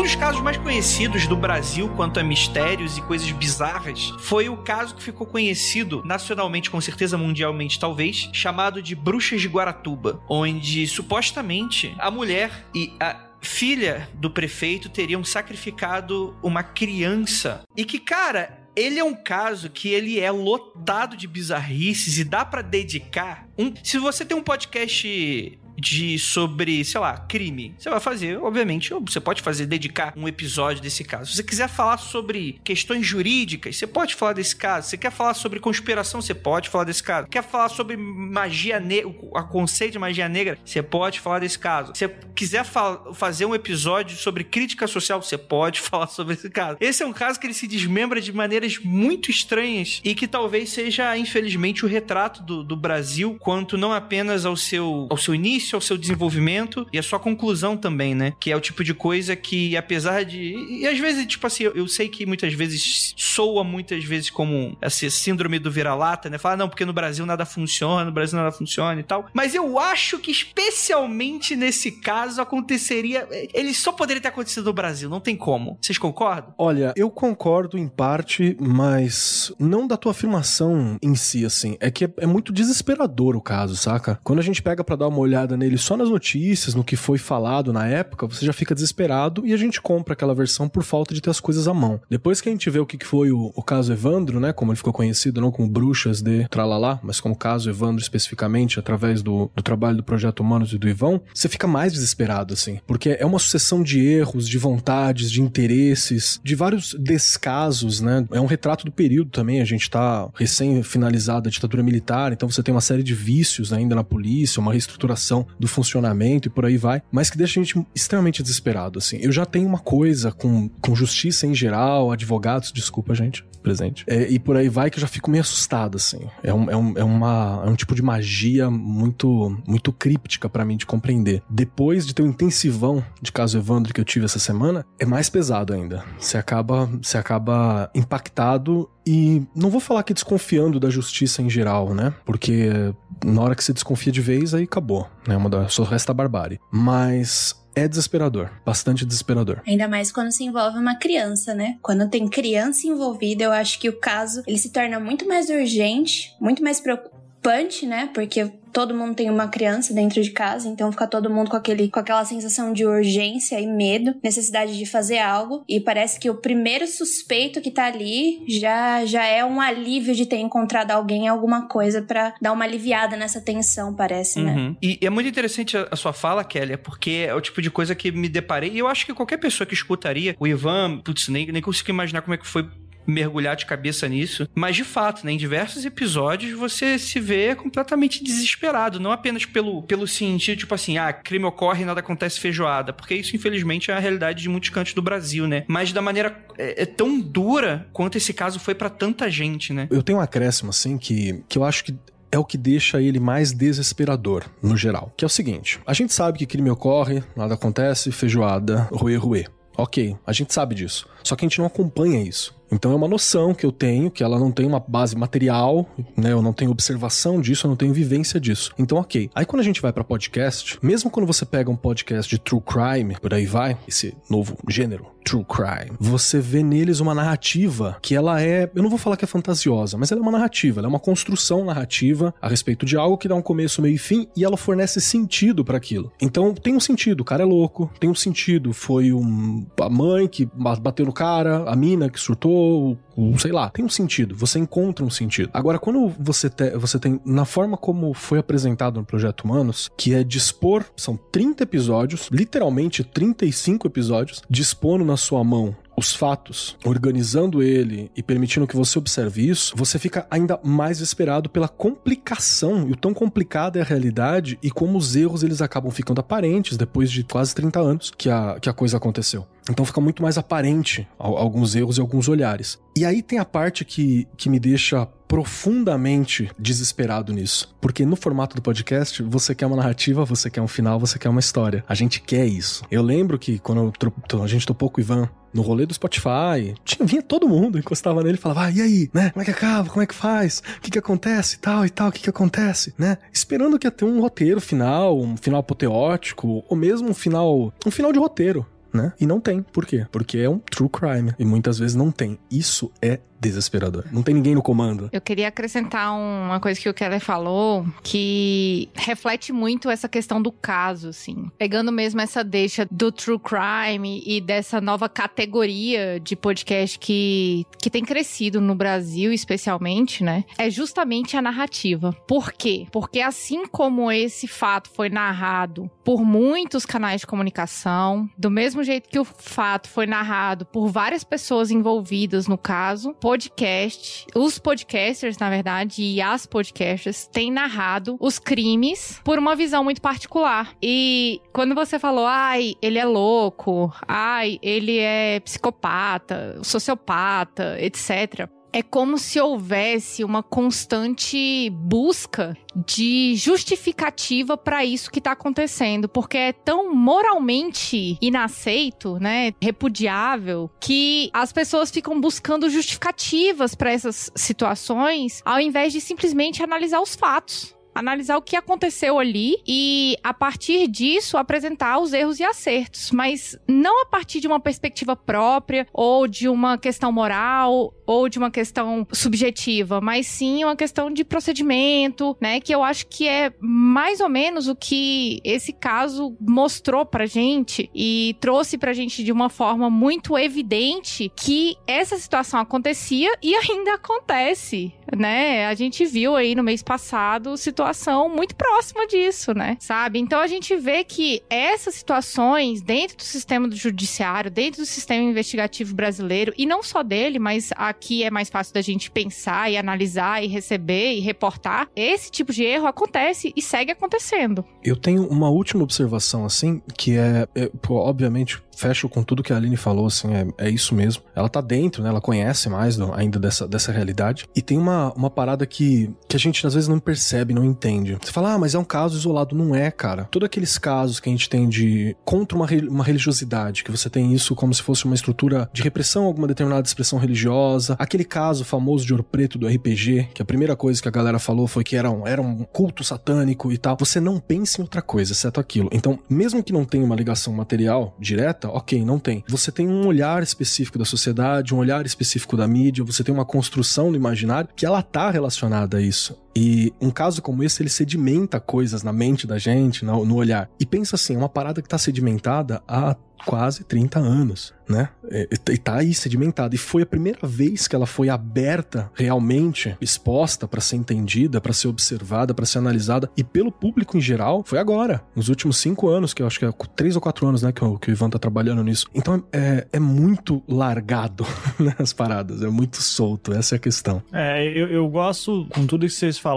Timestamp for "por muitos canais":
326.04-327.22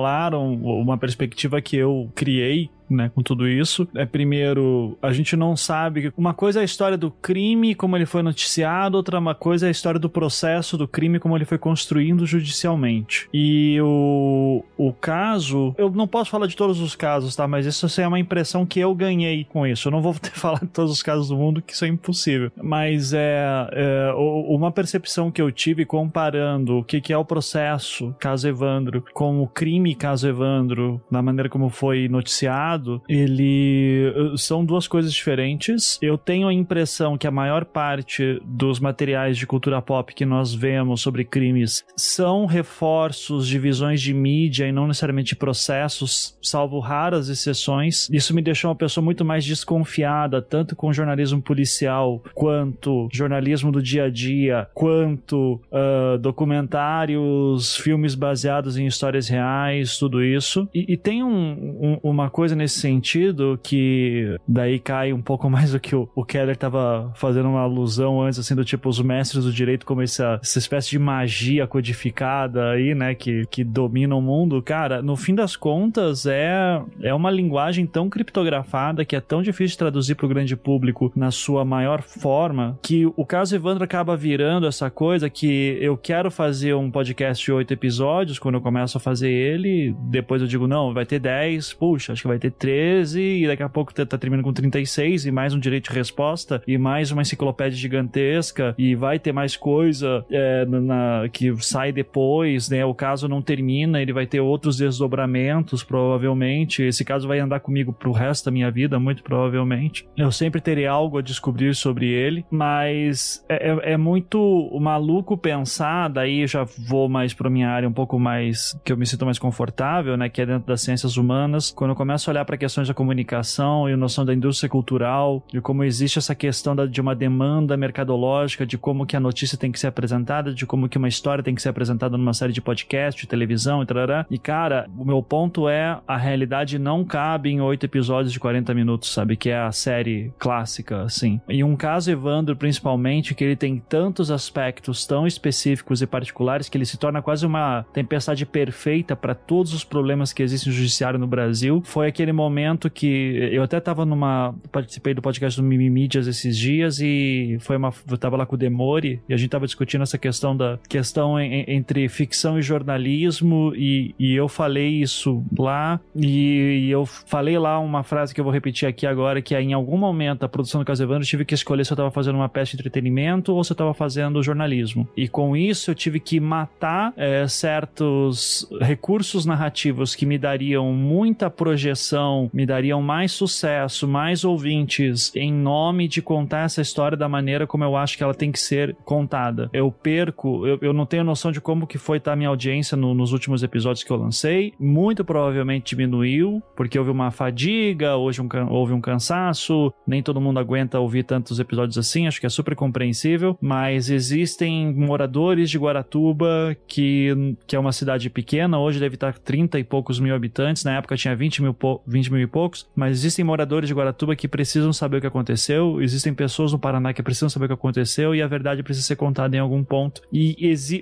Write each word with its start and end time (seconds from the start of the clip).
uma 0.61 0.97
perspectiva 0.97 1.61
que 1.61 1.75
eu 1.75 2.09
criei 2.15 2.69
né, 2.89 3.11
com 3.13 3.21
tudo 3.21 3.47
isso. 3.47 3.87
É 3.95 4.05
primeiro, 4.05 4.97
a 5.01 5.11
gente 5.11 5.35
não 5.35 5.55
sabe 5.55 6.13
uma 6.17 6.33
coisa 6.33 6.59
é 6.59 6.61
a 6.61 6.65
história 6.65 6.97
do 6.97 7.11
crime 7.11 7.75
como 7.75 7.95
ele 7.95 8.05
foi 8.05 8.21
noticiado, 8.21 8.97
outra 8.97 9.19
uma 9.19 9.35
coisa 9.35 9.65
é 9.65 9.69
a 9.69 9.71
história 9.71 9.99
do 9.99 10.09
processo 10.09 10.77
do 10.77 10.87
crime 10.87 11.19
como 11.19 11.37
ele 11.37 11.45
foi 11.45 11.57
construindo 11.57 12.25
judicialmente. 12.25 13.27
E 13.33 13.79
o, 13.81 14.63
o 14.77 14.93
caso, 14.93 15.73
eu 15.77 15.89
não 15.89 16.07
posso 16.07 16.29
falar 16.29 16.47
de 16.47 16.55
todos 16.55 16.79
os 16.79 16.95
casos, 16.95 17.35
tá? 17.35 17.47
Mas 17.47 17.65
isso 17.65 17.85
assim, 17.85 18.01
é 18.01 18.07
uma 18.07 18.19
impressão 18.19 18.65
que 18.65 18.79
eu 18.79 18.93
ganhei 18.93 19.45
com 19.45 19.65
isso. 19.65 19.87
Eu 19.87 19.91
não 19.91 20.01
vou 20.01 20.13
ter 20.19 20.31
falar 20.31 20.59
de 20.59 20.67
todos 20.67 20.91
os 20.91 21.01
casos 21.01 21.29
do 21.29 21.37
mundo, 21.37 21.61
que 21.61 21.73
isso 21.73 21.85
é 21.85 21.87
impossível. 21.87 22.51
Mas 22.61 23.13
é, 23.13 23.45
é 23.71 24.13
uma 24.15 24.71
percepção 24.71 25.31
que 25.31 25.41
eu 25.41 25.51
tive 25.51 25.85
comparando 25.85 26.79
o 26.79 26.83
que, 26.83 27.01
que 27.01 27.13
é 27.13 27.17
o 27.17 27.25
processo 27.25 28.15
caso 28.19 28.47
Evandro 28.47 29.03
com 29.13 29.41
o 29.41 29.47
crime 29.47 29.95
caso 29.95 30.27
Evandro, 30.27 31.01
na 31.09 31.21
maneira 31.21 31.49
como 31.49 31.69
foi 31.69 32.07
noticiado 32.07 32.72
ele 33.07 34.13
eh, 34.15 34.37
são 34.37 34.65
duas 34.65 34.87
coisas 34.87 35.13
diferentes. 35.13 35.97
Eu 36.01 36.17
tenho 36.17 36.47
a 36.47 36.53
impressão 36.53 37.17
que 37.17 37.27
a 37.27 37.31
maior 37.31 37.65
parte 37.65 38.41
dos 38.45 38.79
materiais 38.79 39.37
de 39.37 39.47
cultura 39.47 39.81
pop 39.81 40.13
que 40.13 40.25
nós 40.25 40.53
vemos 40.53 41.01
sobre 41.01 41.23
crimes 41.23 41.83
são 41.95 42.45
reforços 42.45 43.47
de 43.47 43.59
visões 43.59 44.01
de 44.01 44.13
mídia 44.13 44.67
e 44.67 44.71
não 44.71 44.87
necessariamente 44.87 45.35
processos, 45.35 46.37
salvo 46.41 46.79
raras 46.79 47.29
exceções. 47.29 48.09
Isso 48.11 48.33
me 48.33 48.41
deixou 48.41 48.69
uma 48.69 48.75
pessoa 48.75 49.03
muito 49.03 49.23
mais 49.25 49.45
desconfiada, 49.45 50.41
tanto 50.41 50.75
com 50.75 50.93
jornalismo 50.93 51.41
policial, 51.41 52.21
quanto 52.33 53.07
jornalismo 53.11 53.71
do 53.71 53.81
dia 53.81 54.05
a 54.05 54.09
dia, 54.09 54.67
quanto 54.73 55.61
uh, 55.71 56.17
documentários, 56.17 57.75
filmes 57.77 58.15
baseados 58.15 58.77
em 58.77 58.85
histórias 58.85 59.27
reais, 59.27 59.97
tudo 59.97 60.23
isso. 60.23 60.67
E, 60.73 60.93
e 60.93 60.97
tem 60.97 61.23
um, 61.23 61.29
um, 61.31 61.99
uma 62.03 62.29
coisa 62.29 62.55
nesse 62.63 62.79
sentido 62.79 63.59
que 63.61 64.37
daí 64.47 64.79
cai 64.79 65.13
um 65.13 65.21
pouco 65.21 65.49
mais 65.51 65.71
do 65.71 65.79
que 65.79 65.95
o, 65.95 66.09
o 66.15 66.23
Keller 66.23 66.55
tava 66.55 67.11
fazendo 67.15 67.49
uma 67.49 67.61
alusão 67.61 68.21
antes, 68.21 68.39
assim, 68.39 68.55
do 68.55 68.65
tipo, 68.65 68.89
os 68.89 68.99
mestres 69.01 69.43
do 69.43 69.51
direito 69.51 69.85
como 69.85 70.01
essa, 70.01 70.39
essa 70.41 70.59
espécie 70.59 70.89
de 70.89 70.99
magia 70.99 71.67
codificada 71.67 72.71
aí, 72.71 72.95
né, 72.95 73.13
que, 73.13 73.45
que 73.47 73.63
domina 73.63 74.15
o 74.15 74.21
mundo. 74.21 74.61
Cara, 74.61 75.01
no 75.01 75.15
fim 75.15 75.35
das 75.35 75.55
contas, 75.55 76.25
é, 76.25 76.81
é 77.01 77.13
uma 77.13 77.29
linguagem 77.29 77.85
tão 77.85 78.09
criptografada 78.09 79.03
que 79.05 79.15
é 79.15 79.21
tão 79.21 79.41
difícil 79.41 79.73
de 79.73 79.77
traduzir 79.77 80.15
pro 80.15 80.27
grande 80.27 80.55
público 80.55 81.11
na 81.15 81.31
sua 81.31 81.65
maior 81.65 82.01
forma 82.01 82.77
que 82.81 83.05
o 83.05 83.25
caso 83.25 83.55
Evandro 83.55 83.83
acaba 83.83 84.15
virando 84.15 84.67
essa 84.67 84.89
coisa 84.89 85.29
que 85.29 85.77
eu 85.81 85.97
quero 85.97 86.31
fazer 86.31 86.73
um 86.73 86.89
podcast 86.89 87.43
de 87.43 87.51
oito 87.51 87.73
episódios 87.73 88.39
quando 88.39 88.55
eu 88.55 88.61
começo 88.61 88.97
a 88.97 89.01
fazer 89.01 89.29
ele, 89.29 89.95
depois 90.03 90.41
eu 90.41 90.47
digo, 90.47 90.67
não, 90.67 90.93
vai 90.93 91.05
ter 91.05 91.19
dez, 91.19 91.73
puxa, 91.73 92.13
acho 92.13 92.21
que 92.21 92.27
vai 92.27 92.39
ter 92.39 92.52
13 92.57 93.21
e 93.21 93.47
daqui 93.47 93.63
a 93.63 93.69
pouco 93.69 93.93
tá, 93.93 94.05
tá 94.05 94.17
terminando 94.17 94.45
com 94.45 94.53
36 94.53 95.25
e 95.25 95.31
mais 95.31 95.53
um 95.53 95.59
direito 95.59 95.89
de 95.89 95.95
resposta 95.95 96.61
e 96.67 96.77
mais 96.77 97.11
uma 97.11 97.21
enciclopédia 97.21 97.77
gigantesca 97.77 98.73
e 98.77 98.95
vai 98.95 99.19
ter 99.19 99.31
mais 99.31 99.55
coisa 99.55 100.25
é, 100.29 100.65
na, 100.65 101.27
que 101.31 101.53
sai 101.63 101.91
depois, 101.91 102.69
né? 102.69 102.85
O 102.85 102.93
caso 102.93 103.27
não 103.27 103.41
termina, 103.41 104.01
ele 104.01 104.13
vai 104.13 104.25
ter 104.25 104.39
outros 104.39 104.77
desdobramentos, 104.77 105.83
provavelmente. 105.83 106.83
Esse 106.83 107.03
caso 107.03 107.27
vai 107.27 107.39
andar 107.39 107.59
comigo 107.59 107.93
pro 107.93 108.11
resto 108.11 108.45
da 108.45 108.51
minha 108.51 108.69
vida, 108.69 108.99
muito 108.99 109.23
provavelmente. 109.23 110.07
Eu 110.15 110.31
sempre 110.31 110.61
terei 110.61 110.85
algo 110.85 111.17
a 111.17 111.21
descobrir 111.21 111.75
sobre 111.75 112.07
ele, 112.07 112.45
mas 112.49 113.43
é, 113.49 113.71
é, 113.71 113.93
é 113.93 113.97
muito 113.97 114.69
maluco 114.79 115.37
pensar, 115.37 116.09
daí 116.09 116.45
já 116.47 116.65
vou 116.87 117.07
mais 117.09 117.33
pra 117.33 117.49
minha 117.49 117.69
área 117.69 117.87
um 117.87 117.93
pouco 117.93 118.19
mais, 118.19 118.77
que 118.83 118.91
eu 118.91 118.97
me 118.97 119.05
sinto 119.05 119.25
mais 119.25 119.39
confortável, 119.39 120.17
né? 120.17 120.29
Que 120.29 120.41
é 120.41 120.45
dentro 120.45 120.67
das 120.67 120.81
ciências 120.81 121.17
humanas. 121.17 121.71
Quando 121.71 121.91
eu 121.91 121.95
começo 121.95 122.29
a 122.29 122.31
olhar 122.31 122.42
para 122.45 122.57
questões 122.57 122.87
da 122.87 122.93
comunicação 122.93 123.89
e 123.89 123.93
a 123.93 123.97
noção 123.97 124.25
da 124.25 124.33
indústria 124.33 124.69
cultural, 124.69 125.43
de 125.51 125.61
como 125.61 125.83
existe 125.83 126.19
essa 126.19 126.35
questão 126.35 126.75
da, 126.75 126.85
de 126.85 127.01
uma 127.01 127.15
demanda 127.15 127.75
mercadológica, 127.77 128.65
de 128.65 128.77
como 128.77 129.05
que 129.05 129.15
a 129.15 129.19
notícia 129.19 129.57
tem 129.57 129.71
que 129.71 129.79
ser 129.79 129.87
apresentada, 129.87 130.53
de 130.53 130.65
como 130.65 130.89
que 130.89 130.97
uma 130.97 131.07
história 131.07 131.43
tem 131.43 131.55
que 131.55 131.61
ser 131.61 131.69
apresentada 131.69 132.17
numa 132.17 132.33
série 132.33 132.53
de 132.53 132.61
podcast, 132.61 133.19
de 133.19 133.27
televisão 133.27 133.81
e 133.81 133.85
tal. 133.85 133.93
E 134.29 134.37
cara, 134.37 134.89
o 134.97 135.05
meu 135.05 135.21
ponto 135.21 135.69
é 135.69 135.99
a 136.07 136.17
realidade 136.17 136.79
não 136.79 137.05
cabe 137.05 137.49
em 137.49 137.61
oito 137.61 137.85
episódios 137.85 138.33
de 138.33 138.39
40 138.39 138.73
minutos, 138.73 139.13
sabe? 139.13 139.37
Que 139.37 139.49
é 139.49 139.59
a 139.59 139.71
série 139.71 140.33
clássica, 140.37 141.03
assim. 141.03 141.39
E 141.47 141.63
um 141.63 141.75
caso 141.75 142.11
Evandro, 142.11 142.55
principalmente, 142.55 143.35
que 143.35 143.43
ele 143.43 143.55
tem 143.55 143.77
tantos 143.77 144.31
aspectos 144.31 145.05
tão 145.05 145.25
específicos 145.25 146.01
e 146.01 146.07
particulares 146.07 146.67
que 146.67 146.77
ele 146.77 146.85
se 146.85 146.97
torna 146.97 147.21
quase 147.21 147.45
uma 147.45 147.85
tempestade 147.93 148.45
perfeita 148.45 149.15
para 149.15 149.35
todos 149.35 149.73
os 149.73 149.83
problemas 149.83 150.33
que 150.33 150.43
existem 150.43 150.71
no 150.71 150.77
judiciário 150.77 151.19
no 151.19 151.27
Brasil. 151.27 151.81
Foi 151.85 152.07
aquele 152.07 152.32
momento 152.33 152.89
que 152.89 153.49
eu 153.51 153.63
até 153.63 153.79
tava 153.79 154.05
numa. 154.05 154.55
participei 154.71 155.13
do 155.13 155.21
podcast 155.21 155.59
do 155.59 155.65
Mimimídias 155.65 156.27
esses 156.27 156.57
dias 156.57 156.99
e 156.99 157.57
foi 157.59 157.77
uma. 157.77 157.93
Eu 158.09 158.17
tava 158.17 158.37
lá 158.37 158.45
com 158.45 158.55
o 158.55 158.57
Demori 158.57 159.21
e 159.27 159.33
a 159.33 159.37
gente 159.37 159.49
tava 159.49 159.65
discutindo 159.65 160.01
essa 160.01 160.17
questão 160.17 160.55
da 160.55 160.79
questão 160.89 161.39
em, 161.39 161.65
entre 161.67 162.07
ficção 162.09 162.57
e 162.57 162.61
jornalismo 162.61 163.73
e, 163.75 164.13
e 164.19 164.33
eu 164.33 164.47
falei 164.47 164.89
isso 164.89 165.43
lá 165.57 165.99
e, 166.15 166.85
e, 166.85 166.91
eu 166.91 167.05
falei 167.05 167.57
lá 167.57 167.79
uma 167.79 168.03
frase 168.03 168.33
que 168.33 168.39
eu 168.39 168.43
vou 168.43 168.53
repetir 168.53 168.87
aqui 168.87 169.05
agora 169.05 169.41
que 169.41 169.55
é 169.55 169.61
em 169.61 169.73
algum 169.73 169.97
momento 169.97 170.43
a 170.43 170.49
produção 170.49 170.81
do 170.81 170.85
Caso 170.85 171.03
Evandro 171.03 171.23
eu 171.23 171.27
tive 171.27 171.45
que 171.45 171.53
escolher 171.53 171.85
se 171.85 171.91
eu 171.91 171.97
tava 171.97 172.11
fazendo 172.11 172.35
uma 172.35 172.49
peça 172.49 172.71
de 172.71 172.81
entretenimento 172.81 173.53
ou 173.53 173.63
se 173.63 173.71
eu 173.71 173.75
tava 173.75 173.93
fazendo 173.93 174.41
jornalismo. 174.43 175.07
E 175.15 175.27
com 175.27 175.55
isso 175.55 175.91
eu 175.91 175.95
tive 175.95 176.19
que 176.19 176.39
matar 176.39 177.13
é, 177.15 177.47
certos 177.47 178.67
recursos 178.81 179.45
narrativos 179.45 180.15
que 180.15 180.25
me 180.25 180.37
dariam 180.37 180.91
muita 180.93 181.49
projeção, 181.49 182.22
me 182.53 182.65
dariam 182.65 183.01
mais 183.01 183.31
sucesso, 183.31 184.07
mais 184.07 184.43
ouvintes, 184.43 185.31
em 185.35 185.51
nome 185.51 186.07
de 186.07 186.21
contar 186.21 186.65
essa 186.65 186.81
história 186.81 187.17
da 187.17 187.29
maneira 187.29 187.67
como 187.67 187.83
eu 187.83 187.95
acho 187.95 188.17
que 188.17 188.23
ela 188.23 188.33
tem 188.33 188.51
que 188.51 188.59
ser 188.59 188.95
contada. 189.03 189.69
Eu 189.73 189.91
perco, 189.91 190.65
eu, 190.67 190.79
eu 190.81 190.93
não 190.93 191.05
tenho 191.05 191.23
noção 191.23 191.51
de 191.51 191.61
como 191.61 191.87
que 191.87 191.97
foi 191.97 192.19
tá, 192.19 192.33
a 192.33 192.35
minha 192.35 192.49
audiência 192.49 192.97
no, 192.97 193.13
nos 193.13 193.31
últimos 193.31 193.63
episódios 193.63 194.03
que 194.03 194.11
eu 194.11 194.17
lancei. 194.17 194.73
Muito 194.79 195.23
provavelmente 195.23 195.95
diminuiu, 195.95 196.61
porque 196.75 196.97
houve 196.97 197.11
uma 197.11 197.31
fadiga, 197.31 198.15
hoje 198.15 198.41
um, 198.41 198.47
houve 198.69 198.93
um 198.93 199.01
cansaço, 199.01 199.93
nem 200.05 200.21
todo 200.21 200.41
mundo 200.41 200.59
aguenta 200.59 200.99
ouvir 200.99 201.23
tantos 201.23 201.59
episódios 201.59 201.97
assim, 201.97 202.27
acho 202.27 202.39
que 202.39 202.45
é 202.45 202.49
super 202.49 202.75
compreensível, 202.75 203.57
mas 203.61 204.09
existem 204.09 204.93
moradores 204.93 205.69
de 205.69 205.77
Guaratuba 205.77 206.75
que, 206.87 207.55
que 207.65 207.75
é 207.75 207.79
uma 207.79 207.91
cidade 207.91 208.29
pequena, 208.29 208.79
hoje 208.79 208.99
deve 208.99 209.15
estar 209.15 209.37
30 209.37 209.79
e 209.79 209.83
poucos 209.83 210.19
mil 210.19 210.35
habitantes, 210.35 210.83
na 210.83 210.97
época 210.97 211.15
tinha 211.15 211.35
20 211.35 211.61
mil, 211.61 211.75
20 212.13 212.31
mil 212.31 212.41
e 212.41 212.47
poucos, 212.47 212.87
mas 212.95 213.17
existem 213.17 213.43
moradores 213.43 213.87
de 213.87 213.93
Guaratuba 213.93 214.35
que 214.35 214.47
precisam 214.47 214.93
saber 214.93 215.17
o 215.17 215.21
que 215.21 215.27
aconteceu, 215.27 216.01
existem 216.01 216.33
pessoas 216.33 216.71
no 216.71 216.79
Paraná 216.79 217.13
que 217.13 217.23
precisam 217.23 217.49
saber 217.49 217.65
o 217.65 217.69
que 217.69 217.73
aconteceu 217.73 218.33
e 218.33 218.41
a 218.41 218.47
verdade 218.47 218.83
precisa 218.83 219.07
ser 219.07 219.15
contada 219.15 219.55
em 219.55 219.59
algum 219.59 219.83
ponto. 219.83 220.21
E 220.31 220.53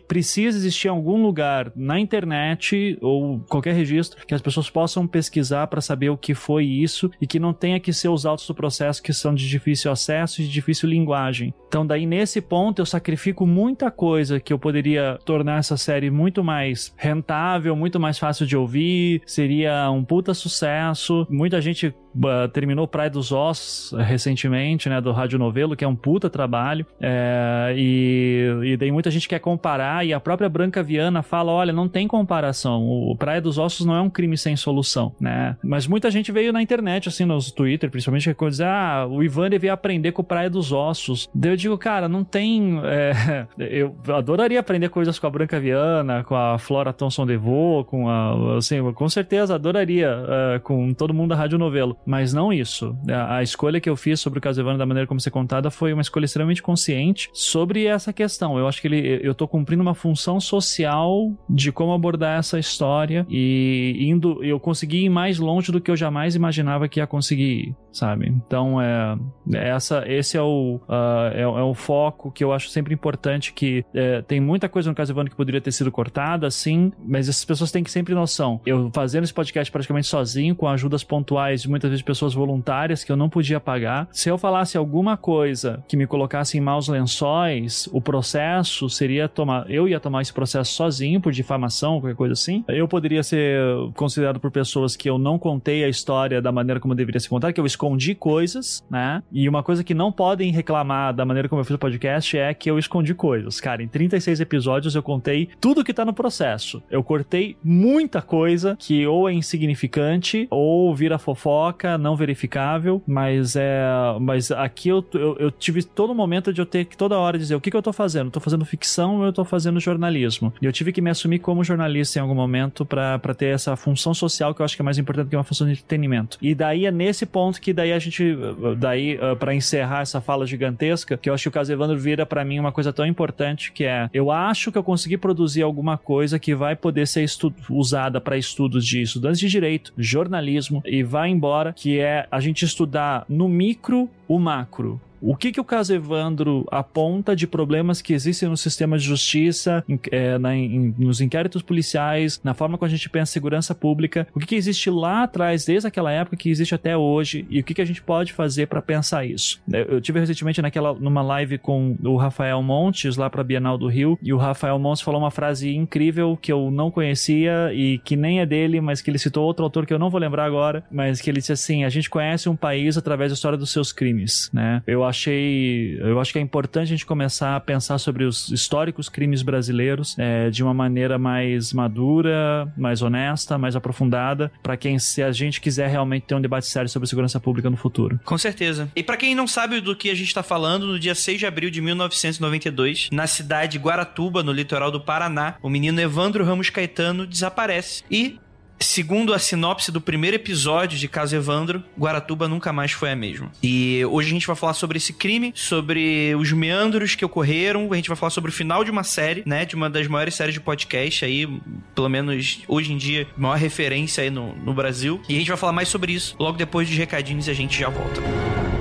precisa 0.08 0.58
existir 0.58 0.88
algum 0.88 1.22
lugar 1.22 1.72
na 1.76 2.00
internet 2.00 2.98
ou 3.02 3.40
qualquer 3.42 3.74
registro 3.74 4.26
que 4.26 4.34
as 4.34 4.42
pessoas 4.42 4.70
possam 4.70 5.06
pesquisar 5.06 5.68
para 5.68 5.82
saber 5.82 6.10
o 6.10 6.18
que 6.18 6.34
foi 6.34 6.66
isso 6.66 7.12
e 7.20 7.28
que 7.28 7.40
não 7.40 7.54
tenha 7.54 7.80
que 7.80 7.92
ser 7.92 8.10
os 8.10 8.26
autos 8.26 8.48
do 8.48 8.56
processo 8.56 9.04
que 9.04 9.14
são 9.14 9.36
de 9.36 9.48
difícil 9.48 9.92
acesso 9.92 10.42
e 10.42 10.46
de 10.46 10.52
difícil 10.52 10.90
linguagem. 10.90 11.54
Então, 11.68 11.86
daí 11.86 12.06
nesse 12.06 12.42
ponto 12.42 12.82
eu 12.82 12.86
sacrifico 12.86 13.46
muita 13.46 13.92
coisa 13.92 14.40
que 14.40 14.54
eu 14.54 14.60
poderia 14.60 15.20
tornar 15.26 15.60
essa 15.60 15.78
série 15.78 16.10
muito 16.10 16.44
mais 16.44 16.94
rentável, 16.98 17.76
muito 17.76 18.00
mais 18.00 18.18
fácil 18.18 18.46
de 18.46 18.56
ouvir, 18.56 19.22
seria 19.26 19.90
um 19.90 20.04
puta 20.04 20.34
sucesso. 20.34 21.01
Muita 21.30 21.62
gente 21.62 21.94
Uh, 22.14 22.48
terminou 22.50 22.88
Praia 22.88 23.10
dos 23.10 23.32
Ossos 23.32 23.98
recentemente, 23.98 24.90
né, 24.90 25.00
do 25.00 25.14
Rádio 25.14 25.40
Novelo, 25.40 25.78
que 25.78 25.86
é 25.86 25.88
um 25.88 25.96
puta 25.96 26.30
trabalho, 26.30 26.86
é, 27.00 27.74
e, 27.78 28.50
e 28.64 28.78
daí 28.78 28.92
muita 28.92 29.10
gente 29.10 29.30
quer 29.30 29.40
comparar, 29.40 30.06
e 30.06 30.14
a 30.14 30.20
própria 30.20 30.50
Branca 30.50 30.84
Viana 30.84 31.24
fala, 31.24 31.54
olha, 31.54 31.72
não 31.72 31.88
tem 31.88 32.10
comparação, 32.10 32.86
o 32.86 33.16
Praia 33.16 33.40
dos 33.40 33.58
Ossos 33.58 33.86
não 33.86 33.96
é 33.96 34.02
um 34.02 34.10
crime 34.10 34.38
sem 34.38 34.58
solução, 34.58 35.16
né, 35.22 35.56
mas 35.64 35.88
muita 35.88 36.12
gente 36.12 36.34
veio 36.34 36.52
na 36.52 36.62
internet, 36.62 37.08
assim, 37.08 37.24
nos 37.24 37.50
Twitter, 37.50 37.90
principalmente, 37.90 38.34
que 38.34 38.50
dizer, 38.50 38.66
ah, 38.66 39.08
o 39.10 39.24
Ivan 39.24 39.50
devia 39.50 39.72
aprender 39.72 40.12
com 40.12 40.22
o 40.22 40.26
Praia 40.26 40.50
dos 40.50 40.74
Ossos, 40.74 41.30
daí 41.34 41.54
eu 41.54 41.58
digo, 41.58 41.78
cara, 41.78 42.10
não 42.10 42.26
tem, 42.26 42.78
é, 42.84 43.48
eu 43.58 43.96
adoraria 44.14 44.60
aprender 44.60 44.90
coisas 44.90 45.18
com 45.18 45.28
a 45.28 45.30
Branca 45.30 45.62
Viana, 45.62 46.26
com 46.26 46.36
a 46.36 46.58
Flora 46.58 46.92
Thomson 46.92 47.26
DeVoe, 47.26 47.86
com 47.86 48.10
a, 48.10 48.58
assim, 48.58 48.92
com 48.92 49.08
certeza 49.08 49.56
adoraria, 49.56 50.12
uh, 50.12 50.60
com 50.60 50.91
todo 50.94 51.14
mundo 51.14 51.30
da 51.30 51.36
Rádio 51.36 51.58
Novelo, 51.58 51.98
mas 52.06 52.34
não 52.34 52.52
isso. 52.52 52.96
A, 53.10 53.38
a, 53.38 53.44
escolha 53.44 53.80
que 53.80 53.90
eu 53.90 53.96
fiz 53.96 54.20
sobre 54.20 54.40
o 54.40 54.42
caso 54.42 54.62
Evandro 54.62 54.80
da 54.80 54.86
maneira 54.86 55.08
como 55.08 55.20
ser 55.20 55.32
contada 55.32 55.70
foi 55.70 55.94
uma 55.94 56.02
escolha 56.02 56.26
extremamente 56.26 56.62
consciente 56.62 57.30
sobre 57.34 57.86
essa 57.86 58.14
questão. 58.14 58.58
Eu 58.58 58.68
acho 58.68 58.82
que 58.82 58.88
ele, 58.88 59.20
eu 59.24 59.34
tô 59.34 59.48
cumprindo 59.48 59.82
uma 59.82 59.96
função 59.96 60.40
social 60.40 61.32
de 61.50 61.72
como 61.72 61.94
abordar 61.94 62.40
essa 62.40 62.60
história 62.60 63.26
e 63.30 63.98
indo, 64.00 64.44
eu 64.44 64.60
consegui 64.60 65.06
ir 65.06 65.10
mais 65.10 65.40
longe 65.40 65.72
do 65.72 65.82
que 65.82 65.92
eu 65.92 65.96
jamais 65.96 66.36
imaginava 66.36 66.88
que 66.88 67.00
ia 67.00 67.08
conseguir 67.08 67.44
ir, 67.44 67.76
sabe? 67.92 68.30
Então 68.30 68.82
é, 68.82 69.18
é 69.54 69.70
essa, 69.70 70.04
esse 70.08 70.38
é 70.38 70.42
o, 70.42 70.80
uh, 70.88 71.34
é, 71.34 71.42
é, 71.42 71.46
o 71.46 71.74
foco 71.74 72.32
que 72.32 72.44
eu 72.44 72.54
acho 72.54 72.70
sempre 72.70 72.94
importante 72.94 73.54
que 73.54 73.86
é, 73.94 74.22
tem 74.22 74.40
muita 74.40 74.70
coisa 74.70 74.90
no 74.90 74.96
caso 74.96 75.12
Evandro 75.12 75.32
que 75.32 75.38
poderia 75.38 75.62
ter 75.62 75.72
sido 75.72 75.92
cortada, 75.92 76.50
sim, 76.50 76.92
mas 77.04 77.28
essas 77.28 77.46
pessoas 77.46 77.72
têm 77.72 77.84
que 77.84 77.92
sempre 77.92 78.14
noção. 78.14 78.60
Eu 78.66 78.90
fazendo 78.94 79.24
esse 79.24 79.34
podcast 79.34 79.72
praticamente 79.72 80.08
sozinho, 80.08 80.56
com 80.56 80.68
ajudas 80.68 81.04
pontuais 81.04 81.62
de 81.62 81.70
muitas 81.70 81.90
vezes 81.90 82.04
pessoas 82.04 82.34
voluntárias 82.34 83.04
que 83.04 83.12
eu 83.12 83.16
não 83.16 83.30
podia 83.30 83.60
pagar. 83.60 84.08
Se 84.12 84.30
eu 84.30 84.38
falasse 84.38 84.78
alguma 84.78 85.18
coisa 85.18 85.84
que 85.88 85.98
me 85.98 86.08
colocasse 86.08 86.58
em 86.58 86.62
maus 86.62 86.88
lençóis, 86.88 87.88
o 87.92 88.02
processo 88.02 88.90
seria 88.90 89.28
tomar. 89.28 89.70
Eu 89.70 89.88
ia 89.88 90.00
tomar 90.00 90.22
esse 90.22 90.34
processo 90.34 90.74
sozinho 90.74 91.20
por 91.20 91.32
difamação, 91.32 92.00
qualquer 92.00 92.16
coisa 92.16 92.34
assim. 92.34 92.64
Eu 92.68 92.88
poderia 92.88 93.24
ser 93.24 93.60
considerado 93.96 94.40
por 94.40 94.52
pessoas 94.52 94.96
que 94.96 95.10
eu 95.10 95.18
não 95.18 95.38
contei 95.38 95.84
a 95.84 95.90
história 95.90 96.42
da 96.42 96.52
maneira 96.52 96.80
como 96.80 96.96
deveria 96.96 97.20
ser 97.20 97.30
contada, 97.30 97.54
que 97.54 97.60
eu 97.60 97.66
escondi 97.82 98.14
coisas, 98.14 98.84
né? 98.90 99.24
E 99.32 99.50
uma 99.50 99.64
coisa 99.64 99.84
que 99.84 99.96
não 99.96 100.12
podem 100.12 100.52
reclamar 100.52 101.14
da 101.14 101.26
maneira 101.26 101.50
como 101.50 101.62
eu 101.62 101.66
fiz 101.66 101.76
o 101.76 101.80
podcast 101.80 102.38
é 102.38 102.54
que 102.54 102.70
eu 102.70 102.78
escondi 102.78 103.16
coisas. 103.16 103.60
Cara, 103.60 103.82
em 103.82 103.88
36 103.88 104.40
episódios 104.40 104.94
eu 104.94 105.02
contei 105.02 105.50
tudo 105.60 105.84
que 105.84 105.94
tá 105.94 106.06
no 106.06 106.14
processo. 106.14 106.84
Eu 106.92 107.04
cortei 107.04 107.58
muita 107.64 108.22
coisa 108.22 108.76
que 108.78 109.08
ou 109.08 109.28
é 109.28 109.34
insignificante 109.34 110.48
ou 110.52 110.94
vira 110.96 111.18
fofoca 111.18 111.98
não 111.98 112.16
verificável, 112.16 113.02
mas 113.08 113.56
é. 113.56 113.82
Mas 114.20 114.52
aqui 114.52 114.90
eu, 114.90 115.04
eu, 115.14 115.38
eu, 115.40 115.52
tive 115.52 115.84
todo 115.84 116.14
momento 116.14 116.54
de 116.54 116.62
eu 116.62 116.66
ter 116.66 116.86
que 116.86 116.96
toda 116.96 117.18
hora 117.18 117.38
dizer 117.38 117.56
o 117.56 117.62
que, 117.62 117.72
que 117.72 117.78
eu 117.78 117.82
tô 117.82 117.92
fazendo. 117.92 118.30
Tô 118.30 118.40
fazendo 118.40 118.64
ficção 118.64 119.18
ou 119.18 119.26
eu 119.26 119.34
tô 119.34 119.44
fazendo 119.44 119.80
jornalismo? 119.80 120.54
E 120.62 120.66
eu 120.66 120.72
tive 120.72 120.92
que 120.92 121.02
me 121.02 121.10
assumir 121.10 121.40
como 121.40 121.64
jornalista 121.64 122.20
em 122.20 122.22
algum 122.22 122.36
momento 122.36 122.86
para 122.86 123.34
ter 123.36 123.48
essa 123.48 123.76
função 123.76 124.14
social 124.14 124.54
que 124.54 124.62
eu 124.62 124.66
acho 124.66 124.76
que 124.76 124.82
é 124.82 124.86
mais 124.86 125.00
importante 125.00 125.30
que 125.30 125.36
uma 125.36 125.44
função 125.44 125.66
de 125.66 125.74
entretenimento. 125.74 126.38
E 126.42 126.54
daí 126.54 126.86
é 126.86 126.92
nesse 126.92 127.26
ponto 127.26 127.60
que 127.60 127.71
daí 127.74 127.92
a 127.92 128.00
gente. 128.00 128.36
Daí, 128.78 129.16
uh, 129.16 129.36
para 129.36 129.54
encerrar 129.54 130.02
essa 130.02 130.22
fala 130.22 130.46
gigantesca, 130.46 131.18
que 131.18 131.30
eu 131.30 131.34
acho 131.34 131.44
que 131.44 131.50
o 131.50 131.52
caso 131.52 131.72
Evandro 131.72 131.98
vira 131.98 132.26
para 132.26 132.44
mim 132.44 132.60
uma 132.60 132.72
coisa 132.72 132.92
tão 132.94 133.06
importante 133.06 133.72
que 133.72 133.84
é 133.84 134.10
eu 134.14 134.32
acho 134.32 134.72
que 134.72 134.78
eu 134.78 134.84
consegui 134.84 135.18
produzir 135.18 135.62
alguma 135.62 135.98
coisa 135.98 136.40
que 136.40 136.56
vai 136.56 136.76
poder 136.76 137.08
ser 137.08 137.26
usada 137.70 138.20
para 138.20 138.38
estudos 138.38 138.86
de 138.86 139.02
estudantes 139.02 139.40
de 139.40 139.48
direito, 139.48 139.94
jornalismo 139.98 140.82
e 140.86 141.04
vai 141.04 141.30
embora 141.30 141.74
que 141.74 142.00
é 142.00 142.28
a 142.32 142.40
gente 142.40 142.66
estudar 142.66 143.26
no 143.28 143.48
micro 143.48 144.10
o 144.28 144.40
macro 144.40 145.00
o 145.22 145.36
que, 145.36 145.52
que 145.52 145.60
o 145.60 145.64
caso 145.64 145.94
Evandro 145.94 146.66
aponta 146.72 147.36
de 147.36 147.46
problemas 147.46 148.02
que 148.02 148.14
existem 148.14 148.50
no 148.50 148.58
sistema 148.58 148.98
de 148.98 149.04
justiça, 149.04 149.84
em, 149.88 150.00
é, 150.12 150.38
na, 150.38 150.56
em, 150.56 150.94
nos 150.98 151.22
inquéritos 151.22 151.62
policiais, 151.62 152.42
na 152.44 152.54
forma 152.54 152.78
como 152.78 152.88
a 152.88 152.92
gente 152.92 153.10
pensa 153.10 153.32
segurança 153.32 153.76
pública, 153.76 154.28
o 154.34 154.40
que, 154.40 154.48
que 154.48 154.56
existe 154.56 154.90
lá 154.90 155.24
atrás, 155.24 155.66
desde 155.66 155.88
aquela 155.88 156.12
época, 156.12 156.36
que 156.36 156.50
existe 156.50 156.74
até 156.74 156.98
hoje, 156.98 157.46
e 157.50 157.60
o 157.60 157.64
que, 157.64 157.74
que 157.74 157.82
a 157.82 157.86
gente 157.86 158.02
pode 158.02 158.34
fazer 158.34 158.68
para 158.68 158.82
pensar 158.82 159.26
isso. 159.26 159.62
Eu 159.72 160.02
tive 160.02 160.20
recentemente 160.20 160.62
naquela, 160.62 160.94
numa 160.94 161.22
live 161.22 161.58
com 161.58 161.96
o 162.04 162.18
Rafael 162.18 162.62
Montes, 162.62 163.16
lá 163.18 163.30
para 163.30 163.44
Bienal 163.44 163.78
do 163.78 163.88
Rio, 163.88 164.18
e 164.22 164.34
o 164.34 164.38
Rafael 164.38 164.80
Montes 164.80 165.02
falou 165.02 165.22
uma 165.22 165.32
frase 165.32 165.74
incrível 165.76 166.38
que 166.42 166.52
eu 166.52 166.72
não 166.72 166.90
conhecia 166.90 167.72
e 167.74 168.00
que 168.00 168.16
nem 168.16 168.40
é 168.40 168.46
dele, 168.46 168.82
mas 168.82 169.02
que 169.02 169.10
ele 169.10 169.20
citou 169.20 169.46
outro 169.46 169.64
autor 169.64 169.86
que 169.86 169.94
eu 169.94 170.00
não 170.00 170.10
vou 170.10 170.20
lembrar 170.20 170.46
agora, 170.46 170.84
mas 170.92 171.22
que 171.22 171.30
ele 171.30 171.40
disse 171.40 171.52
assim: 171.52 171.84
a 171.84 171.90
gente 171.90 172.10
conhece 172.10 172.50
um 172.50 172.56
país 172.56 172.98
através 172.98 173.32
da 173.32 173.36
história 173.36 173.58
dos 173.58 173.72
seus 173.72 173.92
crimes, 173.92 174.50
né? 174.54 174.82
Eu 174.88 175.04
achei, 175.12 175.98
eu 176.02 176.20
acho 176.20 176.34
que 176.34 176.40
é 176.40 176.42
importante 176.42 176.88
a 176.88 176.92
gente 176.92 177.06
começar 177.06 177.56
a 177.56 177.60
pensar 177.60 177.98
sobre 178.00 178.24
os 178.24 178.50
históricos 178.50 179.08
crimes 179.08 179.42
brasileiros 179.42 180.16
é, 180.18 180.50
de 180.50 180.64
uma 180.64 180.74
maneira 180.74 181.18
mais 181.20 181.72
madura, 181.72 182.72
mais 182.76 183.02
honesta, 183.02 183.58
mais 183.58 183.76
aprofundada, 183.76 184.52
para 184.64 184.76
quem 184.76 184.98
se 184.98 185.22
a 185.22 185.32
gente 185.32 185.62
quiser 185.62 185.88
realmente 185.90 186.24
ter 186.24 186.36
um 186.36 186.42
debate 186.42 186.66
sério 186.66 186.90
sobre 186.90 187.08
segurança 187.08 187.40
pública 187.40 187.70
no 187.70 187.78
futuro. 187.78 188.20
Com 188.26 188.38
certeza. 188.38 188.90
E 188.96 189.04
para 189.04 189.18
quem 189.18 189.36
não 189.36 189.48
sabe 189.48 189.80
do 189.80 189.96
que 189.96 190.10
a 190.10 190.16
gente 190.16 190.34
tá 190.34 190.42
falando, 190.42 190.88
no 190.88 191.00
dia 191.00 191.14
6 191.14 191.40
de 191.40 191.46
abril 191.46 191.70
de 191.70 191.82
1992, 191.82 193.10
na 193.12 193.28
cidade 193.28 193.74
de 193.74 193.80
Guaratuba, 193.80 194.42
no 194.42 194.52
litoral 194.52 194.90
do 194.90 195.00
Paraná, 195.00 195.56
o 195.62 195.70
menino 195.70 196.02
Evandro 196.02 196.44
Ramos 196.44 196.70
Caetano 196.70 197.28
desaparece 197.28 198.04
e 198.10 198.40
Segundo 198.82 199.32
a 199.34 199.40
sinopse 199.40 199.92
do 199.92 200.02
primeiro 200.02 200.36
episódio 200.36 200.98
de 200.98 201.08
Caso 201.08 201.36
Evandro, 201.36 201.84
Guaratuba 201.98 202.48
nunca 202.48 202.74
mais 202.74 202.92
foi 202.92 203.12
a 203.12 203.16
mesma. 203.16 203.52
E 203.62 204.04
hoje 204.06 204.30
a 204.30 204.34
gente 204.34 204.48
vai 204.48 204.56
falar 204.56 204.74
sobre 204.74 204.98
esse 204.98 205.14
crime, 205.14 205.54
sobre 205.56 206.34
os 206.36 206.52
meandros 206.52 207.14
que 207.14 207.24
ocorreram, 207.24 207.88
a 207.92 207.96
gente 207.96 208.10
vai 208.10 208.18
falar 208.18 208.32
sobre 208.32 208.50
o 208.50 208.54
final 208.54 208.84
de 208.84 208.90
uma 208.90 209.04
série, 209.04 209.44
né, 209.46 209.66
de 209.66 209.76
uma 209.76 209.90
das 209.90 210.08
maiores 210.08 210.34
séries 210.34 210.56
de 210.56 210.60
podcast 210.60 211.24
aí, 211.24 211.48
pelo 211.94 212.10
menos 212.10 212.62
hoje 212.68 212.92
em 212.92 212.98
dia, 212.98 213.28
maior 213.38 213.58
referência 213.58 214.24
aí 214.24 214.32
no, 214.32 214.56
no 214.56 214.74
Brasil. 214.74 215.22
E 215.30 215.36
a 215.36 215.38
gente 215.38 215.48
vai 215.48 215.58
falar 215.58 215.74
mais 215.74 215.88
sobre 215.88 216.14
isso 216.14 216.36
logo 216.40 216.58
depois 216.58 216.88
dos 216.88 216.98
recadinhos 216.98 217.48
e 217.48 217.52
a 217.52 217.54
gente 217.54 217.80
já 217.80 217.88
volta. 217.88 218.20
Não 218.20 218.81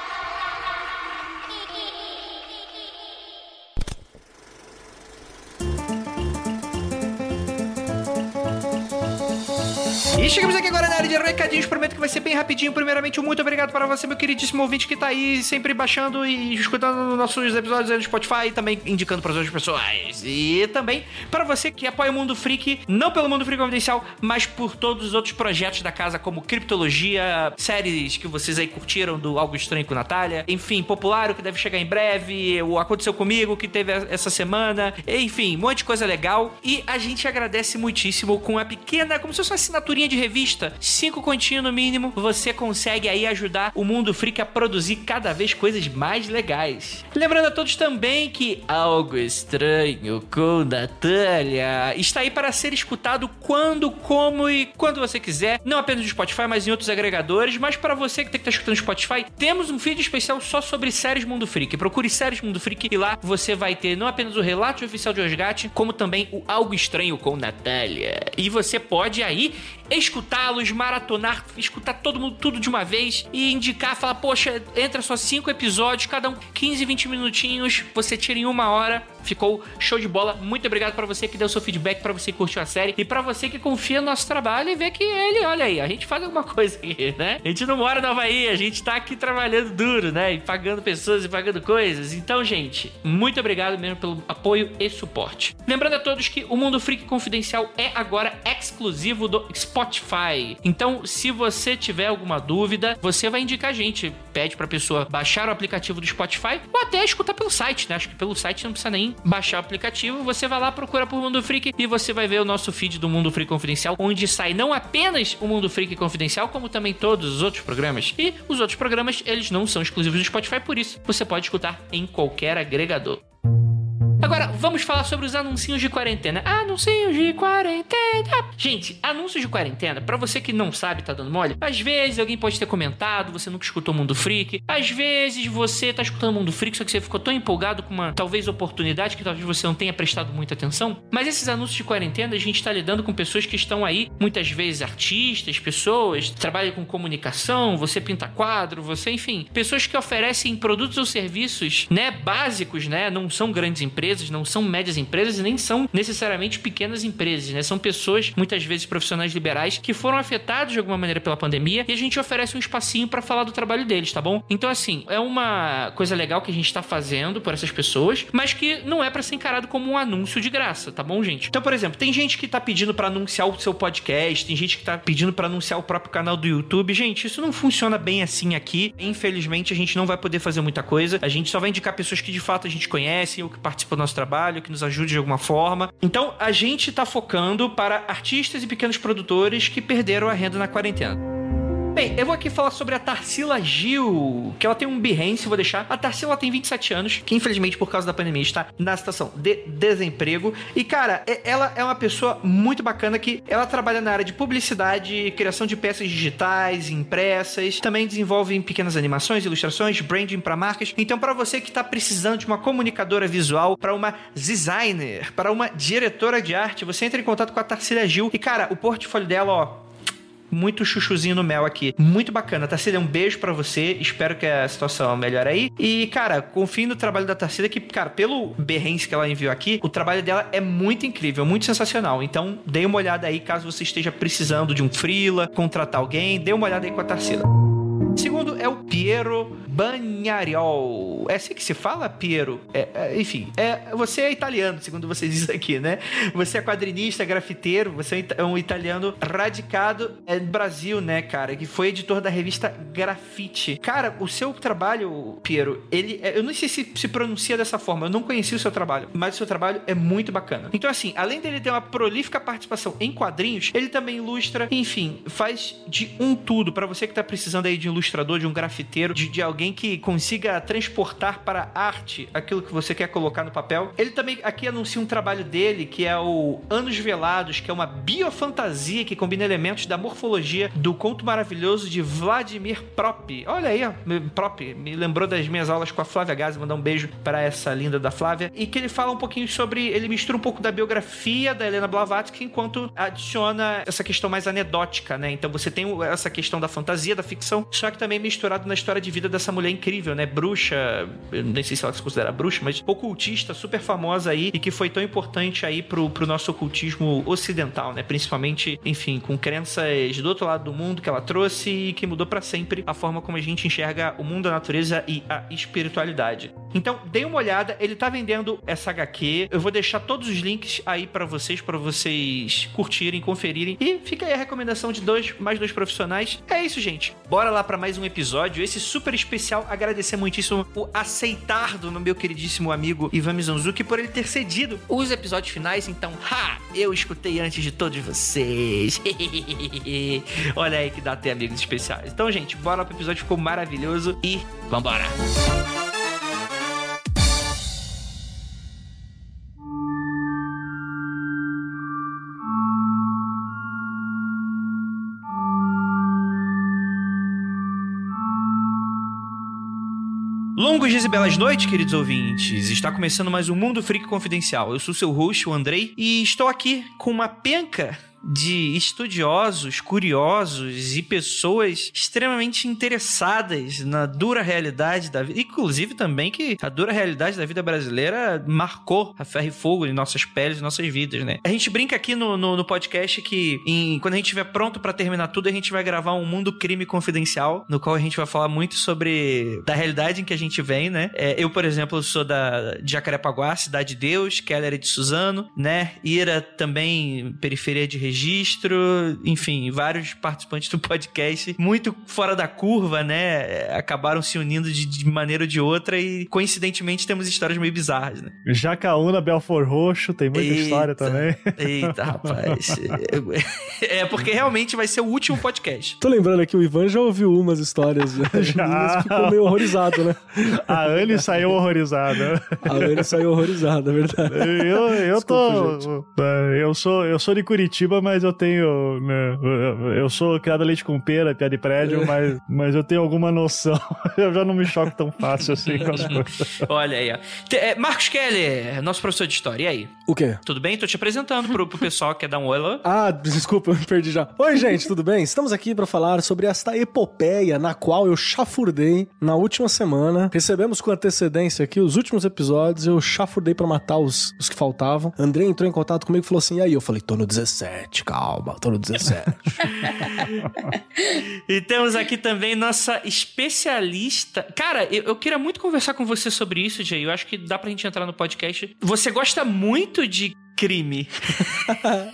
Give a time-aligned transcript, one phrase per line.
[10.21, 11.65] E chegamos aqui agora na área de recadinhos.
[11.65, 12.71] Prometo que vai ser bem rapidinho.
[12.71, 17.15] Primeiramente, muito obrigado para você, meu queridíssimo ouvinte que tá aí sempre baixando e escutando
[17.15, 19.81] nossos episódios aí no Spotify e também indicando para as outras pessoas.
[20.23, 24.45] E também para você que apoia o Mundo Freak, não pelo Mundo Freak Confidencial, mas
[24.45, 29.39] por todos os outros projetos da casa, como Criptologia, séries que vocês aí curtiram do
[29.39, 33.67] Algo Estranho com Natália, enfim, Popular, que deve chegar em breve, o Aconteceu Comigo, que
[33.67, 36.55] teve essa semana, enfim, um monte de coisa legal.
[36.63, 40.73] E a gente agradece muitíssimo com a pequena, como se fosse uma assinaturinha de revista,
[40.79, 45.53] cinco continhos no mínimo, você consegue aí ajudar o Mundo Freak a produzir cada vez
[45.53, 47.05] coisas mais legais.
[47.15, 53.89] Lembrando a todos também que Algo Estranho com Natália está aí para ser escutado quando,
[53.89, 57.95] como e quando você quiser, não apenas no Spotify, mas em outros agregadores, mas para
[57.95, 61.23] você que tem que estar escutando no Spotify, temos um feed especial só sobre séries
[61.23, 61.77] Mundo Freak.
[61.77, 65.21] Procure séries Mundo Freak e lá você vai ter não apenas o relato oficial de
[65.21, 68.19] Osgate, como também o Algo Estranho com Natália.
[68.37, 69.53] E você pode aí
[69.91, 75.15] escutá-los, maratonar, escutar todo mundo tudo de uma vez e indicar, falar, poxa, entra só
[75.15, 79.03] cinco episódios, cada um 15, 20 minutinhos, você tira em uma hora.
[79.23, 80.33] Ficou show de bola.
[80.33, 83.05] Muito obrigado para você que deu seu feedback, para você que curtiu a série e
[83.05, 86.07] para você que confia no nosso trabalho e vê que ele, olha aí, a gente
[86.07, 87.39] faz alguma coisa aqui, né?
[87.45, 90.33] A gente não mora na Havaí, a gente tá aqui trabalhando duro, né?
[90.33, 92.13] E pagando pessoas e pagando coisas.
[92.13, 95.55] Então, gente, muito obrigado mesmo pelo apoio e suporte.
[95.67, 99.80] Lembrando a todos que o Mundo Freak Confidencial é agora exclusivo do Spotify.
[100.63, 104.13] Então, se você tiver alguma dúvida, você vai indicar a gente.
[104.33, 107.95] Pede pra pessoa baixar o aplicativo do Spotify ou até escutar pelo site, né?
[107.95, 110.23] Acho que pelo site não precisa nem baixar o aplicativo.
[110.23, 113.09] Você vai lá, procura por Mundo Freak e você vai ver o nosso feed do
[113.09, 117.41] Mundo Freak Confidencial, onde sai não apenas o Mundo Freak Confidencial, como também todos os
[117.41, 118.13] outros programas.
[118.17, 121.79] E os outros programas, eles não são exclusivos do Spotify, por isso você pode escutar
[121.91, 123.19] em qualquer agregador.
[124.21, 126.43] Agora, vamos falar sobre os anúncios de quarentena.
[126.45, 128.45] Anúncios de quarentena.
[128.55, 132.37] Gente, anúncios de quarentena, para você que não sabe, tá dando mole, às vezes alguém
[132.37, 134.61] pode ter comentado, você nunca escutou Mundo Freak.
[134.67, 138.13] Às vezes você tá escutando Mundo Freak, só que você ficou tão empolgado com uma
[138.13, 141.01] talvez oportunidade que talvez você não tenha prestado muita atenção.
[141.11, 144.51] Mas esses anúncios de quarentena, a gente tá lidando com pessoas que estão aí, muitas
[144.51, 150.55] vezes artistas, pessoas que trabalham com comunicação, você pinta quadro, você, enfim, pessoas que oferecem
[150.55, 155.39] produtos ou serviços, né, básicos, né, não são grandes empresas empresas, não são médias empresas
[155.39, 157.63] e nem são necessariamente pequenas empresas, né?
[157.63, 161.93] São pessoas, muitas vezes profissionais liberais, que foram afetados de alguma maneira pela pandemia e
[161.93, 164.43] a gente oferece um espacinho para falar do trabalho deles, tá bom?
[164.49, 168.53] Então, assim, é uma coisa legal que a gente tá fazendo por essas pessoas, mas
[168.53, 171.47] que não é para ser encarado como um anúncio de graça, tá bom, gente?
[171.47, 174.77] Então, por exemplo, tem gente que tá pedindo para anunciar o seu podcast, tem gente
[174.77, 176.93] que tá pedindo para anunciar o próprio canal do YouTube.
[176.93, 178.93] Gente, isso não funciona bem assim aqui.
[178.99, 181.19] Infelizmente, a gente não vai poder fazer muita coisa.
[181.21, 184.00] A gente só vai indicar pessoas que de fato a gente conhece ou que participam
[184.01, 185.93] nosso trabalho, que nos ajude de alguma forma.
[186.01, 190.67] Então, a gente tá focando para artistas e pequenos produtores que perderam a renda na
[190.67, 191.31] quarentena.
[191.93, 195.57] Bem, eu vou aqui falar sobre a Tarsila Gil, que ela tem um Behance, vou
[195.57, 195.85] deixar.
[195.89, 199.65] A Tarsila tem 27 anos, que infelizmente por causa da pandemia está na situação de
[199.67, 200.53] desemprego.
[200.73, 205.33] E cara, ela é uma pessoa muito bacana que ela trabalha na área de publicidade,
[205.35, 210.93] criação de peças digitais, impressas, também desenvolve pequenas animações, ilustrações, branding para marcas.
[210.97, 215.67] Então, para você que está precisando de uma comunicadora visual, para uma designer, para uma
[215.67, 218.29] diretora de arte, você entra em contato com a Tarsila Gil.
[218.31, 219.90] E cara, o portfólio dela, ó,
[220.51, 221.93] muito chuchuzinho no mel aqui.
[221.97, 222.67] Muito bacana.
[222.67, 223.97] Tarsila, um beijo para você.
[223.99, 225.71] Espero que a situação melhore aí.
[225.79, 229.79] E, cara, confie no trabalho da Tarsila, que, cara, pelo berrense que ela enviou aqui,
[229.81, 232.21] o trabalho dela é muito incrível, muito sensacional.
[232.21, 236.53] Então, dê uma olhada aí caso você esteja precisando de um freela, contratar alguém, dê
[236.53, 237.70] uma olhada aí com a Tarsila.
[238.15, 241.25] Segundo é o Piero Bagnariol.
[241.29, 242.59] É assim que se fala, Piero?
[242.73, 245.99] É, é, enfim, é, você é italiano, segundo vocês dizem aqui, né?
[246.33, 251.55] Você é quadrinista, grafiteiro, você é um italiano radicado é, no Brasil, né, cara?
[251.55, 253.77] Que foi editor da revista Grafite.
[253.77, 256.19] Cara, o seu trabalho, Piero, ele.
[256.21, 259.09] É, eu não sei se se pronuncia dessa forma, eu não conheci o seu trabalho,
[259.13, 260.69] mas o seu trabalho é muito bacana.
[260.73, 265.75] Então, assim, além dele ter uma prolífica participação em quadrinhos, ele também ilustra, enfim, faz
[265.87, 269.27] de um tudo para você que tá precisando aí de ilustrador, de um grafiteiro, de,
[269.27, 273.93] de alguém que consiga transportar para arte aquilo que você quer colocar no papel.
[273.97, 277.85] Ele também aqui anuncia um trabalho dele que é o Anos Velados, que é uma
[277.85, 283.29] biofantasia que combina elementos da morfologia do conto maravilhoso de Vladimir Prop.
[283.47, 283.81] Olha aí,
[284.33, 287.73] Prop, me lembrou das minhas aulas com a Flávia Gazi, mandar um beijo para essa
[287.73, 288.51] linda da Flávia.
[288.55, 289.87] E que ele fala um pouquinho sobre.
[289.87, 295.17] Ele mistura um pouco da biografia da Helena Blavatsky enquanto adiciona essa questão mais anedótica,
[295.17, 295.31] né?
[295.31, 299.11] Então você tem essa questão da fantasia, da ficção, só também misturado na história de
[299.11, 300.25] vida dessa mulher incrível, né?
[300.25, 304.71] Bruxa, nem sei se ela se considera bruxa, mas ocultista, super famosa aí e que
[304.71, 308.03] foi tão importante aí pro, pro nosso ocultismo ocidental, né?
[308.03, 312.25] Principalmente, enfim, com crenças do outro lado do mundo que ela trouxe e que mudou
[312.25, 316.53] para sempre a forma como a gente enxerga o mundo, a natureza e a espiritualidade.
[316.73, 319.49] Então, dê uma olhada, ele tá vendendo essa HQ.
[319.51, 323.77] Eu vou deixar todos os links aí para vocês, para vocês curtirem, conferirem.
[323.79, 326.41] E fica aí a recomendação de dois, mais dois profissionais.
[326.49, 327.15] É isso, gente.
[327.29, 329.65] Bora lá para mais um episódio, esse super especial.
[329.67, 335.09] Agradecer muitíssimo o aceitar do meu queridíssimo amigo Ivan Mizanzuki por ele ter cedido os
[335.09, 335.87] episódios finais.
[335.87, 336.59] Então, ha!
[336.75, 339.01] Eu escutei antes de todos vocês.
[340.55, 342.13] Olha aí que dá até amigos especiais.
[342.13, 344.39] Então, gente, bora pro episódio, ficou maravilhoso e
[344.69, 345.05] vambora!
[360.57, 362.69] Longos dias e belas noites, queridos ouvintes.
[362.69, 364.73] Está começando mais um Mundo Freak Confidencial.
[364.73, 370.95] Eu sou seu host, o Andrei, e estou aqui com uma penca de estudiosos, curiosos
[370.95, 375.39] e pessoas extremamente interessadas na dura realidade da vida.
[375.39, 379.93] Inclusive também que a dura realidade da vida brasileira marcou a ferro e fogo em
[379.93, 381.39] nossas peles, em nossas vidas, né?
[381.43, 384.79] A gente brinca aqui no, no, no podcast que em, quando a gente estiver pronto
[384.79, 388.17] para terminar tudo, a gente vai gravar um Mundo Crime Confidencial, no qual a gente
[388.17, 391.11] vai falar muito sobre da realidade em que a gente vem, né?
[391.13, 395.49] É, eu, por exemplo, sou da de Jacarepaguá, Cidade de Deus, Keller é de Suzano,
[395.55, 395.93] né?
[396.03, 398.75] Ira também, periferia de registro,
[399.23, 403.73] enfim, vários participantes do podcast muito fora da curva, né?
[403.73, 408.21] Acabaram se unindo de, de maneira ou de outra e coincidentemente temos histórias meio bizarras,
[408.21, 408.31] né?
[408.47, 411.35] Jacaúna, Belfor Roxo, tem muita Eita, história também.
[411.57, 412.75] Eita, rapaz.
[413.81, 415.97] é porque realmente vai ser o último podcast.
[415.99, 419.01] Tô lembrando aqui, o Ivan já ouviu umas histórias já.
[419.03, 420.15] Ficou meio horrorizado, né?
[420.67, 422.41] A Anne saiu horrorizada.
[422.61, 424.35] A Anne saiu horrorizada, é verdade.
[424.35, 426.21] Eu, eu Desculpa, tô.
[426.21, 428.99] é, Eu sou, eu sou de Curitiba, mas eu tenho.
[429.01, 429.37] né,
[429.97, 433.31] eu sou criado a leite com pera, piada de prédio, mas, mas eu tenho alguma
[433.31, 433.79] noção.
[434.17, 436.61] Eu já não me choco tão fácil assim com as coisas.
[436.67, 437.17] Olha aí, ó.
[437.47, 439.63] Te- é, Marcos Keller, nosso professor de história.
[439.63, 439.89] E aí?
[440.07, 440.37] O quê?
[440.45, 440.77] Tudo bem?
[440.77, 442.79] Tô te apresentando pro, pro pessoal que quer dar um oi lá.
[442.83, 444.27] Ah, desculpa, eu me perdi já.
[444.37, 445.23] Oi, gente, tudo bem?
[445.23, 450.29] Estamos aqui para falar sobre esta epopeia na qual eu chafurdei na última semana.
[450.33, 455.13] Recebemos com antecedência aqui os últimos episódios, eu chafurdei para matar os, os que faltavam.
[455.17, 456.73] André entrou em contato comigo e falou assim: e aí?
[456.73, 459.23] Eu falei: tô no 17, calma, tô no 17.
[461.47, 464.43] E temos aqui também nossa especialista.
[464.55, 467.03] Cara, eu, eu queria muito conversar com você sobre isso, Jay.
[467.03, 468.75] Eu acho que dá pra gente entrar no podcast.
[468.79, 471.07] Você gosta muito de crime?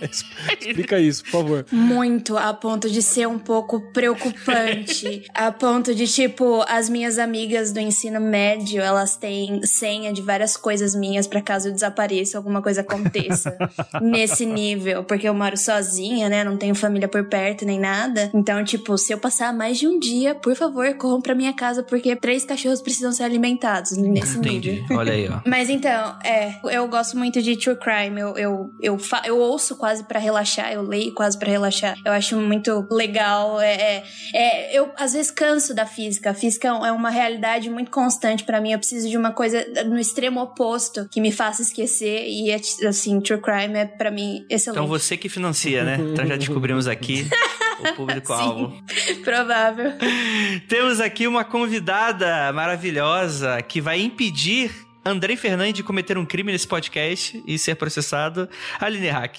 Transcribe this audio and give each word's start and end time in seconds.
Explica 0.00 0.98
isso, 0.98 1.22
por 1.24 1.30
favor. 1.30 1.66
Muito, 1.70 2.38
a 2.38 2.54
ponto 2.54 2.88
de 2.88 3.02
ser 3.02 3.28
um 3.28 3.38
pouco 3.38 3.92
preocupante. 3.92 5.26
a 5.34 5.52
ponto 5.52 5.94
de, 5.94 6.06
tipo, 6.06 6.64
as 6.66 6.88
minhas 6.88 7.18
amigas 7.18 7.72
do 7.72 7.78
ensino 7.78 8.18
médio, 8.18 8.80
elas 8.80 9.16
têm 9.16 9.60
senha 9.64 10.14
de 10.14 10.22
várias 10.22 10.56
coisas 10.56 10.94
minhas 10.94 11.26
para 11.26 11.42
caso 11.42 11.68
eu 11.68 11.72
desapareça, 11.74 12.38
alguma 12.38 12.62
coisa 12.62 12.80
aconteça. 12.80 13.54
nesse 14.00 14.46
nível. 14.46 15.04
Porque 15.04 15.28
eu 15.28 15.34
moro 15.34 15.56
sozinha, 15.58 16.30
né? 16.30 16.42
Não 16.42 16.56
tenho 16.56 16.74
família 16.74 17.06
por 17.06 17.24
perto 17.24 17.66
nem 17.66 17.78
nada. 17.78 18.30
Então, 18.32 18.64
tipo, 18.64 18.96
se 18.96 19.12
eu 19.12 19.18
passar 19.18 19.52
mais 19.52 19.78
de 19.78 19.86
um 19.86 19.98
dia, 19.98 20.34
por 20.34 20.54
favor, 20.54 20.90
corram 20.94 21.20
pra 21.20 21.34
minha 21.34 21.52
casa, 21.52 21.82
porque 21.82 22.16
três 22.16 22.46
cachorros 22.46 22.80
precisam 22.80 23.12
ser 23.12 23.24
alimentados 23.24 23.92
nesse 23.92 24.38
Entendi. 24.38 24.80
nível. 24.80 24.96
Olha 24.96 25.12
aí, 25.12 25.28
ó. 25.28 25.40
Mas 25.46 25.68
então, 25.68 26.16
é, 26.24 26.54
eu 26.70 26.88
gosto 26.88 27.18
muito 27.18 27.42
de 27.42 27.58
true 27.58 27.76
crime. 27.76 28.20
Eu, 28.20 28.37
eu, 28.38 28.70
eu, 28.80 28.96
eu 29.24 29.38
ouço 29.38 29.76
quase 29.76 30.04
pra 30.04 30.18
relaxar, 30.18 30.72
eu 30.72 30.82
leio 30.82 31.12
quase 31.14 31.38
pra 31.38 31.50
relaxar. 31.50 31.96
Eu 32.04 32.12
acho 32.12 32.36
muito 32.36 32.86
legal. 32.90 33.60
É, 33.60 33.74
é, 33.74 34.04
é, 34.34 34.78
eu 34.78 34.90
às 34.96 35.12
vezes 35.12 35.30
canso 35.30 35.74
da 35.74 35.86
física. 35.86 36.30
A 36.30 36.34
física 36.34 36.68
é 36.68 36.92
uma 36.92 37.10
realidade 37.10 37.68
muito 37.70 37.90
constante 37.90 38.44
pra 38.44 38.60
mim. 38.60 38.72
Eu 38.72 38.78
preciso 38.78 39.08
de 39.08 39.16
uma 39.16 39.32
coisa 39.32 39.64
no 39.86 39.98
extremo 39.98 40.40
oposto 40.40 41.08
que 41.10 41.20
me 41.20 41.32
faça 41.32 41.62
esquecer. 41.62 42.26
E 42.26 42.50
é, 42.50 42.60
assim, 42.88 43.20
true 43.20 43.40
crime 43.40 43.78
é 43.78 43.84
pra 43.84 44.10
mim 44.10 44.46
excelente. 44.48 44.78
Então 44.78 44.86
você 44.86 45.16
que 45.16 45.28
financia, 45.28 45.84
né? 45.84 45.98
Então 46.00 46.26
já 46.26 46.36
descobrimos 46.36 46.86
aqui 46.86 47.28
o 47.80 47.94
público-alvo. 47.94 48.72
Provável. 49.24 49.92
Temos 50.68 51.00
aqui 51.00 51.26
uma 51.26 51.44
convidada 51.44 52.52
maravilhosa 52.52 53.60
que 53.62 53.80
vai 53.80 54.00
impedir 54.00 54.87
Andrei 55.08 55.36
Fernandes 55.36 55.74
de 55.74 55.82
cometer 55.82 56.18
um 56.18 56.26
crime 56.26 56.52
nesse 56.52 56.68
podcast 56.68 57.42
e 57.46 57.58
ser 57.58 57.76
processado. 57.76 58.46
Aline 58.78 59.08
Hack. 59.08 59.38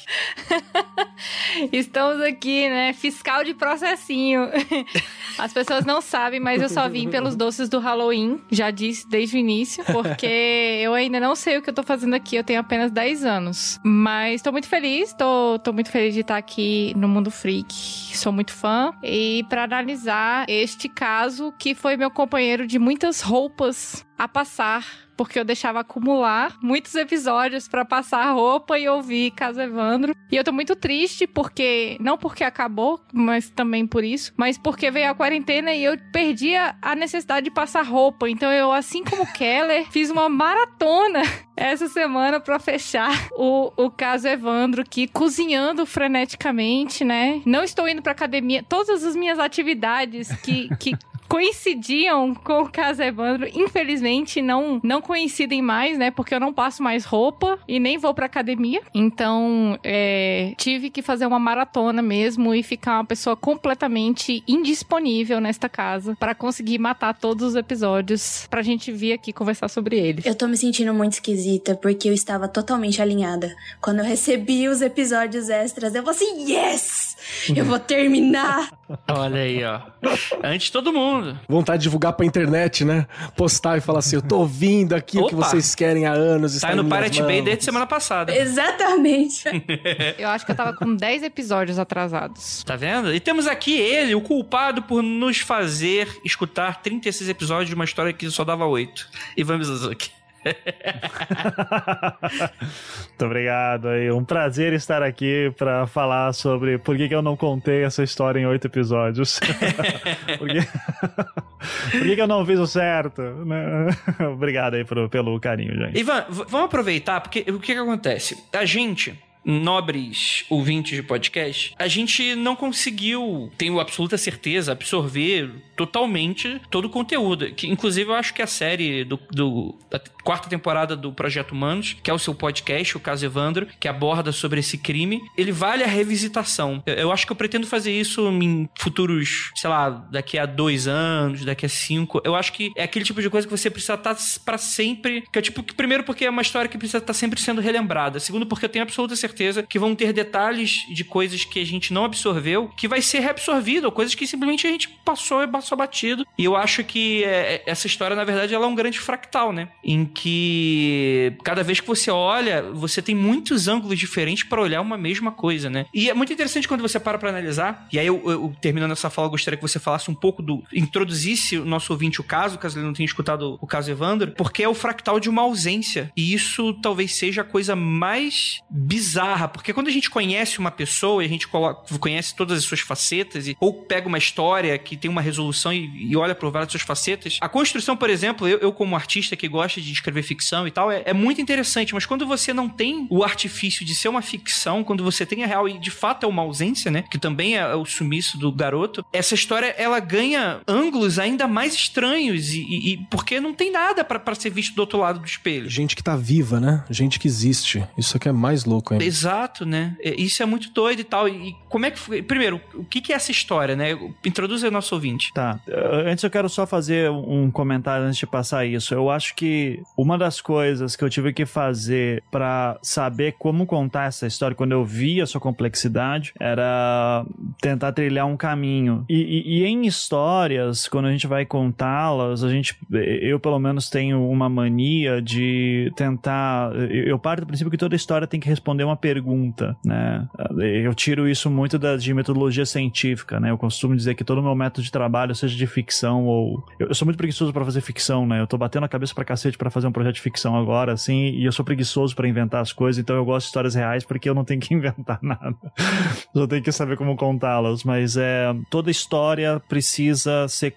Estamos 1.71 2.21
aqui, 2.23 2.67
né? 2.67 2.91
Fiscal 2.93 3.43
de 3.43 3.53
processinho. 3.53 4.49
As 5.37 5.53
pessoas 5.53 5.85
não 5.85 6.01
sabem, 6.01 6.39
mas 6.39 6.59
eu 6.59 6.69
só 6.69 6.89
vim 6.89 7.07
pelos 7.07 7.35
doces 7.35 7.69
do 7.69 7.77
Halloween. 7.77 8.41
Já 8.49 8.71
disse 8.71 9.07
desde 9.07 9.37
o 9.37 9.39
início, 9.39 9.83
porque 9.85 10.25
eu 10.81 10.95
ainda 10.95 11.19
não 11.19 11.35
sei 11.35 11.57
o 11.57 11.61
que 11.61 11.69
eu 11.69 11.73
tô 11.73 11.83
fazendo 11.83 12.15
aqui. 12.15 12.35
Eu 12.35 12.43
tenho 12.43 12.59
apenas 12.59 12.91
10 12.91 13.23
anos. 13.23 13.79
Mas 13.83 14.41
tô 14.41 14.51
muito 14.51 14.67
feliz, 14.67 15.13
tô, 15.13 15.59
tô 15.59 15.71
muito 15.71 15.91
feliz 15.91 16.15
de 16.15 16.21
estar 16.21 16.37
aqui 16.37 16.93
no 16.97 17.07
Mundo 17.07 17.29
Freak. 17.29 17.71
Sou 18.17 18.31
muito 18.31 18.53
fã. 18.53 18.91
E 19.03 19.45
para 19.49 19.65
analisar 19.65 20.45
este 20.49 20.89
caso, 20.89 21.53
que 21.59 21.75
foi 21.75 21.95
meu 21.95 22.09
companheiro 22.09 22.65
de 22.65 22.79
muitas 22.79 23.21
roupas 23.21 24.08
a 24.19 24.27
passar 24.27 25.09
porque 25.19 25.37
eu 25.37 25.43
deixava 25.43 25.81
acumular 25.81 26.57
muitos 26.61 26.95
episódios 26.95 27.67
pra 27.67 27.83
passar 27.83 28.31
roupa 28.31 28.79
e 28.79 28.87
ouvir 28.87 29.31
Caso 29.31 29.59
Evandro. 29.59 30.15
E 30.31 30.35
eu 30.37 30.45
tô 30.45 30.53
muito 30.53 30.77
triste 30.77 31.27
porque 31.27 31.97
não 31.99 32.17
porque 32.17 32.41
acabou, 32.41 33.01
mas 33.11 33.49
também 33.49 33.85
por 33.85 34.01
isso, 34.01 34.31
mas 34.37 34.57
porque 34.57 34.89
veio 34.89 35.11
a 35.11 35.13
quarentena 35.13 35.73
e 35.73 35.83
eu 35.83 35.97
perdi 36.13 36.55
a, 36.55 36.95
necessidade 36.95 37.43
de 37.43 37.51
passar 37.51 37.81
roupa. 37.81 38.29
Então 38.29 38.49
eu, 38.49 38.71
assim 38.71 39.03
como 39.03 39.29
Keller, 39.33 39.85
fiz 39.91 40.09
uma 40.09 40.29
maratona 40.29 41.21
essa 41.53 41.89
semana 41.89 42.39
pra 42.39 42.57
fechar 42.57 43.11
o, 43.33 43.73
o 43.75 43.91
Caso 43.91 44.25
Evandro, 44.25 44.85
que 44.85 45.05
cozinhando 45.05 45.85
freneticamente, 45.85 47.03
né? 47.03 47.41
Não 47.45 47.61
estou 47.61 47.89
indo 47.89 48.01
pra 48.01 48.13
academia. 48.13 48.63
Todas 48.63 49.03
as 49.03 49.17
minhas 49.17 49.37
atividades 49.37 50.31
que, 50.37 50.69
que 50.77 50.95
coincidiam 51.29 52.33
com 52.33 52.63
o 52.63 52.69
caso 52.69 53.03
Evandro, 53.03 53.47
infelizmente 53.53 54.41
não 54.41 54.81
não 54.83 55.01
coincidem 55.01 55.61
mais, 55.61 55.97
né? 55.97 56.09
Porque 56.09 56.33
eu 56.33 56.39
não 56.39 56.51
passo 56.51 56.81
mais 56.81 57.05
roupa 57.05 57.59
e 57.67 57.79
nem 57.79 57.97
vou 57.97 58.13
pra 58.13 58.25
academia. 58.25 58.81
Então, 58.93 59.79
é, 59.83 60.53
tive 60.57 60.89
que 60.89 61.01
fazer 61.01 61.27
uma 61.27 61.39
maratona 61.39 62.01
mesmo 62.01 62.53
e 62.53 62.63
ficar 62.63 62.95
uma 62.95 63.05
pessoa 63.05 63.35
completamente 63.35 64.43
indisponível 64.47 65.39
nesta 65.39 65.69
casa 65.69 66.17
para 66.19 66.33
conseguir 66.33 66.79
matar 66.79 67.13
todos 67.13 67.49
os 67.49 67.55
episódios 67.55 68.47
pra 68.49 68.63
gente 68.63 68.91
vir 68.91 69.13
aqui 69.13 69.31
conversar 69.31 69.67
sobre 69.67 69.99
eles. 69.99 70.25
Eu 70.25 70.35
tô 70.35 70.47
me 70.47 70.57
sentindo 70.57 70.93
muito 70.93 71.13
esquisita 71.13 71.75
porque 71.75 72.09
eu 72.09 72.13
estava 72.13 72.47
totalmente 72.47 73.01
alinhada. 73.01 73.55
Quando 73.79 73.99
eu 73.99 74.05
recebi 74.05 74.67
os 74.67 74.81
episódios 74.81 75.49
extras, 75.49 75.93
eu 75.93 76.03
falei 76.03 76.17
assim: 76.17 76.51
yes! 76.51 77.17
Eu 77.55 77.65
vou 77.65 77.77
terminar! 77.79 78.71
Olha 79.07 79.41
aí, 79.41 79.63
ó. 79.63 79.81
Antes 80.43 80.67
de 80.67 80.71
todo 80.71 80.91
mundo. 80.91 81.18
Vontade 81.47 81.79
de 81.79 81.83
divulgar 81.83 82.13
pra 82.13 82.25
internet, 82.25 82.83
né? 82.85 83.07
Postar 83.35 83.77
e 83.77 83.81
falar 83.81 83.99
assim: 83.99 84.15
eu 84.15 84.21
tô 84.21 84.39
ouvindo 84.39 84.93
aqui 84.93 85.17
o 85.17 85.27
que 85.27 85.35
Opa. 85.35 85.45
vocês 85.47 85.75
querem 85.75 86.05
há 86.05 86.13
anos. 86.13 86.51
Tá 86.53 86.57
está 86.57 86.75
no 86.75 86.83
em 86.83 86.85
minhas 86.85 87.09
Pirate 87.09 87.23
Bay 87.23 87.41
desde 87.41 87.65
semana 87.65 87.85
passada. 87.85 88.35
Exatamente. 88.35 89.43
Eu 90.17 90.29
acho 90.29 90.45
que 90.45 90.51
eu 90.51 90.55
tava 90.55 90.73
com 90.73 90.95
10 90.95 91.23
episódios 91.23 91.79
atrasados. 91.79 92.63
Tá 92.63 92.75
vendo? 92.75 93.13
E 93.13 93.19
temos 93.19 93.47
aqui 93.47 93.77
ele, 93.77 94.15
o 94.15 94.21
culpado 94.21 94.81
por 94.83 95.01
nos 95.01 95.39
fazer 95.39 96.07
escutar 96.23 96.81
36 96.81 97.29
episódios 97.29 97.69
de 97.69 97.75
uma 97.75 97.85
história 97.85 98.11
que 98.11 98.29
só 98.29 98.43
dava 98.43 98.65
8. 98.65 99.07
Ivan 99.37 99.57
Mizanzuki. 99.57 100.11
Muito 103.09 103.25
obrigado 103.25 103.87
aí. 103.89 104.11
Um 104.11 104.23
prazer 104.23 104.73
estar 104.73 105.01
aqui 105.03 105.51
pra 105.57 105.85
falar 105.87 106.33
sobre 106.33 106.77
por 106.77 106.95
que, 106.97 107.07
que 107.07 107.15
eu 107.15 107.21
não 107.21 107.35
contei 107.35 107.83
essa 107.83 108.03
história 108.03 108.39
em 108.39 108.45
oito 108.45 108.67
episódios. 108.67 109.39
por 110.37 110.47
que... 110.47 110.59
por 111.91 112.01
que, 112.03 112.15
que 112.15 112.21
eu 112.21 112.27
não 112.27 112.45
fiz 112.45 112.59
o 112.59 112.67
certo? 112.67 113.21
né? 113.21 113.87
Obrigado 114.33 114.75
aí 114.75 114.83
pro- 114.85 115.09
pelo 115.09 115.39
carinho, 115.39 115.75
gente. 115.75 115.99
Ivan, 115.99 116.25
vamos 116.29 116.65
aproveitar, 116.65 117.21
porque 117.21 117.39
o 117.51 117.59
que, 117.59 117.73
que 117.73 117.79
acontece? 117.79 118.37
A 118.53 118.65
gente, 118.65 119.17
nobres 119.43 120.45
ouvintes 120.49 120.95
de 120.95 121.03
podcast, 121.03 121.73
a 121.77 121.87
gente 121.87 122.35
não 122.35 122.55
conseguiu, 122.55 123.51
tenho 123.57 123.79
absoluta 123.79 124.17
certeza, 124.17 124.71
absorver 124.71 125.49
totalmente 125.79 126.59
todo 126.69 126.85
o 126.85 126.89
conteúdo. 126.89 127.51
Que, 127.53 127.67
inclusive, 127.67 128.09
eu 128.09 128.13
acho 128.15 128.33
que 128.33 128.41
a 128.41 128.47
série 128.47 129.05
do, 129.05 129.17
do- 129.31 129.77
da 129.89 129.99
quarta 130.23 130.49
temporada 130.49 130.95
do 130.95 131.13
Projeto 131.13 131.53
Humanos, 131.53 131.95
que 132.03 132.11
é 132.11 132.13
o 132.13 132.19
seu 132.19 132.35
podcast, 132.35 132.97
o 132.97 132.99
caso 132.99 133.25
Evandro, 133.25 133.65
que 133.79 133.87
aborda 133.87 134.31
sobre 134.33 134.59
esse 134.59 134.77
crime, 134.77 135.21
ele 135.37 135.51
vale 135.53 135.83
a 135.83 135.87
revisitação. 135.87 136.83
Eu, 136.85 136.95
eu 136.95 137.11
acho 137.13 137.25
que 137.25 137.31
eu 137.31 137.35
pretendo 137.35 137.65
fazer 137.65 137.91
isso 137.97 138.27
em 138.29 138.67
futuros, 138.77 139.51
sei 139.55 139.69
lá, 139.69 139.89
daqui 139.89 140.37
a 140.37 140.45
dois 140.45 140.85
anos, 140.87 141.45
daqui 141.45 141.65
a 141.65 141.69
cinco. 141.69 142.21
Eu 142.25 142.35
acho 142.35 142.51
que 142.51 142.71
é 142.75 142.83
aquele 142.83 143.05
tipo 143.05 143.21
de 143.21 143.29
coisa 143.29 143.47
que 143.47 143.57
você 143.57 143.69
precisa 143.69 143.93
estar 143.93 144.15
pra 144.45 144.57
sempre. 144.57 145.23
Que 145.31 145.39
é 145.39 145.41
tipo, 145.41 145.63
que 145.63 145.73
primeiro 145.73 146.03
porque 146.03 146.25
é 146.25 146.29
uma 146.29 146.41
história 146.41 146.69
que 146.69 146.77
precisa 146.77 146.97
estar 146.97 147.13
sempre 147.13 147.39
sendo 147.39 147.61
relembrada. 147.61 148.19
Segundo, 148.19 148.45
porque 148.45 148.65
eu 148.65 148.69
tenho 148.69 148.83
absoluta 148.83 149.15
certeza 149.15 149.63
que 149.63 149.79
vão 149.79 149.95
ter 149.95 150.11
detalhes 150.11 150.83
de 150.93 151.03
coisas 151.05 151.45
que 151.45 151.59
a 151.61 151.65
gente 151.65 151.93
não 151.93 152.03
absorveu, 152.03 152.67
que 152.75 152.87
vai 152.87 153.01
ser 153.01 153.19
reabsorvido, 153.19 153.85
ou 153.87 153.91
coisas 153.91 154.13
que 154.13 154.27
simplesmente 154.27 154.67
a 154.67 154.71
gente 154.71 154.89
passou 155.05 155.41
e 155.43 155.47
passou 155.47 155.68
batido. 155.75 156.25
E 156.37 156.45
eu 156.45 156.55
acho 156.55 156.83
que 156.83 157.23
é, 157.23 157.63
essa 157.65 157.87
história, 157.87 158.15
na 158.15 158.23
verdade, 158.23 158.53
ela 158.53 158.65
é 158.65 158.67
um 158.67 158.75
grande 158.75 158.99
fractal, 158.99 159.51
né? 159.51 159.69
Em 159.83 160.05
que 160.05 161.33
cada 161.43 161.63
vez 161.63 161.79
que 161.79 161.87
você 161.87 162.11
olha, 162.11 162.61
você 162.73 163.01
tem 163.01 163.15
muitos 163.15 163.67
ângulos 163.67 163.97
diferentes 163.99 164.43
pra 164.43 164.61
olhar 164.61 164.81
uma 164.81 164.97
mesma 164.97 165.31
coisa, 165.31 165.69
né? 165.69 165.85
E 165.93 166.09
é 166.09 166.13
muito 166.13 166.31
interessante 166.33 166.67
quando 166.67 166.81
você 166.81 166.99
para 166.99 167.17
pra 167.17 167.29
analisar. 167.29 167.87
E 167.91 167.99
aí, 167.99 168.07
eu, 168.07 168.21
eu- 168.25 168.53
terminando 168.61 168.91
essa 168.91 169.09
fala, 169.09 169.27
eu 169.27 169.31
gostaria 169.31 169.57
que 169.57 169.61
você 169.61 169.79
falasse 169.79 170.09
um 170.09 170.15
pouco 170.15 170.41
do. 170.41 170.63
introduzisse 170.73 171.57
o 171.57 171.65
nosso 171.65 171.91
ouvinte 171.93 172.19
o 172.21 172.23
caso, 172.23 172.57
caso 172.57 172.77
ele 172.77 172.85
não 172.85 172.93
tenha 172.93 173.05
escutado 173.05 173.57
o 173.61 173.67
caso 173.67 173.89
Evandro, 173.91 174.31
porque 174.31 174.63
é 174.63 174.69
o 174.69 174.73
fractal 174.73 175.19
de 175.19 175.29
uma 175.29 175.41
ausência. 175.41 176.11
E 176.15 176.33
isso 176.33 176.73
talvez 176.81 177.15
seja 177.15 177.41
a 177.41 177.43
coisa 177.43 177.75
mais 177.75 178.59
bizarra, 178.69 179.47
porque 179.47 179.73
quando 179.73 179.87
a 179.87 179.91
gente 179.91 180.09
conhece 180.09 180.59
uma 180.59 180.71
pessoa 180.71 181.23
e 181.23 181.25
a 181.25 181.29
gente 181.29 181.47
coloca- 181.47 181.97
conhece 181.97 182.35
todas 182.35 182.57
as 182.59 182.63
suas 182.65 182.79
facetas, 182.81 183.47
e, 183.47 183.55
ou 183.59 183.73
pega 183.73 184.07
uma 184.07 184.17
história 184.17 184.77
que 184.77 184.95
tem 184.97 185.09
uma 185.09 185.21
resolução 185.21 185.58
e, 185.73 185.89
e 186.11 186.15
olha 186.15 186.33
por 186.33 186.49
várias 186.51 186.71
suas 186.71 186.83
facetas, 186.83 187.37
a 187.41 187.49
construção, 187.49 187.95
por 187.97 188.09
exemplo, 188.09 188.47
eu, 188.47 188.57
eu 188.59 188.71
como 188.71 188.95
artista 188.95 189.35
que 189.35 189.47
gosta 189.47 189.81
de 189.81 189.91
escrever 189.91 190.23
ficção 190.23 190.67
e 190.67 190.71
tal, 190.71 190.91
é, 190.91 191.03
é 191.05 191.13
muito 191.13 191.41
interessante, 191.41 191.93
mas 191.93 192.05
quando 192.05 192.25
você 192.25 192.53
não 192.53 192.69
tem 192.69 193.07
o 193.09 193.23
artifício 193.23 193.85
de 193.85 193.93
ser 193.95 194.07
uma 194.09 194.21
ficção, 194.21 194.83
quando 194.83 195.03
você 195.03 195.25
tem 195.25 195.43
a 195.43 195.47
real 195.47 195.67
e 195.67 195.77
de 195.77 195.91
fato 195.91 196.25
é 196.25 196.29
uma 196.29 196.41
ausência, 196.41 196.89
né, 196.91 197.03
que 197.09 197.17
também 197.17 197.57
é 197.57 197.75
o 197.75 197.85
sumiço 197.85 198.37
do 198.37 198.51
garoto, 198.51 199.05
essa 199.11 199.35
história 199.35 199.73
ela 199.77 199.99
ganha 199.99 200.61
ângulos 200.67 201.19
ainda 201.19 201.47
mais 201.47 201.73
estranhos 201.73 202.53
e, 202.53 202.61
e- 202.61 202.93
e 202.93 202.97
porque 203.09 203.39
não 203.39 203.53
tem 203.53 203.71
nada 203.71 204.03
pra 204.03 204.19
pra 204.19 204.35
ser 204.35 204.49
visto 204.51 204.75
do 204.75 204.79
outro 204.79 204.99
lado 204.99 205.19
do 205.19 205.25
espelho. 205.25 205.69
Gente 205.69 205.95
que 205.95 206.03
tá 206.03 206.15
viva, 206.15 206.59
né? 206.59 206.83
Gente 206.89 207.19
que 207.19 207.27
existe. 207.27 207.83
Isso 207.97 208.15
aqui 208.17 208.27
é 208.29 208.31
mais 208.31 208.65
louco 208.65 208.93
ainda. 208.93 209.03
Exato, 209.03 209.65
né? 209.65 209.95
É, 210.01 210.13
Isso 210.21 210.43
é 210.43 210.45
muito 210.45 210.69
doido 210.71 210.99
e 210.99 211.03
tal. 211.03 211.27
E 211.27 211.55
como 211.69 211.85
é 211.85 211.91
que 211.91 211.97
foi? 211.97 212.21
Primeiro, 212.21 212.61
o 212.73 212.83
que 212.83 212.99
que 213.01 213.13
é 213.13 213.15
essa 213.15 213.31
história, 213.31 213.75
né? 213.75 213.97
Introduz 214.25 214.63
aí 214.63 214.69
o 214.69 214.71
nosso 214.73 214.93
ouvinte. 214.93 215.31
Tá. 215.33 215.48
Eh, 215.67 216.11
Antes 216.11 216.23
eu 216.23 216.29
quero 216.29 216.49
só 216.49 216.65
fazer 216.65 217.09
um 217.11 217.49
comentário 217.51 218.05
antes 218.05 218.17
de 218.17 218.27
passar 218.27 218.65
isso. 218.65 218.93
Eu 218.93 219.09
acho 219.09 219.35
que 219.35 219.81
uma 219.97 220.17
das 220.17 220.41
coisas 220.41 220.95
que 220.95 221.03
eu 221.03 221.09
tive 221.09 221.33
que 221.33 221.45
fazer 221.45 222.23
pra 222.31 222.77
saber 222.81 223.35
como 223.39 223.65
contar 223.65 224.05
essa 224.05 224.25
história, 224.27 224.55
quando 224.55 224.71
eu 224.71 224.83
vi 224.83 225.21
a 225.21 225.25
sua 225.25 225.39
complexidade, 225.41 226.33
era 226.39 227.25
tentar 227.61 227.91
trilhar 227.91 228.25
um 228.25 228.35
caminho. 228.37 229.05
E, 229.09 229.15
e- 229.15 229.59
e 229.59 229.65
em 229.65 229.85
histórias, 229.85 230.87
quando 230.87 231.05
a 231.07 231.11
gente 231.11 231.27
vai 231.27 231.45
contá-las, 231.45 232.43
a 232.43 232.49
gente, 232.49 232.75
eu 232.91 233.39
pelo 233.39 233.59
menos 233.59 233.89
tenho 233.89 234.27
uma 234.29 234.49
mania 234.49 235.21
de 235.21 235.91
tentar. 235.95 236.71
Eu 236.89 237.17
parto 237.19 237.41
do 237.41 237.47
princípio 237.47 237.71
que 237.71 237.77
toda 237.77 237.95
história 237.95 238.27
tem 238.27 238.39
que 238.39 238.47
responder 238.49 238.83
uma 238.83 238.95
pergunta, 238.97 239.75
né? 239.85 240.27
Eu 240.83 240.93
tiro 240.93 241.27
isso 241.27 241.49
muito 241.49 241.77
da, 241.79 241.95
de 241.95 242.13
metodologia 242.13 242.65
científica, 242.65 243.39
né? 243.39 243.49
Eu 243.51 243.57
costumo 243.57 243.95
dizer 243.95 244.15
que 244.15 244.23
todo 244.23 244.39
o 244.39 244.43
meu 244.43 244.55
método 244.55 244.83
de 244.83 244.91
trabalho, 244.91 245.28
seja 245.35 245.55
de 245.55 245.67
ficção 245.67 246.25
ou... 246.25 246.63
Eu, 246.79 246.87
eu 246.87 246.95
sou 246.95 247.05
muito 247.05 247.17
preguiçoso 247.17 247.51
para 247.51 247.65
fazer 247.65 247.81
ficção, 247.81 248.25
né? 248.25 248.39
Eu 248.41 248.47
tô 248.47 248.57
batendo 248.57 248.85
a 248.85 248.89
cabeça 248.89 249.13
pra 249.13 249.25
cacete 249.25 249.57
para 249.57 249.69
fazer 249.69 249.87
um 249.87 249.91
projeto 249.91 250.15
de 250.15 250.21
ficção 250.21 250.55
agora, 250.55 250.93
assim, 250.93 251.31
e 251.31 251.45
eu 251.45 251.51
sou 251.51 251.65
preguiçoso 251.65 252.15
para 252.15 252.27
inventar 252.27 252.61
as 252.61 252.71
coisas, 252.71 253.01
então 253.01 253.15
eu 253.15 253.25
gosto 253.25 253.45
de 253.45 253.49
histórias 253.49 253.75
reais 253.75 254.05
porque 254.05 254.29
eu 254.29 254.33
não 254.33 254.45
tenho 254.45 254.61
que 254.61 254.73
inventar 254.73 255.19
nada. 255.21 255.55
eu 256.33 256.47
tenho 256.47 256.63
que 256.63 256.71
saber 256.71 256.97
como 256.97 257.15
contá-las, 257.15 257.83
mas 257.83 258.17
é... 258.17 258.53
Toda 258.69 258.89
história 258.89 259.59
precisa 259.67 260.47
ser... 260.47 260.73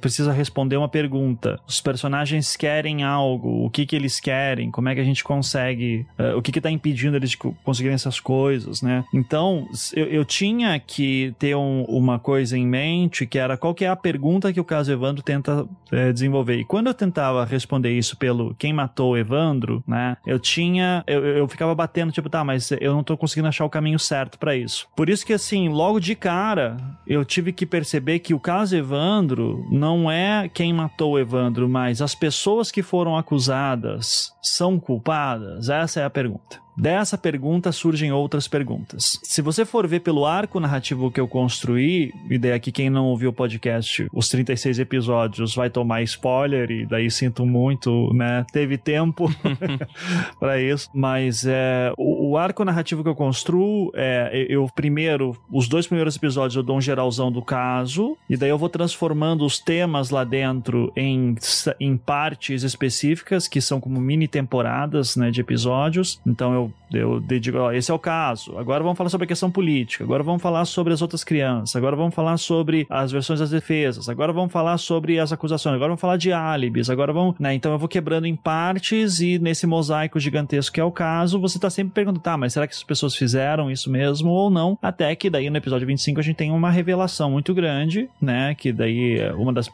precisa 0.00 0.32
responder 0.32 0.76
uma 0.76 0.88
pergunta. 0.88 1.58
Os 1.66 1.80
personagens 1.80 2.56
querem 2.56 3.02
algo, 3.02 3.64
o 3.64 3.70
que 3.70 3.86
que 3.86 3.96
eles 3.96 4.20
querem, 4.20 4.70
como 4.70 4.88
é 4.88 4.94
que 4.94 5.00
a 5.00 5.04
gente 5.04 5.24
consegue... 5.24 6.06
Uh, 6.18 6.36
o 6.36 6.42
que 6.42 6.52
que 6.52 6.60
tá 6.60 6.70
impedindo 6.70 7.16
eles 7.16 7.30
de 7.30 7.36
conseguirem 7.36 7.94
essas 7.94 8.20
coisas, 8.20 8.82
né? 8.82 9.04
Então, 9.12 9.68
eu, 9.94 10.06
eu 10.06 10.24
tinha 10.24 10.78
que 10.78 11.34
ter 11.38 11.54
um, 11.54 11.84
uma 11.84 12.18
coisa 12.18 12.56
em 12.56 12.66
mente 12.66 13.26
que 13.26 13.38
era 13.38 13.56
qual 13.56 13.74
que 13.74 13.84
é 13.88 13.90
a 13.90 13.96
pergunta 13.96 14.52
que 14.52 14.60
o 14.60 14.64
caso 14.64 14.92
Evandro 14.92 15.22
tenta 15.22 15.66
é, 15.90 16.12
desenvolver. 16.12 16.58
E 16.58 16.64
quando 16.64 16.88
eu 16.88 16.94
tentava 16.94 17.44
responder 17.44 17.90
isso 17.90 18.16
pelo 18.16 18.54
quem 18.54 18.72
matou 18.72 19.12
o 19.12 19.16
Evandro, 19.16 19.82
né? 19.86 20.16
Eu 20.26 20.38
tinha. 20.38 21.02
Eu, 21.06 21.24
eu 21.24 21.48
ficava 21.48 21.74
batendo, 21.74 22.12
tipo, 22.12 22.28
tá, 22.28 22.44
mas 22.44 22.70
eu 22.72 22.92
não 22.92 23.02
tô 23.02 23.16
conseguindo 23.16 23.48
achar 23.48 23.64
o 23.64 23.70
caminho 23.70 23.98
certo 23.98 24.38
para 24.38 24.54
isso. 24.54 24.86
Por 24.96 25.08
isso 25.08 25.26
que, 25.26 25.32
assim, 25.32 25.68
logo 25.68 25.98
de 25.98 26.14
cara, 26.14 26.76
eu 27.06 27.24
tive 27.24 27.52
que 27.52 27.66
perceber 27.66 28.18
que 28.20 28.34
o 28.34 28.40
caso 28.40 28.76
Evandro 28.76 29.66
não 29.70 30.10
é 30.10 30.48
quem 30.48 30.72
matou 30.72 31.12
o 31.12 31.18
Evandro, 31.18 31.68
mas 31.68 32.02
as 32.02 32.14
pessoas 32.14 32.70
que 32.70 32.82
foram 32.82 33.16
acusadas 33.16 34.32
são 34.42 34.78
culpadas? 34.78 35.68
Essa 35.68 36.00
é 36.00 36.04
a 36.04 36.10
pergunta. 36.10 36.67
Dessa 36.78 37.18
pergunta 37.18 37.72
surgem 37.72 38.12
outras 38.12 38.46
perguntas. 38.46 39.18
Se 39.24 39.42
você 39.42 39.64
for 39.64 39.84
ver 39.88 39.98
pelo 39.98 40.24
arco 40.24 40.60
narrativo 40.60 41.10
que 41.10 41.18
eu 41.18 41.26
construí, 41.26 42.14
e 42.30 42.38
daí 42.38 42.52
aqui 42.52 42.70
quem 42.70 42.88
não 42.88 43.06
ouviu 43.06 43.30
o 43.30 43.32
podcast, 43.32 44.06
os 44.12 44.28
36 44.28 44.78
episódios 44.78 45.56
vai 45.56 45.68
tomar 45.68 46.02
spoiler, 46.02 46.70
e 46.70 46.86
daí 46.86 47.10
sinto 47.10 47.44
muito, 47.44 48.14
né? 48.14 48.46
Teve 48.52 48.78
tempo 48.78 49.28
para 50.38 50.62
isso. 50.62 50.88
Mas 50.94 51.44
é, 51.44 51.92
o, 51.98 52.30
o, 52.30 52.38
arco 52.38 52.64
narrativo 52.64 53.02
que 53.02 53.08
eu 53.08 53.16
construo 53.16 53.90
é 53.96 54.46
eu 54.48 54.70
primeiro, 54.72 55.36
os 55.50 55.66
dois 55.66 55.88
primeiros 55.88 56.14
episódios 56.14 56.54
eu 56.54 56.62
dou 56.62 56.76
um 56.76 56.80
geralzão 56.80 57.32
do 57.32 57.42
caso, 57.42 58.16
e 58.30 58.36
daí 58.36 58.50
eu 58.50 58.58
vou 58.58 58.68
transformando 58.68 59.44
os 59.44 59.58
temas 59.58 60.10
lá 60.10 60.22
dentro 60.22 60.92
em, 60.94 61.34
em 61.80 61.96
partes 61.96 62.62
específicas, 62.62 63.48
que 63.48 63.60
são 63.60 63.80
como 63.80 64.00
mini 64.00 64.28
temporadas 64.28 65.16
né, 65.16 65.32
de 65.32 65.40
episódios. 65.40 66.20
Então 66.24 66.54
eu 66.54 66.67
eu 66.92 67.20
dedico, 67.20 67.58
ó, 67.58 67.72
esse 67.72 67.90
é 67.90 67.94
o 67.94 67.98
caso. 67.98 68.56
Agora 68.58 68.82
vamos 68.82 68.96
falar 68.96 69.10
sobre 69.10 69.24
a 69.24 69.28
questão 69.28 69.50
política. 69.50 70.04
Agora 70.04 70.22
vamos 70.22 70.42
falar 70.42 70.64
sobre 70.64 70.92
as 70.92 71.02
outras 71.02 71.24
crianças. 71.24 71.76
Agora 71.76 71.96
vamos 71.96 72.14
falar 72.14 72.36
sobre 72.36 72.86
as 72.88 73.12
versões 73.12 73.40
das 73.40 73.50
defesas. 73.50 74.08
Agora 74.08 74.32
vamos 74.32 74.52
falar 74.52 74.78
sobre 74.78 75.18
as 75.18 75.32
acusações. 75.32 75.74
Agora 75.74 75.90
vamos 75.90 76.00
falar 76.00 76.16
de 76.16 76.32
álibis. 76.32 76.90
Agora 76.90 77.12
vamos, 77.12 77.38
né? 77.38 77.54
Então 77.54 77.72
eu 77.72 77.78
vou 77.78 77.88
quebrando 77.88 78.26
em 78.26 78.36
partes 78.36 79.20
e 79.20 79.38
nesse 79.38 79.66
mosaico 79.66 80.18
gigantesco 80.18 80.74
que 80.74 80.80
é 80.80 80.84
o 80.84 80.92
caso, 80.92 81.40
você 81.40 81.58
tá 81.58 81.70
sempre 81.70 81.94
perguntando, 81.94 82.22
tá, 82.22 82.36
mas 82.36 82.52
será 82.52 82.66
que 82.66 82.74
as 82.74 82.82
pessoas 82.82 83.14
fizeram 83.14 83.70
isso 83.70 83.90
mesmo 83.90 84.30
ou 84.30 84.50
não? 84.50 84.78
Até 84.82 85.14
que 85.14 85.30
daí 85.30 85.50
no 85.50 85.56
episódio 85.56 85.86
25 85.86 86.20
a 86.20 86.22
gente 86.22 86.36
tem 86.36 86.50
uma 86.50 86.70
revelação 86.70 87.30
muito 87.30 87.54
grande, 87.54 88.08
né? 88.20 88.54
Que 88.54 88.72
daí 88.72 89.18
uma 89.36 89.52
das 89.52 89.68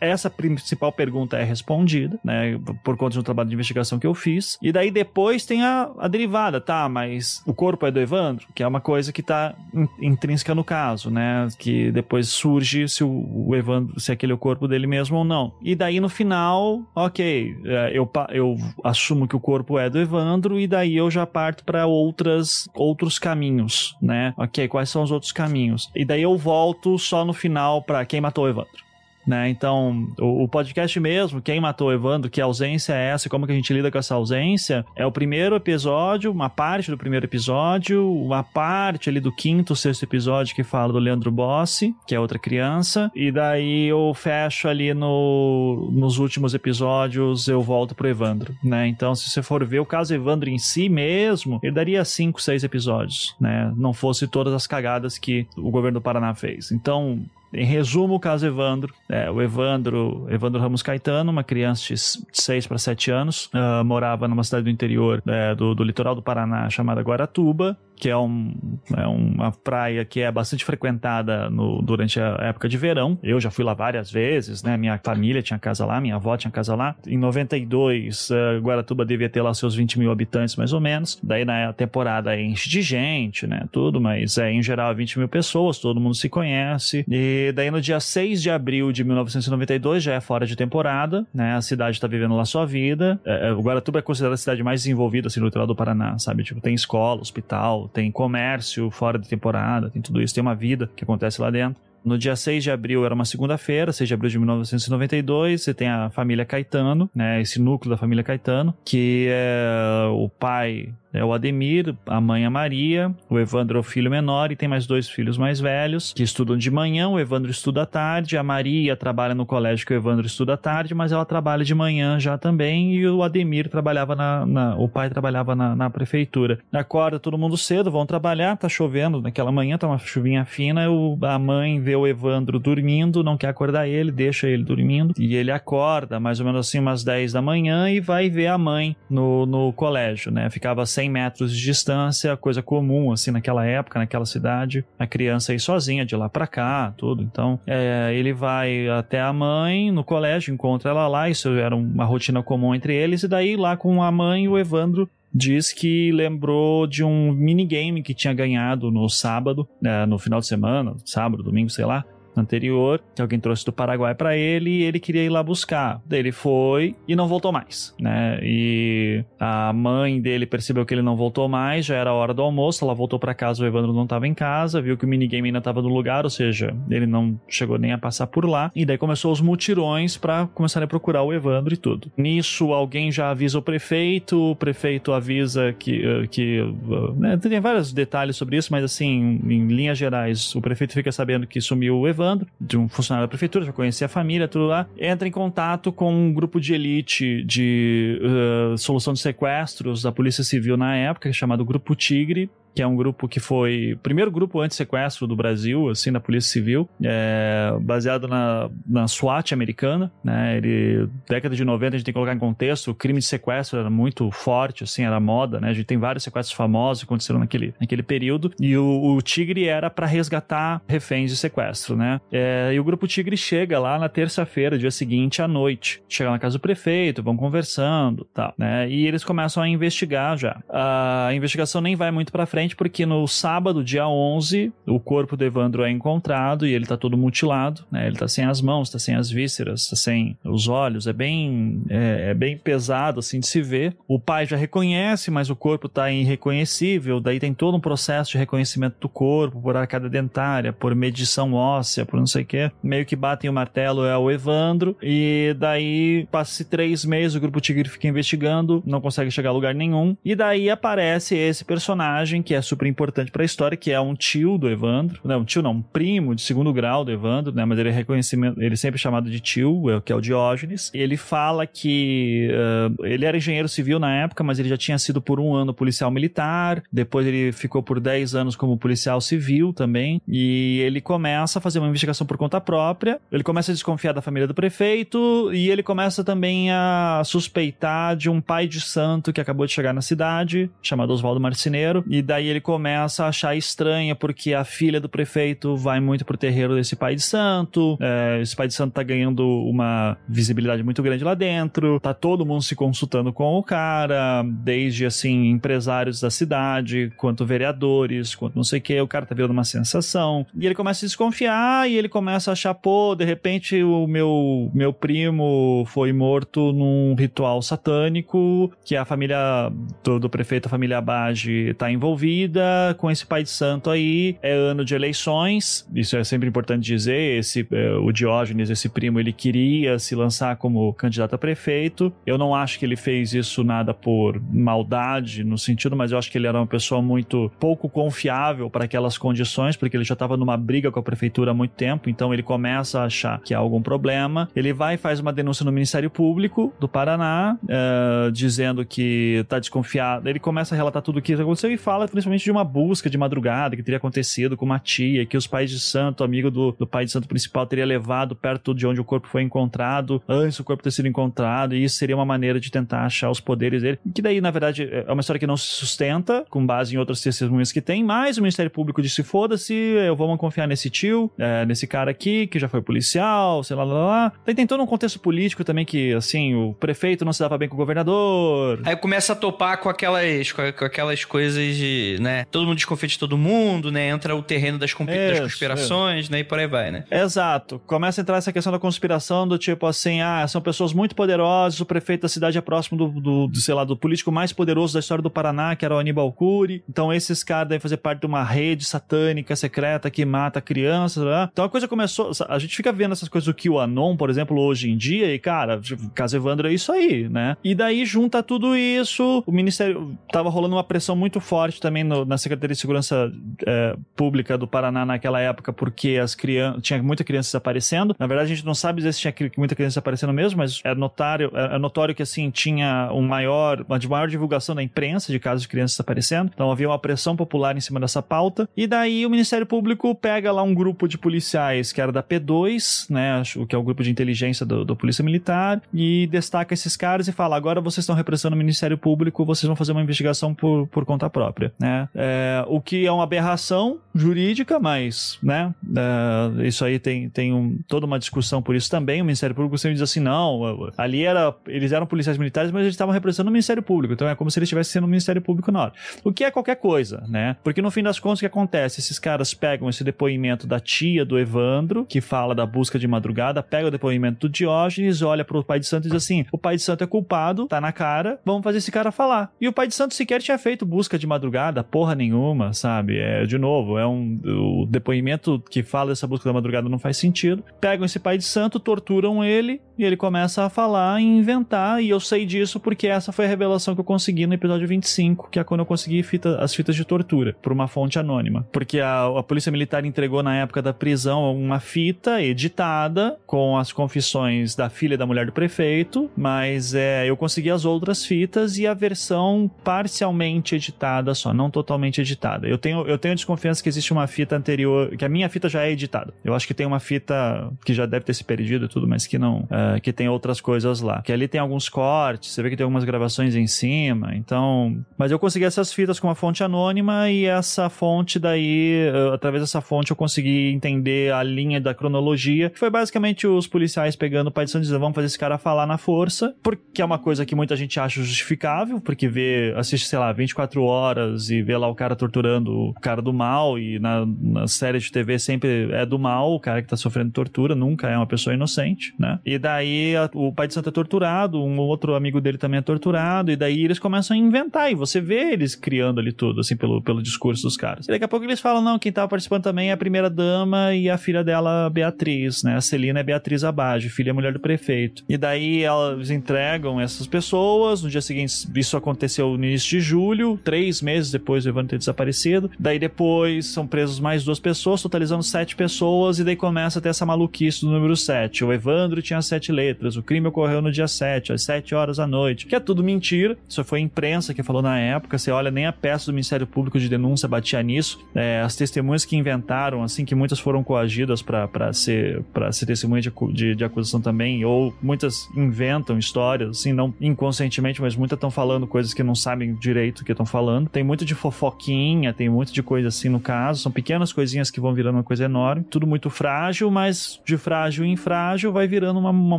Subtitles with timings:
[0.00, 2.58] essa principal pergunta é respondida, né?
[2.84, 4.58] Por conta de um trabalho de investigação que eu fiz.
[4.60, 8.62] E daí depois tem a, a derivada, tá, mas o corpo é do Evandro, que
[8.62, 9.54] é uma coisa que tá
[10.00, 11.48] intrínseca no caso, né?
[11.58, 15.52] Que depois surge se o, Evandro, se aquele é o corpo dele mesmo ou não.
[15.62, 20.60] E daí no final, ok, é, eu, eu assumo que o corpo é do Evandro
[20.60, 24.34] e daí eu já parto para outras outros caminhos, né?
[24.36, 25.90] Ok, quais são os outros caminhos?
[25.94, 28.89] E daí eu volto só no final para quem matou o Evandro.
[29.26, 29.50] Né?
[29.50, 33.54] Então, o, o, podcast mesmo, Quem Matou Evandro, que ausência é essa, como que a
[33.54, 38.42] gente lida com essa ausência, é o primeiro episódio, uma parte do primeiro episódio, uma
[38.42, 43.10] parte ali do quinto, sexto episódio que fala do Leandro Bossi, que é outra criança,
[43.14, 48.86] e daí eu fecho ali no, nos últimos episódios, eu volto pro Evandro, né?
[48.88, 52.64] Então, se você for ver o caso Evandro em si mesmo, ele daria cinco, seis
[52.64, 53.72] episódios, né?
[53.76, 56.72] Não fosse todas as cagadas que o governo do Paraná fez.
[56.72, 57.20] Então,
[57.52, 58.94] em resumo, o caso Evandro.
[59.08, 64.28] É, o Evandro, Evandro Ramos Caetano, uma criança de 6 para 7 anos, uh, morava
[64.28, 68.54] numa cidade do interior é, do, do litoral do Paraná chamada Guaratuba que é, um,
[68.96, 73.18] é uma praia que é bastante frequentada no, durante a época de verão.
[73.22, 74.76] Eu já fui lá várias vezes, né?
[74.76, 76.96] Minha família tinha casa lá, minha avó tinha casa lá.
[77.06, 81.20] Em 92, uh, eh, Guaratuba devia ter lá seus 20 mil habitantes, mais ou menos.
[81.22, 83.66] Daí na temporada enche de gente, né?
[83.70, 87.04] Tudo, mas é em geral 20 mil pessoas, todo mundo se conhece.
[87.06, 91.54] E daí no dia 6 de abril de 1992, já é fora de temporada, né?
[91.54, 93.20] A cidade está vivendo lá sua vida.
[93.56, 96.42] O Guaratuba é considerada a cidade mais desenvolvida assim, no litoral do Paraná, sabe?
[96.42, 100.90] Tipo, tem escola, hospital, tem comércio fora de temporada, tem tudo isso, tem uma vida
[100.96, 101.82] que acontece lá dentro.
[102.04, 105.88] No dia 6 de abril era uma segunda-feira, 6 de abril de 1992, você tem
[105.88, 111.32] a família Caetano, né, esse núcleo da família Caetano, que é o pai é o
[111.32, 115.08] Ademir, a mãe a Maria, o Evandro é o filho menor e tem mais dois
[115.08, 119.34] filhos mais velhos que estudam de manhã, o Evandro estuda à tarde, a Maria trabalha
[119.34, 122.94] no colégio que o Evandro estuda à tarde, mas ela trabalha de manhã já também
[122.94, 126.58] e o Ademir trabalhava na, na o pai trabalhava na, na, prefeitura.
[126.72, 131.18] Acorda todo mundo cedo, vão trabalhar, tá chovendo naquela manhã, tá uma chuvinha fina, o,
[131.22, 135.50] a mãe vê o Evandro dormindo, não quer acordar ele, deixa ele dormindo e ele
[135.50, 139.46] acorda mais ou menos assim umas 10 da manhã e vai ver a mãe no,
[139.46, 140.48] no colégio, né?
[140.50, 145.54] Ficava sem 100 metros de distância, coisa comum, assim, naquela época, naquela cidade, a criança
[145.54, 147.22] ir sozinha de lá para cá, tudo.
[147.22, 152.04] Então, é, ele vai até a mãe no colégio, encontra ela lá, isso era uma
[152.04, 156.86] rotina comum entre eles, e daí lá com a mãe, o Evandro diz que lembrou
[156.86, 161.70] de um minigame que tinha ganhado no sábado, né, no final de semana, sábado, domingo,
[161.70, 162.04] sei lá,
[162.36, 166.00] anterior, que alguém trouxe do Paraguai para ele e ele queria ir lá buscar.
[166.06, 168.38] Daí ele foi e não voltou mais, né?
[168.42, 172.84] E a mãe dele percebeu que ele não voltou mais, já era hora do almoço,
[172.84, 175.58] ela voltou para casa, o Evandro não estava em casa, viu que o minigame ainda
[175.58, 178.98] estava no lugar, ou seja, ele não chegou nem a passar por lá, e daí
[178.98, 182.10] começou os mutirões para começar a procurar o Evandro e tudo.
[182.16, 187.60] Nisso, alguém já avisa o prefeito, o prefeito avisa que, eh, que eh, né, tem
[187.60, 191.98] vários detalhes sobre isso, mas assim, em linhas gerais, o prefeito fica sabendo que sumiu
[191.98, 192.19] o Evandro,
[192.60, 196.12] de um funcionário da prefeitura, já conhecia a família, tudo lá, entra em contato com
[196.12, 201.64] um grupo de elite de uh, solução de sequestros da Polícia Civil na época, chamado
[201.64, 206.12] Grupo Tigre, que é um grupo que foi o primeiro grupo anti-sequestro do Brasil, assim,
[206.12, 211.98] da Polícia Civil, é, baseado na, na SWAT americana, né, ele, década de 90, a
[211.98, 215.18] gente tem que colocar em contexto, o crime de sequestro era muito forte, assim, era
[215.18, 219.14] moda, né, a gente tem vários sequestros famosos que aconteceram naquele, naquele período, e o,
[219.14, 223.78] o Tigre era para resgatar reféns de sequestro, né, é, e o grupo Tigre chega
[223.78, 228.54] lá na terça-feira, dia seguinte, à noite, chega na casa do prefeito, vão conversando, tal,
[228.56, 230.62] né, e eles começam a investigar já.
[230.68, 235.36] A investigação nem vai muito para frente, frente, porque no sábado, dia 11, o corpo
[235.36, 238.06] do Evandro é encontrado e ele tá todo mutilado, né?
[238.06, 241.82] Ele tá sem as mãos, tá sem as vísceras, tá sem os olhos, é bem,
[241.88, 243.96] é, é bem pesado, assim, de se ver.
[244.08, 248.38] O pai já reconhece, mas o corpo tá irreconhecível, daí tem todo um processo de
[248.38, 252.70] reconhecimento do corpo, por arcada dentária, por medição óssea, por não sei o que.
[252.82, 257.60] Meio que batem o martelo é o Evandro, e daí passa-se três meses, o grupo
[257.60, 262.54] Tigre fica investigando, não consegue chegar a lugar nenhum, e daí aparece esse personagem que
[262.54, 264.79] é super importante para a história, que é um tio do Evandro,
[265.24, 267.92] não, um tio não, um primo de segundo grau do Evandro, né, mas ele é
[267.92, 270.90] reconhecimento, ele é sempre chamado de tio, é que é o Diógenes.
[270.92, 275.20] Ele fala que uh, ele era engenheiro civil na época, mas ele já tinha sido
[275.20, 280.20] por um ano policial militar, depois ele ficou por 10 anos como policial civil também,
[280.26, 284.20] e ele começa a fazer uma investigação por conta própria, ele começa a desconfiar da
[284.20, 289.40] família do prefeito, e ele começa também a suspeitar de um pai de santo que
[289.40, 293.54] acabou de chegar na cidade, chamado Oswaldo Marceneiro, e daí Aí ele começa a achar
[293.54, 297.98] estranha porque a filha do prefeito vai muito pro terreiro desse pai de santo.
[298.00, 302.00] É, esse pai de santo tá ganhando uma visibilidade muito grande lá dentro.
[302.00, 308.34] Tá todo mundo se consultando com o cara, desde assim, empresários da cidade, quanto vereadores,
[308.34, 309.00] quanto não sei o que.
[309.00, 310.46] O cara tá virando uma sensação.
[310.54, 314.70] E ele começa a desconfiar e ele começa a achar, pô, de repente o meu,
[314.72, 319.70] meu primo foi morto num ritual satânico que a família
[320.02, 324.36] do, do prefeito, a família Abage, tá envolvida vida com esse pai de santo aí.
[324.42, 327.38] É ano de eleições, isso é sempre importante dizer.
[327.38, 332.12] Esse, é, o Diógenes, esse primo, ele queria se lançar como candidato a prefeito.
[332.26, 336.30] Eu não acho que ele fez isso nada por maldade no sentido, mas eu acho
[336.30, 340.36] que ele era uma pessoa muito pouco confiável para aquelas condições, porque ele já estava
[340.36, 343.58] numa briga com a prefeitura há muito tempo, então ele começa a achar que há
[343.58, 344.48] algum problema.
[344.54, 349.58] Ele vai e faz uma denúncia no Ministério Público do Paraná, uh, dizendo que está
[349.58, 350.28] desconfiado.
[350.28, 353.16] Ele começa a relatar tudo o que aconteceu e fala principalmente de uma busca de
[353.16, 356.86] madrugada que teria acontecido com uma tia, que os pais de santo, amigo do, do
[356.86, 360.64] pai de santo principal, teria levado perto de onde o corpo foi encontrado, antes do
[360.64, 363.98] corpo ter sido encontrado, e isso seria uma maneira de tentar achar os poderes dele.
[364.14, 367.20] Que daí, na verdade, é uma história que não se sustenta, com base em outras
[367.20, 371.66] testemunhas que tem, mas o Ministério Público disse: foda-se, eu vou confiar nesse tio, é,
[371.66, 374.32] nesse cara aqui, que já foi policial, sei lá, lá, lá.
[374.44, 377.68] Daí tem todo um contexto político também que, assim, o prefeito não se dava bem
[377.68, 378.80] com o governador.
[378.84, 382.46] Aí começa a topar com aquelas, com aquelas coisas de né?
[382.50, 384.08] Todo mundo desconfia de todo mundo, né?
[384.08, 386.32] Entra o terreno das, isso, das conspirações, isso.
[386.32, 386.40] né?
[386.40, 387.04] E por aí vai, né?
[387.10, 387.80] Exato.
[387.86, 391.80] Começa a entrar essa questão da conspiração do tipo assim, ah, são pessoas muito poderosas,
[391.80, 394.94] o prefeito da cidade é próximo do, do, do sei lá, do político mais poderoso
[394.94, 396.82] da história do Paraná, que era o Aníbal Cury.
[396.88, 401.48] Então esses caras devem fazer parte de uma rede satânica secreta que mata crianças, né?
[401.52, 404.30] Então a coisa começou, a gente fica vendo essas coisas do que o Anon, por
[404.30, 405.80] exemplo, hoje em dia, e cara,
[406.14, 407.56] caso Evandro é isso aí, né?
[407.62, 412.04] E daí junta tudo isso, o ministério tava rolando uma pressão muito forte também também
[412.04, 413.30] no, na Secretaria de Segurança
[413.66, 418.14] é, Pública do Paraná naquela época, porque as crianças tinha muita criança desaparecendo.
[418.18, 421.50] Na verdade, a gente não sabe se tinha muita criança desaparecendo mesmo, mas é notório,
[421.54, 425.62] é, é notório que assim tinha um maior, uma maior divulgação da imprensa de casos
[425.62, 426.50] de crianças desaparecendo.
[426.52, 428.68] Então havia uma pressão popular em cima dessa pauta.
[428.76, 433.08] E daí o Ministério Público pega lá um grupo de policiais que era da P2,
[433.08, 436.94] né, o que é o grupo de inteligência do, do Polícia Militar, e destaca esses
[436.94, 440.54] caras e fala: agora vocês estão representando o Ministério Público, vocês vão fazer uma investigação
[440.54, 441.72] por, por conta própria.
[441.80, 442.06] né?
[442.14, 445.74] É, o que é uma aberração jurídica, mas, né?
[445.96, 449.20] É, isso aí tem, tem um, toda uma discussão por isso também.
[449.22, 451.54] O Ministério Público sempre diz assim: não, ali era.
[451.66, 454.14] Eles eram policiais militares, mas eles estavam representando o Ministério Público.
[454.14, 455.92] Então é como se eles estivessem sendo o Ministério Público na hora.
[456.24, 457.56] O que é qualquer coisa, né?
[457.62, 459.00] Porque no fim das contas, o que acontece?
[459.00, 463.62] Esses caras pegam esse depoimento da tia do Evandro, que fala da busca de madrugada,
[463.62, 466.76] pega o depoimento do Diógenes, olha pro pai de santo e diz assim: o pai
[466.76, 469.52] de santo é culpado, tá na cara, vamos fazer esse cara falar.
[469.60, 473.18] E o pai de santo sequer tinha feito busca de madrugada, porra nenhuma, sabe?
[473.18, 474.38] É, de novo, é um.
[474.82, 477.62] O depoimento que fala dessa busca da madrugada não faz sentido.
[477.80, 482.08] Pegam esse pai de santo, torturam ele, e ele começa a falar e inventar, e
[482.08, 485.58] eu sei disso porque essa foi a revelação que eu consegui no episódio 25, que
[485.58, 488.66] é quando eu consegui fita, as fitas de tortura, por uma fonte anônima.
[488.72, 493.92] Porque a, a polícia militar entregou na época da prisão uma fita editada com as
[493.92, 498.86] confissões da filha da mulher do prefeito, mas é, eu consegui as outras fitas e
[498.86, 502.66] a versão parcialmente editada só, não totalmente editada.
[502.66, 505.82] Eu tenho, eu tenho desconfiança que existe uma fita anterior, que a minha fita já
[505.82, 506.32] é editada.
[506.42, 509.26] Eu acho que tem uma fita que já deve ter se perdido e tudo, mas
[509.26, 509.68] que não,
[509.98, 511.22] que tem outras coisas lá.
[511.22, 515.02] Que ali tem alguns cortes, você vê que tem algumas gravações em cima, então.
[515.16, 519.80] Mas eu consegui essas fitas com uma fonte anônima e essa fonte daí, através dessa
[519.80, 524.50] fonte eu consegui entender a linha da cronologia, que foi basicamente os policiais pegando o
[524.50, 527.46] pai de Santos dizendo, vamos fazer esse cara falar na força, porque é uma coisa
[527.46, 531.88] que muita gente acha justificável, porque vê, assiste, sei lá, 24 horas e vê lá
[531.88, 536.04] o cara torturando o cara do mal e na, na série de TV sempre é
[536.04, 539.38] do mal, o cara que tá sofrendo tortura, nunca é uma pessoa inocente, né?
[539.44, 539.79] E daí
[540.16, 543.56] a, o pai de santo é torturado, um outro amigo dele também é torturado, e
[543.56, 547.22] daí eles começam a inventar, e você vê eles criando ali tudo, assim, pelo, pelo
[547.22, 548.06] discurso dos caras.
[548.06, 550.94] E daqui a pouco eles falam, não, quem tava participando também é a primeira dama
[550.94, 552.76] e a filha dela, Beatriz, né?
[552.76, 555.24] A Celina é Beatriz Abage, filha e mulher do prefeito.
[555.28, 560.58] E daí elas entregam essas pessoas, no dia seguinte isso aconteceu no início de julho,
[560.64, 562.70] três meses depois do Evandro ter desaparecido.
[562.78, 567.10] Daí depois são presos mais duas pessoas, totalizando sete pessoas, e daí começa a ter
[567.10, 568.64] essa maluquice do número sete.
[568.64, 572.26] O Evandro tinha sete letras, o crime ocorreu no dia sete, às sete horas da
[572.26, 573.56] noite, que é tudo mentira.
[573.68, 575.38] Isso foi a imprensa que falou na época.
[575.38, 578.18] Você olha, nem a peça do Ministério Público de denúncia batia nisso.
[578.34, 583.22] É, as testemunhas que inventaram, assim, que muitas foram coagidas para ser, pra ser testemunha
[583.22, 588.50] de, de, de, acusação também, ou muitas inventam histórias, assim, não inconscientemente, mas muitas estão
[588.50, 590.88] falando coisas que não sabem direito o que estão falando.
[590.88, 594.80] Tem muito de fofoquinha, tem muito de coisa assim no caso, são pequenas coisinhas que
[594.80, 595.84] vão virando uma coisa enorme.
[595.84, 599.58] Tudo muito frágil, mas de frágil em frágil vai virando uma, uma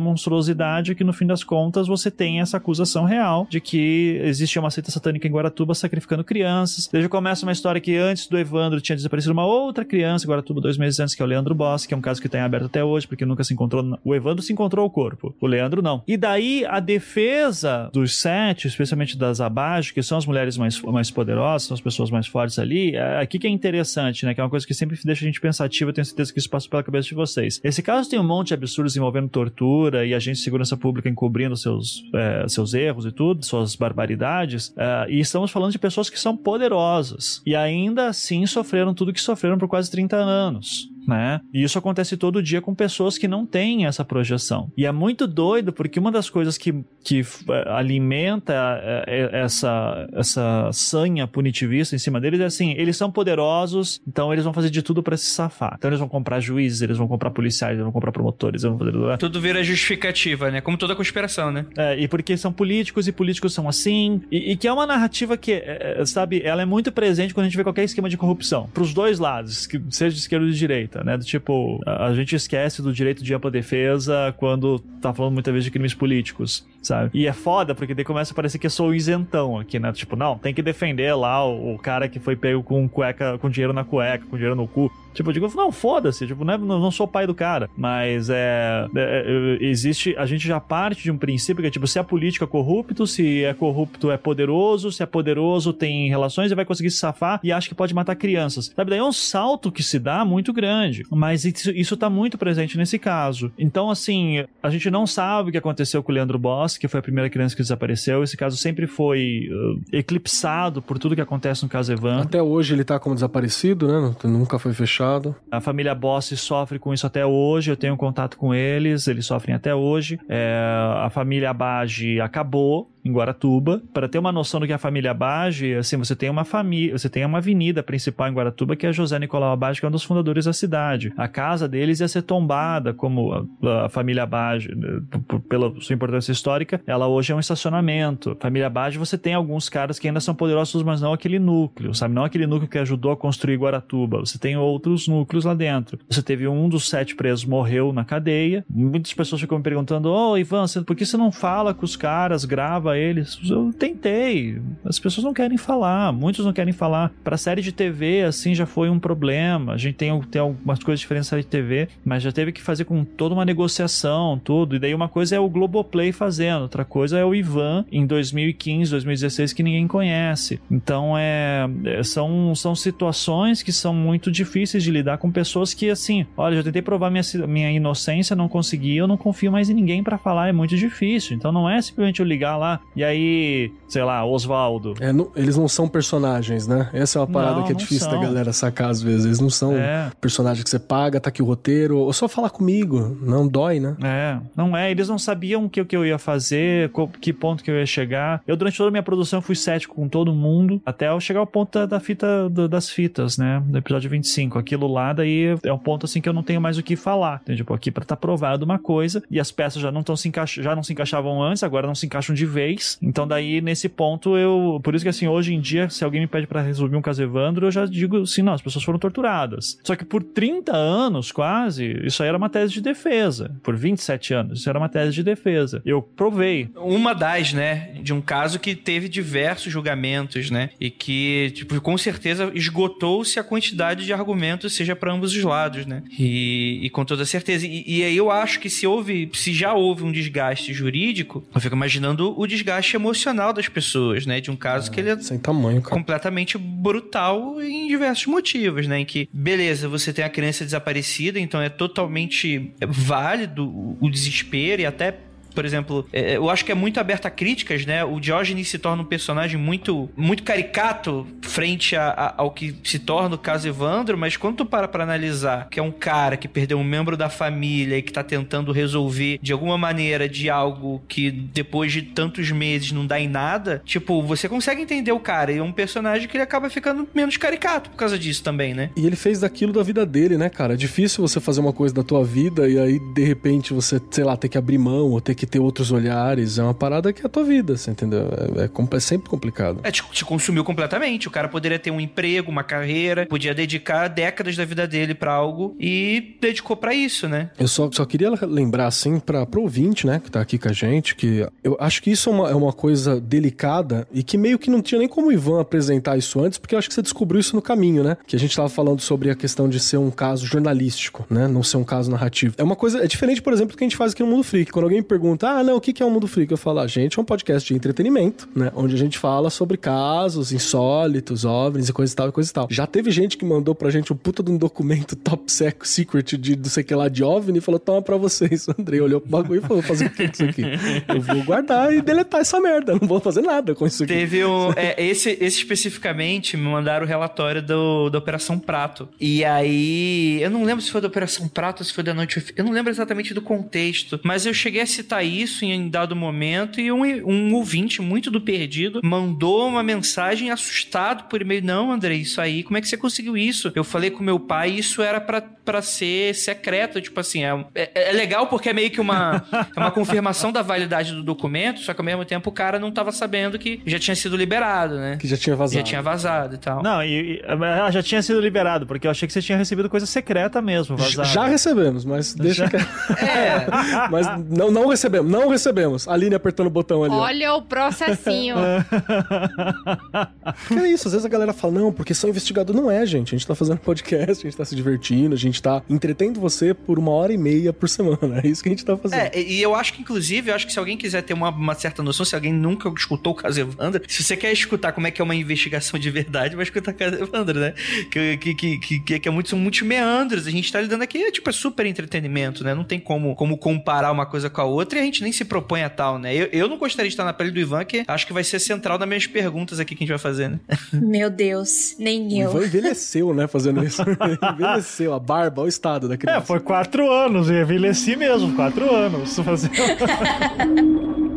[0.00, 4.70] monstruosidade que no fim das contas você tem essa acusação real de que existe uma
[4.70, 6.88] seita satânica em Guaratuba sacrificando crianças.
[6.90, 10.60] Desde começa uma história que antes do Evandro tinha desaparecido uma outra criança em Guaratuba
[10.60, 12.42] dois meses antes, que é o Leandro Boss, que é um caso que está em
[12.42, 13.98] aberto até hoje, porque nunca se encontrou.
[14.04, 16.02] O Evandro se encontrou o corpo, o Leandro não.
[16.06, 21.10] E daí a defesa dos sete, especialmente das Abage, que são as mulheres mais, mais
[21.10, 24.34] poderosas, são as pessoas mais fortes ali, é, aqui que é interessante, né?
[24.34, 26.48] Que é uma coisa que sempre deixa a gente pensativa, eu tenho certeza que isso
[26.48, 27.60] passa pela cabeça de vocês.
[27.64, 31.56] Esse caso tem um monte de absurdos envolvendo tortura e agentes de segurança pública encobrindo
[31.56, 36.18] seus, é, seus erros e tudo, suas barbaridades, é, e estamos falando de pessoas que
[36.18, 41.40] são poderosas e ainda assim sofreram tudo que sofreram por quase 30 anos né?
[41.52, 44.70] E isso acontece todo dia com pessoas que não têm essa projeção.
[44.76, 46.74] E é muito doido porque uma das coisas que,
[47.04, 52.96] que eh, alimenta eh, eh, essa, essa sanha punitivista em cima deles é assim: eles
[52.96, 55.74] são poderosos, então eles vão fazer de tudo para se safar.
[55.76, 58.92] Então eles vão comprar juízes, eles vão comprar policiais, eles vão comprar promotores, eles vão
[58.92, 59.18] fazer.
[59.18, 60.60] Tudo vira justificativa, né?
[60.60, 61.66] Como toda conspiração, né?
[61.76, 64.22] É, e porque são políticos e políticos são assim.
[64.30, 65.62] E, e que é uma narrativa que,
[66.06, 68.68] sabe, ela é muito presente quando a gente vê qualquer esquema de corrupção.
[68.72, 71.16] Pros dois lados, que seja de esquerda ou de direita né?
[71.16, 75.64] Do tipo, a, gente esquece do direito de ampla defesa quando tá falando muitas vezes
[75.64, 77.10] de crimes políticos, sabe?
[77.14, 79.92] E é foda, porque daí começa a parecer que eu sou isentão aqui, né?
[79.92, 83.48] Tipo, não, tem que defender lá o, o cara que foi pego com cueca, com
[83.48, 84.90] dinheiro na cueca, com dinheiro no cu.
[85.12, 87.68] Tipo, eu digo, não, foda-se, tipo, não, é, não, sou pai do cara.
[87.76, 90.14] Mas é, é, é, Existe.
[90.16, 93.06] A gente já parte de um princípio que é tipo, se é político é corrupto,
[93.06, 97.40] se é corrupto é poderoso, se é poderoso tem relações e vai conseguir se safar
[97.42, 98.72] e acha que pode matar crianças.
[98.74, 98.90] Sabe?
[98.90, 101.04] Daí é um salto que se dá muito grande.
[101.10, 103.52] Mas isso, isso tá muito presente nesse caso.
[103.58, 107.00] Então, assim, a gente não sabe o que aconteceu com o Leandro Boss, que foi
[107.00, 108.22] a primeira criança que desapareceu.
[108.22, 112.22] Esse caso sempre foi uh, eclipsado por tudo que acontece no caso Evan.
[112.22, 114.14] Até hoje ele tá como desaparecido, né?
[114.24, 115.34] Nunca foi fechado fechado.
[115.50, 119.54] A família Boss sofre com isso até hoje, eu tenho contato com eles, eles sofrem
[119.54, 120.18] até hoje.
[120.28, 120.56] É,
[120.98, 123.82] a família Abage acabou, em Guaratuba.
[123.92, 126.96] Para ter uma noção do que é a família Abage, assim, você tem uma família,
[126.96, 129.92] você tem uma avenida principal em Guaratuba que é José Nicolau Abage, que é um
[129.92, 131.12] dos fundadores da cidade.
[131.16, 135.00] A casa deles ia ser tombada como a, a família Abage, né,
[135.48, 136.80] pela sua importância histórica.
[136.86, 138.36] Ela hoje é um estacionamento.
[138.40, 142.14] Família Abage, você tem alguns caras que ainda são poderosos, mas não aquele núcleo, sabe?
[142.14, 144.20] Não aquele núcleo que ajudou a construir Guaratuba.
[144.20, 145.98] Você tem outros núcleos lá dentro.
[146.08, 148.64] Você teve um dos sete presos morreu na cadeia.
[148.68, 151.96] Muitas pessoas ficam me perguntando: Ô, oh, Ivan, por que você não fala com os
[151.96, 153.38] caras, grava eles?
[153.48, 154.60] Eu tentei.
[154.84, 156.12] As pessoas não querem falar.
[156.12, 157.12] Muitos não querem falar.
[157.22, 159.72] Pra série de TV, assim, já foi um problema.
[159.72, 162.62] A gente tem, tem algumas coisas diferentes na série de TV, mas já teve que
[162.62, 164.76] fazer com toda uma negociação, tudo.
[164.76, 168.90] E daí uma coisa é o Globoplay fazendo, outra coisa é o Ivan em 2015,
[168.90, 170.60] 2016 que ninguém conhece.
[170.70, 175.90] Então é, é são, são situações que são muito difíceis de lidar com pessoas que
[175.90, 179.74] assim, olha, já tentei provar minha, minha inocência, não consegui, eu não confio mais em
[179.74, 181.36] ninguém para falar, é muito difícil.
[181.36, 184.94] Então não é simplesmente eu ligar lá e aí, sei lá, Oswaldo.
[185.00, 186.90] É, não, eles não são personagens, né?
[186.92, 188.20] Essa é uma parada não, que é difícil são.
[188.20, 189.24] da galera sacar às vezes.
[189.24, 190.10] Eles não são é.
[190.20, 193.96] personagens que você paga, tá aqui o roteiro, ou só falar comigo, não dói, né?
[194.02, 194.90] É, não é.
[194.90, 198.42] Eles não sabiam o que, que eu ia fazer, que ponto que eu ia chegar.
[198.46, 201.46] Eu, durante toda a minha produção, fui cético com todo mundo, até eu chegar ao
[201.46, 203.62] ponto da, da fita, do, das fitas, né?
[203.64, 204.58] Do episódio 25.
[204.58, 207.40] Aquilo lá, daí é um ponto assim que eu não tenho mais o que falar.
[207.42, 210.16] Então, tipo, aqui pra estar tá provado uma coisa, e as peças já não estão
[210.16, 212.71] se encaixando, já não se encaixavam antes, agora não se encaixam de vez.
[213.02, 214.80] Então, daí, nesse ponto, eu.
[214.82, 217.22] Por isso que assim, hoje em dia, se alguém me pede para resolver um caso
[217.22, 219.78] Evandro, eu já digo assim, não, as pessoas foram torturadas.
[219.82, 223.54] Só que por 30 anos, quase, isso aí era uma tese de defesa.
[223.62, 225.82] Por 27 anos, isso era uma tese de defesa.
[225.84, 226.68] Eu provei.
[226.76, 227.94] Uma das, né?
[228.02, 230.70] De um caso que teve diversos julgamentos, né?
[230.80, 235.86] E que, tipo, com certeza esgotou-se a quantidade de argumentos, seja para ambos os lados,
[235.86, 236.02] né?
[236.18, 237.66] E, e com toda certeza.
[237.66, 241.60] E, e, aí eu acho que se houve, se já houve um desgaste jurídico, eu
[241.60, 242.61] fico imaginando o desgaste
[242.96, 244.40] emocional das pessoas, né?
[244.40, 245.94] De um caso que ele é sem tamanho, cara.
[245.94, 249.00] completamente brutal em diversos motivos, né?
[249.00, 254.86] Em que, beleza, você tem a criança desaparecida, então é totalmente válido o desespero e
[254.86, 255.18] até
[255.52, 258.04] por exemplo, é, eu acho que é muito aberto a críticas, né?
[258.04, 262.98] O Diógenes se torna um personagem muito, muito caricato frente a, a, ao que se
[262.98, 266.48] torna o caso Evandro, mas quando tu para pra analisar que é um cara que
[266.48, 271.02] perdeu um membro da família e que tá tentando resolver de alguma maneira de algo
[271.08, 275.52] que depois de tantos meses não dá em nada, tipo, você consegue entender o cara
[275.52, 278.90] e é um personagem que ele acaba ficando menos caricato por causa disso também, né?
[278.96, 280.74] E ele fez daquilo da vida dele, né, cara?
[280.74, 284.24] É difícil você fazer uma coisa da tua vida e aí, de repente, você, sei
[284.24, 286.58] lá, ter que abrir mão ou ter que que ter outros olhares.
[286.58, 288.28] É uma parada que é a tua vida, você entendeu?
[288.56, 289.80] É, é, é sempre complicado.
[289.82, 291.26] É, te, te, consumiu completamente.
[291.26, 295.32] O cara poderia ter um emprego, uma carreira, podia dedicar décadas da vida dele para
[295.32, 297.50] algo e dedicou para isso, né?
[297.58, 300.72] Eu só, só queria lembrar, assim, pra, pro ouvinte, né, que tá aqui com a
[300.72, 304.58] gente, que eu acho que isso é uma, é uma coisa delicada e que meio
[304.58, 307.02] que não tinha nem como o Ivan apresentar isso antes, porque eu acho que você
[307.02, 308.16] descobriu isso no caminho, né?
[308.26, 311.48] Que a gente tava falando sobre a questão de ser um caso jornalístico, né?
[311.48, 312.54] Não ser um caso narrativo.
[312.58, 314.44] É uma coisa, é diferente, por exemplo, do que a gente faz aqui no Mundo
[314.44, 314.70] Freak.
[314.70, 316.50] Quando alguém pergunta pergunta, ah, não, o que é o Mundo Freak?
[316.50, 318.70] Eu falo, a gente é um podcast de entretenimento, né?
[318.74, 322.52] Onde a gente fala sobre casos insólitos, OVNIs e coisa e tal e coisa e
[322.52, 322.68] tal.
[322.70, 326.56] Já teve gente que mandou pra gente um puta de um documento top secret de
[326.56, 328.66] não sei que lá de OVNI e falou, toma pra vocês.
[328.72, 330.62] O Andrei olhou pro bagulho e falou, fazer o que isso aqui?
[331.08, 334.12] Eu vou guardar e deletar essa merda, não vou fazer nada com isso aqui.
[334.12, 334.72] Teve um...
[334.76, 339.08] É, esse, esse especificamente me mandaram o relatório do, da Operação Prato.
[339.20, 342.42] E aí, eu não lembro se foi da Operação Prato ou se foi da Noite...
[342.56, 346.80] Eu não lembro exatamente do contexto, mas eu cheguei a citar isso em dado momento
[346.80, 351.64] e um, um ouvinte muito do perdido mandou uma mensagem assustado por e-mail.
[351.64, 353.72] Não, André, isso aí, como é que você conseguiu isso?
[353.74, 357.00] Eu falei com meu pai, isso era para ser secreto.
[357.00, 359.44] Tipo assim, é, é, é, legal porque é meio que uma,
[359.74, 362.90] é uma confirmação da validade do documento, só que ao mesmo tempo o cara não
[362.90, 365.16] tava sabendo que já tinha sido liberado, né?
[365.18, 365.78] Que já tinha vazado.
[365.78, 366.82] Já tinha vazado e tal.
[366.82, 369.88] Não, e, e ah, já tinha sido liberado, porque eu achei que você tinha recebido
[369.88, 371.28] coisa secreta mesmo, vazada.
[371.28, 372.70] Já recebemos, mas deixa já...
[372.70, 372.76] que...
[373.32, 373.66] É.
[374.10, 376.08] mas não, não recebemos recebemos, não recebemos.
[376.08, 377.14] A Aline apertando o botão ali.
[377.14, 377.58] Olha ó.
[377.58, 378.56] o processinho.
[380.68, 382.74] que é isso, às vezes a galera fala, não, porque são investigador.
[382.74, 383.34] Não é, gente.
[383.34, 386.72] A gente tá fazendo podcast, a gente tá se divertindo, a gente tá entretendo você
[386.72, 388.40] por uma hora e meia por semana.
[388.42, 389.18] É isso que a gente tá fazendo.
[389.18, 391.74] É, e eu acho que, inclusive, eu acho que se alguém quiser ter uma, uma
[391.74, 395.10] certa noção, se alguém nunca escutou o caso Evandro, se você quer escutar como é
[395.10, 397.74] que é uma investigação de verdade, vai escutar o caso Evandro, né?
[398.10, 400.46] Que, que, que, que, que é muito, são muitos meandros.
[400.46, 402.74] A gente tá lidando aqui, é, tipo, é super entretenimento, né?
[402.74, 405.82] Não tem como, como comparar uma coisa com a outra a gente nem se propõe
[405.82, 406.34] a tal, né?
[406.34, 408.58] Eu, eu não gostaria de estar na pele do Ivan, que acho que vai ser
[408.58, 410.60] central nas minhas perguntas aqui que a gente vai fazer, né?
[410.92, 412.50] Meu Deus, nem eu.
[412.50, 414.02] O Ivan envelheceu, né, fazendo isso.
[414.54, 416.38] envelheceu, a barba, o estado da criança.
[416.38, 419.36] É, foi quatro anos, eu envelheci mesmo, quatro anos.
[419.38, 419.70] Fazer...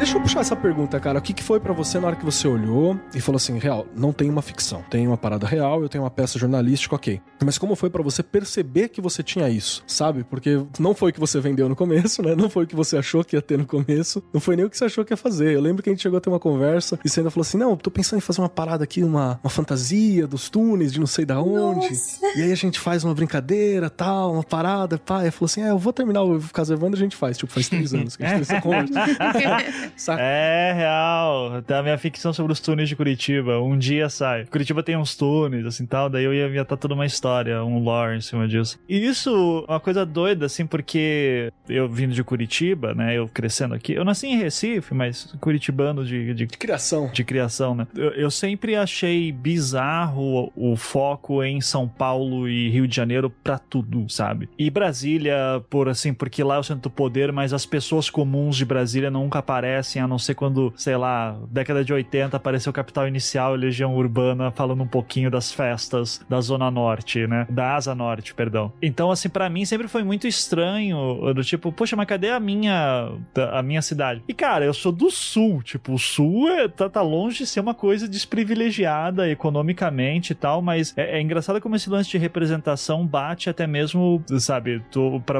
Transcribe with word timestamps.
Deixa 0.00 0.16
eu 0.16 0.22
puxar 0.22 0.40
essa 0.40 0.56
pergunta, 0.56 0.98
cara. 0.98 1.18
O 1.18 1.22
que, 1.22 1.34
que 1.34 1.42
foi 1.42 1.60
para 1.60 1.74
você 1.74 2.00
na 2.00 2.06
hora 2.06 2.16
que 2.16 2.24
você 2.24 2.48
olhou 2.48 2.98
e 3.14 3.20
falou 3.20 3.36
assim, 3.36 3.58
real, 3.58 3.86
não 3.94 4.14
tem 4.14 4.30
uma 4.30 4.40
ficção, 4.40 4.82
tem 4.88 5.06
uma 5.06 5.18
parada 5.18 5.46
real, 5.46 5.82
eu 5.82 5.90
tenho 5.90 6.02
uma 6.02 6.10
peça 6.10 6.38
jornalística, 6.38 6.94
ok. 6.94 7.20
Mas 7.44 7.58
como 7.58 7.76
foi 7.76 7.90
para 7.90 8.02
você 8.02 8.22
perceber 8.22 8.88
que 8.88 8.98
você 8.98 9.22
tinha 9.22 9.50
isso, 9.50 9.84
sabe? 9.86 10.24
Porque 10.24 10.64
não 10.78 10.94
foi 10.94 11.10
o 11.10 11.12
que 11.12 11.20
você 11.20 11.38
vendeu 11.38 11.68
no 11.68 11.76
começo, 11.76 12.22
né? 12.22 12.34
Não 12.34 12.48
foi 12.48 12.64
o 12.64 12.66
que 12.66 12.74
você 12.74 12.96
achou 12.96 13.22
que 13.22 13.36
ia 13.36 13.42
ter 13.42 13.58
no 13.58 13.66
começo, 13.66 14.22
não 14.32 14.40
foi 14.40 14.56
nem 14.56 14.64
o 14.64 14.70
que 14.70 14.78
você 14.78 14.86
achou 14.86 15.04
que 15.04 15.12
ia 15.12 15.18
fazer. 15.18 15.54
Eu 15.54 15.60
lembro 15.60 15.82
que 15.82 15.90
a 15.90 15.92
gente 15.92 16.00
chegou 16.00 16.16
a 16.16 16.20
ter 16.20 16.30
uma 16.30 16.40
conversa 16.40 16.98
e 17.04 17.08
você 17.08 17.20
ainda 17.20 17.30
falou 17.30 17.42
assim, 17.42 17.58
não, 17.58 17.76
tô 17.76 17.90
pensando 17.90 18.16
em 18.16 18.22
fazer 18.22 18.40
uma 18.40 18.48
parada 18.48 18.82
aqui, 18.82 19.04
uma, 19.04 19.38
uma 19.44 19.50
fantasia 19.50 20.26
dos 20.26 20.48
túneis 20.48 20.94
de 20.94 20.98
não 20.98 21.06
sei 21.06 21.26
da 21.26 21.42
onde. 21.42 21.90
Nossa. 21.90 22.26
E 22.38 22.42
aí 22.42 22.50
a 22.50 22.56
gente 22.56 22.80
faz 22.80 23.04
uma 23.04 23.14
brincadeira, 23.14 23.90
tal, 23.90 24.32
uma 24.32 24.44
parada, 24.44 24.96
pá. 24.96 25.26
E 25.26 25.30
falou 25.30 25.44
assim, 25.44 25.60
é, 25.60 25.70
eu 25.70 25.78
vou 25.78 25.92
terminar 25.92 26.22
o 26.22 26.40
Caso 26.54 26.72
Evandro, 26.72 26.98
a 26.98 27.02
gente 27.02 27.16
faz. 27.16 27.36
Tipo, 27.36 27.52
faz 27.52 27.68
três 27.68 27.92
anos 27.94 28.16
que 28.16 28.24
a 28.24 28.28
gente 28.28 28.46
tem 28.46 28.56
essa 28.56 28.62
conversa. 28.62 29.89
Saca? 29.96 30.20
É 30.22 30.72
real. 30.72 31.62
A 31.68 31.82
minha 31.82 31.98
ficção 31.98 32.32
sobre 32.32 32.52
os 32.52 32.60
túneis 32.60 32.88
de 32.88 32.96
Curitiba. 32.96 33.60
Um 33.60 33.76
dia 33.78 34.08
sai. 34.08 34.44
Curitiba 34.46 34.82
tem 34.82 34.96
uns 34.96 35.14
túneis, 35.16 35.66
assim 35.66 35.86
tal. 35.86 36.08
Daí 36.08 36.24
eu 36.24 36.34
ia 36.34 36.46
inventar 36.46 36.76
toda 36.78 36.94
uma 36.94 37.06
história, 37.06 37.62
um 37.64 37.78
lore 37.82 38.16
em 38.16 38.20
cima 38.20 38.46
disso. 38.48 38.78
E 38.88 38.98
isso 39.04 39.64
é 39.68 39.72
uma 39.72 39.80
coisa 39.80 40.04
doida, 40.04 40.46
assim, 40.46 40.66
porque 40.66 41.52
eu 41.68 41.88
vindo 41.88 42.12
de 42.14 42.24
Curitiba, 42.24 42.94
né? 42.94 43.16
Eu 43.16 43.28
crescendo 43.28 43.74
aqui. 43.74 43.92
Eu 43.92 44.04
nasci 44.04 44.26
em 44.26 44.36
Recife, 44.38 44.94
mas 44.94 45.32
curitibano 45.40 46.04
de, 46.04 46.34
de 46.34 46.46
De 46.46 46.58
criação. 46.58 47.10
de 47.12 47.24
criação, 47.24 47.74
né? 47.74 47.86
Eu, 47.94 48.10
eu 48.12 48.30
sempre 48.30 48.74
achei 48.76 49.30
bizarro 49.32 50.50
o, 50.56 50.72
o 50.72 50.76
foco 50.76 51.42
em 51.42 51.60
São 51.60 51.86
Paulo 51.88 52.48
e 52.48 52.68
Rio 52.70 52.86
de 52.88 52.94
Janeiro 52.96 53.30
pra 53.42 53.58
tudo, 53.58 54.08
sabe? 54.08 54.48
E 54.58 54.70
Brasília, 54.70 55.34
por 55.68 55.88
assim, 55.88 56.12
porque 56.12 56.42
lá 56.42 56.56
é 56.56 56.58
o 56.58 56.62
centro 56.62 56.82
do 56.82 56.90
poder, 56.90 57.32
mas 57.32 57.52
as 57.52 57.66
pessoas 57.66 58.08
comuns 58.10 58.56
de 58.56 58.64
Brasília 58.64 59.10
nunca 59.10 59.38
aparecem, 59.38 59.79
a 59.98 60.06
não 60.08 60.18
ser 60.18 60.34
quando, 60.34 60.72
sei 60.76 60.96
lá, 60.96 61.36
década 61.50 61.84
de 61.84 61.92
80 61.92 62.36
apareceu 62.36 62.72
Capital 62.72 63.06
Inicial 63.08 63.54
e 63.54 63.58
Legião 63.58 63.94
Urbana 63.94 64.50
falando 64.50 64.82
um 64.82 64.86
pouquinho 64.86 65.30
das 65.30 65.52
festas 65.52 66.20
da 66.28 66.40
Zona 66.40 66.70
Norte, 66.70 67.26
né? 67.26 67.46
Da 67.50 67.74
Asa 67.76 67.94
Norte, 67.94 68.34
perdão. 68.34 68.72
Então, 68.82 69.10
assim, 69.10 69.28
pra 69.28 69.48
mim 69.48 69.64
sempre 69.64 69.88
foi 69.88 70.02
muito 70.02 70.26
estranho, 70.26 71.32
do 71.34 71.42
tipo, 71.44 71.72
poxa, 71.72 71.96
mas 71.96 72.06
cadê 72.06 72.30
a 72.30 72.40
minha, 72.40 73.10
a 73.52 73.62
minha 73.62 73.82
cidade? 73.82 74.22
E, 74.28 74.34
cara, 74.34 74.64
eu 74.64 74.74
sou 74.74 74.92
do 74.92 75.10
Sul, 75.10 75.62
tipo, 75.62 75.94
o 75.94 75.98
Sul 75.98 76.48
é, 76.48 76.68
tá, 76.68 76.88
tá 76.88 77.02
longe 77.02 77.38
de 77.38 77.46
ser 77.46 77.60
uma 77.60 77.74
coisa 77.74 78.08
desprivilegiada 78.08 79.28
economicamente 79.30 80.32
e 80.32 80.34
tal, 80.34 80.60
mas 80.62 80.92
é, 80.96 81.18
é 81.18 81.20
engraçado 81.22 81.60
como 81.60 81.76
esse 81.76 81.88
lance 81.88 82.10
de 82.10 82.18
representação 82.18 83.06
bate 83.06 83.48
até 83.48 83.66
mesmo, 83.66 84.22
sabe, 84.38 84.82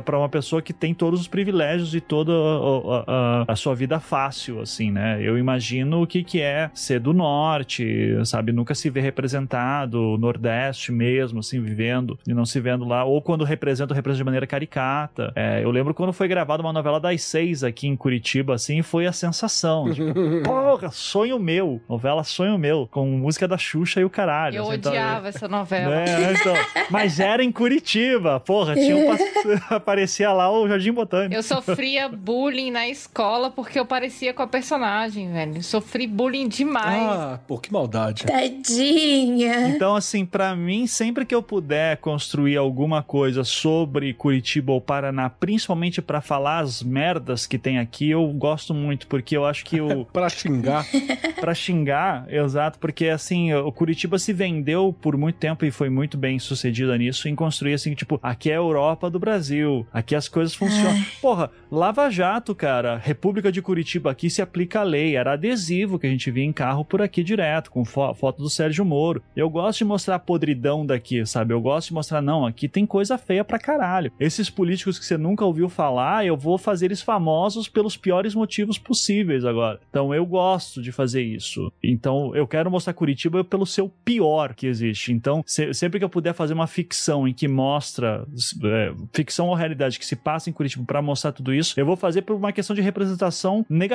pra 0.05 0.18
uma 0.18 0.28
pessoa 0.28 0.62
que 0.62 0.72
tem 0.72 0.95
todos 0.95 1.20
os 1.20 1.28
privilégios 1.28 1.95
e 1.95 2.01
toda 2.01 2.32
a, 2.32 3.05
a- 3.07 3.45
a 3.49 3.57
sua 3.57 3.74
vida 3.74 3.99
fácil, 4.01 4.30
assim, 4.61 4.91
né? 4.91 5.18
Eu 5.22 5.37
imagino 5.39 6.03
o 6.03 6.07
que, 6.07 6.22
que 6.22 6.41
é 6.41 6.70
ser 6.74 7.01
do 7.01 7.12
norte, 7.12 7.85
sabe? 8.24 8.53
Nunca 8.53 8.74
se 8.74 8.89
vê 8.91 9.01
representado, 9.01 10.16
nordeste 10.18 10.93
mesmo, 10.93 11.41
assim, 11.41 11.61
vivendo 11.61 12.18
e 12.26 12.33
não 12.35 12.45
se 12.45 12.61
vendo 12.61 12.85
lá, 12.85 13.05
ou 13.05 13.20
quando 13.22 13.45
representa, 13.45 13.95
representa 13.95 14.18
de 14.18 14.24
maneira 14.24 14.47
caricata. 14.47 15.33
É, 15.35 15.62
eu 15.64 15.70
lembro 15.70 15.95
quando 15.95 16.12
foi 16.12 16.28
gravada 16.28 16.62
uma 16.62 16.72
novela 16.72 17.01
das 17.01 17.22
seis 17.22 17.62
aqui 17.64 17.87
em 17.89 17.97
Curitiba, 17.97 18.55
assim, 18.55 18.83
foi 18.83 19.07
a 19.07 19.12
sensação. 19.12 19.93
Tipo, 19.93 20.12
porra, 20.45 20.91
sonho 20.91 21.39
meu. 21.39 21.81
Novela 21.89 22.22
Sonho 22.24 22.59
Meu, 22.59 22.89
com 22.91 23.07
música 23.07 23.47
da 23.49 23.59
Xuxa 23.59 24.01
e 24.01 24.05
o 24.05 24.11
caralho. 24.11 24.57
Eu 24.57 24.64
assim, 24.64 24.74
então, 24.74 24.93
odiava 24.93 25.28
essa 25.28 25.49
novela. 25.49 25.95
é, 25.95 26.33
então, 26.33 26.55
mas 26.91 27.18
era 27.20 27.43
em 27.43 27.51
Curitiba, 27.53 28.39
porra, 28.41 28.74
tinha 28.74 28.97
um, 28.97 29.07
pa- 29.16 29.74
aparecia 29.76 30.33
lá 30.33 30.51
o 30.51 30.68
Jardim 30.68 30.93
Botânico. 30.93 31.35
Eu 31.35 31.43
sofria 31.43 32.09
bullying 32.09 32.70
na 32.70 32.89
escola 32.89 33.51
porque 33.51 33.78
eu 33.78 33.87
parecia 33.87 34.19
com 34.34 34.42
a 34.42 34.46
personagem, 34.46 35.32
velho. 35.32 35.62
Sofri 35.62 36.06
bullying 36.06 36.48
demais. 36.48 37.02
Ah, 37.02 37.40
pô, 37.46 37.58
que 37.58 37.72
maldade. 37.72 38.24
Tadinha. 38.24 39.68
Então, 39.68 39.96
assim, 39.96 40.24
pra 40.24 40.54
mim, 40.54 40.86
sempre 40.86 41.24
que 41.24 41.34
eu 41.34 41.42
puder 41.42 41.96
construir 41.98 42.56
alguma 42.56 43.02
coisa 43.02 43.44
sobre 43.44 44.12
Curitiba 44.14 44.72
ou 44.72 44.80
Paraná, 44.80 45.30
principalmente 45.30 46.02
pra 46.02 46.20
falar 46.20 46.60
as 46.60 46.82
merdas 46.82 47.46
que 47.46 47.58
tem 47.58 47.78
aqui, 47.78 48.10
eu 48.10 48.26
gosto 48.28 48.74
muito, 48.74 49.06
porque 49.06 49.36
eu 49.36 49.44
acho 49.44 49.64
que 49.64 49.80
o 49.80 50.04
Pra 50.12 50.28
xingar. 50.28 50.86
Pra 51.40 51.54
xingar, 51.54 52.26
exato, 52.28 52.78
porque 52.78 53.06
assim, 53.06 53.52
o 53.54 53.72
Curitiba 53.72 54.18
se 54.18 54.32
vendeu 54.32 54.94
por 55.00 55.16
muito 55.16 55.36
tempo 55.36 55.64
e 55.64 55.70
foi 55.70 55.88
muito 55.88 56.18
bem 56.18 56.38
sucedida 56.38 56.96
nisso 56.98 57.28
em 57.28 57.34
construir 57.34 57.74
assim, 57.74 57.94
tipo, 57.94 58.18
aqui 58.22 58.50
é 58.50 58.54
a 58.54 58.56
Europa 58.56 59.08
do 59.08 59.18
Brasil, 59.18 59.86
aqui 59.92 60.14
as 60.14 60.28
coisas 60.28 60.54
funcionam. 60.54 61.02
Porra, 61.22 61.50
Lava 61.70 62.10
Jato, 62.10 62.54
cara, 62.54 62.98
República 62.98 63.50
de 63.50 63.62
Curitiba, 63.62 64.09
aqui 64.11 64.28
se 64.28 64.42
aplica 64.42 64.80
a 64.80 64.82
lei, 64.82 65.16
era 65.16 65.32
adesivo 65.32 65.98
que 65.98 66.06
a 66.06 66.11
gente 66.11 66.30
via 66.30 66.44
em 66.44 66.52
carro 66.52 66.84
por 66.84 67.00
aqui 67.00 67.22
direto, 67.22 67.70
com 67.70 67.84
fo- 67.84 68.12
foto 68.14 68.42
do 68.42 68.50
Sérgio 68.50 68.84
Moro. 68.84 69.22
Eu 69.34 69.48
gosto 69.48 69.78
de 69.78 69.84
mostrar 69.84 70.16
a 70.16 70.18
podridão 70.18 70.84
daqui, 70.84 71.24
sabe? 71.24 71.54
Eu 71.54 71.61
gosto 71.61 71.88
de 71.88 71.94
mostrar, 71.94 72.20
não, 72.20 72.44
aqui 72.44 72.68
tem 72.68 72.84
coisa 72.84 73.16
feia 73.16 73.44
pra 73.44 73.58
caralho. 73.58 74.12
Esses 74.20 74.50
políticos 74.50 74.98
que 74.98 75.04
você 75.04 75.16
nunca 75.16 75.44
ouviu 75.44 75.68
falar, 75.68 76.26
eu 76.26 76.36
vou 76.36 76.58
fazer 76.58 76.86
eles 76.86 77.00
famosos 77.00 77.68
pelos 77.68 77.96
piores 77.96 78.34
motivos 78.34 78.78
possíveis 78.78 79.44
agora. 79.44 79.80
Então 79.88 80.12
eu 80.14 80.26
gosto 80.26 80.82
de 80.82 80.90
fazer 80.92 81.22
isso. 81.22 81.72
Então 81.82 82.34
eu 82.34 82.46
quero 82.46 82.70
mostrar 82.70 82.92
Curitiba 82.94 83.44
pelo 83.44 83.64
seu 83.66 83.88
pior 84.04 84.54
que 84.54 84.66
existe. 84.66 85.12
Então, 85.12 85.42
se- 85.46 85.72
sempre 85.74 85.98
que 85.98 86.04
eu 86.04 86.08
puder 86.11 86.34
fazer 86.34 86.54
uma 86.54 86.66
ficção 86.66 87.26
em 87.28 87.32
que 87.32 87.46
mostra 87.48 88.26
é, 88.64 88.92
ficção 89.12 89.48
ou 89.48 89.54
realidade 89.54 89.98
que 89.98 90.06
se 90.06 90.16
passa 90.16 90.50
em 90.50 90.52
Curitiba 90.52 90.84
pra 90.84 91.00
mostrar 91.02 91.32
tudo 91.32 91.54
isso, 91.54 91.78
eu 91.78 91.86
vou 91.86 91.96
fazer 91.96 92.22
por 92.22 92.34
uma 92.36 92.52
questão 92.52 92.74
de 92.74 92.82
representação 92.82 93.64
negativa 93.68 93.89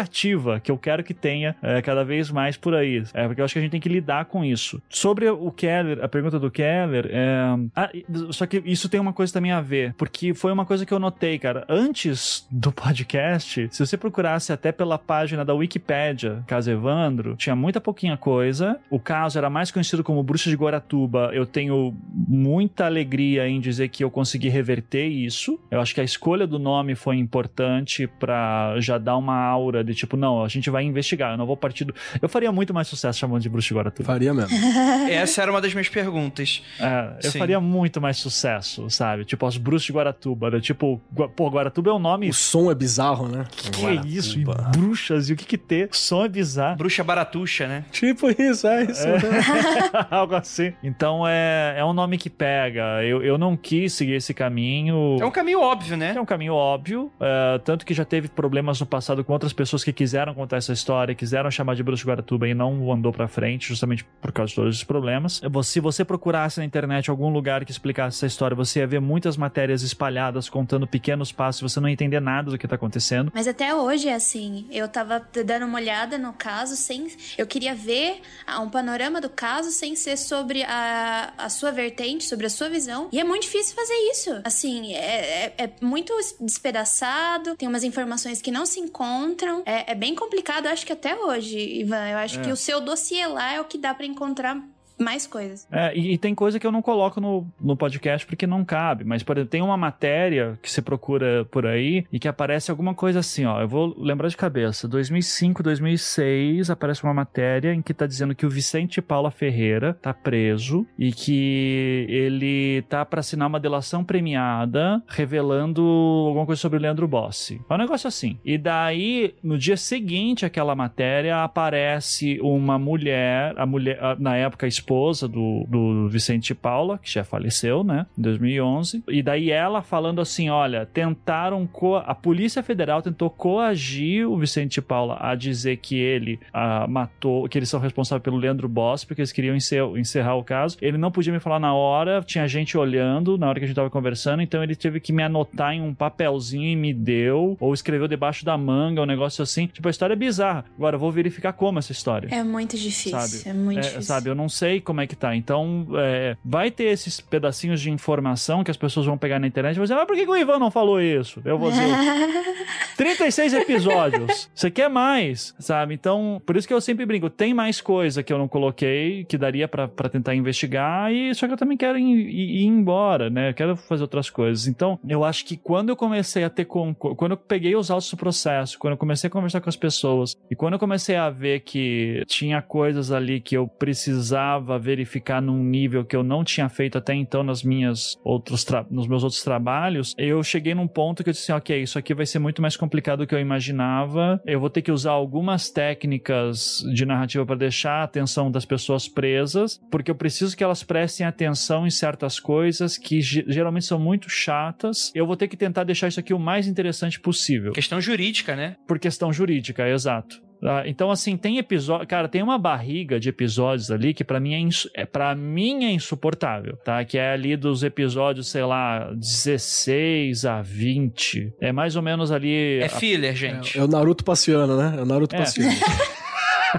que 0.60 0.72
eu 0.72 0.78
quero 0.78 1.04
que 1.04 1.14
tenha 1.14 1.56
é, 1.62 1.82
cada 1.82 2.04
vez 2.04 2.30
mais 2.32 2.58
por 2.58 2.76
aí. 2.76 3.04
É, 3.14 3.28
porque 3.28 3.42
eu 3.42 3.46
acho 3.46 3.54
que 3.54 3.60
a 3.60 3.62
gente 3.62 3.72
tem 3.72 3.82
que 3.82 3.90
lidar 3.90 4.26
com 4.26 4.44
isso. 4.44 4.82
Sobre 4.90 5.30
o 5.30 5.52
Keller, 5.52 6.04
a 6.04 6.08
pergunta 6.08 6.40
do 6.40 6.52
Keller, 6.52 7.08
é... 7.12 7.38
ah, 7.76 7.90
só 8.32 8.46
que 8.46 8.62
isso 8.66 8.90
tem 8.90 9.00
uma 9.00 9.14
coisa 9.14 9.34
também 9.34 9.52
a 9.52 9.62
ver, 9.62 9.94
porque 9.98 10.34
foi 10.34 10.52
uma 10.52 10.66
coisa 10.66 10.86
que 10.86 10.94
eu 10.94 11.00
notei, 11.00 11.38
cara. 11.40 11.66
Antes 11.70 12.48
do 12.52 12.72
podcast, 12.72 13.68
se 13.72 13.86
você 13.86 13.98
procurasse 13.98 14.52
até 14.52 14.72
pela 14.72 14.98
página 14.98 15.46
da 15.46 15.54
Wikipédia, 15.54 16.44
Caso 16.48 16.72
Evandro, 16.72 17.36
tinha 17.36 17.56
muita 17.56 17.80
pouquinha 17.80 18.18
coisa. 18.18 18.80
O 18.90 19.00
caso 19.00 19.38
era 19.38 19.50
mais 19.50 19.72
conhecido 19.72 20.04
como 20.04 20.24
Bruxa 20.24 20.50
de 20.50 20.56
Guaratuba. 20.56 21.32
Eu 21.34 21.46
tenho 21.46 21.96
muita 22.14 22.86
alegria 22.86 23.48
em 23.48 23.60
dizer 23.60 23.90
que 23.90 24.04
eu 24.04 24.12
consegui 24.12 24.50
reverter 24.50 25.08
isso. 25.08 25.60
Eu 25.70 25.80
acho 25.80 25.94
que 25.94 26.02
a 26.02 26.04
escolha 26.04 26.48
do 26.48 26.60
nome 26.60 26.96
foi 26.96 27.18
importante 27.18 28.08
pra 28.20 28.76
já 28.80 28.98
dar 28.98 29.18
uma 29.18 29.36
aura 29.36 29.84
de 29.86 29.94
tipo, 29.96 30.18
não, 30.18 30.44
a 30.44 30.48
gente 30.48 30.70
vai 30.70 30.84
investigar, 30.84 31.32
eu 31.34 31.38
não 31.38 31.46
vou 31.46 31.56
partir 31.58 31.86
do... 31.86 31.94
Eu 32.22 32.28
faria 32.30 32.52
muito 32.52 32.74
mais 32.74 32.88
sucesso 32.88 33.20
chamando 33.20 33.42
de 33.42 33.50
Bruxa 33.50 33.68
de 33.70 33.74
Guaratuba. 33.76 34.06
Faria 34.08 34.34
mesmo. 34.34 34.56
Essa 35.10 35.42
era 35.44 35.52
uma 35.52 35.62
das 35.62 35.74
minhas 35.74 35.90
perguntas. 35.90 36.64
É, 36.80 37.26
eu 37.28 37.32
Sim. 37.32 37.40
faria 37.40 37.60
muito 37.60 38.02
mais 38.02 38.18
sucesso, 38.18 38.90
sabe? 38.90 39.26
Tipo, 39.26 39.46
as 39.46 39.58
bruxas 39.58 39.86
de 39.86 39.94
Guaratuba. 39.94 40.52
né? 40.52 40.60
Tipo, 40.60 41.00
Gua- 41.12 41.30
pô, 41.30 41.50
Guaratuba 41.50 41.90
é 41.92 41.94
um 41.94 42.00
nome. 42.00 42.30
O 42.30 42.34
som 42.34 42.70
é 42.72 42.76
bizarro, 42.76 43.28
né? 43.28 43.46
Que, 43.52 43.72
que 43.72 43.86
é 43.86 43.94
isso? 44.06 44.40
E 44.40 44.44
bruxas, 44.72 45.30
e 45.30 45.34
o 45.34 45.36
que 45.36 45.46
que 45.46 45.58
ter? 45.58 45.90
O 45.92 45.96
som 45.96 46.24
é 46.26 46.30
bizarro. 46.30 46.78
Bruxa 46.78 47.04
baratuxa, 47.04 47.68
né? 47.68 47.86
Tipo 47.92 48.30
isso, 48.30 48.68
é 48.68 48.84
isso. 48.84 49.08
mesmo. 49.08 49.30
Algo 50.10 50.36
assim. 50.36 50.74
Então 50.84 51.26
é, 51.28 51.76
é 51.78 51.86
um 51.86 51.94
nome 51.94 52.18
que 52.18 52.30
pega. 52.30 53.04
Eu, 53.04 53.24
eu 53.24 53.38
não 53.38 53.56
quis 53.56 53.94
seguir 53.94 54.14
esse 54.14 54.34
caminho. 54.34 55.18
É 55.20 55.26
um 55.26 55.32
caminho 55.32 55.60
óbvio, 55.62 55.98
né? 55.98 56.14
É 56.16 56.22
um 56.22 56.26
caminho 56.26 56.54
óbvio, 56.54 57.12
é, 57.20 57.60
tanto 57.60 57.86
que 57.86 57.94
já 57.94 58.06
teve 58.06 58.28
problemas 58.28 58.80
no 58.80 58.86
passado 58.86 59.24
com 59.24 59.34
outras 59.34 59.54
pessoas 59.54 59.75
que 59.84 59.94
quiseram 59.94 60.34
contar 60.34 60.58
essa 60.58 60.74
história, 60.74 61.14
quiseram 61.16 61.50
chamar 61.52 61.76
de 61.76 61.84
Bruxa 61.84 62.04
de 62.04 62.08
Guaratuba 62.08 62.48
e 62.48 62.54
não 62.54 62.92
andou 62.92 63.12
pra 63.12 63.28
frente, 63.28 63.68
justamente 63.68 64.06
por 64.22 64.32
causa 64.32 64.50
de 64.50 64.56
todos 64.56 64.76
esses 64.76 64.84
problemas. 64.84 65.42
Se 65.64 65.80
você 65.80 66.06
procurasse 66.06 66.60
na 66.60 66.66
internet 66.66 67.10
algum 67.10 67.30
lugar 67.30 67.66
que 67.66 67.72
explicasse 67.72 68.18
essa 68.18 68.28
história, 68.28 68.56
você 68.56 68.80
ia 68.80 68.88
ver 68.88 69.00
muitas 69.00 69.38
matérias 69.38 69.82
espalhadas 69.82 70.50
contando 70.50 70.88
pequenos 70.88 71.32
passos, 71.32 71.62
você 71.62 71.80
não 71.80 71.90
ia 71.90 71.94
entender 71.94 72.20
nada 72.20 72.52
do 72.52 72.58
que 72.58 72.68
tá 72.68 72.76
acontecendo. 72.76 73.32
Mas 73.34 73.48
até 73.48 73.74
hoje 73.74 74.08
é 74.08 74.14
assim. 74.14 74.68
Eu 74.72 74.88
tava 74.88 75.22
dando 75.46 75.66
uma 75.66 75.78
olhada 75.78 76.18
no 76.18 76.34
caso 76.34 76.76
sem. 76.76 77.08
Eu 77.38 77.48
queria 77.48 77.74
ver 77.74 78.22
ah, 78.46 78.60
um 78.62 78.70
panorama 78.70 79.20
do 79.20 79.30
caso 79.30 79.72
sem 79.72 79.96
ser 79.96 80.18
sobre 80.18 80.64
a, 80.64 81.34
a 81.38 81.50
sua 81.50 81.72
vertente, 81.72 82.26
sobre 82.26 82.46
a 82.46 82.50
sua 82.50 82.70
visão. 82.70 83.10
E 83.12 83.20
é 83.20 83.24
muito 83.24 83.44
difícil 83.44 83.76
fazer 83.76 83.94
isso. 84.12 84.42
Assim, 84.44 84.94
é, 84.94 85.54
é, 85.58 85.64
é 85.66 85.70
muito 85.82 86.14
despedaçado, 86.40 87.56
tem 87.56 87.68
umas 87.68 87.84
informações 87.84 88.42
que 88.42 88.52
não 88.52 88.66
se 88.66 88.80
encontram. 88.80 89.64
É, 89.66 89.92
é 89.92 89.96
bem 89.96 90.14
complicado, 90.14 90.68
acho 90.68 90.86
que 90.86 90.94
até 90.94 91.16
hoje, 91.16 91.58
Ivan. 91.58 92.08
Eu 92.10 92.18
acho 92.20 92.40
É. 92.40 92.44
que 92.44 92.52
o 92.52 92.56
seu 92.56 92.80
dossiê 92.80 93.26
lá 93.26 93.54
é 93.54 93.60
o 93.60 93.66
que 93.66 93.78
dá 93.78 93.94
pra 93.94 94.06
encontrar 94.06 94.62
mais 94.98 95.28
coisas. 95.28 95.68
É, 95.72 95.96
e, 95.96 96.14
e 96.14 96.18
tem 96.18 96.34
coisa 96.34 96.60
que 96.60 96.66
eu 96.66 96.72
não 96.72 96.82
coloco 96.82 97.20
no, 97.20 97.48
no 97.60 97.76
podcast 97.76 98.26
porque 98.26 98.48
não 98.48 98.64
cabe. 98.64 99.04
Mas, 99.04 99.24
por 99.24 99.38
exemplo, 99.38 99.52
tem 99.52 99.62
uma 99.62 99.78
matéria 99.78 100.58
que 100.62 100.72
você 100.72 100.82
procura 100.82 101.46
por 101.46 101.66
aí 101.66 102.06
e 102.12 102.20
que 102.20 102.28
aparece 102.28 102.72
alguma 102.72 102.94
coisa 102.94 103.20
assim, 103.20 103.46
ó. 103.46 103.62
Eu 103.62 103.68
vou 103.68 103.96
lembrar 103.98 104.28
de 104.30 104.38
cabeça. 104.38 104.88
2005, 104.88 105.62
2006, 105.62 106.70
aparece 106.70 107.04
uma 107.04 107.14
matéria 107.14 107.74
em 107.74 107.82
que 107.82 107.94
tá 107.94 108.06
dizendo 108.06 108.36
que 108.36 108.46
o 108.46 108.50
Vicente 108.50 109.02
Paula 109.02 109.32
Ferreira 109.32 109.94
tá 110.02 110.14
preso 110.14 110.86
e 110.98 111.12
que 111.12 112.06
ele 112.10 112.84
tá 112.84 113.06
para 113.06 113.20
assinar 113.20 113.48
uma 113.48 113.60
delação 113.60 114.04
premiada 114.04 115.02
revelando 115.08 115.82
alguma 116.28 116.46
coisa 116.46 116.62
sobre 116.62 116.78
o 116.78 116.82
Leandro 116.82 117.08
Bossi. 117.08 117.62
É 117.70 117.74
um 117.74 117.78
negócio 117.78 118.08
assim. 118.08 118.40
E 118.44 118.58
daí, 118.58 119.36
no 119.44 119.58
dia 119.58 119.78
seguinte 119.78 120.46
àquela 120.46 120.76
matéria, 120.76 121.44
aparece 121.44 122.40
uma 122.42 122.78
mulher, 122.78 123.54
a 123.58 123.66
mulher, 123.66 124.00
na 124.20 124.36
época 124.36 124.66
a 124.66 124.70
esposa 124.86 125.28
do, 125.28 125.66
do 125.68 126.08
Vicente 126.10 126.54
Paula, 126.54 127.00
que 127.00 127.12
já 127.12 127.24
faleceu, 127.24 127.84
né, 127.84 128.06
em 128.18 128.22
2011. 128.22 129.04
E 129.10 129.24
daí 129.24 129.50
ela 129.50 129.82
falando 129.82 130.22
assim: 130.22 130.50
olha, 130.50 130.86
tentaram. 130.86 131.66
Co 131.68 131.96
a 131.98 132.14
Polícia 132.14 132.62
Federal 132.62 133.02
tentou 133.02 133.30
coagir 133.30 134.30
o 134.30 134.38
Vicente 134.38 134.82
Paula 134.82 135.18
a 135.20 135.34
dizer 135.36 135.78
que 135.78 135.96
ele 135.98 136.40
ah, 136.54 136.86
matou, 136.88 137.48
que 137.50 137.58
eles 137.58 137.70
são 137.70 137.80
responsáveis 137.80 138.24
pelo 138.24 138.38
Leandro 138.38 138.68
Bossi, 138.70 139.06
porque 139.08 139.22
eles 139.22 139.32
queriam 139.32 139.56
encer 139.56 139.82
encerrar 139.98 140.36
o 140.36 140.44
caso. 140.44 140.78
Ele 140.82 140.98
não 140.98 141.12
podia 141.12 141.34
me 141.34 141.40
falar 141.40 141.60
na 141.60 141.74
hora, 141.74 142.22
tinha 142.22 142.48
gente 142.48 142.78
olhando 142.78 143.38
na 143.38 143.48
hora 143.50 143.60
que 143.60 143.66
a 143.66 143.68
gente 143.68 143.76
tava 143.76 143.90
conversando, 143.90 144.42
então 144.42 144.64
ele 144.64 144.76
teve 144.76 145.00
que 145.00 145.12
me 145.12 145.24
anotar 145.24 145.74
em 145.74 145.82
um 145.82 145.94
papelzinho 145.94 146.68
e 146.68 146.76
me 146.76 146.94
deu, 146.94 147.58
ou 147.60 147.74
escreveu 147.74 148.08
debaixo 148.08 148.46
da 148.46 148.58
manga, 148.58 149.02
um 149.02 149.06
negócio 149.06 149.42
assim. 149.42 149.68
Tipo, 149.68 149.88
a 149.88 149.92
história 149.92 150.14
é 150.14 150.18
bizarra. 150.18 150.66
Agora, 150.78 150.96
eu 150.96 151.00
vou 151.00 151.12
verificar 151.12 151.54
como 151.54 151.80
essa 151.80 151.92
história. 151.92 152.28
É 152.32 152.44
muito 152.44 152.78
difícil. 152.78 153.12
Sabe? 153.20 153.50
É 153.50 153.54
muito 153.54 153.80
É, 153.80 153.82
difícil. 153.82 154.02
sabe, 154.04 154.30
eu 154.30 154.36
não 154.36 154.50
sei 154.50 154.75
como 154.82 155.02
é 155.02 155.08
que 155.08 155.16
tá. 155.16 155.36
Então, 155.36 155.88
é, 155.98 156.36
vai 156.44 156.70
ter 156.72 156.86
esses 156.86 157.20
pedacinhos 157.22 157.82
de 157.82 157.90
informação 157.92 158.64
que 158.64 158.72
as 158.72 158.78
pessoas 158.78 159.06
vão 159.06 159.18
pegar 159.18 159.40
na 159.40 159.48
internet 159.48 159.76
e 159.76 159.78
vão 159.78 159.84
dizer, 159.84 159.96
mas 159.96 160.06
por 160.06 160.16
que, 160.16 160.26
que 160.26 160.32
o 160.32 160.36
Ivan 160.38 160.60
não 160.60 160.72
falou 160.72 161.02
isso? 161.02 161.42
Eu 161.46 161.58
vou 161.58 161.70
dizer, 161.72 161.84
36 162.98 163.54
episódios. 163.54 164.50
Você 164.54 164.72
quer 164.72 164.90
mais, 164.90 165.54
sabe? 165.60 165.94
Então, 165.94 166.42
por 166.46 166.56
isso 166.56 166.68
que 166.68 166.74
eu 166.74 166.82
sempre 166.82 167.06
brinco. 167.06 167.30
Tem 167.30 167.54
mais 167.54 167.82
coisa 167.82 168.24
que 168.24 168.32
eu 168.32 168.38
não 168.38 168.48
coloquei, 168.48 169.24
que 169.26 169.38
daria 169.38 169.68
pra 169.68 169.88
pra 169.88 170.10
tentar 170.10 170.36
investigar, 170.36 171.12
e 171.12 171.34
só 171.36 171.48
que 171.48 171.54
eu 171.54 171.58
também 171.58 171.78
quero 171.78 171.98
ir, 171.98 172.04
ir- 172.04 172.64
ir 172.64 172.66
embora, 172.66 173.30
né? 173.30 173.50
Eu 173.50 173.54
quero 173.54 173.76
fazer 173.76 174.02
outras 174.04 174.30
coisas. 174.30 174.68
Então, 174.68 175.00
eu 175.08 175.24
acho 175.24 175.46
que 175.46 175.56
quando 175.58 175.90
eu 175.90 175.96
comecei 175.96 176.44
a 176.44 176.50
ter. 176.50 176.66
con- 176.66 176.94
Quando 176.94 177.32
eu 177.32 177.38
peguei 177.38 177.76
os 177.76 177.90
autos 177.92 178.10
do 178.10 178.18
processo, 178.18 178.78
quando 178.80 178.94
eu 178.94 178.98
comecei 178.98 179.28
a 179.28 179.32
conversar 179.32 179.62
com 179.62 179.70
as 179.70 179.76
pessoas, 179.76 180.36
e 180.50 180.56
quando 180.56 180.74
eu 180.74 180.80
comecei 180.80 181.16
a 181.16 181.30
ver 181.30 181.62
que 181.62 182.24
tinha 182.28 182.62
coisas 182.62 183.12
ali 183.12 183.40
que 183.40 183.56
eu 183.56 183.68
precisava 183.68 184.65
verificar 184.80 185.42
num 185.42 185.64
nível 185.64 186.04
que 186.04 186.16
eu 186.16 186.24
não 186.24 186.44
tinha 186.44 186.68
feito 186.68 186.98
até 186.98 187.14
então 187.14 187.44
nas 187.44 187.64
minhas 187.64 188.18
outros 188.24 188.66
nos 188.90 189.08
meus 189.08 189.24
outros 189.24 189.44
trabalhos, 189.44 190.14
eu 190.18 190.42
cheguei 190.44 190.74
num 190.74 190.88
ponto 190.88 191.24
que 191.24 191.30
eu 191.30 191.34
disse 191.34 191.52
assim, 191.52 191.58
ok, 191.58 191.82
isso 191.82 191.98
aqui 192.00 192.14
vai 192.14 192.26
ser 192.26 192.40
muito 192.40 192.62
mais 192.62 192.76
complicado 192.76 193.20
do 193.20 193.28
que 193.28 193.34
eu 193.36 193.40
imaginava. 193.40 194.42
Eu 194.46 194.60
vou 194.60 194.70
ter 194.70 194.82
que 194.82 194.92
usar 194.92 195.12
algumas 195.12 195.70
técnicas 195.70 196.84
de 196.94 197.06
narrativa 197.06 197.46
para 197.46 197.56
deixar 197.56 198.02
a 198.02 198.04
atenção 198.04 198.50
das 198.52 198.66
pessoas 198.66 199.08
presas, 199.08 199.80
porque 199.92 200.10
eu 200.12 200.16
preciso 200.16 200.56
que 200.56 200.64
elas 200.64 200.84
prestem 200.84 201.26
atenção 201.26 201.86
em 201.86 201.90
certas 201.92 202.40
coisas 202.40 202.98
que 202.98 203.22
ge- 203.22 203.46
geralmente 203.48 203.86
são 203.86 204.00
muito 204.00 204.30
chatas. 204.30 205.12
Eu 205.16 205.26
vou 205.28 205.36
ter 205.36 205.48
que 205.48 205.58
tentar 205.58 205.84
deixar 205.84 206.08
isso 206.08 206.20
aqui 206.20 206.34
o 206.34 206.40
mais 206.40 206.68
interessante 206.68 207.20
possível. 207.20 207.72
Questão 207.72 208.00
jurídica, 208.02 208.56
né? 208.56 208.76
Por 208.88 209.00
questão 209.00 209.32
jurídica, 209.34 209.88
exato. 209.90 210.44
Ah, 210.66 210.84
então, 210.86 211.12
assim, 211.12 211.38
tem 211.38 211.58
episódio. 211.58 212.08
Cara, 212.08 212.28
tem 212.28 212.42
uma 212.42 212.58
barriga 212.58 213.20
de 213.20 213.30
episódios 213.30 213.92
ali 213.92 214.14
que 214.14 214.24
pra 214.24 214.40
mim 214.40 214.54
é, 214.54 214.60
insu... 214.60 214.90
é, 214.94 215.06
pra 215.06 215.36
mim 215.36 215.86
é 215.86 215.92
insuportável, 215.92 216.76
tá? 216.78 217.04
Que 217.06 217.18
é 217.18 217.32
ali 217.34 217.56
dos 217.56 217.84
episódios, 217.84 218.48
sei 218.48 218.64
lá, 218.64 219.12
16 219.14 220.46
a 220.46 220.62
20. 220.62 221.54
É 221.62 221.72
mais 221.72 221.96
ou 221.96 222.02
menos 222.02 222.32
ali. 222.32 222.80
É 222.80 222.86
a- 222.86 222.90
filler, 222.90 223.36
gente. 223.36 223.78
É 223.78 223.84
o 223.84 223.88
Naruto 223.88 224.24
passeando, 224.24 224.76
né? 224.78 224.96
É 224.98 225.02
o 225.02 225.06
Naruto 225.06 225.36
É. 225.36 225.40
passeando. 225.40 225.76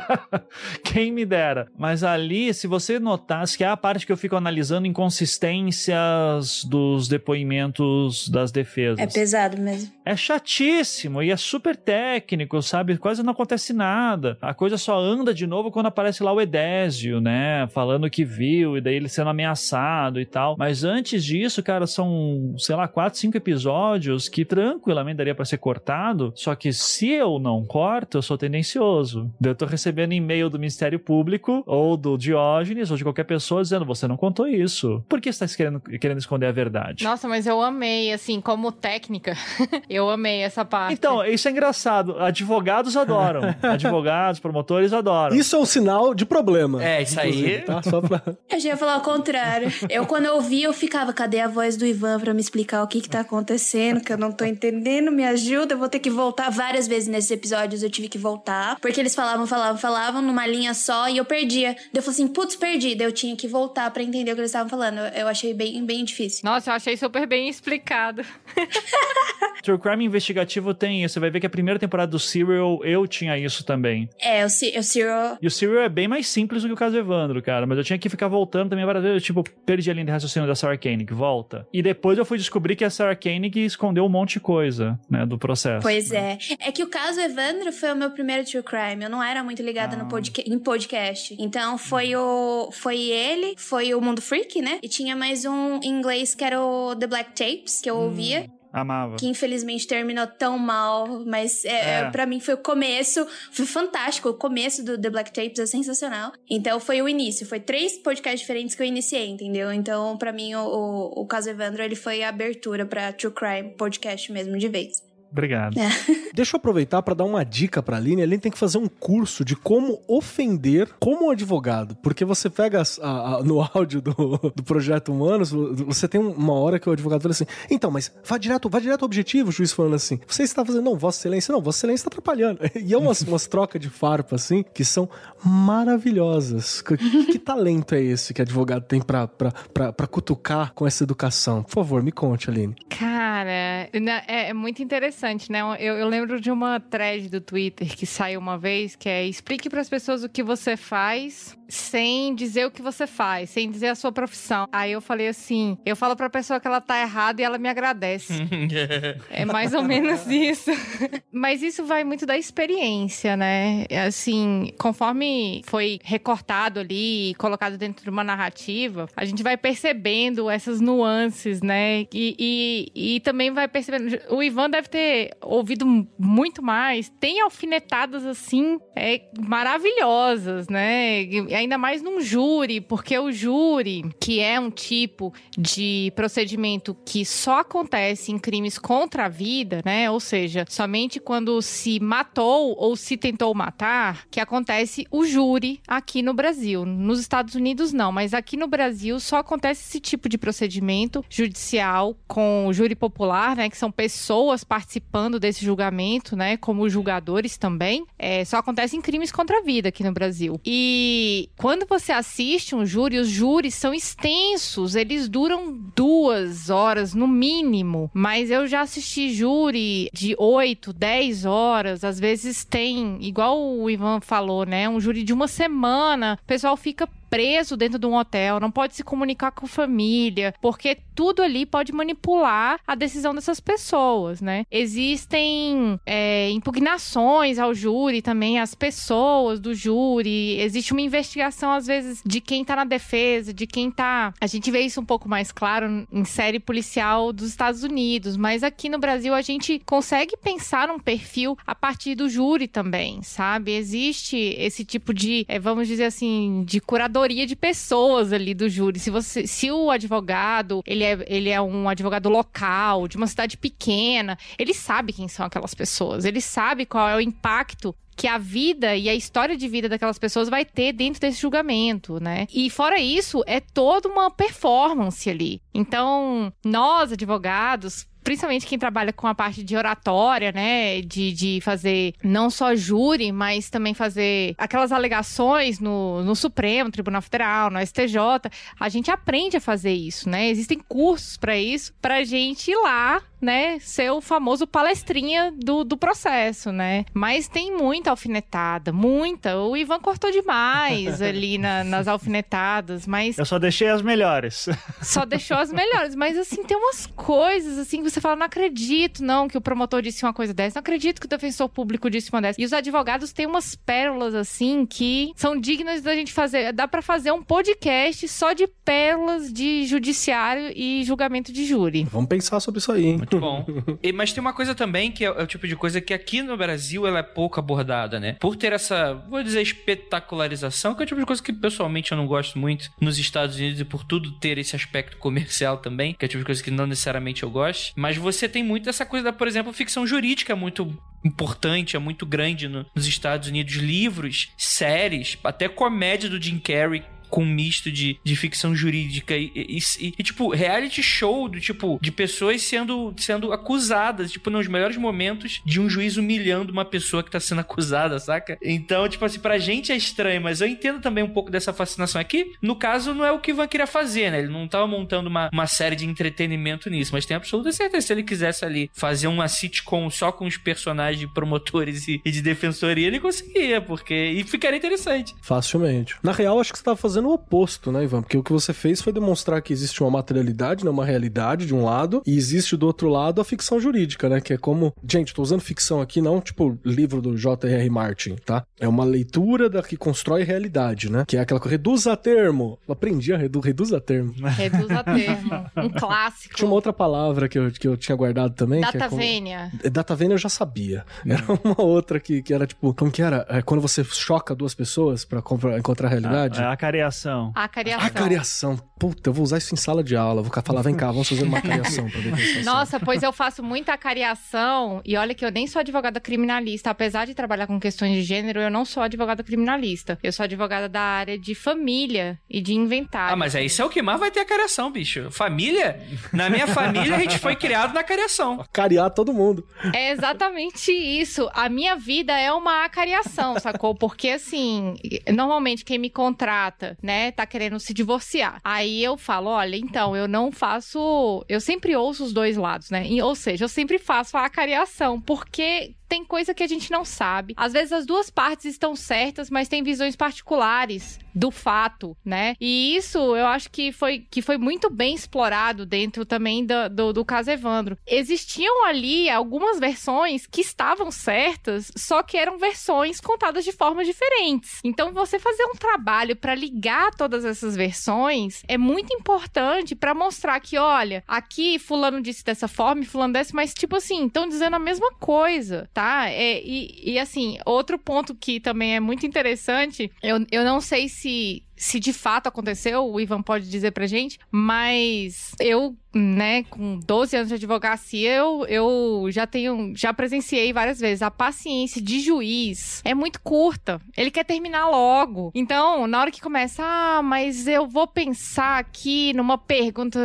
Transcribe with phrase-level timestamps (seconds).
[0.85, 1.69] Quem me dera.
[1.77, 7.09] Mas ali, se você notasse que é a parte que eu fico analisando inconsistências dos
[7.09, 8.99] depoimentos das defesas.
[8.99, 9.91] É pesado mesmo.
[10.05, 12.97] É chatíssimo e é super técnico, sabe?
[12.97, 14.39] Quase não acontece nada.
[14.41, 17.67] A coisa só anda de novo quando aparece lá o Edésio, né?
[17.69, 20.57] Falando que viu e daí ele sendo ameaçado e tal.
[20.59, 25.59] Mas antes disso, cara, são, sei lá, quatro, cinco episódios que tranquilamente daria pra ser
[25.59, 26.33] cortado.
[26.35, 29.31] Só que se eu não corto, eu sou tendencioso.
[29.43, 33.85] Eu tô recebendo e-mail do Ministério Público ou do Diógenes ou de qualquer pessoa dizendo:
[33.85, 35.05] você não contou isso.
[35.09, 37.05] Por que você tá querendo, querendo esconder a verdade?
[37.05, 39.37] Nossa, mas eu amei, assim, como técnica,
[39.89, 40.95] eu amei essa parte.
[40.95, 42.19] Então, isso é engraçado.
[42.19, 43.43] Advogados adoram.
[43.63, 45.37] Advogados, promotores adoram.
[45.37, 46.83] Isso é um sinal de problema.
[46.83, 47.61] É, isso aí.
[47.63, 47.83] Tá?
[47.83, 48.23] Só pra...
[48.51, 49.73] Eu já ia falar o contrário.
[49.89, 52.87] Eu, quando eu ouvi, eu ficava, cadê a voz do Ivan pra me explicar o
[52.87, 56.09] que que tá acontecendo, que eu não tô entendendo, me ajuda, eu vou ter que
[56.09, 56.51] voltar.
[56.51, 60.75] Várias vezes nesses episódios eu tive que voltar, porque eles falavam, falavam, falavam numa linha
[60.75, 61.73] só e eu perdia.
[61.73, 62.95] Daí eu falei assim, putz, perdi.
[62.95, 64.99] Daí eu tinha que voltar pra entender o que eles estavam falando.
[64.99, 66.43] Eu, eu achei bem, bem difícil.
[66.45, 68.23] Nossa, eu achei super bem explicado.
[69.63, 71.15] True Crime investigativo tem isso.
[71.15, 74.09] Você vai ver que a primeira temporada do Serial eu tinha isso também.
[74.21, 75.09] É, o, Ci- o Ciro...
[75.43, 77.67] E o Serial é bem mais simples do que o caso Evandro, cara.
[77.67, 79.17] Mas eu tinha que ficar voltando também várias vezes.
[79.17, 81.13] Eu, tipo, perdi a linha de raciocínio da Sarah Koenig.
[81.13, 81.67] Volta.
[81.73, 85.27] E depois eu fui descobrir que a Sarah Koenig escondeu um monte de coisa, né,
[85.27, 85.83] do processo.
[85.83, 86.39] Pois né?
[86.61, 86.69] é.
[86.69, 89.03] É que o caso Evandro foi o meu primeiro true crime.
[89.05, 89.99] Eu não era muito ligada Ah.
[90.03, 91.37] no podca em podcast.
[91.39, 94.79] Então foi o foi ele, foi o Mundo Freak, né?
[94.83, 98.51] E tinha mais um em inglês que era o The Black Tapes, que eu ouvia,
[98.73, 99.17] Amava.
[99.17, 102.11] que infelizmente terminou tão mal, mas é, É.
[102.11, 104.29] para mim foi o começo, foi fantástico.
[104.29, 106.33] O começo do The Black Tapes é sensacional.
[106.51, 109.73] Então foi o início, foi três podcasts diferentes que eu iniciei, entendeu?
[109.73, 113.75] Então pra mim o, o, o caso Evandro ele foi a abertura pra True Crime
[113.77, 115.06] podcast mesmo de vez.
[115.31, 115.75] Obrigado.
[116.35, 118.21] Deixa eu aproveitar pra dar uma dica pra Aline.
[118.23, 121.97] A Aline tem que fazer um curso de como ofender como advogado.
[122.03, 124.13] Porque você pega a- a- no áudio do,
[124.55, 128.37] do Projeto Humanos, você tem uma hora que o advogado fala assim: então, mas vá
[128.39, 130.19] direto, vá direto ao objetivo, o juiz falando assim.
[130.27, 132.61] Você está fazendo, não, Vossa Excelência, não, Vossa Excelência está atrapalhando.
[132.87, 135.09] E é umas, umas trocas de farpa, assim, que são
[135.45, 136.81] maravilhosas.
[136.83, 136.97] Que,
[137.27, 141.63] que talento é esse que advogado tem pra cutucar com essa educação?
[141.63, 142.75] Por favor, me conte, Aline.
[142.89, 143.89] Cara, é,
[144.29, 145.16] é muito interessante,
[145.51, 145.61] né?
[145.79, 149.69] Eu, eu lembro de uma thread do Twitter que saiu uma vez que é explique
[149.69, 153.89] para as pessoas o que você faz sem dizer o que você faz, sem dizer
[153.89, 154.69] a sua profissão.
[154.73, 157.69] Aí eu falei assim: eu falo pra pessoa que ela tá errada e ela me
[157.69, 158.35] agradece.
[159.31, 160.71] é mais ou menos isso.
[161.33, 163.85] Mas isso vai muito da experiência, né?
[164.07, 170.81] Assim, conforme foi recortado ali, colocado dentro de uma narrativa, a gente vai percebendo essas
[170.81, 172.07] nuances, né?
[172.13, 174.19] E, e, e também vai percebendo.
[174.31, 175.87] O Ivan deve ter ouvido
[176.19, 177.11] muito mais.
[177.21, 181.25] Tem alfinetadas assim, é, maravilhosas, né?
[181.57, 187.61] Ainda mais num júri, porque o júri, que é um tipo de procedimento que só
[187.61, 190.11] acontece em crimes contra a vida, né?
[190.11, 196.23] Ou seja, somente quando se matou ou se tentou matar, que acontece o júri aqui
[196.23, 196.85] no Brasil.
[196.85, 202.17] Nos Estados Unidos não, mas aqui no Brasil só acontece esse tipo de procedimento judicial
[202.27, 203.71] com júri popular, né?
[203.71, 206.57] Que são pessoas participando desse julgamento, né?
[206.57, 208.05] Como julgadores também.
[208.19, 210.61] É, só acontece em crimes contra a vida aqui no Brasil.
[210.65, 217.27] E quando você assiste um júri, os júris são extensos, eles duram duas horas no
[217.27, 218.11] mínimo.
[218.13, 224.21] Mas eu já assisti júri de oito, dez horas, às vezes tem, igual o Ivan
[224.21, 224.89] falou, né?
[224.89, 228.95] Um júri de uma semana, o pessoal fica preso dentro de um hotel, não pode
[228.95, 234.65] se comunicar com família, porque tudo ali pode manipular a decisão dessas pessoas, né?
[234.71, 242.23] Existem é, impugnações ao júri também, as pessoas do júri, existe uma investigação às vezes
[242.25, 244.35] de quem tá na defesa, de quem tá.
[244.41, 248.63] A gente vê isso um pouco mais claro em série policial dos Estados Unidos, mas
[248.63, 253.73] aqui no Brasil a gente consegue pensar um perfil a partir do júri também, sabe?
[253.73, 256.81] Existe esse tipo de, é, vamos dizer assim, de
[257.17, 258.99] curadoria de pessoas ali do júri.
[258.99, 263.57] Se você, se o advogado, ele é, ele é um advogado local, de uma cidade
[263.57, 268.39] pequena, ele sabe quem são aquelas pessoas, ele sabe qual é o impacto que a
[268.39, 272.47] vida e a história de vida daquelas pessoas vai ter dentro desse julgamento, né?
[272.53, 275.61] E fora isso, é toda uma performance ali.
[275.75, 281.01] Então, nós advogados principalmente quem trabalha com a parte de oratória, né?
[281.01, 287.23] De, de fazer não só júri, mas também fazer aquelas alegações no, no Supremo, Tribunal
[287.23, 288.51] Federal, no STJ.
[288.81, 290.49] A gente aprende a fazer isso, né?
[290.49, 295.97] Existem cursos para isso, pra gente ir lá né, ser o famoso palestrinha do, do
[295.97, 297.05] processo, né?
[297.15, 299.57] Mas tem muita alfinetada, muita.
[299.61, 303.39] O Ivan cortou demais ali na, nas alfinetadas, mas...
[303.39, 304.69] Eu só deixei as melhores.
[305.01, 309.23] Só deixou as melhores, mas assim, tem umas coisas assim que você fala, não acredito
[309.23, 312.33] não que o promotor disse uma coisa dessa, não acredito que o defensor público disse
[312.33, 312.61] uma dessa.
[312.61, 317.01] E os advogados têm umas pérolas assim que são dignas da gente fazer, dá para
[317.01, 322.05] fazer um podcast só de pérolas de judiciário e julgamento de júri.
[322.11, 323.19] Vamos pensar sobre isso aí, hein?
[323.19, 323.67] Muito bom.
[324.03, 326.43] E, mas tem uma coisa também que é, é o tipo de coisa que aqui
[326.43, 328.37] no Brasil ela é pouco abordada, né?
[328.41, 332.19] Por ter essa, vou dizer, espetacularização, que é o tipo de coisa que pessoalmente eu
[332.19, 336.25] não gosto muito nos Estados Unidos e por tudo ter esse aspecto comercial também, que
[336.25, 337.93] é o tipo de coisa que não necessariamente eu gosto.
[337.97, 341.99] Mas você tem muito essa coisa da, por exemplo, ficção jurídica é muito importante, é
[341.99, 343.75] muito grande no, nos Estados Unidos.
[343.75, 349.53] Livros, séries, até comédia do Jim Carrey com um misto de, de ficção jurídica e,
[349.55, 354.67] e, e, e, tipo, reality show do tipo, de pessoas sendo, sendo acusadas, tipo, nos
[354.69, 358.59] melhores momentos de um juiz humilhando uma pessoa que tá sendo acusada, saca?
[358.63, 362.21] Então, tipo assim, pra gente é estranho, mas eu entendo também um pouco dessa fascinação
[362.21, 362.53] aqui.
[362.61, 364.39] No caso, não é o que Ivan queria fazer, né?
[364.39, 368.13] Ele não tava montando uma, uma série de entretenimento nisso, mas tem absoluta certeza se
[368.13, 372.43] ele quisesse ali fazer uma sitcom só com os personagens de promotores e, e de
[372.43, 374.15] defensoria, ele conseguia, porque.
[374.15, 375.35] E ficaria interessante.
[375.41, 376.17] Facilmente.
[376.23, 378.21] Na real, acho que você tava fazendo fazendo o oposto, né, Ivan?
[378.21, 381.75] Porque o que você fez foi demonstrar que existe uma materialidade, né, uma realidade de
[381.75, 384.41] um lado, e existe do outro lado a ficção jurídica, né?
[384.41, 384.93] Que é como.
[385.09, 387.89] Gente, tô usando ficção aqui, não tipo livro do J.R.R.
[387.89, 388.65] Martin, tá?
[388.79, 391.25] É uma leitura da que constrói realidade, né?
[391.27, 392.79] Que é aquela coisa, reduz a termo.
[392.87, 394.35] Eu aprendi a redu, reduz a termo.
[394.49, 395.67] Reduz a termo.
[395.77, 396.55] Um clássico.
[396.55, 398.81] Tinha uma outra palavra que eu, que eu tinha guardado também.
[398.81, 399.71] Data que é vênia.
[399.83, 401.05] É, Data vênia eu já sabia.
[401.27, 403.47] Era uma outra que, que era tipo, como que era?
[403.49, 405.43] É quando você choca duas pessoas pra
[405.79, 406.61] encontrar a realidade.
[406.61, 406.77] A, a
[407.07, 407.53] cariação.
[407.55, 408.07] A cariação.
[408.07, 408.77] A cariação.
[408.99, 410.43] Puta, eu vou usar isso em sala de aula.
[410.43, 413.63] Vou falar, vem cá, vamos fazer uma cariação pra ver quem Nossa, pois eu faço
[413.63, 415.03] muita cariação.
[415.05, 416.91] E olha que eu nem sou advogada criminalista.
[416.91, 420.19] Apesar de trabalhar com questões de gênero, eu não sou advogada criminalista.
[420.23, 423.35] Eu sou advogada da área de família e de inventário.
[423.35, 425.31] Ah, mas aí isso é o que mais vai ter a cariação, bicho.
[425.31, 426.01] Família?
[426.33, 428.65] Na minha família, a gente foi criado na cariação.
[428.73, 429.67] Cariar todo mundo.
[429.95, 431.51] É exatamente isso.
[431.53, 433.95] A minha vida é uma acariação, sacou?
[433.95, 434.95] Porque, assim,
[435.33, 438.61] normalmente quem me contrata, né, tá querendo se divorciar.
[438.65, 441.45] Aí eu falo, olha, então, eu não faço...
[441.49, 443.07] Eu sempre ouço os dois lados, né?
[443.23, 447.55] Ou seja, eu sempre faço a acariação, porque tem coisa que a gente não sabe.
[447.57, 452.57] Às vezes as duas partes estão certas, mas tem visões particulares do fato, né?
[452.61, 457.13] E isso eu acho que foi, que foi muito bem explorado dentro também do, do,
[457.13, 457.99] do caso Evandro.
[458.07, 464.81] Existiam ali algumas versões que estavam certas, só que eram versões contadas de formas diferentes.
[464.83, 470.59] Então, você fazer um trabalho para ligar todas essas versões é muito importante para mostrar
[470.61, 474.77] que, olha, aqui fulano disse dessa forma e fulano desse, mas tipo assim, estão dizendo
[474.77, 476.29] a mesma coisa, tá?
[476.29, 481.09] É, e, e assim, outro ponto que também é muito interessante, eu, eu não sei
[481.09, 486.99] se se de fato aconteceu, o Ivan pode dizer pra gente, mas eu né, com
[486.99, 491.23] 12 anos de advocacia, eu, eu já tenho, já presenciei várias vezes.
[491.23, 494.01] A paciência de juiz é muito curta.
[494.17, 495.53] Ele quer terminar logo.
[495.55, 500.19] Então, na hora que começa, ah, mas eu vou pensar aqui numa pergunta.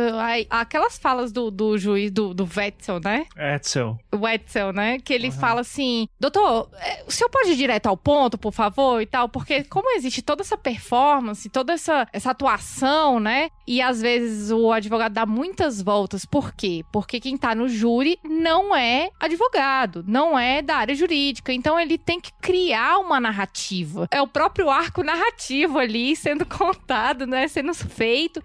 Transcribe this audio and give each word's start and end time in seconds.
Aquelas 0.48 0.98
falas 0.98 1.30
do, 1.30 1.50
do 1.50 1.76
juiz, 1.76 2.10
do, 2.10 2.32
do 2.32 2.48
Wetzel, 2.56 3.00
né? 3.00 3.26
Etzel. 3.36 3.98
O 4.12 4.18
Wetzel, 4.18 4.72
né? 4.72 4.98
Que 4.98 5.12
ele 5.12 5.26
uhum. 5.26 5.32
fala 5.32 5.60
assim: 5.60 6.08
doutor, 6.18 6.70
é, 6.78 7.04
o 7.06 7.10
senhor 7.10 7.28
pode 7.28 7.50
ir 7.50 7.56
direto 7.56 7.86
ao 7.86 7.96
ponto, 7.96 8.38
por 8.38 8.52
favor, 8.52 9.02
e 9.02 9.06
tal? 9.06 9.28
Porque, 9.28 9.64
como 9.64 9.94
existe 9.96 10.22
toda 10.22 10.42
essa 10.42 10.56
performance, 10.56 11.41
toda 11.48 11.72
essa, 11.72 12.06
essa 12.12 12.30
atuação, 12.30 13.20
né? 13.20 13.50
E 13.66 13.80
às 13.80 14.00
vezes 14.00 14.50
o 14.50 14.72
advogado 14.72 15.12
dá 15.12 15.26
muitas 15.26 15.80
voltas. 15.80 16.24
Por 16.24 16.52
quê? 16.52 16.84
Porque 16.92 17.20
quem 17.20 17.36
tá 17.36 17.54
no 17.54 17.68
júri 17.68 18.18
não 18.22 18.74
é 18.74 19.10
advogado, 19.20 20.04
não 20.06 20.38
é 20.38 20.62
da 20.62 20.76
área 20.76 20.94
jurídica. 20.94 21.52
Então 21.52 21.78
ele 21.78 21.96
tem 21.98 22.20
que 22.20 22.32
criar 22.40 22.98
uma 22.98 23.20
narrativa. 23.20 24.08
É 24.10 24.20
o 24.20 24.26
próprio 24.26 24.70
arco 24.70 25.02
narrativo 25.02 25.78
ali 25.78 26.14
sendo 26.16 26.44
contado, 26.46 27.26
né? 27.26 27.48
Sendo 27.48 27.72
feito 27.74 28.40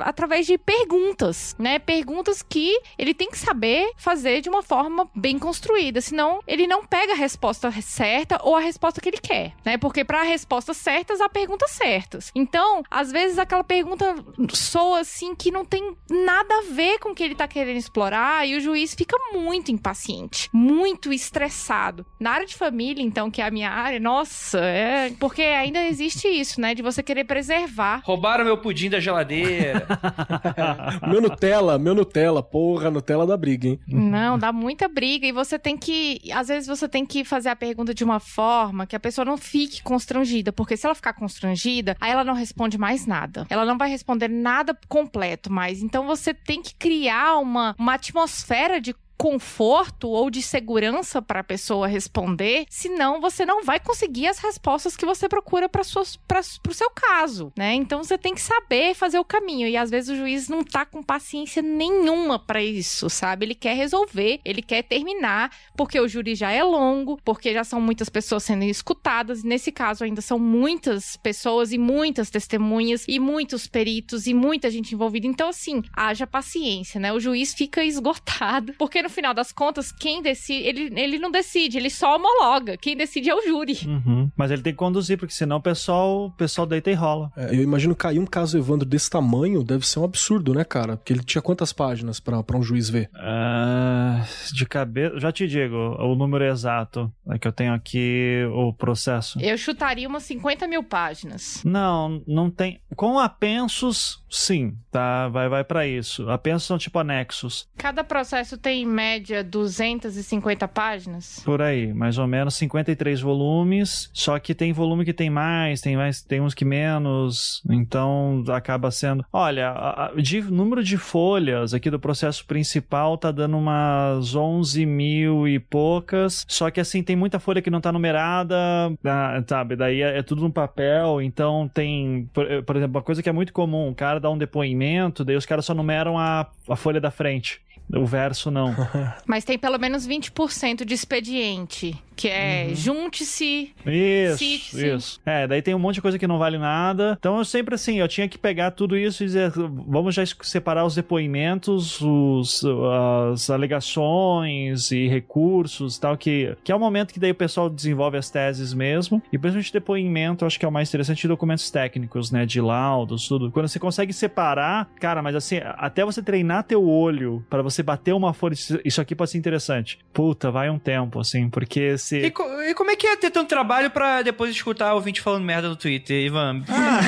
através 0.00 0.46
de 0.46 0.58
perguntas, 0.58 1.54
né? 1.58 1.78
Perguntas 1.78 2.42
que 2.42 2.78
ele 2.98 3.14
tem 3.14 3.30
que 3.30 3.38
saber 3.38 3.90
fazer 3.96 4.40
de 4.40 4.48
uma 4.48 4.62
forma 4.62 5.08
bem 5.14 5.38
construída. 5.38 6.00
Senão 6.00 6.40
ele 6.46 6.66
não 6.66 6.84
pega 6.84 7.12
a 7.12 7.16
resposta 7.16 7.70
certa 7.82 8.38
ou 8.42 8.56
a 8.56 8.60
resposta 8.60 9.00
que 9.00 9.08
ele 9.08 9.18
quer, 9.18 9.52
né? 9.64 9.76
Porque 9.76 10.04
para 10.04 10.22
respostas 10.22 10.76
certas, 10.76 11.20
há 11.20 11.28
perguntas 11.28 11.70
certas. 11.70 12.23
Então, 12.34 12.82
às 12.90 13.10
vezes 13.10 13.38
aquela 13.38 13.64
pergunta 13.64 14.14
soa 14.52 15.00
assim 15.00 15.34
que 15.34 15.50
não 15.50 15.64
tem 15.64 15.96
nada 16.10 16.54
a 16.54 16.72
ver 16.72 16.98
com 16.98 17.10
o 17.10 17.14
que 17.14 17.22
ele 17.22 17.34
tá 17.34 17.46
querendo 17.48 17.76
explorar 17.76 18.46
e 18.46 18.56
o 18.56 18.60
juiz 18.60 18.94
fica 18.94 19.16
muito 19.32 19.70
impaciente, 19.70 20.48
muito 20.52 21.12
estressado. 21.12 22.06
Na 22.20 22.32
área 22.32 22.46
de 22.46 22.54
família, 22.54 23.02
então, 23.02 23.30
que 23.30 23.40
é 23.40 23.46
a 23.46 23.50
minha 23.50 23.70
área, 23.70 24.00
nossa, 24.00 24.58
é. 24.60 25.10
Porque 25.18 25.42
ainda 25.42 25.82
existe 25.84 26.28
isso, 26.28 26.60
né? 26.60 26.74
De 26.74 26.82
você 26.82 27.02
querer 27.02 27.24
preservar. 27.24 28.02
Roubaram 28.04 28.44
meu 28.44 28.58
pudim 28.58 28.90
da 28.90 29.00
geladeira. 29.00 29.86
meu 31.08 31.20
Nutella, 31.20 31.78
meu 31.78 31.94
Nutella, 31.94 32.42
porra, 32.42 32.90
Nutella 32.90 33.26
dá 33.26 33.36
briga, 33.36 33.68
hein? 33.68 33.80
Não, 33.86 34.38
dá 34.38 34.52
muita 34.52 34.88
briga 34.88 35.26
e 35.26 35.32
você 35.32 35.58
tem 35.58 35.76
que. 35.76 36.20
Às 36.32 36.48
vezes 36.48 36.68
você 36.68 36.88
tem 36.88 37.04
que 37.04 37.24
fazer 37.24 37.48
a 37.48 37.56
pergunta 37.56 37.94
de 37.94 38.04
uma 38.04 38.20
forma 38.20 38.86
que 38.86 38.96
a 38.96 39.00
pessoa 39.00 39.24
não 39.24 39.36
fique 39.36 39.82
constrangida, 39.82 40.52
porque 40.52 40.76
se 40.76 40.86
ela 40.86 40.94
ficar 40.94 41.12
constrangida, 41.12 41.96
aí 42.00 42.13
ela 42.14 42.24
não 42.24 42.34
responde 42.34 42.78
mais 42.78 43.06
nada. 43.06 43.46
Ela 43.50 43.64
não 43.64 43.76
vai 43.76 43.88
responder 43.88 44.28
nada 44.28 44.76
completo 44.88 45.52
mais. 45.52 45.82
Então 45.82 46.06
você 46.06 46.32
tem 46.32 46.62
que 46.62 46.74
criar 46.74 47.38
uma, 47.38 47.74
uma 47.78 47.94
atmosfera 47.94 48.80
de 48.80 48.94
conforto 49.16 50.08
ou 50.08 50.28
de 50.28 50.42
segurança 50.42 51.22
para 51.22 51.40
a 51.40 51.44
pessoa 51.44 51.86
responder, 51.86 52.66
senão 52.68 53.20
você 53.20 53.46
não 53.46 53.62
vai 53.64 53.78
conseguir 53.78 54.26
as 54.26 54.38
respostas 54.38 54.96
que 54.96 55.06
você 55.06 55.28
procura 55.28 55.68
para 55.68 55.82
o 55.82 56.74
seu 56.74 56.90
caso, 56.90 57.52
né? 57.56 57.74
Então 57.74 58.02
você 58.02 58.18
tem 58.18 58.34
que 58.34 58.40
saber 58.40 58.94
fazer 58.94 59.18
o 59.18 59.24
caminho 59.24 59.68
e 59.68 59.76
às 59.76 59.90
vezes 59.90 60.10
o 60.10 60.16
juiz 60.16 60.48
não 60.48 60.64
tá 60.64 60.84
com 60.84 61.02
paciência 61.02 61.62
nenhuma 61.62 62.38
para 62.38 62.62
isso, 62.62 63.08
sabe? 63.08 63.46
Ele 63.46 63.54
quer 63.54 63.74
resolver, 63.74 64.40
ele 64.44 64.60
quer 64.60 64.82
terminar, 64.82 65.50
porque 65.76 66.00
o 66.00 66.08
júri 66.08 66.34
já 66.34 66.50
é 66.50 66.62
longo, 66.62 67.18
porque 67.24 67.52
já 67.52 67.64
são 67.64 67.80
muitas 67.80 68.08
pessoas 68.08 68.42
sendo 68.42 68.64
escutadas, 68.64 69.44
e 69.44 69.46
nesse 69.46 69.70
caso 69.70 70.04
ainda 70.04 70.20
são 70.20 70.38
muitas 70.38 71.16
pessoas 71.16 71.72
e 71.72 71.78
muitas 71.78 72.30
testemunhas 72.30 73.04
e 73.08 73.18
muitos 73.18 73.66
peritos 73.66 74.26
e 74.26 74.34
muita 74.34 74.70
gente 74.70 74.94
envolvida. 74.94 75.26
Então 75.26 75.48
assim, 75.48 75.82
haja 75.92 76.26
paciência, 76.26 77.00
né? 77.00 77.12
O 77.12 77.20
juiz 77.20 77.54
fica 77.54 77.84
esgotado, 77.84 78.74
porque 78.78 79.03
no 79.04 79.10
final 79.10 79.32
das 79.32 79.52
contas, 79.52 79.92
quem 79.92 80.20
decide, 80.20 80.66
ele, 80.66 81.00
ele 81.00 81.18
não 81.18 81.30
decide, 81.30 81.78
ele 81.78 81.90
só 81.90 82.16
homologa. 82.16 82.76
Quem 82.76 82.96
decide 82.96 83.30
é 83.30 83.34
o 83.34 83.42
júri. 83.46 83.78
Uhum. 83.86 84.30
Mas 84.36 84.50
ele 84.50 84.62
tem 84.62 84.72
que 84.72 84.78
conduzir, 84.78 85.18
porque 85.18 85.34
senão 85.34 85.58
o 85.58 85.62
pessoal, 85.62 86.26
o 86.26 86.30
pessoal 86.32 86.66
deita 86.66 86.90
e 86.90 86.94
rola. 86.94 87.30
É, 87.36 87.54
eu 87.54 87.62
imagino 87.62 87.94
cair 87.94 88.18
um 88.18 88.26
caso 88.26 88.58
Evandro 88.58 88.88
desse 88.88 89.08
tamanho 89.08 89.62
deve 89.62 89.86
ser 89.86 90.00
um 90.00 90.04
absurdo, 90.04 90.54
né, 90.54 90.64
cara? 90.64 90.96
Porque 90.96 91.12
ele 91.12 91.22
tinha 91.22 91.42
quantas 91.42 91.72
páginas 91.72 92.18
para 92.18 92.42
um 92.56 92.62
juiz 92.62 92.88
ver? 92.88 93.10
Uh, 93.14 94.54
de 94.54 94.66
cabeça, 94.66 95.20
já 95.20 95.30
te 95.30 95.46
digo 95.46 95.76
o 95.76 96.14
número 96.14 96.44
exato. 96.44 97.12
É 97.30 97.38
que 97.38 97.46
eu 97.46 97.52
tenho 97.52 97.74
aqui 97.74 98.44
o 98.52 98.72
processo. 98.72 99.38
Eu 99.40 99.56
chutaria 99.58 100.08
umas 100.08 100.22
50 100.24 100.66
mil 100.66 100.82
páginas. 100.82 101.62
Não, 101.64 102.22
não 102.26 102.50
tem. 102.50 102.80
Com 102.96 103.18
apensos, 103.18 104.24
sim, 104.30 104.76
tá? 104.90 105.28
Vai, 105.28 105.48
vai 105.48 105.64
para 105.64 105.86
isso. 105.86 106.28
Apensos 106.30 106.66
são 106.66 106.78
tipo 106.78 106.98
anexos. 106.98 107.68
Cada 107.76 108.02
processo 108.02 108.56
tem 108.56 108.86
média 108.94 109.42
250 109.42 110.68
páginas? 110.68 111.42
Por 111.44 111.60
aí, 111.60 111.92
mais 111.92 112.16
ou 112.16 112.26
menos 112.26 112.54
53 112.54 113.20
volumes. 113.20 114.08
Só 114.12 114.38
que 114.38 114.54
tem 114.54 114.72
volume 114.72 115.04
que 115.04 115.12
tem 115.12 115.28
mais, 115.28 115.80
tem 115.80 115.96
mais, 115.96 116.22
tem 116.22 116.40
uns 116.40 116.54
que 116.54 116.64
menos. 116.64 117.62
Então 117.68 118.44
acaba 118.48 118.90
sendo. 118.90 119.24
Olha, 119.32 120.12
de 120.16 120.40
número 120.40 120.82
de 120.82 120.96
folhas 120.96 121.74
aqui 121.74 121.90
do 121.90 121.98
processo 121.98 122.46
principal 122.46 123.18
tá 123.18 123.32
dando 123.32 123.58
umas 123.58 124.34
11 124.34 124.86
mil 124.86 125.48
e 125.48 125.58
poucas. 125.58 126.44
Só 126.48 126.70
que 126.70 126.80
assim, 126.80 127.02
tem 127.02 127.16
muita 127.16 127.40
folha 127.40 127.60
que 127.60 127.70
não 127.70 127.80
tá 127.80 127.90
numerada, 127.90 128.56
ah, 129.04 129.42
sabe? 129.46 129.74
Daí 129.74 130.00
é, 130.00 130.18
é, 130.18 130.22
tudo 130.22 130.42
no 130.42 130.52
papel. 130.52 131.20
Então 131.20 131.68
tem, 131.74 132.30
por, 132.32 132.46
por 132.62 132.76
exemplo, 132.76 132.96
uma 132.96 133.02
coisa 133.02 133.22
que 133.22 133.28
é 133.28 133.32
muito 133.32 133.52
comum: 133.52 133.90
o 133.90 133.94
cara 133.94 134.20
dá 134.20 134.30
um 134.30 134.38
depoimento, 134.38 135.24
daí 135.24 135.36
os 135.36 135.46
caras 135.46 135.64
só 135.64 135.74
numeram 135.74 136.16
a, 136.16 136.46
a 136.68 136.76
folha 136.76 137.00
da 137.00 137.10
frente. 137.10 137.60
O 137.92 138.06
verso 138.06 138.50
não. 138.50 138.74
Mas 139.26 139.44
tem 139.44 139.58
pelo 139.58 139.78
menos 139.78 140.06
20% 140.06 140.84
de 140.84 140.94
expediente 140.94 141.96
que 142.16 142.28
é 142.28 142.66
uhum. 142.68 142.74
junte-se. 142.74 143.72
Isso, 143.86 144.78
isso. 144.80 145.20
É, 145.26 145.46
daí 145.46 145.60
tem 145.60 145.74
um 145.74 145.78
monte 145.78 145.96
de 145.96 146.02
coisa 146.02 146.18
que 146.18 146.26
não 146.26 146.38
vale 146.38 146.58
nada. 146.58 147.16
Então 147.18 147.38
eu 147.38 147.44
sempre 147.44 147.74
assim, 147.74 147.98
eu 147.98 148.08
tinha 148.08 148.28
que 148.28 148.38
pegar 148.38 148.70
tudo 148.70 148.96
isso 148.96 149.22
e 149.22 149.26
dizer, 149.26 149.50
vamos 149.50 150.14
já 150.14 150.24
separar 150.42 150.84
os 150.84 150.94
depoimentos, 150.94 152.00
os, 152.00 152.64
as 153.32 153.50
alegações 153.50 154.90
e 154.90 155.08
recursos 155.08 155.98
tal, 155.98 156.16
que, 156.16 156.56
que 156.62 156.70
é 156.70 156.74
o 156.74 156.78
momento 156.78 157.12
que 157.12 157.20
daí 157.20 157.30
o 157.30 157.34
pessoal 157.34 157.68
desenvolve 157.68 158.16
as 158.16 158.30
teses 158.30 158.72
mesmo. 158.72 159.22
E 159.32 159.38
principalmente 159.38 159.72
depoimento, 159.72 160.44
eu 160.44 160.46
acho 160.46 160.58
que 160.58 160.64
é 160.64 160.68
o 160.68 160.72
mais 160.72 160.88
interessante, 160.88 161.26
documentos 161.26 161.70
técnicos, 161.70 162.30
né, 162.30 162.46
de 162.46 162.60
laudos, 162.60 163.26
tudo. 163.26 163.50
Quando 163.50 163.68
você 163.68 163.78
consegue 163.78 164.12
separar, 164.12 164.88
cara, 165.00 165.22
mas 165.22 165.34
assim, 165.34 165.60
até 165.62 166.04
você 166.04 166.22
treinar 166.22 166.64
teu 166.64 166.86
olho 166.88 167.44
para 167.50 167.62
você 167.62 167.73
bater 167.82 168.12
uma 168.12 168.32
folha, 168.32 168.54
isso 168.84 169.00
aqui 169.00 169.14
pode 169.14 169.30
ser 169.30 169.38
interessante. 169.38 169.98
Puta, 170.12 170.50
vai 170.50 170.70
um 170.70 170.78
tempo, 170.78 171.20
assim, 171.20 171.48
porque 171.48 171.96
e, 172.12 172.26
e, 172.70 172.74
como 172.74 172.90
é 172.90 172.96
que 172.96 173.06
é 173.06 173.16
ter 173.16 173.30
tanto 173.30 173.48
trabalho 173.48 173.90
pra 173.90 174.22
depois 174.22 174.50
escutar 174.50 174.92
o 174.92 174.96
ouvinte 174.96 175.20
falando 175.20 175.44
merda 175.44 175.68
no 175.68 175.76
Twitter, 175.76 176.24
Ivan? 176.24 176.62
Ah. 176.68 177.00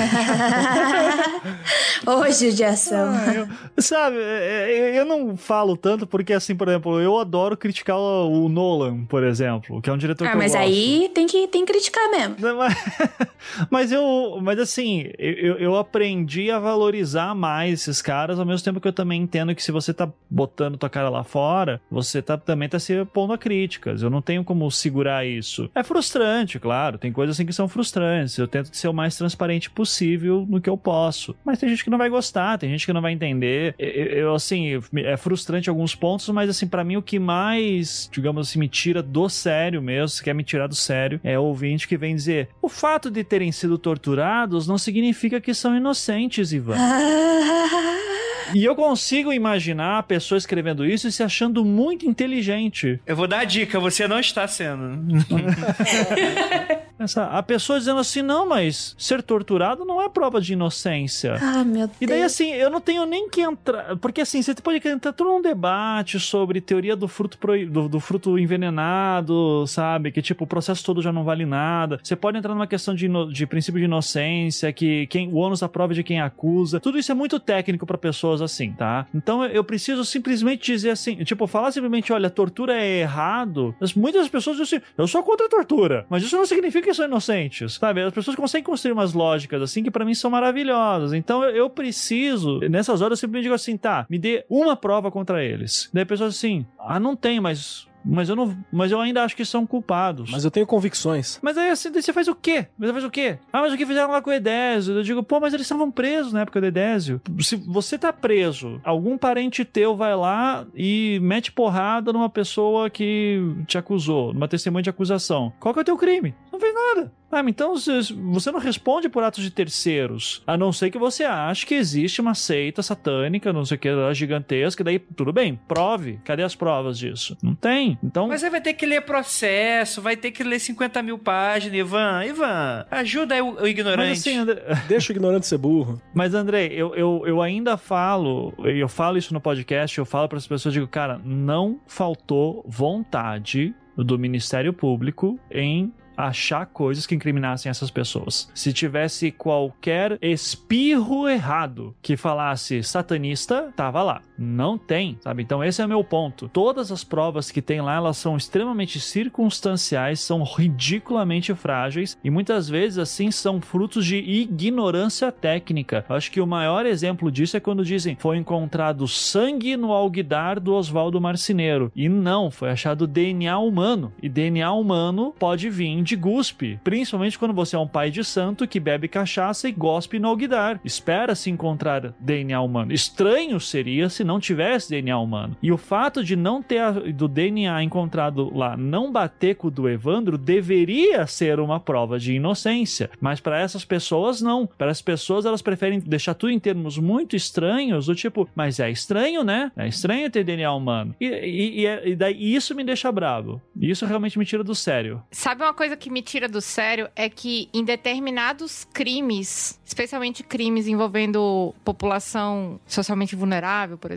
Hoje 2.06 2.52
de 2.52 2.64
ação. 2.64 3.10
Ah, 3.14 3.34
eu, 3.34 3.48
sabe, 3.82 4.16
é, 4.18 4.72
é, 4.72 4.98
eu 4.98 5.04
não 5.04 5.36
falo 5.36 5.76
tanto 5.76 6.06
porque, 6.06 6.32
assim, 6.32 6.54
por 6.54 6.68
exemplo, 6.68 7.00
eu 7.00 7.18
adoro 7.18 7.56
criticar 7.56 7.96
o 7.98 8.48
Nolan, 8.48 9.04
por 9.04 9.24
exemplo, 9.24 9.80
que 9.80 9.90
é 9.90 9.92
um 9.92 9.98
diretor 9.98 10.26
ah, 10.26 10.32
que 10.32 10.36
mas 10.36 10.54
eu 10.54 10.60
gosto. 10.60 10.72
aí 10.72 11.10
tem 11.14 11.26
que, 11.26 11.48
tem 11.48 11.64
que 11.64 11.72
criticar 11.72 12.10
mesmo. 12.10 12.36
Mas, 12.56 12.74
mas 13.70 13.92
eu, 13.92 14.38
mas 14.42 14.58
assim, 14.58 15.10
eu, 15.18 15.56
eu 15.56 15.76
aprendi 15.76 16.50
a 16.50 16.58
valorizar 16.58 17.34
mais 17.34 17.80
esses 17.80 18.02
caras, 18.02 18.38
ao 18.38 18.46
mesmo 18.46 18.64
tempo 18.64 18.80
que 18.80 18.88
eu 18.88 18.92
também 18.92 19.22
entendo 19.22 19.54
que 19.54 19.62
se 19.62 19.72
você 19.72 19.92
tá 19.92 20.08
botando 20.28 20.55
tua 20.56 20.90
cara 20.90 21.08
lá 21.08 21.24
fora, 21.24 21.80
você 21.90 22.20
tá, 22.22 22.36
também 22.36 22.68
tá 22.68 22.78
se 22.78 23.04
pondo 23.06 23.32
a 23.32 23.38
críticas. 23.38 24.02
Eu 24.02 24.10
não 24.10 24.22
tenho 24.22 24.44
como 24.44 24.70
segurar 24.70 25.26
isso. 25.26 25.70
É 25.74 25.82
frustrante, 25.82 26.58
claro. 26.58 26.98
Tem 26.98 27.12
coisas 27.12 27.36
assim 27.36 27.46
que 27.46 27.52
são 27.52 27.68
frustrantes. 27.68 28.36
Eu 28.38 28.48
tento 28.48 28.74
ser 28.74 28.88
o 28.88 28.94
mais 28.94 29.16
transparente 29.16 29.70
possível 29.70 30.46
no 30.48 30.60
que 30.60 30.70
eu 30.70 30.76
posso. 30.76 31.34
Mas 31.44 31.58
tem 31.58 31.68
gente 31.68 31.84
que 31.84 31.90
não 31.90 31.98
vai 31.98 32.08
gostar, 32.08 32.58
tem 32.58 32.70
gente 32.70 32.86
que 32.86 32.92
não 32.92 33.02
vai 33.02 33.12
entender. 33.12 33.74
Eu, 33.78 34.04
eu 34.06 34.34
assim, 34.34 34.80
é 34.94 35.16
frustrante 35.16 35.68
alguns 35.68 35.94
pontos, 35.94 36.28
mas 36.30 36.48
assim, 36.48 36.66
para 36.66 36.84
mim 36.84 36.96
o 36.96 37.02
que 37.02 37.18
mais, 37.18 38.08
digamos 38.12 38.48
assim, 38.48 38.58
me 38.58 38.68
tira 38.68 39.02
do 39.02 39.28
sério 39.28 39.82
mesmo, 39.82 40.08
se 40.08 40.22
quer 40.22 40.34
me 40.34 40.44
tirar 40.44 40.66
do 40.66 40.74
sério, 40.74 41.20
é 41.22 41.38
o 41.38 41.42
ouvinte 41.42 41.88
que 41.88 41.96
vem 41.96 42.14
dizer: 42.14 42.48
o 42.60 42.68
fato 42.68 43.10
de 43.10 43.22
terem 43.24 43.52
sido 43.52 43.78
torturados 43.78 44.66
não 44.66 44.78
significa 44.78 45.40
que 45.40 45.54
são 45.54 45.76
inocentes, 45.76 46.52
Ivan. 46.52 46.76
E 48.54 48.64
eu 48.64 48.76
consigo 48.76 49.32
imaginar 49.32 49.98
a 49.98 50.02
pessoa 50.02 50.38
escrevendo 50.46 50.86
isso 50.86 51.08
e 51.08 51.12
se 51.12 51.22
achando 51.22 51.64
muito 51.64 52.06
inteligente. 52.06 53.00
Eu 53.04 53.16
vou 53.16 53.26
dar 53.26 53.40
a 53.40 53.44
dica, 53.44 53.80
você 53.80 54.06
não 54.06 54.20
está 54.20 54.46
sendo. 54.46 54.98
Essa, 56.98 57.24
a 57.26 57.42
pessoa 57.42 57.78
dizendo 57.78 58.00
assim, 58.00 58.22
não, 58.22 58.48
mas 58.48 58.94
ser 58.98 59.22
torturado 59.22 59.84
não 59.84 60.00
é 60.00 60.08
prova 60.08 60.40
de 60.40 60.54
inocência. 60.54 61.34
Ah, 61.42 61.62
meu 61.62 61.86
Deus. 61.86 61.98
E 62.00 62.06
daí, 62.06 62.22
assim, 62.22 62.52
eu 62.52 62.70
não 62.70 62.80
tenho 62.80 63.04
nem 63.04 63.28
que 63.28 63.42
entrar. 63.42 63.96
Porque, 63.98 64.22
assim, 64.22 64.40
você 64.40 64.54
pode 64.54 64.86
entrar 64.88 65.12
todo 65.12 65.30
um 65.30 65.42
debate 65.42 66.18
sobre 66.18 66.58
teoria 66.58 66.96
do 66.96 67.06
fruto, 67.06 67.36
pro, 67.36 67.66
do, 67.68 67.88
do, 67.88 68.00
fruto 68.00 68.38
envenenado, 68.38 69.66
sabe? 69.66 70.10
Que, 70.10 70.22
tipo, 70.22 70.44
o 70.44 70.46
processo 70.46 70.82
todo 70.82 71.02
já 71.02 71.12
não 71.12 71.22
vale 71.22 71.44
nada. 71.44 72.00
Você 72.02 72.16
pode 72.16 72.38
entrar 72.38 72.54
numa 72.54 72.66
questão 72.66 72.94
de, 72.94 73.08
de 73.30 73.46
princípio 73.46 73.78
de 73.78 73.84
inocência, 73.84 74.72
que 74.72 75.06
quem, 75.08 75.28
o 75.28 75.36
ônus 75.36 75.60
da 75.60 75.68
prova 75.68 75.92
é 75.92 75.96
de 75.96 76.02
quem 76.02 76.22
acusa. 76.22 76.80
Tudo 76.80 76.98
isso 76.98 77.12
é 77.12 77.14
muito 77.14 77.38
técnico 77.38 77.84
para 77.84 77.98
pessoas 77.98 78.40
assim, 78.40 78.72
tá? 78.72 79.06
Então 79.14 79.44
eu 79.44 79.62
preciso 79.62 80.02
simplesmente 80.02 80.35
dizer 80.42 80.90
assim, 80.90 81.16
tipo, 81.24 81.46
falar 81.46 81.70
simplesmente, 81.72 82.12
olha, 82.12 82.30
tortura 82.30 82.74
é 82.74 83.00
errado. 83.00 83.74
Muitas 83.96 84.28
pessoas 84.28 84.56
dizem 84.56 84.78
assim, 84.78 84.86
eu 84.96 85.06
sou 85.06 85.22
contra 85.22 85.46
a 85.46 85.48
tortura. 85.48 86.06
Mas 86.08 86.22
isso 86.22 86.36
não 86.36 86.46
significa 86.46 86.86
que 86.88 86.94
são 86.94 87.06
inocentes, 87.06 87.74
sabe? 87.74 88.02
As 88.02 88.12
pessoas 88.12 88.36
conseguem 88.36 88.64
construir 88.64 88.92
umas 88.92 89.12
lógicas 89.12 89.62
assim 89.62 89.82
que 89.82 89.90
para 89.90 90.04
mim 90.04 90.14
são 90.14 90.30
maravilhosas. 90.30 91.12
Então 91.12 91.42
eu, 91.44 91.50
eu, 91.54 91.70
preciso, 91.70 92.60
nessas 92.60 93.00
horas 93.00 93.18
eu 93.18 93.26
simplesmente 93.26 93.44
digo 93.44 93.54
assim, 93.54 93.76
tá, 93.76 94.06
me 94.08 94.18
dê 94.18 94.44
uma 94.48 94.76
prova 94.76 95.10
contra 95.10 95.44
eles. 95.44 95.90
Daí 95.92 96.02
a 96.02 96.06
pessoa 96.06 96.28
assim, 96.28 96.66
ah, 96.78 97.00
não 97.00 97.16
tem, 97.16 97.40
mas 97.40 97.86
mas 98.06 98.28
eu 98.28 98.36
não, 98.36 98.56
mas 98.72 98.92
eu 98.92 99.00
ainda 99.00 99.22
acho 99.24 99.36
que 99.36 99.44
são 99.44 99.66
culpados. 99.66 100.30
Mas 100.30 100.44
eu 100.44 100.50
tenho 100.50 100.66
convicções. 100.66 101.38
Mas 101.42 101.58
aí 101.58 101.70
assim, 101.70 101.90
você 101.90 102.12
faz 102.12 102.28
o 102.28 102.34
quê? 102.34 102.66
Você 102.78 102.92
faz 102.92 103.04
o 103.04 103.10
quê? 103.10 103.38
Ah, 103.52 103.60
mas 103.62 103.72
o 103.72 103.76
que 103.76 103.84
fizeram 103.84 104.10
lá 104.10 104.22
com 104.22 104.30
o 104.30 104.32
Edésio? 104.32 104.94
Eu 104.94 105.02
digo, 105.02 105.22
pô, 105.22 105.40
mas 105.40 105.52
eles 105.52 105.66
estavam 105.66 105.90
presos 105.90 106.32
na 106.32 106.42
época 106.42 106.60
do 106.60 106.66
Edésio. 106.66 107.20
Se 107.40 107.56
você 107.56 107.98
tá 107.98 108.12
preso, 108.12 108.80
algum 108.84 109.18
parente 109.18 109.64
teu 109.64 109.96
vai 109.96 110.14
lá 110.14 110.64
e 110.74 111.18
mete 111.22 111.50
porrada 111.50 112.12
numa 112.12 112.28
pessoa 112.28 112.88
que 112.88 113.40
te 113.66 113.76
acusou, 113.76 114.32
numa 114.32 114.48
testemunha 114.48 114.82
de 114.82 114.90
acusação. 114.90 115.52
Qual 115.58 115.74
que 115.74 115.80
é 115.80 115.82
o 115.82 115.84
teu 115.84 115.96
crime? 115.96 116.34
Não 116.56 116.60
fez 116.60 116.74
nada. 116.74 117.12
Ah, 117.30 117.42
então 117.46 117.74
você 117.76 118.50
não 118.50 118.58
responde 118.58 119.10
por 119.10 119.22
atos 119.22 119.42
de 119.42 119.50
terceiros, 119.50 120.42
a 120.46 120.56
não 120.56 120.72
ser 120.72 120.90
que 120.90 120.96
você 120.96 121.24
ache 121.24 121.66
que 121.66 121.74
existe 121.74 122.20
uma 122.20 122.34
seita 122.34 122.82
satânica, 122.82 123.52
não 123.52 123.64
sei 123.64 123.76
o 123.76 123.80
que, 123.80 124.14
gigantesca, 124.14 124.82
daí 124.82 124.98
tudo 124.98 125.34
bem, 125.34 125.58
prove. 125.68 126.18
Cadê 126.24 126.42
as 126.42 126.54
provas 126.54 126.98
disso? 126.98 127.36
Não 127.42 127.54
tem. 127.54 127.98
Então. 128.02 128.28
Mas 128.28 128.42
aí 128.42 128.48
vai 128.48 128.60
ter 128.62 128.72
que 128.72 128.86
ler 128.86 129.02
processo, 129.02 130.00
vai 130.00 130.16
ter 130.16 130.30
que 130.30 130.42
ler 130.42 130.58
50 130.58 131.02
mil 131.02 131.18
páginas, 131.18 131.76
Ivan. 131.78 132.24
Ivan, 132.24 132.86
ajuda 132.90 133.34
aí 133.34 133.42
o, 133.42 133.60
o 133.60 133.66
ignorante. 133.66 134.08
Mas 134.08 134.20
assim, 134.20 134.38
André... 134.38 134.62
Deixa 134.88 135.12
o 135.12 135.16
ignorante 135.16 135.46
ser 135.46 135.58
burro. 135.58 136.00
Mas, 136.14 136.32
Andrei, 136.32 136.68
eu, 136.68 136.94
eu, 136.94 137.22
eu 137.26 137.42
ainda 137.42 137.76
falo, 137.76 138.54
eu 138.64 138.88
falo 138.88 139.18
isso 139.18 139.34
no 139.34 139.40
podcast, 139.42 139.98
eu 139.98 140.06
falo 140.06 140.26
para 140.26 140.38
as 140.38 140.46
pessoas, 140.46 140.72
digo, 140.72 140.88
cara, 140.88 141.20
não 141.22 141.78
faltou 141.86 142.64
vontade 142.66 143.74
do 143.96 144.18
Ministério 144.18 144.72
Público 144.72 145.38
em 145.50 145.92
achar 146.16 146.66
coisas 146.66 147.06
que 147.06 147.14
incriminassem 147.14 147.70
essas 147.70 147.90
pessoas. 147.90 148.50
Se 148.54 148.72
tivesse 148.72 149.30
qualquer 149.30 150.18
espirro 150.22 151.28
errado 151.28 151.94
que 152.00 152.16
falasse 152.16 152.82
satanista, 152.82 153.72
tava 153.76 154.02
lá. 154.02 154.22
Não 154.38 154.76
tem, 154.76 155.18
sabe? 155.20 155.42
Então 155.42 155.62
esse 155.62 155.80
é 155.80 155.84
o 155.84 155.88
meu 155.88 156.04
ponto. 156.04 156.48
Todas 156.48 156.92
as 156.92 157.02
provas 157.02 157.50
que 157.50 157.62
tem 157.62 157.80
lá, 157.80 157.96
elas 157.96 158.16
são 158.16 158.36
extremamente 158.36 159.00
circunstanciais, 159.00 160.20
são 160.20 160.42
ridiculamente 160.42 161.54
frágeis 161.54 162.18
e 162.22 162.30
muitas 162.30 162.68
vezes 162.68 162.98
assim 162.98 163.30
são 163.30 163.60
frutos 163.60 164.04
de 164.04 164.16
ignorância 164.16 165.32
técnica. 165.32 166.04
Acho 166.08 166.30
que 166.30 166.40
o 166.40 166.46
maior 166.46 166.86
exemplo 166.86 167.30
disso 167.30 167.56
é 167.56 167.60
quando 167.60 167.84
dizem 167.84 168.16
foi 168.18 168.36
encontrado 168.36 169.08
sangue 169.08 169.76
no 169.76 169.92
alguidar 169.92 170.60
do 170.60 170.74
Oswaldo 170.74 171.20
Marceneiro. 171.20 171.90
E 171.94 172.08
não, 172.08 172.50
foi 172.50 172.70
achado 172.70 173.06
DNA 173.06 173.58
humano. 173.58 174.12
E 174.22 174.28
DNA 174.28 174.72
humano 174.72 175.34
pode 175.38 175.70
vir 175.70 176.02
de 176.02 176.16
guspe, 176.16 176.78
principalmente 176.82 177.38
quando 177.38 177.54
você 177.54 177.76
é 177.76 177.78
um 177.78 177.86
pai 177.86 178.10
de 178.10 178.24
santo 178.24 178.66
que 178.66 178.80
bebe 178.80 179.08
cachaça 179.08 179.68
e 179.68 179.72
gospe 179.72 180.18
no 180.18 180.28
alguidar. 180.28 180.80
Espera-se 180.84 181.50
encontrar 181.50 182.14
DNA 182.18 182.60
humano. 182.60 182.92
Estranho 182.92 183.60
seria 183.60 184.08
se 184.08 184.24
não 184.26 184.40
tivesse 184.40 184.90
DNA 184.90 185.18
humano. 185.18 185.56
E 185.62 185.72
o 185.72 185.76
fato 185.76 186.22
de 186.22 186.36
não 186.36 186.62
ter 186.62 187.12
do 187.12 187.28
DNA 187.28 187.82
encontrado 187.82 188.54
lá 188.54 188.76
não 188.76 189.10
bater 189.10 189.56
com 189.56 189.68
o 189.68 189.70
do 189.70 189.88
Evandro 189.88 190.36
deveria 190.36 191.26
ser 191.26 191.60
uma 191.60 191.80
prova 191.80 192.18
de 192.18 192.34
inocência, 192.34 193.10
mas 193.20 193.40
para 193.40 193.60
essas 193.60 193.84
pessoas 193.84 194.42
não. 194.42 194.66
Para 194.66 194.90
as 194.90 195.00
pessoas 195.00 195.44
elas 195.44 195.62
preferem 195.62 196.00
deixar 196.00 196.34
tudo 196.34 196.50
em 196.50 196.58
termos 196.58 196.98
muito 196.98 197.36
estranhos, 197.36 198.06
do 198.06 198.14
tipo, 198.14 198.48
mas 198.54 198.80
é 198.80 198.90
estranho, 198.90 199.42
né? 199.42 199.70
É 199.76 199.86
estranho 199.86 200.30
ter 200.30 200.44
DNA 200.44 200.72
humano. 200.72 201.14
E, 201.20 201.26
e, 201.26 201.80
e, 201.80 201.86
é, 201.86 202.08
e 202.08 202.16
daí 202.16 202.54
isso 202.54 202.74
me 202.74 202.84
deixa 202.84 203.10
bravo. 203.12 203.60
Isso 203.78 204.06
realmente 204.06 204.38
me 204.38 204.44
tira 204.44 204.64
do 204.64 204.74
sério. 204.74 205.22
Sabe 205.30 205.62
uma 205.62 205.74
coisa 205.74 205.96
que 205.96 206.10
me 206.10 206.22
tira 206.22 206.48
do 206.48 206.60
sério 206.60 207.08
é 207.14 207.28
que 207.28 207.68
em 207.72 207.84
determinados 207.84 208.84
crimes, 208.92 209.80
especialmente 209.84 210.42
crimes 210.42 210.86
envolvendo 210.86 211.74
população 211.84 212.80
socialmente 212.86 213.36
vulnerável, 213.36 213.98
por 213.98 214.10
exemplo, 214.10 214.15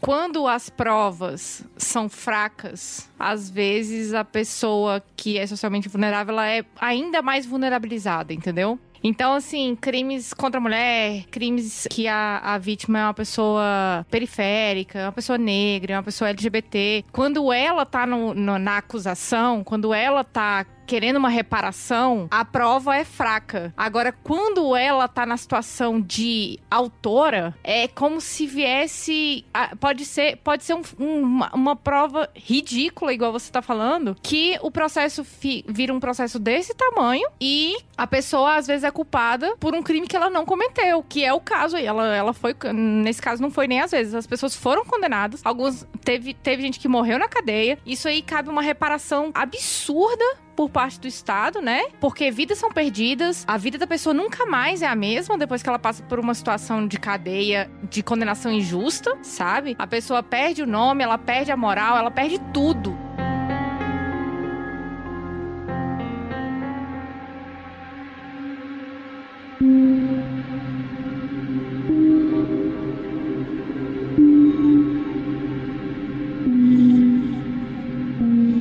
quando 0.00 0.46
as 0.46 0.68
provas 0.70 1.64
são 1.76 2.08
fracas, 2.08 3.10
às 3.18 3.50
vezes 3.50 4.14
a 4.14 4.24
pessoa 4.24 5.02
que 5.16 5.38
é 5.38 5.46
socialmente 5.46 5.88
vulnerável 5.88 6.34
ela 6.34 6.46
é 6.46 6.64
ainda 6.80 7.22
mais 7.22 7.46
vulnerabilizada, 7.46 8.32
entendeu? 8.32 8.78
Então, 9.02 9.32
assim, 9.34 9.76
crimes 9.76 10.34
contra 10.34 10.58
a 10.58 10.60
mulher, 10.60 11.24
crimes 11.30 11.86
que 11.90 12.08
a, 12.08 12.38
a 12.38 12.58
vítima 12.58 12.98
é 12.98 13.04
uma 13.04 13.14
pessoa 13.14 14.04
periférica, 14.10 15.04
uma 15.06 15.12
pessoa 15.12 15.38
negra, 15.38 15.96
uma 15.96 16.02
pessoa 16.02 16.30
LGBT. 16.30 17.04
Quando 17.12 17.52
ela 17.52 17.86
tá 17.86 18.06
no, 18.06 18.34
no, 18.34 18.58
na 18.58 18.78
acusação, 18.78 19.62
quando 19.62 19.94
ela 19.94 20.24
tá 20.24 20.66
querendo 20.88 21.16
uma 21.16 21.28
reparação, 21.28 22.26
a 22.30 22.46
prova 22.46 22.96
é 22.96 23.04
fraca. 23.04 23.74
Agora, 23.76 24.10
quando 24.10 24.74
ela 24.74 25.06
tá 25.06 25.26
na 25.26 25.36
situação 25.36 26.00
de 26.00 26.58
autora, 26.70 27.54
é 27.62 27.86
como 27.86 28.22
se 28.22 28.46
viesse. 28.46 29.44
Pode 29.78 30.06
ser, 30.06 30.38
pode 30.38 30.64
ser 30.64 30.72
um, 30.72 30.82
uma, 30.98 31.50
uma, 31.54 31.76
prova 31.76 32.30
ridícula, 32.34 33.12
igual 33.12 33.30
você 33.30 33.52
tá 33.52 33.60
falando, 33.60 34.16
que 34.22 34.58
o 34.62 34.70
processo 34.70 35.22
fi, 35.22 35.62
vira 35.68 35.92
um 35.92 36.00
processo 36.00 36.38
desse 36.38 36.74
tamanho 36.74 37.28
e 37.38 37.76
a 37.94 38.06
pessoa 38.06 38.56
às 38.56 38.66
vezes 38.66 38.82
é 38.82 38.90
culpada 38.90 39.54
por 39.60 39.74
um 39.74 39.82
crime 39.82 40.06
que 40.06 40.16
ela 40.16 40.30
não 40.30 40.46
cometeu, 40.46 41.04
que 41.06 41.22
é 41.22 41.34
o 41.34 41.40
caso 41.40 41.76
aí. 41.76 41.84
Ela, 41.84 42.16
ela 42.16 42.32
foi. 42.32 42.56
Nesse 42.72 43.20
caso, 43.20 43.42
não 43.42 43.50
foi 43.50 43.68
nem 43.68 43.82
às 43.82 43.90
vezes. 43.90 44.14
As 44.14 44.26
pessoas 44.26 44.56
foram 44.56 44.86
condenadas. 44.86 45.42
Alguns. 45.44 45.86
Teve, 46.02 46.32
teve 46.32 46.62
gente 46.62 46.80
que 46.80 46.88
morreu 46.88 47.18
na 47.18 47.28
cadeia. 47.28 47.78
Isso 47.84 48.08
aí 48.08 48.22
cabe 48.22 48.48
uma 48.48 48.62
reparação 48.62 49.30
absurda 49.34 50.24
por 50.58 50.68
parte 50.68 50.98
do 50.98 51.06
Estado, 51.06 51.62
né? 51.62 51.84
Porque 52.00 52.32
vidas 52.32 52.58
são 52.58 52.68
perdidas, 52.68 53.44
a 53.46 53.56
vida 53.56 53.78
da 53.78 53.86
pessoa 53.86 54.12
nunca 54.12 54.44
mais 54.44 54.82
é 54.82 54.88
a 54.88 54.96
mesma 54.96 55.38
depois 55.38 55.62
que 55.62 55.68
ela 55.68 55.78
passa 55.78 56.02
por 56.02 56.18
uma 56.18 56.34
situação 56.34 56.84
de 56.84 56.98
cadeia, 56.98 57.70
de 57.88 58.02
condenação 58.02 58.50
injusta, 58.50 59.16
sabe? 59.22 59.76
A 59.78 59.86
pessoa 59.86 60.20
perde 60.20 60.64
o 60.64 60.66
nome, 60.66 61.04
ela 61.04 61.16
perde 61.16 61.52
a 61.52 61.56
moral, 61.56 61.96
ela 61.96 62.10
perde 62.10 62.40
tudo. 62.52 62.98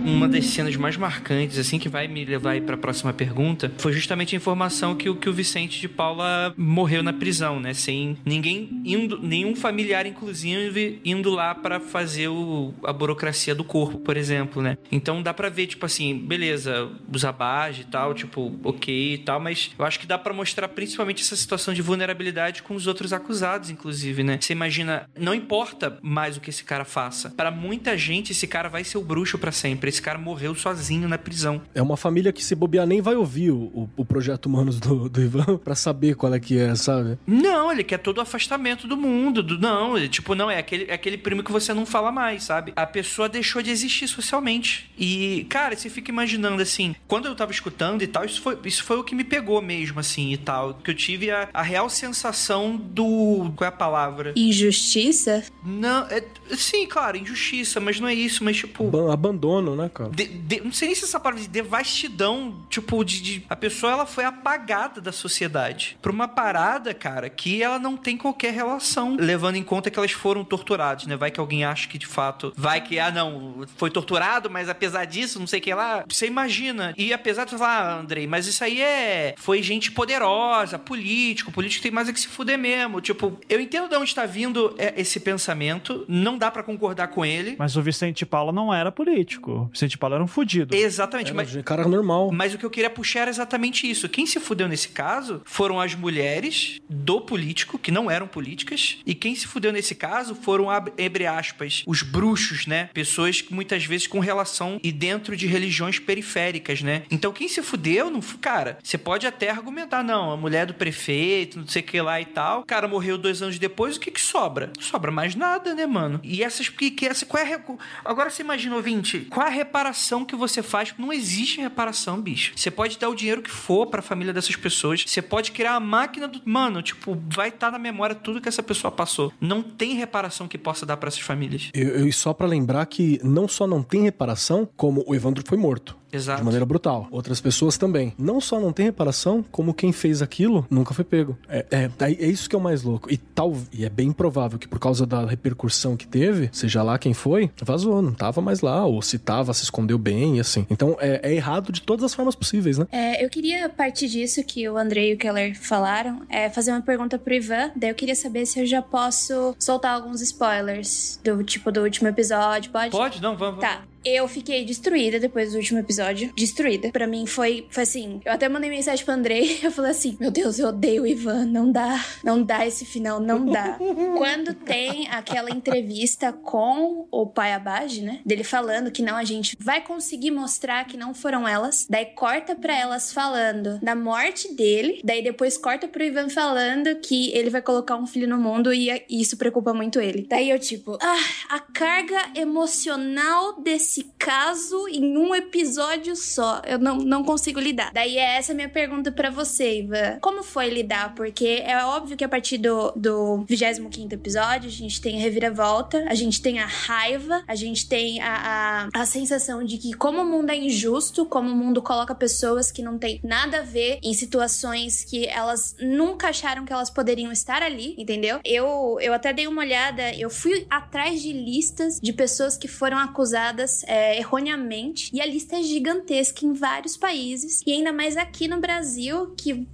Uma 0.08 0.28
das 0.28 0.46
cenas 0.46 0.76
mais 0.78 0.96
marcantes, 0.96 1.58
assim, 1.58 1.78
que 1.78 1.90
vai 1.90 2.08
me 2.08 2.24
levar 2.24 2.60
para 2.62 2.76
a 2.76 2.78
próxima 2.78 3.12
pergunta, 3.12 3.72
foi 3.78 3.92
justamente 3.92 4.36
a 4.36 4.38
informação 4.38 4.96
que 4.96 5.10
o, 5.10 5.16
que 5.16 5.30
o 5.30 5.34
Vicente 5.34 5.82
de 5.82 5.90
Paula 5.90 6.54
morreu 6.58 7.04
na 7.04 7.12
prisão, 7.12 7.60
né? 7.60 7.74
Sem 7.74 8.18
ninguém 8.26 8.82
indo, 8.86 9.20
nenhum 9.22 9.56
familiar, 9.56 10.06
inclusive, 10.06 11.02
indo 11.04 11.30
lá 11.30 11.54
para 11.54 11.80
fazer 11.80 12.30
o, 12.30 12.74
a 12.84 12.94
burocracia 12.94 13.54
do 13.54 13.64
corpo, 13.64 14.00
por 14.00 14.16
exemplo, 14.16 14.62
né? 14.62 14.78
Então 14.92 15.22
dá 15.22 15.34
para 15.34 15.50
ver, 15.50 15.68
tipo 15.68 15.86
assim, 15.86 16.18
beleza, 16.18 16.90
os 17.14 17.26
abage 17.26 17.82
e 17.82 17.86
tal, 17.86 18.14
tipo, 18.14 18.58
ok 18.64 19.14
e 19.14 19.18
tal, 19.18 19.40
mas 19.40 19.72
eu 19.78 19.86
acho 19.86 20.00
que 20.00 20.08
dá 20.08 20.18
para 20.18 20.34
mostrar 20.34 20.70
principalmente 20.70 21.22
essa 21.22 21.36
situação 21.36 21.74
de 21.74 21.82
vulnerabilidade 21.82 22.64
com 22.64 22.76
os 22.76 22.88
outros 22.88 23.12
acusados, 23.12 23.70
inclusive, 23.70 24.24
né? 24.24 24.38
Você 24.40 24.54
imagina, 24.54 25.10
não 25.20 25.34
importa 25.34 26.00
mais 26.02 26.38
o 26.38 26.42
que 26.42 26.50
esse 26.50 26.64
cara 26.64 26.86
faça. 26.86 27.30
Para 27.32 27.52
muita 27.52 27.98
gente, 27.98 28.32
esse 28.32 28.48
cara 28.48 28.70
vai 28.70 28.84
ser 28.84 28.98
o 28.98 29.04
bruxo 29.04 29.38
para 29.38 29.52
sempre. 29.52 29.97
Esse 29.98 30.02
cara 30.04 30.20
morreu 30.20 30.54
sozinho 30.54 31.08
na 31.08 31.18
prisão. 31.18 31.60
É 31.74 31.82
uma 31.82 31.98
família 31.98 32.32
que 32.32 32.44
se 32.44 32.54
bobear 32.54 32.86
nem 32.86 33.02
vai 33.02 33.16
ouvir 33.16 33.50
o, 33.52 33.58
o, 33.58 33.90
o 33.98 34.06
projeto 34.06 34.46
Humanos 34.46 34.80
do, 34.80 35.10
do 35.10 35.20
Ivan 35.22 35.58
pra 35.58 35.74
saber 35.74 36.16
qual 36.16 36.32
é 36.36 36.40
que 36.40 36.58
é, 36.58 36.76
sabe? 36.76 37.18
Não, 37.26 37.72
ele 37.72 37.84
quer 37.84 37.98
todo 37.98 38.20
o 38.20 38.22
afastamento 38.22 38.88
do 38.88 38.96
mundo. 38.96 39.42
Do, 39.42 39.58
não, 39.60 39.98
ele, 39.98 40.08
tipo, 40.08 40.36
não, 40.36 40.52
é 40.52 40.60
aquele, 40.60 40.86
é 40.88 40.94
aquele 40.94 41.18
primo 41.18 41.42
que 41.44 41.52
você 41.52 41.74
não 41.74 41.84
fala 41.86 42.12
mais, 42.12 42.44
sabe? 42.44 42.74
A 42.76 42.86
pessoa 42.86 43.28
deixou 43.28 43.62
de 43.64 43.72
existir 43.72 44.08
socialmente. 44.08 44.90
E, 44.98 45.46
cara, 45.50 45.76
você 45.76 45.90
fica 45.90 46.12
imaginando 46.12 46.62
assim, 46.62 46.96
quando 47.08 47.26
eu 47.26 47.34
tava 47.36 47.52
escutando 47.52 48.04
e 48.04 48.08
tal, 48.08 48.24
isso 48.24 48.40
foi, 48.42 48.58
isso 48.66 48.84
foi 48.84 48.98
o 49.00 49.04
que 49.04 49.16
me 49.16 49.24
pegou 49.24 49.60
mesmo, 49.64 50.00
assim, 50.00 50.32
e 50.32 50.38
tal. 50.38 50.76
Que 50.76 50.92
eu 50.92 50.96
tive 50.96 51.32
a, 51.32 51.50
a 51.52 51.64
real 51.64 51.90
sensação 51.90 52.76
do. 52.78 53.52
Qual 53.56 53.66
é 53.66 53.70
a 53.70 53.72
palavra? 53.72 54.34
Injustiça? 54.36 55.44
Não, 55.66 56.06
é, 56.08 56.24
sim, 56.56 56.86
claro, 56.86 57.18
injustiça, 57.18 57.80
mas 57.80 58.00
não 58.00 58.08
é 58.08 58.14
isso, 58.14 58.44
mas 58.44 58.58
tipo. 58.58 58.88
Ab- 58.88 59.12
Abandono, 59.12 59.76
né, 59.76 59.87
cara? 59.90 60.10
de- 60.10 60.26
de- 60.28 60.62
não 60.62 60.72
sei 60.72 60.88
nem 60.90 60.96
se 60.96 61.04
essa 61.06 61.20
palavra 61.20 61.42
de 61.44 61.50
devastidão, 61.50 62.56
tipo, 62.70 63.04
de, 63.04 63.22
de- 63.22 63.46
a 63.50 63.56
pessoa 63.56 63.92
ela 63.92 64.06
foi 64.06 64.24
apagada 64.26 65.00
da 65.02 65.12
sociedade 65.12 65.98
pra 66.02 66.12
uma 66.12 66.28
parada, 66.28 66.94
cara, 66.94 67.30
que 67.30 67.62
ela 67.62 67.80
não 67.80 67.96
tem 67.98 68.18
qualquer 68.18 68.54
relação, 68.54 69.16
levando 69.20 69.56
em 69.56 69.64
conta 69.64 69.90
que 69.90 69.98
elas 69.98 70.12
foram 70.12 70.44
torturadas, 70.44 71.06
né? 71.06 71.16
Vai 71.16 71.32
que 71.32 71.40
alguém 71.40 71.64
acha 71.66 71.88
que 71.88 71.98
de 71.98 72.06
fato, 72.08 72.54
vai 72.56 72.82
que 72.82 73.00
ah 73.00 73.12
não, 73.12 73.66
foi 73.78 73.90
torturado, 73.90 74.50
mas 74.50 74.70
apesar 74.70 75.06
disso, 75.06 75.40
não 75.40 75.48
sei 75.48 75.60
o 75.60 75.62
que 75.62 75.74
lá, 75.74 76.04
você 76.08 76.28
imagina. 76.28 76.94
E 76.98 77.14
apesar 77.14 77.46
de 77.46 77.52
falar, 77.52 77.68
ah, 77.94 78.00
Andrei, 78.00 78.28
mas 78.28 78.48
isso 78.48 78.64
aí 78.64 78.82
é 78.82 79.36
foi 79.38 79.62
gente 79.64 79.92
poderosa, 79.92 80.78
político, 80.80 81.52
político 81.52 81.84
tem 81.84 81.92
mais 81.92 82.08
é 82.10 82.14
que 82.14 82.20
se 82.20 82.28
fuder 82.28 82.58
mesmo. 82.58 83.02
Tipo, 83.02 83.38
eu 83.50 83.60
entendo 83.60 83.88
de 83.90 83.96
onde 83.96 84.06
está 84.10 84.26
vindo 84.26 84.74
é, 84.78 84.94
esse 85.00 85.20
pensamento, 85.20 86.06
não 86.08 86.38
dá 86.38 86.50
pra 86.52 86.64
concordar 86.64 87.08
com 87.10 87.26
ele. 87.26 87.56
Mas 87.58 87.76
o 87.76 87.82
Vicente 87.82 88.26
Paulo 88.26 88.52
não 88.52 88.74
era 88.74 88.92
político. 88.92 89.70
O 89.78 89.80
Vicente 89.80 89.98
Paulo 89.98 90.16
era 90.16 90.24
um 90.24 90.28
fudido. 90.28 90.76
Exatamente, 90.76 91.28
Era 91.28 91.36
mas 91.36 91.56
um 91.56 91.62
cara 91.62 91.88
normal. 91.88 92.32
Mas 92.32 92.54
o 92.54 92.58
que 92.58 92.66
eu 92.66 92.70
queria 92.70 92.90
puxar 92.90 93.22
era 93.22 93.30
exatamente 93.30 93.88
isso. 93.90 94.10
Quem 94.10 94.26
se 94.26 94.40
fudeu 94.40 94.68
nesse 94.68 94.90
caso 94.90 95.42
foram 95.46 95.80
as 95.80 95.94
mulheres 95.94 96.80
do 96.90 97.22
político, 97.22 97.78
que 97.78 97.92
não 97.92 98.10
eram 98.10 98.28
políticas, 98.28 98.98
e 99.06 99.14
quem 99.14 99.36
se 99.36 99.46
fudeu 99.48 99.72
nesse 99.72 99.94
caso 99.94 100.34
foram, 100.34 100.70
ab- 100.72 100.92
entre 100.98 101.28
aspas, 101.28 101.84
os 101.86 102.02
bruxos, 102.02 102.66
né? 102.66 102.90
Pessoas 102.92 103.40
que 103.42 103.54
muitas 103.54 103.86
vezes 103.86 104.08
com 104.08 104.20
relação 104.20 104.80
e 104.84 104.92
dentro 104.92 105.38
de 105.38 105.46
religiões 105.46 106.00
periféricas, 106.00 106.82
né? 106.82 107.04
Então 107.12 107.32
quem 107.32 107.48
se 107.48 107.62
fudeu, 107.62 108.10
não, 108.10 108.20
cara, 108.42 108.80
você 108.84 108.98
pode 108.98 109.28
até 109.28 109.50
argumentar, 109.52 110.04
não, 110.04 110.32
a 110.32 110.38
mulher 110.38 110.66
do 110.66 110.74
prefeito, 110.74 111.60
não 111.60 111.68
sei 111.68 111.82
o 111.84 111.86
que 111.86 112.02
lá 112.02 112.20
e 112.20 112.26
tal, 112.26 112.62
o 112.62 112.66
cara 112.66 112.88
morreu 112.88 113.18
dois 113.18 113.42
anos 113.44 113.60
depois, 113.60 113.96
o 113.98 114.00
que 114.00 114.10
que 114.10 114.22
sobra? 114.22 114.72
Não 114.76 114.84
sobra 114.84 115.12
mais 115.12 115.36
nada, 115.36 115.76
né, 115.76 115.86
mano? 115.86 116.20
E 116.24 116.44
essas, 116.44 116.68
que, 116.68 116.90
que 116.90 117.06
essa, 117.06 117.26
qual 117.26 117.44
é 117.44 117.54
a, 117.54 117.60
agora 118.04 118.30
você 118.32 118.42
imagina, 118.42 118.76
ouvinte, 118.76 119.28
qual 119.30 119.46
é 119.46 119.50
a 119.50 119.54
reparação 119.68 120.24
que 120.24 120.36
você 120.36 120.64
faz? 120.64 120.94
Não 120.98 121.12
existe 121.12 121.60
reparação, 121.60 122.22
bicho. 122.22 122.54
Você 122.56 122.72
pode 122.72 122.98
dar 122.98 123.10
o 123.10 123.16
dinheiro 123.16 123.42
que 123.42 123.52
for 123.52 123.86
pra 123.88 124.02
família 124.02 124.34
dessas 124.34 124.56
pessoas, 124.56 125.04
você 125.06 125.22
pode 125.22 125.52
criar 125.52 125.76
a 125.76 125.80
máquina 125.80 126.28
do. 126.28 126.42
Mano, 126.46 126.82
tipo, 126.82 127.18
vai 127.30 127.50
estar 127.50 127.72
na 127.72 127.78
memória 127.78 128.16
tudo 128.16 128.42
que 128.42 128.48
essa 128.48 128.64
pessoa 128.64 128.92
passou. 128.92 129.32
Não 129.40 129.62
tem 129.62 129.94
reparação 129.94 130.48
que 130.48 130.58
possa 130.58 130.86
dar 130.86 130.96
pra 130.98 131.10
essas 131.10 131.20
famílias. 131.20 131.70
E 131.74 132.12
só 132.14 132.34
pra 132.34 132.48
lembrar 132.48 132.86
que 132.86 133.20
não 133.24 133.48
só 133.48 133.68
não 133.68 133.84
tem 133.84 134.04
reparação, 134.04 134.68
como 134.78 135.04
o 135.06 135.14
Evandro 135.14 135.44
foi 135.46 135.58
morto. 135.58 135.98
Exato. 136.12 136.40
De 136.40 136.46
maneira 136.46 136.66
brutal. 136.66 137.08
Outras 137.12 137.42
pessoas 137.42 137.78
também. 137.78 138.14
Não 138.18 138.40
só 138.40 138.60
não 138.60 138.72
tem 138.72 138.86
reparação, 138.86 139.44
como 139.52 139.74
quem 139.74 139.92
fez 139.92 140.22
aquilo 140.22 140.66
nunca 140.70 140.94
foi 140.94 141.04
pego. 141.04 141.38
É, 141.50 141.66
é, 141.72 141.92
é 142.00 142.28
isso 142.28 142.50
que 142.50 142.56
é 142.56 142.60
o 142.60 142.62
mais 142.62 142.84
louco. 142.84 143.12
E 143.12 143.18
tal, 143.18 143.56
e 143.74 143.86
é 143.86 143.90
bem 143.90 144.12
provável 144.12 144.58
que 144.58 144.68
por 144.68 144.80
causa 144.80 145.06
da 145.06 145.26
repercussão 145.26 145.98
que 145.98 146.08
teve, 146.08 146.50
seja 146.52 146.82
lá 146.84 146.98
quem 146.98 147.14
foi, 147.14 147.52
vazou, 147.62 148.02
não 148.02 148.14
tava 148.14 148.42
mais 148.42 148.62
lá. 148.62 148.86
Ou 148.86 149.02
se 149.02 149.20
tava, 149.20 149.54
se 149.54 149.64
escondeu 149.64 149.98
bem 149.98 150.38
e 150.38 150.40
assim. 150.40 150.66
Então 150.70 150.98
é, 151.00 151.20
é 151.24 151.34
errado 151.34 151.72
de 151.72 151.82
todas 151.82 152.04
as 152.04 152.14
formas 152.14 152.36
possíveis, 152.36 152.78
né? 152.78 152.88
É, 152.92 153.24
eu 153.24 153.30
queria, 153.30 153.70
partir 153.70 154.08
disso 154.08 154.44
que 154.44 154.68
o 154.70 154.78
André 154.78 155.10
e 155.10 155.14
o 155.14 155.18
Keller 155.18 155.60
falaram, 155.60 156.22
é 156.30 156.50
fazer 156.50 156.72
uma 156.72 156.82
pergunta 156.82 157.20
pro 157.20 157.34
Ivan. 157.34 157.72
Daí 157.76 157.90
eu 157.90 157.96
queria 157.96 158.16
saber 158.16 158.46
se 158.46 158.60
eu 158.60 158.66
já 158.66 158.82
posso 158.82 159.56
soltar 159.60 159.96
alguns 159.96 160.22
spoilers 160.22 161.20
do 161.24 161.44
tipo 161.44 161.72
do 161.72 161.82
último 161.82 162.08
episódio. 162.08 162.72
Pode? 162.72 162.92
Pode? 162.92 163.22
Não, 163.22 163.36
vamos. 163.36 163.60
Tá. 163.62 163.84
Eu 164.08 164.26
fiquei 164.28 164.64
destruída 164.64 165.20
depois 165.20 165.52
do 165.52 165.58
último 165.58 165.80
episódio. 165.80 166.32
Destruída. 166.34 166.92
Pra 166.92 167.06
mim 167.06 167.26
foi, 167.26 167.68
foi 167.70 167.84
assim. 167.84 168.22
Eu 168.24 168.32
até 168.32 168.48
mandei 168.48 168.70
mensagem 168.70 169.04
pro 169.04 169.14
Andrei. 169.14 169.60
Eu 169.68 169.72
falei 169.72 169.92
assim: 169.92 170.16
Meu 170.18 170.32
Deus, 170.32 170.60
eu 170.60 170.70
odeio 170.70 171.04
o 171.04 171.08
Ivan. 171.08 171.46
Não 171.46 171.70
dá. 171.70 172.04
Não 172.24 172.42
dá 172.42 172.66
esse 172.66 172.86
final. 172.86 173.20
Não 173.20 173.46
dá. 173.46 173.78
Quando 174.18 174.54
tem 174.54 175.10
aquela 175.10 175.52
entrevista 175.52 176.32
com 176.32 177.06
o 177.12 177.26
pai 177.28 177.52
Abage, 177.54 178.02
né? 178.02 178.22
Dele 178.26 178.44
falando 178.44 178.92
que 178.92 179.02
não, 179.02 179.18
a 179.18 179.24
gente 179.26 179.58
vai 179.60 179.82
conseguir 179.82 180.32
mostrar 180.32 180.86
que 180.86 180.96
não 180.96 181.14
foram 181.14 181.48
elas. 181.48 181.86
Daí 181.90 182.06
corta 182.06 182.56
pra 182.56 182.78
elas 182.78 183.12
falando 183.12 183.80
da 183.82 183.96
morte 183.96 184.54
dele. 184.54 185.02
Daí 185.04 185.22
depois 185.22 185.58
corta 185.58 185.88
pro 185.88 186.04
Ivan 186.04 186.30
falando 186.30 186.96
que 187.02 187.32
ele 187.34 187.50
vai 187.50 187.62
colocar 187.62 187.98
um 187.98 188.08
filho 188.08 188.28
no 188.28 188.38
mundo 188.38 188.74
e 188.74 188.90
isso 189.10 189.36
preocupa 189.38 189.74
muito 189.74 190.00
ele. 190.00 190.26
Daí 190.30 190.50
eu, 190.50 190.60
tipo, 190.60 190.98
ah, 191.02 191.26
a 191.50 191.60
carga 191.60 192.32
emocional 192.36 193.62
desse 193.62 193.97
caso 194.04 194.88
em 194.90 195.18
um 195.18 195.34
episódio 195.34 196.16
só. 196.16 196.62
Eu 196.66 196.78
não, 196.78 196.98
não 196.98 197.24
consigo 197.24 197.60
lidar. 197.60 197.92
Daí 197.94 198.18
é 198.18 198.38
essa 198.38 198.54
minha 198.54 198.70
pergunta 198.70 199.12
pra 199.12 199.30
você, 199.30 199.80
Ivan. 199.80 200.20
Como 200.22 200.44
foi 200.44 200.70
lidar? 200.70 201.16
Porque 201.16 201.64
é 201.64 201.84
óbvio 201.86 202.18
que 202.18 202.24
a 202.24 202.30
partir 202.30 202.58
do, 202.58 202.92
do 202.92 203.46
25 203.48 204.14
episódio 204.14 204.68
a 204.68 204.72
gente 204.72 205.00
tem 205.02 205.18
a 205.18 205.22
reviravolta, 205.22 206.06
a 206.10 206.14
gente 206.14 206.42
tem 206.42 206.60
a 206.60 206.66
raiva, 206.66 207.44
a 207.48 207.56
gente 207.56 207.88
tem 207.88 208.22
a, 208.22 208.90
a, 208.94 209.02
a 209.02 209.06
sensação 209.06 209.64
de 209.64 209.78
que 209.78 209.94
como 209.94 210.22
o 210.22 210.26
mundo 210.26 210.50
é 210.50 210.58
injusto, 210.58 211.26
como 211.26 211.50
o 211.50 211.56
mundo 211.56 211.82
coloca 211.82 212.14
pessoas 212.14 212.72
que 212.72 212.82
não 212.82 212.98
tem 212.98 213.20
nada 213.24 213.60
a 213.60 213.64
ver 213.64 214.00
em 214.04 214.14
situações 214.14 215.04
que 215.04 215.28
elas 215.28 215.76
nunca 215.80 216.30
acharam 216.30 216.66
que 216.66 216.74
elas 216.74 216.90
poderiam 216.90 217.32
estar 217.32 217.62
ali, 217.64 217.96
entendeu? 217.98 218.40
Eu, 218.44 218.98
eu 219.00 219.14
até 219.14 219.32
dei 219.34 219.48
uma 219.48 219.62
olhada, 219.62 220.14
eu 220.16 220.30
fui 220.30 220.66
atrás 220.70 221.22
de 221.22 221.32
listas 221.32 222.00
de 222.02 222.14
pessoas 222.14 222.58
que 222.58 222.68
foram 222.68 222.98
acusadas 222.98 223.77
é, 223.88 224.18
erroneamente, 224.18 225.10
e 225.14 225.22
a 225.22 225.26
lista 225.26 225.58
é 225.58 225.62
gigantesca 225.64 226.46
em 226.46 226.54
vários 226.54 226.96
países, 226.98 227.62
e 227.66 227.72
ainda 227.74 227.92
mais 227.94 228.16
aqui 228.18 228.48
no 228.48 228.60
Brasil, 228.60 229.34
que, 229.38 229.68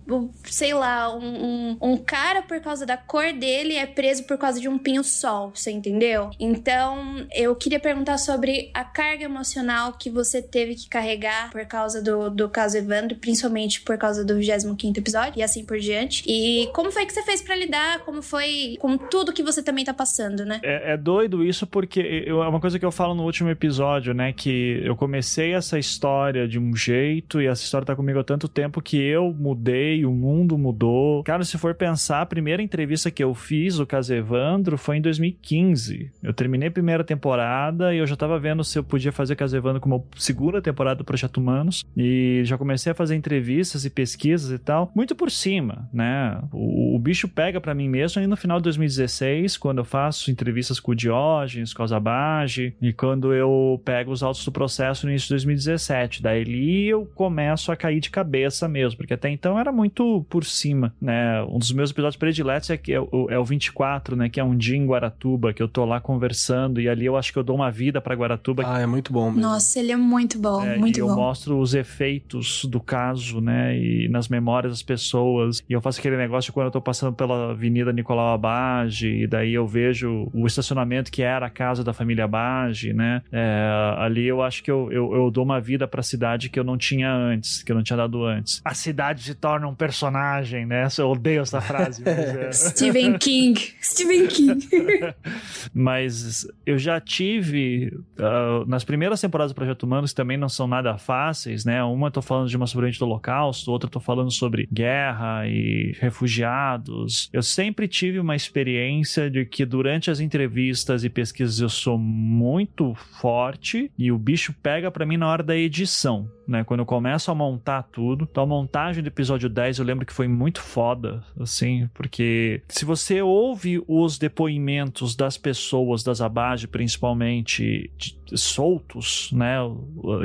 sei 0.46 0.74
lá, 0.74 1.16
um, 1.16 1.22
um, 1.22 1.78
um 1.82 1.98
cara, 1.98 2.42
por 2.42 2.60
causa 2.60 2.86
da 2.86 2.98
cor 2.98 3.32
dele, 3.34 3.76
é 3.76 3.86
preso 3.86 4.24
por 4.26 4.38
causa 4.38 4.60
de 4.60 4.68
um 4.68 4.78
pinho-sol, 4.78 5.52
você 5.54 5.72
entendeu? 5.72 6.30
Então, 6.40 7.26
eu 7.34 7.56
queria 7.56 7.80
perguntar 7.80 8.18
sobre 8.18 8.70
a 8.74 8.84
carga 8.84 9.24
emocional 9.26 9.94
que 9.94 10.10
você 10.10 10.42
teve 10.42 10.76
que 10.76 10.88
carregar 10.90 11.52
por 11.52 11.66
causa 11.66 12.02
do, 12.02 12.30
do 12.30 12.50
caso 12.50 12.78
Evandro, 12.78 13.18
principalmente 13.18 13.82
por 13.82 13.98
causa 13.98 14.24
do 14.24 14.36
25 14.36 15.00
episódio, 15.00 15.40
e 15.40 15.44
assim 15.44 15.64
por 15.66 15.78
diante. 15.80 16.24
E 16.28 16.68
como 16.74 16.92
foi 16.92 17.06
que 17.06 17.14
você 17.14 17.24
fez 17.24 17.42
pra 17.42 17.56
lidar? 17.56 18.00
Como 18.00 18.22
foi 18.22 18.78
com 18.80 18.98
tudo 18.98 19.34
que 19.34 19.44
você 19.44 19.62
também 19.62 19.84
tá 19.86 19.94
passando, 19.94 20.46
né? 20.46 20.60
É, 20.64 20.94
é 20.94 20.98
doido 20.98 21.44
isso 21.44 21.66
porque 21.68 22.24
eu- 22.26 22.42
é 22.44 22.48
uma 22.48 22.60
coisa 22.60 22.78
que 22.80 22.86
eu 22.86 22.92
falo 22.92 23.14
no 23.14 23.24
último 23.24 23.50
episódio, 23.50 23.93
né? 24.14 24.34
Que 24.34 24.82
eu 24.84 24.96
comecei 24.96 25.54
essa 25.54 25.78
história 25.78 26.48
de 26.48 26.60
um 26.60 26.76
jeito 26.76 27.42
e 27.42 27.48
essa 27.48 27.64
história 27.64 27.86
tá 27.86 27.96
comigo 27.96 28.20
há 28.20 28.24
tanto 28.24 28.48
tempo 28.48 28.82
que 28.82 28.98
eu 28.98 29.34
mudei, 29.34 30.06
o 30.06 30.12
mundo 30.12 30.58
mudou. 30.58 31.24
Cara, 31.24 31.44
se 31.44 31.58
for 31.58 31.76
pensar, 31.76 32.22
a 32.22 32.26
primeira 32.26 32.62
entrevista 32.62 33.12
que 33.12 33.24
eu 33.24 33.34
fiz, 33.34 33.80
o 33.80 33.86
caso 33.86 34.14
Evandro, 34.14 34.78
foi 34.78 34.98
em 34.98 35.02
2015. 35.02 36.12
Eu 36.22 36.34
terminei 36.34 36.70
a 36.70 36.72
primeira 36.72 37.04
temporada 37.04 37.94
e 37.94 37.98
eu 37.98 38.08
já 38.08 38.16
tava 38.16 38.40
vendo 38.40 38.64
se 38.64 38.78
eu 38.78 38.84
podia 38.84 39.12
fazer 39.12 39.36
Caso 39.36 39.56
Evandro 39.56 39.82
como 39.82 40.08
segunda 40.18 40.62
temporada 40.62 40.98
do 40.98 41.04
Projeto 41.04 41.38
Humanos. 41.38 41.84
E 41.96 42.42
já 42.44 42.58
comecei 42.58 42.92
a 42.92 42.96
fazer 42.96 43.16
entrevistas 43.16 43.86
e 43.86 43.90
pesquisas 43.90 44.52
e 44.52 44.58
tal, 44.58 44.92
muito 44.96 45.16
por 45.16 45.30
cima, 45.30 45.90
né? 45.94 46.42
O, 46.52 46.96
o 46.96 47.00
bicho 47.00 47.28
pega 47.28 47.60
pra 47.60 47.74
mim 47.74 47.90
mesmo 47.90 48.22
aí 48.22 48.28
no 48.28 48.36
final 48.36 48.58
de 48.58 48.64
2016, 48.64 49.58
quando 49.58 49.80
eu 49.80 49.86
faço 49.86 50.32
entrevistas 50.32 50.80
com 50.80 50.92
o 50.92 50.96
Diógenes, 50.96 51.74
com 51.74 51.84
a 51.84 51.88
Zabage, 51.88 52.74
e 52.82 52.94
quando 52.94 53.34
eu 53.34 53.82
pego 53.84 54.12
os 54.12 54.24
autos 54.24 54.44
do 54.46 54.52
processo 54.52 55.06
no 55.06 55.12
início 55.12 55.28
de 55.28 55.34
2017. 55.34 56.22
Daí 56.22 56.42
ali 56.42 56.88
eu 56.88 57.06
começo 57.16 57.72
a 57.72 57.76
cair 57.76 58.00
de 58.00 58.10
cabeça 58.10 58.68
mesmo, 58.68 58.98
porque 58.98 59.14
até 59.14 59.30
então 59.30 59.60
era 59.60 59.72
muito 59.72 60.26
por 60.30 60.44
cima, 60.46 60.94
né? 61.02 61.42
Um 61.44 61.60
dos 61.60 61.72
meus 61.72 61.92
episódios 61.92 62.18
prediletos 62.18 62.70
é, 62.70 62.78
que 62.78 62.94
é, 62.94 63.00
o, 63.00 63.28
é 63.30 63.38
o 63.38 63.44
24, 63.46 64.16
né? 64.16 64.30
Que 64.30 64.40
é 64.40 64.44
um 64.44 64.56
dia 64.56 64.78
em 64.78 64.86
Guaratuba, 64.86 65.54
que 65.54 65.62
eu 65.62 65.68
tô 65.68 65.86
lá 65.86 66.00
conversando, 66.00 66.80
e 66.82 66.88
ali 66.90 67.06
eu 67.06 67.18
acho 67.18 67.32
que 67.34 67.40
eu 67.40 67.44
dou 67.44 67.56
uma 67.56 67.72
vida 67.72 68.00
pra 68.02 68.16
Guaratuba. 68.16 68.64
Ah, 68.66 68.80
é 68.82 68.86
muito 68.86 69.12
bom 69.12 69.28
mesmo. 69.32 69.42
Nossa, 69.42 69.80
ele 69.80 69.92
é 69.92 69.96
muito 69.98 70.40
bom, 70.40 70.64
É, 70.64 70.78
muito 70.78 70.98
e 70.98 71.02
eu 71.02 71.08
bom. 71.08 71.16
mostro 71.16 71.60
os 71.60 71.74
efeitos 71.74 72.66
do 72.66 72.80
caso, 72.80 73.42
né? 73.42 73.78
E 73.78 74.08
nas 74.10 74.28
memórias 74.30 74.72
das 74.74 74.84
pessoas. 74.84 75.64
E 75.70 75.74
eu 75.74 75.82
faço 75.82 76.00
aquele 76.00 76.18
negócio 76.18 76.50
de 76.50 76.54
quando 76.54 76.68
eu 76.68 76.72
tô 76.72 76.82
passando 76.82 77.14
pela 77.14 77.52
Avenida 77.52 77.92
Nicolau 77.92 78.34
Abage, 78.34 79.08
e 79.08 79.28
daí 79.28 79.54
eu 79.54 79.68
vejo 79.68 80.30
o 80.34 80.46
estacionamento 80.48 81.12
que 81.12 81.22
era 81.22 81.46
a 81.46 81.50
casa 81.50 81.84
da 81.84 81.94
família 81.94 82.26
Abage, 82.26 82.94
né? 82.94 83.22
É, 83.32 83.73
É, 83.74 84.04
ali 84.04 84.26
eu 84.26 84.42
acho 84.42 84.64
que 84.64 84.70
eu, 84.70 84.92
eu, 84.92 85.14
eu, 85.16 85.32
dou 85.32 85.44
uma 85.44 85.60
vida 85.60 85.88
pra 85.88 86.04
cidade 86.04 86.50
que 86.50 86.60
eu 86.60 86.64
não 86.64 86.78
tinha 86.78 87.12
antes, 87.12 87.64
que 87.64 87.72
eu 87.72 87.76
não 87.76 87.84
tinha 87.84 87.98
dado 87.98 88.24
antes. 88.26 88.62
A 88.64 88.74
cidade 88.74 89.24
se 89.24 89.34
torna 89.34 89.68
um 89.68 89.74
personagem, 89.74 90.66
né? 90.66 90.88
Eu 90.98 91.10
odeio 91.10 91.42
essa 91.42 91.60
frase. 91.60 92.04
É... 92.08 92.52
Stephen 92.54 93.18
King. 93.18 93.60
Stephen 93.82 94.28
King. 94.28 94.68
mas 95.74 96.48
eu 96.66 96.78
já 96.78 97.00
tive, 97.00 97.92
uh, 98.20 98.66
nas 98.68 98.84
primeiras 98.84 99.20
temporadas 99.20 99.52
do 99.52 99.56
Projeto 99.56 99.84
Humanos, 99.84 100.12
que 100.12 100.16
também 100.16 100.38
não 100.38 100.50
são 100.50 100.68
nada 100.68 100.98
fáceis, 100.98 101.66
né? 101.66 101.84
Uma 101.84 102.08
eu 102.08 102.12
tô 102.12 102.22
falando 102.22 102.50
de 102.50 102.58
uma 102.58 102.68
sobrevivente 102.68 103.00
do 103.00 103.06
Holocausto, 103.06 103.72
outra 103.72 103.88
eu 103.88 103.92
tô 103.92 104.00
falando 104.00 104.32
sobre 104.32 104.68
guerra 104.72 105.48
e 105.48 105.96
refugiados. 106.00 107.30
Eu 107.34 107.42
sempre 107.42 107.88
tive 107.88 108.20
uma 108.20 108.36
experiência 108.36 109.30
de 109.30 109.46
que 109.46 109.66
durante 109.66 110.12
as 110.12 110.20
entrevistas 110.20 111.04
e 111.04 111.10
pesquisas 111.10 111.60
eu 111.60 111.70
sou 111.70 111.98
muito 111.98 112.94
forte 113.22 113.63
e 113.98 114.12
o 114.12 114.18
bicho 114.18 114.54
pega 114.62 114.92
para 114.92 115.06
mim 115.06 115.18
na 115.18 115.28
hora 115.28 115.44
da 115.44 115.56
edição 115.56 116.30
né? 116.48 116.64
Quando 116.64 116.82
eu 116.82 116.86
começo 116.86 117.32
a 117.32 117.36
montar 117.36 117.84
tudo. 117.84 118.28
Então, 118.30 118.44
a 118.44 118.48
montagem 118.48 119.04
do 119.04 119.08
episódio 119.08 119.50
10 119.50 119.80
eu 119.80 119.86
lembro 119.86 120.06
que 120.06 120.14
foi 120.14 120.28
muito 120.28 120.62
foda, 120.62 121.24
assim, 121.40 121.90
porque 121.94 122.62
se 122.68 122.86
você 122.86 123.22
ouve 123.22 123.84
os 123.88 124.18
depoimentos 124.18 125.16
das 125.16 125.38
pessoas, 125.38 126.04
das 126.04 126.22
Abage 126.22 126.68
principalmente, 126.68 127.92
de, 127.98 128.18
soltos, 128.36 129.32
né? 129.32 129.58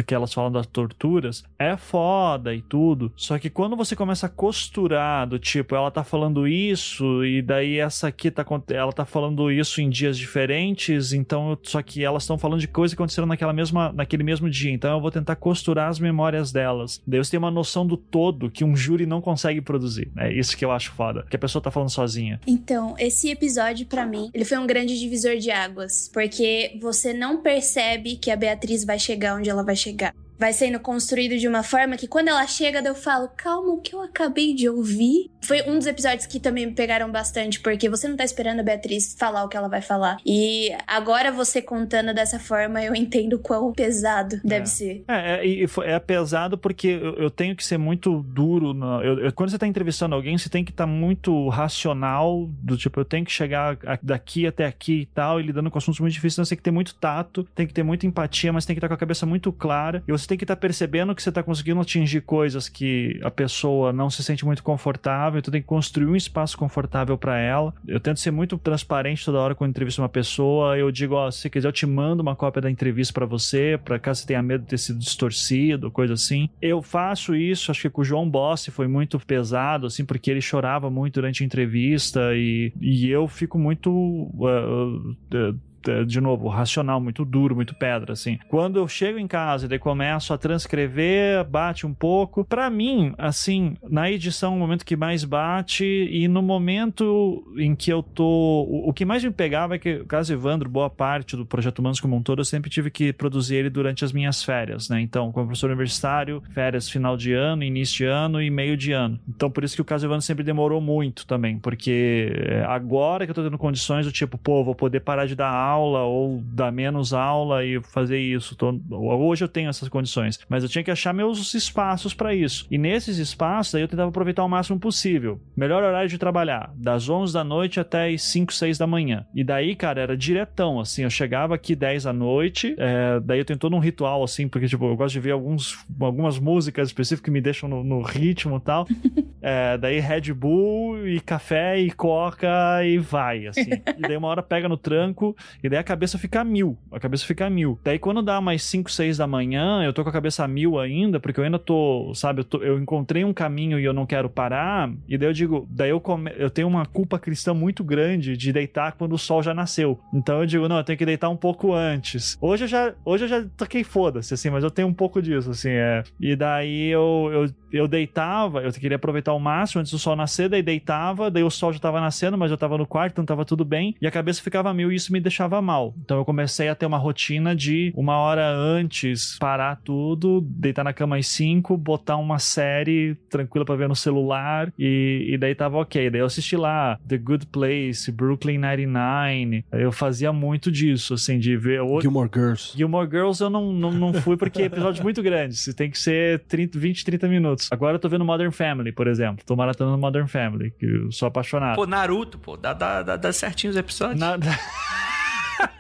Que 0.07 0.15
elas 0.15 0.33
falam 0.33 0.51
das 0.51 0.67
torturas, 0.67 1.45
é 1.59 1.77
foda 1.77 2.55
e 2.55 2.63
tudo. 2.63 3.13
Só 3.17 3.39
que 3.39 3.51
quando 3.51 3.77
você 3.77 3.95
começa 3.95 4.27
a 4.27 4.31
costurar 4.31 5.27
do 5.27 5.39
tipo, 5.39 5.75
ela 5.75 5.91
tá 5.91 6.03
falando 6.03 6.47
isso, 6.47 7.25
e 7.25 7.43
daí 7.43 7.79
essa 7.79 8.09
aqui 8.09 8.31
tá, 8.31 8.45
ela 8.71 8.93
tá 8.93 9.05
falando 9.05 9.51
isso 9.51 9.81
em 9.81 9.91
dias 9.91 10.17
diferentes, 10.17 11.13
então, 11.13 11.59
só 11.63 11.83
que 11.83 12.05
elas 12.05 12.23
estão 12.23 12.39
falando 12.39 12.61
de 12.61 12.69
coisas 12.69 12.95
que 12.95 13.01
aconteceram 13.01 13.27
naquela 13.27 13.53
mesma, 13.53 13.93
naquele 13.93 14.23
mesmo 14.23 14.49
dia. 14.49 14.73
Então 14.73 14.93
eu 14.93 15.01
vou 15.01 15.11
tentar 15.11 15.37
costurar 15.37 15.89
as 15.89 15.99
memórias 16.09 16.53
delas. 16.53 17.01
Daí 17.07 17.23
você 17.23 17.33
tem 17.33 17.39
uma 17.39 17.51
noção 17.51 17.87
do 17.87 17.97
todo 17.97 18.51
que 18.51 18.65
um 18.65 18.75
júri 18.75 19.07
não 19.07 19.21
consegue 19.21 19.61
produzir. 19.61 20.11
É 20.17 20.33
isso 20.33 20.57
que 20.57 20.65
eu 20.65 20.73
acho 20.73 20.93
foda. 20.93 21.27
Que 21.29 21.37
a 21.37 21.39
pessoa 21.39 21.63
tá 21.63 21.71
falando 21.71 21.91
sozinha. 21.91 22.41
Então, 22.47 22.95
esse 22.99 23.31
episódio, 23.31 23.87
para 23.87 24.07
mim, 24.07 24.31
ele 24.33 24.45
foi 24.45 24.59
um 24.59 24.67
grande 24.67 24.99
divisor 24.99 25.37
de 25.37 25.51
águas. 25.51 26.11
Porque 26.13 26.79
você 26.81 27.13
não 27.13 27.43
percebe 27.43 28.17
que 28.17 28.31
a 28.31 28.37
Beatriz 28.37 28.85
vai 28.85 28.99
chegar 28.99 29.37
onde 29.37 29.51
ela 29.51 29.63
vai 29.63 29.77
chegar 29.77 30.15
vai 30.39 30.53
sendo 30.53 30.79
construído 30.79 31.37
de 31.37 31.49
uma 31.49 31.63
forma 31.63 31.97
que 31.97 32.07
quando 32.07 32.29
ela 32.29 32.47
chega, 32.47 32.81
eu 32.81 32.95
falo, 32.95 33.29
calma, 33.37 33.73
o 33.73 33.81
que 33.81 33.95
eu 33.95 34.01
acabei 34.01 34.55
de 34.55 34.69
ouvir? 34.69 35.31
Foi 35.41 35.63
um 35.63 35.77
dos 35.77 35.87
episódios 35.87 36.27
que 36.27 36.39
também 36.39 36.67
me 36.67 36.73
pegaram 36.73 37.11
bastante, 37.11 37.61
porque 37.61 37.89
você 37.89 38.07
não 38.07 38.17
tá 38.17 38.25
esperando 38.25 38.61
a 38.61 38.63
Beatriz 38.63 39.17
falar 39.19 39.45
o 39.45 39.49
que 39.49 39.57
ela 39.57 39.69
vai 39.69 39.83
falar. 39.83 40.19
E 40.25 40.71
agora 40.87 41.33
você 41.33 41.61
contando 41.61 42.15
dessa 42.15 42.39
forma, 42.39 42.83
eu 42.83 42.95
entendo 42.95 43.39
quão 43.39 43.73
pesado 43.73 44.41
deve 44.45 44.63
é. 44.63 44.67
ser. 44.67 45.05
É, 45.09 45.45
é, 45.45 45.95
é, 45.95 45.99
pesado 45.99 46.57
porque 46.57 46.89
eu, 46.89 47.15
eu, 47.15 47.31
tenho 47.31 47.57
que 47.57 47.65
ser 47.65 47.79
muito 47.79 48.23
duro. 48.23 48.73
No, 48.73 49.03
eu, 49.03 49.19
eu, 49.21 49.33
quando 49.33 49.51
você 49.51 49.59
tá 49.59 49.67
entrevistando 49.67 50.15
alguém, 50.15 50.39
você 50.39 50.49
tem 50.49 50.65
que 50.65 50.71
estar 50.71 50.85
tá 50.85 50.91
muito 50.91 51.49
racional, 51.49 52.49
do 52.63 52.77
tipo, 52.77 53.01
eu 53.01 53.05
tenho 53.05 53.25
que 53.25 53.33
chegar 53.33 53.79
daqui 54.03 54.47
até 54.47 54.67
aqui 54.67 55.01
e 55.01 55.07
tal, 55.07 55.41
e 55.41 55.43
lidando 55.43 55.71
com 55.71 55.79
assuntos 55.79 56.01
muito 56.01 56.13
difíceis, 56.13 56.35
então 56.35 56.45
você 56.45 56.51
tem 56.51 56.59
que 56.59 56.63
ter 56.63 56.71
muito 56.71 56.95
tato, 56.95 57.45
tem 57.55 57.67
que 57.67 57.75
ter 57.75 57.83
muita 57.83 58.07
empatia, 58.07 58.53
mas 58.53 58.65
tem 58.65 58.75
que 58.75 58.79
estar 58.79 58.87
tá 58.87 58.91
com 58.91 58.95
a 58.95 58.99
cabeça 58.99 59.27
muito 59.27 59.51
clara. 59.53 60.03
E 60.07 60.13
você 60.13 60.28
tem 60.29 60.39
que 60.39 60.45
estar 60.45 60.57
tá 60.57 60.61
percebendo 60.61 61.15
que 61.15 61.23
você 61.23 61.31
está 61.31 61.43
conseguindo 61.43 61.81
atingir 61.81 62.21
coisas 62.21 62.69
que 62.69 63.19
a 63.23 63.31
pessoa 63.31 63.93
não 63.93 64.11
se 64.11 64.23
sente 64.23 64.45
muito 64.45 64.63
confortável, 64.63 65.39
então 65.39 65.51
tem 65.51 65.63
que 65.63 65.67
construir 65.67 66.07
um 66.07 66.15
espaço 66.15 66.57
confortável 66.57 67.17
para 67.17 67.39
ela. 67.39 67.75
Eu 67.87 67.99
tento 67.99 68.21
ser 68.21 68.31
muito 68.31 68.59
transparente 68.59 69.25
toda 69.25 69.39
hora 69.39 69.55
quando 69.55 69.71
entrevisto 69.71 70.03
uma 70.03 70.09
pessoa. 70.09 70.77
Eu 70.77 70.91
digo, 70.93 71.15
ó, 71.15 71.31
se 71.31 71.49
quiser, 71.49 71.69
eu 71.69 71.73
te 71.73 71.87
mando 71.87 72.23
uma 72.23 72.37
cópia 72.37 72.63
da 72.63 72.71
entrevista 72.71 73.13
para 73.13 73.27
você, 73.27 73.81
para 73.83 73.99
caso 73.99 74.21
você 74.21 74.27
tenha 74.27 74.43
medo 74.43 74.63
de 74.63 74.69
ter 74.69 74.79
sido 74.79 74.99
distorcido, 74.99 75.91
coisa 75.91 76.15
assim. 76.15 76.49
Eu 76.61 76.83
faço 76.83 77.35
isso, 77.35 77.71
acho 77.71 77.83
que 77.83 77.91
com 77.91 78.03
o 78.03 78.05
João 78.05 78.29
Bossi 78.29 78.71
foi 78.71 78.87
muito 78.87 79.19
pesado, 79.19 79.87
assim, 79.87 80.05
porque 80.05 80.31
ele 80.31 80.41
chorava 80.41 80.91
muito 80.91 81.15
durante 81.15 81.43
a 81.43 81.47
entrevista 81.47 82.35
e, 82.35 82.73
e 82.81 83.09
eu 83.09 83.27
fico 83.27 83.59
muito. 83.59 83.91
Uh, 83.91 85.17
uh, 85.35 85.68
de 86.07 86.21
novo, 86.21 86.49
racional, 86.49 87.01
muito 87.01 87.25
duro, 87.25 87.55
muito 87.55 87.75
pedra, 87.75 88.13
assim. 88.13 88.39
Quando 88.49 88.79
eu 88.79 88.89
chego 88.89 89.19
em 89.19 89.27
casa 89.27 89.67
e 89.67 89.69
daí 89.69 89.79
começo 89.79 90.33
a 90.33 90.39
transcrever, 90.39 91.45
bate 91.45 91.87
um 91.87 91.95
pouco. 91.95 92.45
Para 92.45 92.69
mim, 92.71 93.13
assim, 93.19 93.77
na 93.89 94.11
edição, 94.11 94.57
o 94.57 94.59
momento 94.59 94.85
que 94.85 94.97
mais 94.97 95.25
bate 95.25 95.85
e 95.85 96.29
no 96.29 96.43
momento 96.43 97.45
em 97.57 97.75
que 97.75 97.91
eu 97.91 98.03
tô. 98.03 98.67
O, 98.87 98.93
que 98.93 99.05
mais 99.05 99.23
me 99.23 99.31
pegava 99.31 99.77
é 99.77 99.79
que, 99.79 99.97
o 99.97 100.07
caso 100.07 100.33
Evandro, 100.33 100.69
boa 100.69 100.91
parte 100.91 101.37
do 101.37 101.47
Projeto 101.47 101.79
Humanos 101.79 102.01
como 102.01 102.17
um 102.17 102.23
todo, 102.23 102.41
eu 102.41 102.45
sempre 102.45 102.71
tive 102.71 102.91
que 102.91 103.13
produzir 103.13 103.57
ele 103.57 103.71
durante 103.71 104.05
as 104.05 104.13
minhas 104.13 104.43
férias, 104.43 104.89
né? 104.89 105.01
Então, 105.01 105.33
como 105.33 105.47
professor 105.47 105.71
universitário, 105.71 106.43
férias 106.53 106.89
final 106.89 107.17
de 107.17 107.33
ano, 107.33 107.63
início 107.63 107.99
de 107.99 108.05
ano 108.05 108.43
e 108.43 108.51
meio 108.51 108.77
de 108.77 108.93
ano. 108.93 109.19
Então, 109.29 109.51
por 109.51 109.65
isso 109.65 109.75
que 109.75 109.83
o 109.83 109.85
caso 109.85 110.07
Evandro 110.07 110.23
sempre 110.23 110.45
demorou 110.45 110.81
muito 110.81 111.27
também, 111.27 111.59
porque 111.59 112.33
é, 112.35 112.65
agora 112.65 113.25
que 113.25 113.31
eu 113.31 113.35
tô 113.35 113.43
tendo 113.43 113.59
condições 113.59 114.07
do 114.07 114.13
tipo, 114.13 114.37
pô, 114.37 114.65
vou 114.65 114.75
poder 114.75 115.01
parar 115.01 115.27
de 115.27 115.35
dar 115.35 115.51
aula 115.51 115.78
aula 115.79 116.03
ou 116.05 116.43
dar 116.45 116.73
menos 116.73 117.13
aula 117.13 117.65
e 117.65 117.81
fazer 117.81 118.19
isso. 118.19 118.57
Tô, 118.57 118.75
hoje 118.91 119.45
eu 119.45 119.49
tenho 119.49 119.71
essas 119.71 119.89
condições, 119.89 120.41
mas 120.49 120.63
eu 120.63 120.69
tinha 120.69 120.83
que 120.83 120.91
achar 120.91 121.13
meus 121.13 121.55
espaços 121.55 122.13
para 122.13 122.35
isso. 122.35 122.67
E 122.71 122.77
nesses 122.77 123.19
espaços 123.19 123.75
aí 123.75 123.83
eu 123.83 123.89
tentava 123.89 124.09
aproveitar 124.09 124.45
o 124.45 124.49
máximo 124.49 124.79
possível. 124.79 125.41
Melhor 125.57 125.83
horário 125.83 126.09
de 126.09 126.19
trabalhar, 126.19 126.73
das 126.77 127.09
11 127.09 127.33
da 127.33 127.45
noite 127.45 127.81
até 127.81 128.09
as 128.09 128.23
5, 128.23 128.53
6 128.53 128.79
da 128.79 128.87
manhã. 128.87 129.25
E 129.35 129.45
daí, 129.45 129.75
cara, 129.75 130.01
era 130.01 130.17
diretão, 130.17 130.81
assim, 130.81 131.03
eu 131.03 131.11
chegava 131.11 131.55
aqui 131.55 131.75
10 131.75 132.05
da 132.05 132.13
noite, 132.13 132.75
é, 132.79 133.21
daí 133.21 133.39
eu 133.39 133.45
tenho 133.45 133.59
todo 133.59 133.75
um 133.77 133.79
ritual, 133.79 134.23
assim, 134.23 134.49
porque, 134.49 134.67
tipo, 134.67 134.85
eu 134.87 134.97
gosto 134.97 135.15
de 135.15 135.21
ver 135.21 135.33
alguns, 135.33 135.85
algumas 136.01 136.39
músicas 136.39 136.89
específicas 136.89 137.25
que 137.25 137.31
me 137.31 137.41
deixam 137.41 137.69
no, 137.69 137.85
no 137.85 138.03
ritmo 138.03 138.57
e 138.57 138.61
tal. 138.61 138.87
É, 139.49 139.79
daí 139.79 139.99
Red 139.99 140.35
Bull 140.35 141.09
e 141.09 141.21
café 141.21 141.79
e 141.79 141.91
coca 141.91 142.85
e 142.85 142.99
vai, 142.99 143.47
assim. 143.47 143.71
E 143.99 144.03
daí 144.03 144.17
uma 144.17 144.29
hora 144.29 144.43
pega 144.43 144.69
no 144.69 144.77
tranco 144.77 145.35
e 145.63 145.69
daí 145.69 145.79
a 145.79 145.83
cabeça 145.83 146.19
fica 146.19 146.41
a 146.41 146.45
mil. 146.45 146.77
A 146.93 147.01
cabeça 147.01 147.25
fica 147.25 147.47
a 147.47 147.51
mil. 147.51 147.79
Daí 147.83 147.99
quando 147.99 148.23
dá 148.23 148.41
mais 148.41 148.63
5, 148.65 148.91
6 148.91 149.17
da 149.17 149.27
manhã, 149.27 149.83
eu 149.83 149.93
tô 149.93 150.03
com 150.03 150.11
a 150.11 150.13
cabeça 150.13 150.45
a 150.45 150.49
mil 150.49 150.79
ainda, 150.79 151.19
porque 151.19 151.41
eu 151.41 151.45
ainda 151.45 151.59
tô, 151.59 152.13
sabe, 152.15 152.41
eu, 152.41 152.45
tô, 152.45 152.63
eu 152.63 152.79
encontrei 152.79 153.25
um 153.25 153.33
caminho 153.33 153.81
e 153.81 153.85
eu 153.85 153.93
não 153.95 154.05
quero 154.05 154.29
parar. 154.29 154.93
E 155.09 155.17
daí 155.17 155.29
eu 155.29 155.33
digo, 155.33 155.67
daí 155.71 155.91
eu, 155.91 156.01
come, 156.01 156.31
eu 156.37 156.51
tenho 156.51 156.69
uma 156.69 156.85
culpa 156.85 157.19
cristã 157.19 157.55
muito 157.55 157.83
grande 157.83 158.37
de 158.37 158.53
deitar 158.53 158.93
quando 158.93 159.15
o 159.15 159.19
sol 159.19 159.43
já 159.43 159.55
nasceu. 159.55 159.99
Então 160.13 160.41
eu 160.41 160.47
digo, 160.47 160.69
não, 160.69 160.77
eu 160.77 160.85
tenho 160.85 160.99
que 160.99 161.07
deitar 161.07 161.31
um 161.31 161.37
pouco 161.37 161.73
antes. 161.73 162.37
Hoje 162.41 162.65
eu 162.65 162.69
já, 162.69 162.95
hoje 163.05 163.25
eu 163.25 163.29
já 163.29 163.45
toquei 163.57 163.83
foda-se, 163.83 164.35
assim, 164.35 164.51
mas 164.51 164.63
eu 164.63 164.71
tenho 164.71 164.89
um 164.89 164.95
pouco 164.95 165.23
disso, 165.23 165.51
assim, 165.51 165.71
é. 165.71 166.05
E 166.21 166.37
daí 166.37 166.89
eu, 166.89 167.31
eu, 167.33 167.47
eu 167.73 167.89
deitava, 167.89 168.63
eu 168.63 168.73
queria 168.73 168.97
aproveitar 168.97 169.33
ao 169.33 169.41
máximo 169.41 169.81
antes 169.81 169.93
do 169.93 169.99
sol 169.99 170.17
nascer, 170.17 170.49
daí 170.49 170.63
deitava, 170.63 171.31
daí 171.31 171.43
o 171.43 171.51
sol 171.51 171.73
já 171.73 171.79
tava 171.79 172.01
nascendo, 172.01 172.39
mas 172.39 172.51
eu 172.51 172.57
tava 172.57 172.79
no 172.79 172.87
quarto, 172.87 173.13
então 173.13 173.25
tava 173.25 173.45
tudo 173.45 173.65
bem. 173.65 173.95
E 174.01 174.07
a 174.07 174.11
cabeça 174.11 174.43
ficava 174.43 174.73
mil 174.73 174.91
e 174.93 174.95
isso 174.95 175.13
me 175.13 175.21
deixava 175.21 175.61
mal. 175.61 175.95
Então 176.05 176.19
eu 176.19 176.25
comecei 176.25 176.69
a 176.69 176.75
ter 176.75 176.87
uma 176.87 176.99
rotina 176.99 177.55
de 177.55 177.93
uma 177.97 178.17
hora 178.17 178.49
antes 178.49 179.37
parar 179.39 179.81
tudo, 179.85 180.41
deitar 180.41 180.85
na 180.85 180.93
cama 180.93 181.17
às 181.17 181.27
5, 181.29 181.77
botar 181.77 182.17
uma 182.17 182.39
série 182.39 183.15
tranquila 183.31 183.65
para 183.65 183.77
ver 183.77 183.89
no 183.89 183.97
celular 183.97 184.73
e, 184.79 185.31
e 185.31 185.39
daí 185.39 185.55
tava 185.55 185.79
ok. 185.79 186.11
Daí 186.11 186.21
eu 186.21 186.27
assisti 186.27 186.57
lá 186.57 186.99
The 187.07 187.19
Good 187.19 187.47
Place, 187.47 188.11
Brooklyn 188.11 188.59
99. 188.59 189.65
Eu 189.73 189.93
fazia 189.93 190.33
muito 190.33 190.71
disso, 190.71 191.15
assim, 191.15 191.39
de 191.39 191.57
ver. 191.57 191.81
O... 191.81 192.01
Gilmore 192.01 192.31
Girls. 192.33 192.77
Gilmore 192.77 193.09
Girls 193.09 193.43
eu 193.43 193.51
não, 193.51 193.73
não, 193.73 193.93
não 193.93 194.13
fui 194.15 194.37
porque 194.37 194.63
é 194.63 194.65
episódios 194.67 195.03
muito 195.03 195.23
grandes. 195.23 195.73
Tem 195.75 195.91
que 195.91 195.99
ser 195.99 196.41
30, 196.41 196.79
20, 196.79 197.05
30 197.05 197.29
minutos. 197.29 197.58
Agora 197.71 197.97
eu 197.97 197.99
tô 197.99 198.09
vendo 198.09 198.25
Modern 198.25 198.51
Family, 198.51 198.93
por 198.93 199.07
exemplo. 199.07 199.45
Tô 199.45 199.57
maratonando 199.57 199.99
Modern 199.99 200.27
Family, 200.27 200.71
que 200.73 200.87
eu 200.87 201.13
sou 201.13 201.29
apaixonado. 201.29 201.77
Pô, 201.77 201.87
Naruto, 201.87 202.39
pô, 202.39 202.57
dá, 202.57 202.73
dá, 202.73 203.03
dá, 203.03 203.17
dá 203.17 203.33
certinho 203.33 203.71
os 203.71 203.77
episódios. 203.77 204.19
Na... 204.19 204.37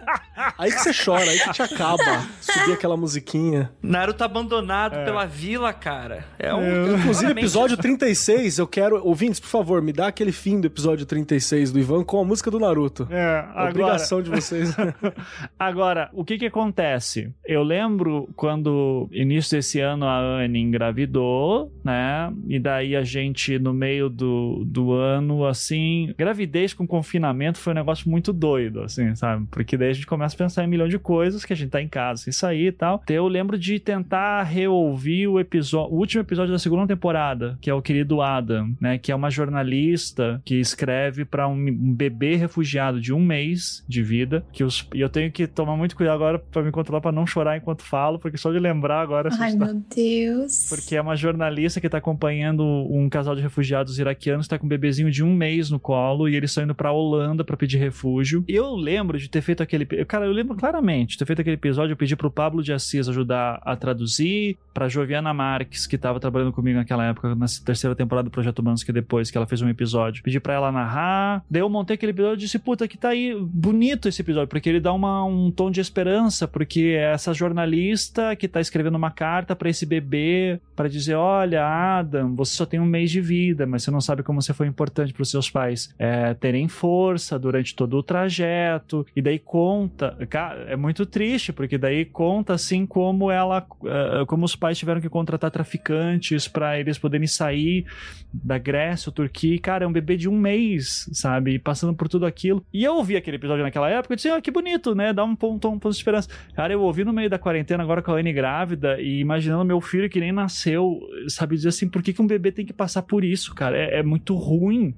aí 0.56 0.70
que 0.70 0.78
você 0.78 0.92
chora, 0.92 1.30
aí 1.30 1.38
que 1.38 1.52
te 1.52 1.62
acaba. 1.62 2.26
Subir 2.40 2.72
aquela 2.72 2.96
musiquinha. 2.96 3.70
Naruto 3.82 4.24
abandonado 4.24 4.96
é. 4.96 5.04
pela 5.04 5.26
vila, 5.26 5.72
cara. 5.72 6.24
É 6.38 6.54
um. 6.54 6.62
É. 6.62 6.94
Inclusive, 6.94 7.32
episódio 7.32 7.76
36, 7.76 8.58
eu 8.58 8.66
quero. 8.66 9.04
Ouvintes, 9.04 9.40
por 9.40 9.48
favor, 9.48 9.82
me 9.82 9.92
dá 9.92 10.08
aquele 10.08 10.32
fim 10.32 10.60
do 10.60 10.66
episódio 10.66 11.04
36 11.06 11.72
do 11.72 11.78
Ivan 11.78 12.04
com 12.04 12.20
a 12.20 12.24
música 12.24 12.50
do 12.50 12.58
Naruto. 12.58 13.06
É, 13.10 13.38
agora... 13.50 13.70
Obrigação 13.70 14.22
de 14.22 14.30
vocês. 14.30 14.74
agora, 15.58 16.08
o 16.12 16.24
que 16.24 16.38
que 16.38 16.46
acontece? 16.46 17.32
Eu 17.44 17.62
lembro 17.62 18.28
quando, 18.36 19.08
início 19.12 19.56
desse 19.56 19.80
ano, 19.80 20.06
a 20.06 20.18
Anne 20.18 20.60
engravidou, 20.60 21.72
né? 21.84 22.32
E 22.46 22.58
daí 22.58 22.96
a 22.96 23.02
gente, 23.02 23.58
no 23.58 23.72
meio 23.72 24.08
do, 24.08 24.64
do 24.66 24.92
ano, 24.92 25.44
assim. 25.44 26.12
Gravidez 26.16 26.72
com 26.72 26.86
confinamento 26.86 27.58
foi 27.58 27.72
um 27.72 27.76
negócio 27.76 28.08
muito 28.10 28.32
doido, 28.32 28.82
assim, 28.82 29.14
sabe? 29.14 29.46
Porque 29.50 29.76
daí 29.76 29.97
gente 29.98 30.06
começa 30.06 30.34
a 30.34 30.38
pensar 30.38 30.62
em 30.62 30.66
um 30.66 30.70
milhão 30.70 30.88
de 30.88 30.98
coisas 30.98 31.44
que 31.44 31.52
a 31.52 31.56
gente 31.56 31.70
tá 31.70 31.82
em 31.82 31.88
casa 31.88 32.22
sem 32.22 32.32
sair 32.32 32.68
e 32.68 32.72
tal. 32.72 33.00
Então 33.04 33.14
eu 33.14 33.28
lembro 33.28 33.58
de 33.58 33.78
tentar 33.78 34.42
reouvir 34.42 35.26
o 35.28 35.38
episódio, 35.38 35.94
o 35.94 35.98
último 35.98 36.22
episódio 36.22 36.52
da 36.52 36.58
segunda 36.58 36.86
temporada, 36.86 37.58
que 37.60 37.70
é 37.70 37.74
o 37.74 37.82
querido 37.82 38.22
Adam, 38.22 38.74
né? 38.80 38.98
Que 38.98 39.12
é 39.12 39.14
uma 39.14 39.30
jornalista 39.30 40.40
que 40.44 40.56
escreve 40.56 41.24
para 41.24 41.48
um, 41.48 41.54
um, 41.54 41.94
bebê 41.94 42.36
refugiado 42.36 43.00
de 43.00 43.12
um 43.12 43.20
mês 43.20 43.84
de 43.88 44.02
vida. 44.02 44.44
Que 44.52 44.64
os, 44.64 44.86
e 44.94 45.00
eu 45.00 45.08
tenho 45.08 45.30
que 45.30 45.46
tomar 45.46 45.76
muito 45.76 45.96
cuidado 45.96 46.14
agora 46.14 46.38
para 46.38 46.62
me 46.62 46.70
controlar 46.70 47.00
para 47.00 47.12
não 47.12 47.26
chorar 47.26 47.56
enquanto 47.56 47.82
falo, 47.82 48.18
porque 48.18 48.36
só 48.36 48.52
de 48.52 48.58
lembrar 48.58 49.00
agora. 49.00 49.30
Ai, 49.38 49.54
meu 49.54 49.82
Deus. 49.94 50.68
Porque 50.68 50.96
é 50.96 51.00
uma 51.00 51.16
jornalista 51.16 51.80
que 51.80 51.88
tá 51.88 51.98
acompanhando 51.98 52.64
um 52.64 53.08
casal 53.08 53.34
de 53.34 53.42
refugiados 53.42 53.98
iraquianos 53.98 54.46
que 54.46 54.50
tá 54.50 54.58
com 54.58 54.66
um 54.66 54.68
bebezinho 54.68 55.10
de 55.10 55.24
um 55.24 55.34
mês 55.34 55.70
no 55.70 55.80
colo 55.80 56.28
e 56.28 56.36
eles 56.36 56.50
estão 56.50 56.64
indo 56.64 56.74
pra 56.74 56.92
Holanda 56.92 57.44
para 57.44 57.56
pedir 57.56 57.78
refúgio. 57.78 58.44
Eu 58.46 58.74
lembro 58.74 59.18
de 59.18 59.28
ter 59.28 59.40
feito 59.40 59.62
aquele. 59.62 59.87
Cara, 60.06 60.26
eu 60.26 60.32
lembro 60.32 60.56
claramente 60.56 61.16
ter 61.16 61.24
feito 61.24 61.40
aquele 61.40 61.56
episódio. 61.56 61.92
Eu 61.92 61.96
pedi 61.96 62.16
pro 62.16 62.30
Pablo 62.30 62.62
de 62.62 62.72
Assis 62.72 63.08
ajudar 63.08 63.60
a 63.64 63.76
traduzir, 63.76 64.56
pra 64.78 64.88
Joviana 64.88 65.34
Marques, 65.34 65.88
que 65.88 65.98
tava 65.98 66.20
trabalhando 66.20 66.52
comigo 66.52 66.78
naquela 66.78 67.04
época, 67.04 67.34
na 67.34 67.46
terceira 67.64 67.96
temporada 67.96 68.28
do 68.28 68.30
Projeto 68.30 68.60
Humanos, 68.60 68.84
que 68.84 68.92
depois 68.92 69.28
que 69.28 69.36
ela 69.36 69.46
fez 69.46 69.60
um 69.60 69.68
episódio. 69.68 70.22
Pedi 70.22 70.38
pra 70.38 70.54
ela 70.54 70.70
narrar. 70.70 71.44
Daí 71.50 71.62
eu 71.62 71.68
montei 71.68 71.94
aquele 71.94 72.12
episódio 72.12 72.36
e 72.36 72.44
disse: 72.44 72.60
Puta, 72.60 72.86
que 72.86 72.96
tá 72.96 73.08
aí 73.08 73.34
bonito 73.40 74.08
esse 74.08 74.22
episódio, 74.22 74.46
porque 74.46 74.68
ele 74.68 74.78
dá 74.78 74.92
uma, 74.92 75.24
um 75.24 75.50
tom 75.50 75.68
de 75.68 75.80
esperança, 75.80 76.46
porque 76.46 76.94
é 76.96 77.12
essa 77.12 77.34
jornalista 77.34 78.36
que 78.36 78.46
tá 78.46 78.60
escrevendo 78.60 78.94
uma 78.94 79.10
carta 79.10 79.56
para 79.56 79.68
esse 79.68 79.84
bebê 79.84 80.60
para 80.76 80.88
dizer: 80.88 81.16
Olha, 81.16 81.66
Adam, 81.66 82.36
você 82.36 82.54
só 82.54 82.64
tem 82.64 82.78
um 82.78 82.86
mês 82.86 83.10
de 83.10 83.20
vida, 83.20 83.66
mas 83.66 83.82
você 83.82 83.90
não 83.90 84.00
sabe 84.00 84.22
como 84.22 84.40
você 84.40 84.54
foi 84.54 84.68
importante 84.68 85.12
para 85.12 85.22
os 85.22 85.30
seus 85.30 85.50
pais 85.50 85.92
é, 85.98 86.34
terem 86.34 86.68
força 86.68 87.36
durante 87.36 87.74
todo 87.74 87.96
o 87.96 88.02
trajeto. 88.02 89.04
E 89.16 89.20
daí 89.20 89.40
conta, 89.78 90.16
cara, 90.28 90.62
é 90.64 90.76
muito 90.76 91.06
triste, 91.06 91.52
porque 91.52 91.78
daí 91.78 92.04
conta 92.04 92.54
assim 92.54 92.84
como 92.84 93.30
ela, 93.30 93.64
uh, 93.80 94.26
como 94.26 94.44
os 94.44 94.56
pais 94.56 94.76
tiveram 94.76 95.00
que 95.00 95.08
contratar 95.08 95.50
traficantes 95.50 96.48
para 96.48 96.80
eles 96.80 96.98
poderem 96.98 97.28
sair 97.28 97.86
da 98.32 98.58
Grécia 98.58 99.08
ou 99.08 99.12
Turquia. 99.12 99.54
E, 99.54 99.58
cara, 99.58 99.84
é 99.84 99.86
um 99.86 99.92
bebê 99.92 100.16
de 100.16 100.28
um 100.28 100.36
mês, 100.36 101.08
sabe? 101.12 101.58
Passando 101.60 101.94
por 101.94 102.08
tudo 102.08 102.26
aquilo. 102.26 102.64
E 102.72 102.82
eu 102.82 102.96
ouvi 102.96 103.16
aquele 103.16 103.36
episódio 103.36 103.62
naquela 103.62 103.88
época 103.88 104.14
e 104.14 104.16
disse: 104.16 104.28
ah, 104.28 104.40
que 104.40 104.50
bonito, 104.50 104.94
né? 104.94 105.12
Dá 105.12 105.22
um 105.22 105.36
ponto, 105.36 105.68
um 105.68 105.78
ponto 105.78 105.92
de 105.92 105.98
esperança. 105.98 106.28
Cara, 106.54 106.72
eu 106.72 106.82
ouvi 106.82 107.04
no 107.04 107.12
meio 107.12 107.30
da 107.30 107.38
quarentena 107.38 107.82
agora 107.82 108.02
com 108.02 108.10
a 108.10 108.16
Anne 108.16 108.32
grávida 108.32 109.00
e 109.00 109.20
imaginando 109.20 109.64
meu 109.64 109.80
filho 109.80 110.10
que 110.10 110.18
nem 110.18 110.32
nasceu, 110.32 110.98
sabe? 111.28 111.54
Dizer 111.54 111.68
assim, 111.68 111.88
por 111.88 112.02
que, 112.02 112.12
que 112.12 112.22
um 112.22 112.26
bebê 112.26 112.50
tem 112.50 112.66
que 112.66 112.72
passar 112.72 113.02
por 113.02 113.22
isso, 113.22 113.54
cara? 113.54 113.76
É, 113.78 114.00
é 114.00 114.02
muito 114.02 114.34
ruim. 114.34 114.94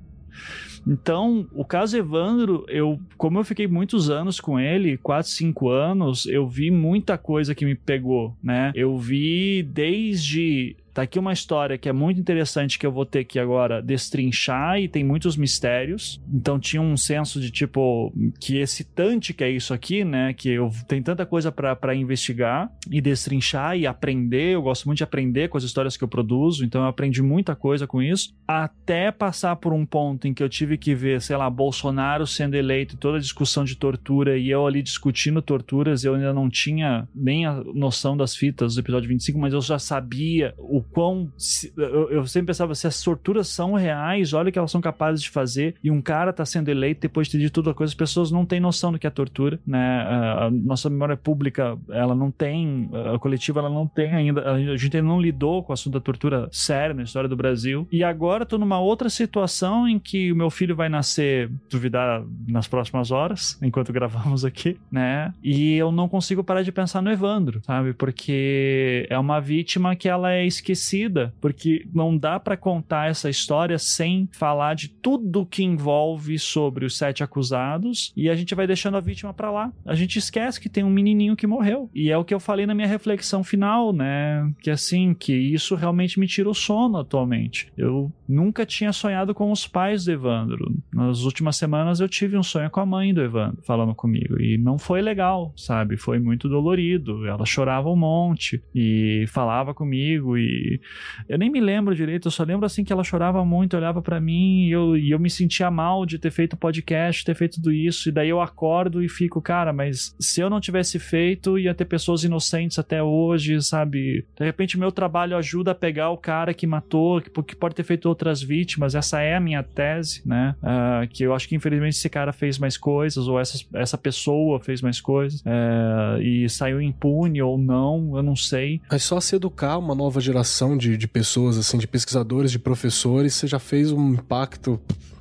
Então, 0.87 1.47
o 1.53 1.65
caso 1.65 1.97
Evandro, 1.97 2.65
eu, 2.69 2.99
como 3.17 3.39
eu 3.39 3.45
fiquei 3.45 3.67
muitos 3.67 4.11
anos 4.11 4.41
com 4.41 4.59
ele, 4.59 4.97
4, 4.97 5.31
5 5.31 5.69
anos, 5.69 6.27
eu 6.27 6.47
vi 6.49 6.71
muita 6.71 7.19
coisa 7.19 7.55
que 7.55 7.65
me 7.65 7.75
pegou, 7.75 8.35
né? 8.43 8.73
Eu 8.75 8.97
vi 8.99 9.63
desde 9.63 10.77
Tá 10.93 11.03
aqui 11.03 11.19
uma 11.19 11.33
história 11.33 11.79
que 11.79 11.89
é 11.89 11.93
muito 11.93 12.21
interessante 12.21 12.79
que 12.79 12.87
eu 12.87 12.93
vou 12.93 13.07
ter 13.07 13.25
que 13.25 13.39
agora 13.39 13.81
destrinchar 13.81 14.81
e 14.81 14.89
tem 14.89 15.05
muitos 15.05 15.37
mistérios. 15.37 16.21
Então 16.33 16.59
tinha 16.59 16.83
um 16.83 16.97
senso 16.97 17.41
de 17.41 17.51
tipo 17.51 18.13
que 18.39 18.59
excitante 18.59 19.33
que 19.33 19.45
é 19.45 19.51
isso 19.51 19.73
aqui, 19.73 20.05
né? 20.05 20.33
Que 20.33 20.51
eu 20.51 20.71
tem 20.89 21.03
tanta 21.03 21.25
coisa 21.25 21.53
para 21.53 21.95
investigar 21.95 22.71
e 22.91 23.01
destrinchar 23.01 23.77
e 23.77 23.87
aprender. 23.87 24.55
Eu 24.55 24.63
gosto 24.63 24.87
muito 24.87 24.99
de 24.99 25.05
aprender 25.05 25.49
com 25.49 25.57
as 25.57 25.65
histórias 25.65 25.97
que 25.97 26.05
eu 26.05 26.09
produzo, 26.09 26.65
então 26.65 26.83
eu 26.83 26.89
aprendi 26.89 27.23
muita 27.23 27.55
coisa 27.55 27.87
com 27.87 28.03
isso. 28.03 28.35
Até 28.47 29.11
passar 29.13 29.57
por 29.57 29.73
um 29.73 29.87
ponto 29.87 30.27
em 30.27 30.35
que 30.35 30.43
eu 30.43 30.49
tive 30.49 30.77
que 30.77 30.95
ver, 30.95 31.21
sei 31.23 31.37
lá, 31.37 31.49
Bolsonaro 31.49 32.27
sendo 32.27 32.57
eleito, 32.57 32.97
toda 32.97 33.19
a 33.19 33.21
discussão 33.21 33.65
de 33.65 33.77
tortura 33.77 34.37
e 34.37 34.51
eu 34.51 34.67
ali 34.67 34.83
discutindo 34.83 35.41
torturas, 35.41 36.05
eu 36.05 36.15
ainda 36.15 36.33
não 36.33 36.49
tinha 36.51 37.09
nem 37.15 37.47
a 37.47 37.63
noção 37.75 38.17
das 38.17 38.35
fitas 38.35 38.75
do 38.75 38.81
episódio 38.81 39.09
25, 39.09 39.39
mas 39.39 39.53
eu 39.53 39.61
já 39.61 39.79
sabia 39.79 40.55
o 40.59 40.80
quão. 40.83 41.33
Se, 41.37 41.73
eu, 41.77 42.11
eu, 42.11 42.27
sempre 42.27 42.49
pensava, 42.49 42.75
se 42.75 42.87
as 42.87 43.03
torturas 43.03 43.49
são 43.49 43.75
reais, 43.75 44.33
olha 44.33 44.49
o 44.49 44.53
que 44.53 44.59
elas 44.59 44.71
são 44.71 44.81
capazes 44.81 45.23
de 45.23 45.31
fazer, 45.31 45.75
e 45.83 45.91
um 45.91 46.01
cara 46.01 46.33
tá 46.33 46.45
sendo 46.45 46.69
eleito 46.69 47.03
depois 47.03 47.27
de 47.27 47.33
ter 47.33 47.39
dito 47.39 47.63
toda 47.63 47.75
coisa, 47.75 47.91
as 47.91 47.95
pessoas 47.95 48.31
não 48.31 48.45
têm 48.45 48.61
noção 48.61 48.93
do 48.93 48.99
que 48.99 49.07
é 49.07 49.11
tortura, 49.11 49.59
né? 49.67 50.03
A, 50.03 50.51
nossa 50.51 50.91
memória 50.91 51.17
pública, 51.17 51.79
ela 51.91 52.15
não 52.15 52.31
tem, 52.31 52.91
a 53.15 53.19
coletiva, 53.19 53.61
ela 53.61 53.71
não 53.71 53.87
tem 53.87 54.13
ainda, 54.13 54.53
a 54.53 54.77
gente 54.77 54.97
ainda 54.97 55.09
não 55.09 55.21
lidou 55.21 55.63
com 55.63 55.73
o 55.73 55.75
assunto 55.75 55.95
da 55.95 56.01
tortura 56.01 56.49
sério 56.51 56.95
na 56.95 57.03
história 57.03 57.29
do 57.29 57.37
Brasil, 57.37 57.87
e 57.91 58.03
agora 58.03 58.47
tô 58.47 58.59
numa 58.59 58.81
outra 58.81 59.09
situação 59.09 59.89
em 59.89 59.99
que 59.99 60.33
o 60.33 60.37
meu 60.37 60.51
filho 60.51 60.75
vai 60.75 60.89
nascer, 60.89 61.51
duvidar, 61.69 62.23
nas 62.49 62.67
próximas 62.67 63.11
horas, 63.11 63.59
enquanto 63.63 63.93
gravamos 63.93 64.45
aqui, 64.45 64.79
né? 64.91 65.33
E 65.43 65.75
eu 65.75 65.93
não 65.93 66.09
consigo 66.09 66.43
parar 66.43 66.63
de 66.63 66.73
pensar 66.73 67.03
no 67.03 67.11
Evandro, 67.11 67.61
sabe? 67.65 67.93
Porque 67.93 69.07
é 69.09 69.19
uma 69.19 69.41
vítima 69.41 69.95
que 69.95 70.09
ela 70.09 70.33
é 70.33 70.45
esquecida 70.47 70.70
esquecida, 70.73 71.35
porque 71.41 71.87
não 71.93 72.17
dá 72.17 72.39
para 72.39 72.57
contar 72.57 73.11
essa 73.11 73.29
história 73.29 73.79
sem 73.79 74.29
falar 74.33 74.75
de 74.75 74.89
tudo 74.89 75.47
que 75.47 75.63
envolve 75.63 76.39
sobre 76.39 76.85
os 76.85 76.97
sete 76.97 77.23
acusados 77.23 78.13
e 78.17 78.29
a 78.29 78.35
gente 78.35 78.55
vai 78.55 78.67
deixando 78.67 78.97
a 78.97 79.01
vítima 79.01 79.33
para 79.33 79.51
lá. 79.51 79.73
A 79.85 79.95
gente 79.95 80.19
esquece 80.19 80.61
que 80.61 80.69
tem 80.69 80.85
um 80.85 80.91
menininho 80.91 81.37
que 81.37 81.47
morreu. 81.47 81.91
E 81.95 82.11
é 82.11 82.17
o 82.17 82.25
que 82.25 82.35
eu 82.35 82.41
falei 82.41 82.67
na 82.67 82.75
minha 82.75 82.89
reflexão 82.89 83.43
final, 83.43 83.93
né? 83.93 84.51
Que 84.61 84.71
assim, 84.71 85.15
que 85.15 85.33
isso 85.33 85.75
realmente 85.75 86.19
me 86.19 86.27
tira 86.27 86.49
o 86.49 86.55
sono 86.55 86.99
atualmente. 86.99 87.73
Eu 87.77 88.13
nunca 88.31 88.65
tinha 88.65 88.93
sonhado 88.93 89.35
com 89.35 89.51
os 89.51 89.67
pais 89.67 90.05
do 90.05 90.13
Evandro. 90.13 90.73
Nas 90.93 91.25
últimas 91.25 91.57
semanas 91.57 92.01
eu 92.01 92.09
tive 92.09 92.37
um 92.37 92.43
sonho 92.43 92.71
com 92.71 92.81
a 92.81 92.87
mãe 92.87 93.13
do 93.13 93.23
Evandro 93.23 93.63
falando 93.63 93.95
comigo 93.95 94.41
e 94.41 94.57
não 94.57 94.79
foi 94.79 95.03
legal, 95.03 95.53
sabe? 95.57 95.97
Foi 95.97 96.19
muito 96.19 96.49
dolorido. 96.49 97.27
Ela 97.27 97.45
chorava 97.45 97.89
um 97.89 97.97
monte 97.97 98.63
e 98.75 99.25
falava 99.29 99.75
comigo 99.75 100.39
e 100.39 100.81
eu 101.29 101.39
nem 101.39 101.51
me 101.51 101.61
lembro 101.61 101.95
direito, 101.95 102.29
eu 102.29 102.33
só 102.33 102.45
lembro 102.45 102.67
assim 102.67 102.85
que 102.85 102.93
ela 102.93 103.05
chorava 103.05 103.45
muito, 103.45 103.77
olhava 103.77 104.01
para 104.01 104.21
mim 104.21 104.67
e 104.67 104.71
eu, 104.71 104.97
e 104.97 105.11
eu 105.11 105.19
me 105.19 105.31
sentia 105.31 105.71
mal 105.71 106.07
de 106.07 106.19
ter 106.19 106.31
feito 106.31 106.57
podcast, 106.57 107.25
ter 107.25 107.35
feito 107.35 107.57
tudo 107.57 107.73
isso, 107.73 108.09
e 108.09 108.13
daí 108.13 108.29
eu 108.29 108.41
acordo 108.41 109.03
e 109.03 109.09
fico, 109.09 109.41
cara, 109.41 109.73
mas 109.73 110.15
se 110.19 110.41
eu 110.41 110.51
não 110.51 110.61
tivesse 110.61 110.99
feito, 110.99 111.59
ia 111.59 111.75
ter 111.75 111.85
pessoas 111.85 112.25
inocentes 112.25 112.79
até 112.79 113.03
hoje, 113.03 113.61
sabe? 113.63 114.25
De 114.39 114.45
repente 114.45 114.79
meu 114.79 114.93
trabalho 114.93 115.37
ajuda 115.37 115.73
a 115.73 115.75
pegar 115.75 116.11
o 116.11 116.19
cara 116.19 116.55
que 116.55 116.67
matou, 116.67 117.21
que, 117.21 117.31
que 117.31 117.57
pode 117.57 117.75
ter 117.75 117.83
feito 117.83 118.09
outras 118.21 118.43
vítimas, 118.43 118.95
essa 118.95 119.21
é 119.21 119.35
a 119.35 119.41
minha 119.41 119.63
tese, 119.63 120.21
né? 120.27 120.55
Uh, 120.63 121.09
que 121.09 121.25
eu 121.25 121.35
acho 121.35 121.49
que 121.49 121.57
infelizmente 121.57 121.97
esse 121.97 122.09
cara 122.09 122.33
fez 122.33 122.59
mais 122.59 122.77
coisas, 122.77 123.27
ou 123.27 123.41
essa, 123.41 123.59
essa 123.75 123.97
pessoa 123.97 124.61
fez 124.61 124.83
mais 124.83 125.01
coisas, 125.01 125.41
uh, 125.41 126.21
e 126.21 126.49
saiu 126.49 126.83
impune 126.83 127.41
ou 127.41 127.57
não, 127.57 128.17
eu 128.17 128.23
não 128.23 128.37
sei. 128.37 128.81
Mas 128.91 129.03
só 129.03 129.19
se 129.21 129.35
educar 129.35 129.79
uma 129.79 129.95
nova 129.95 130.21
geração 130.21 130.77
de, 130.77 130.97
de 130.97 131.09
pessoas, 131.09 131.57
assim, 131.57 131.79
de 131.79 131.89
pesquisadores, 131.89 132.53
de 132.53 132.59
professores, 132.59 133.35
você 133.35 133.47
já 133.47 133.59
fez 133.59 133.91
um 133.91 134.13
impacto 134.13 134.79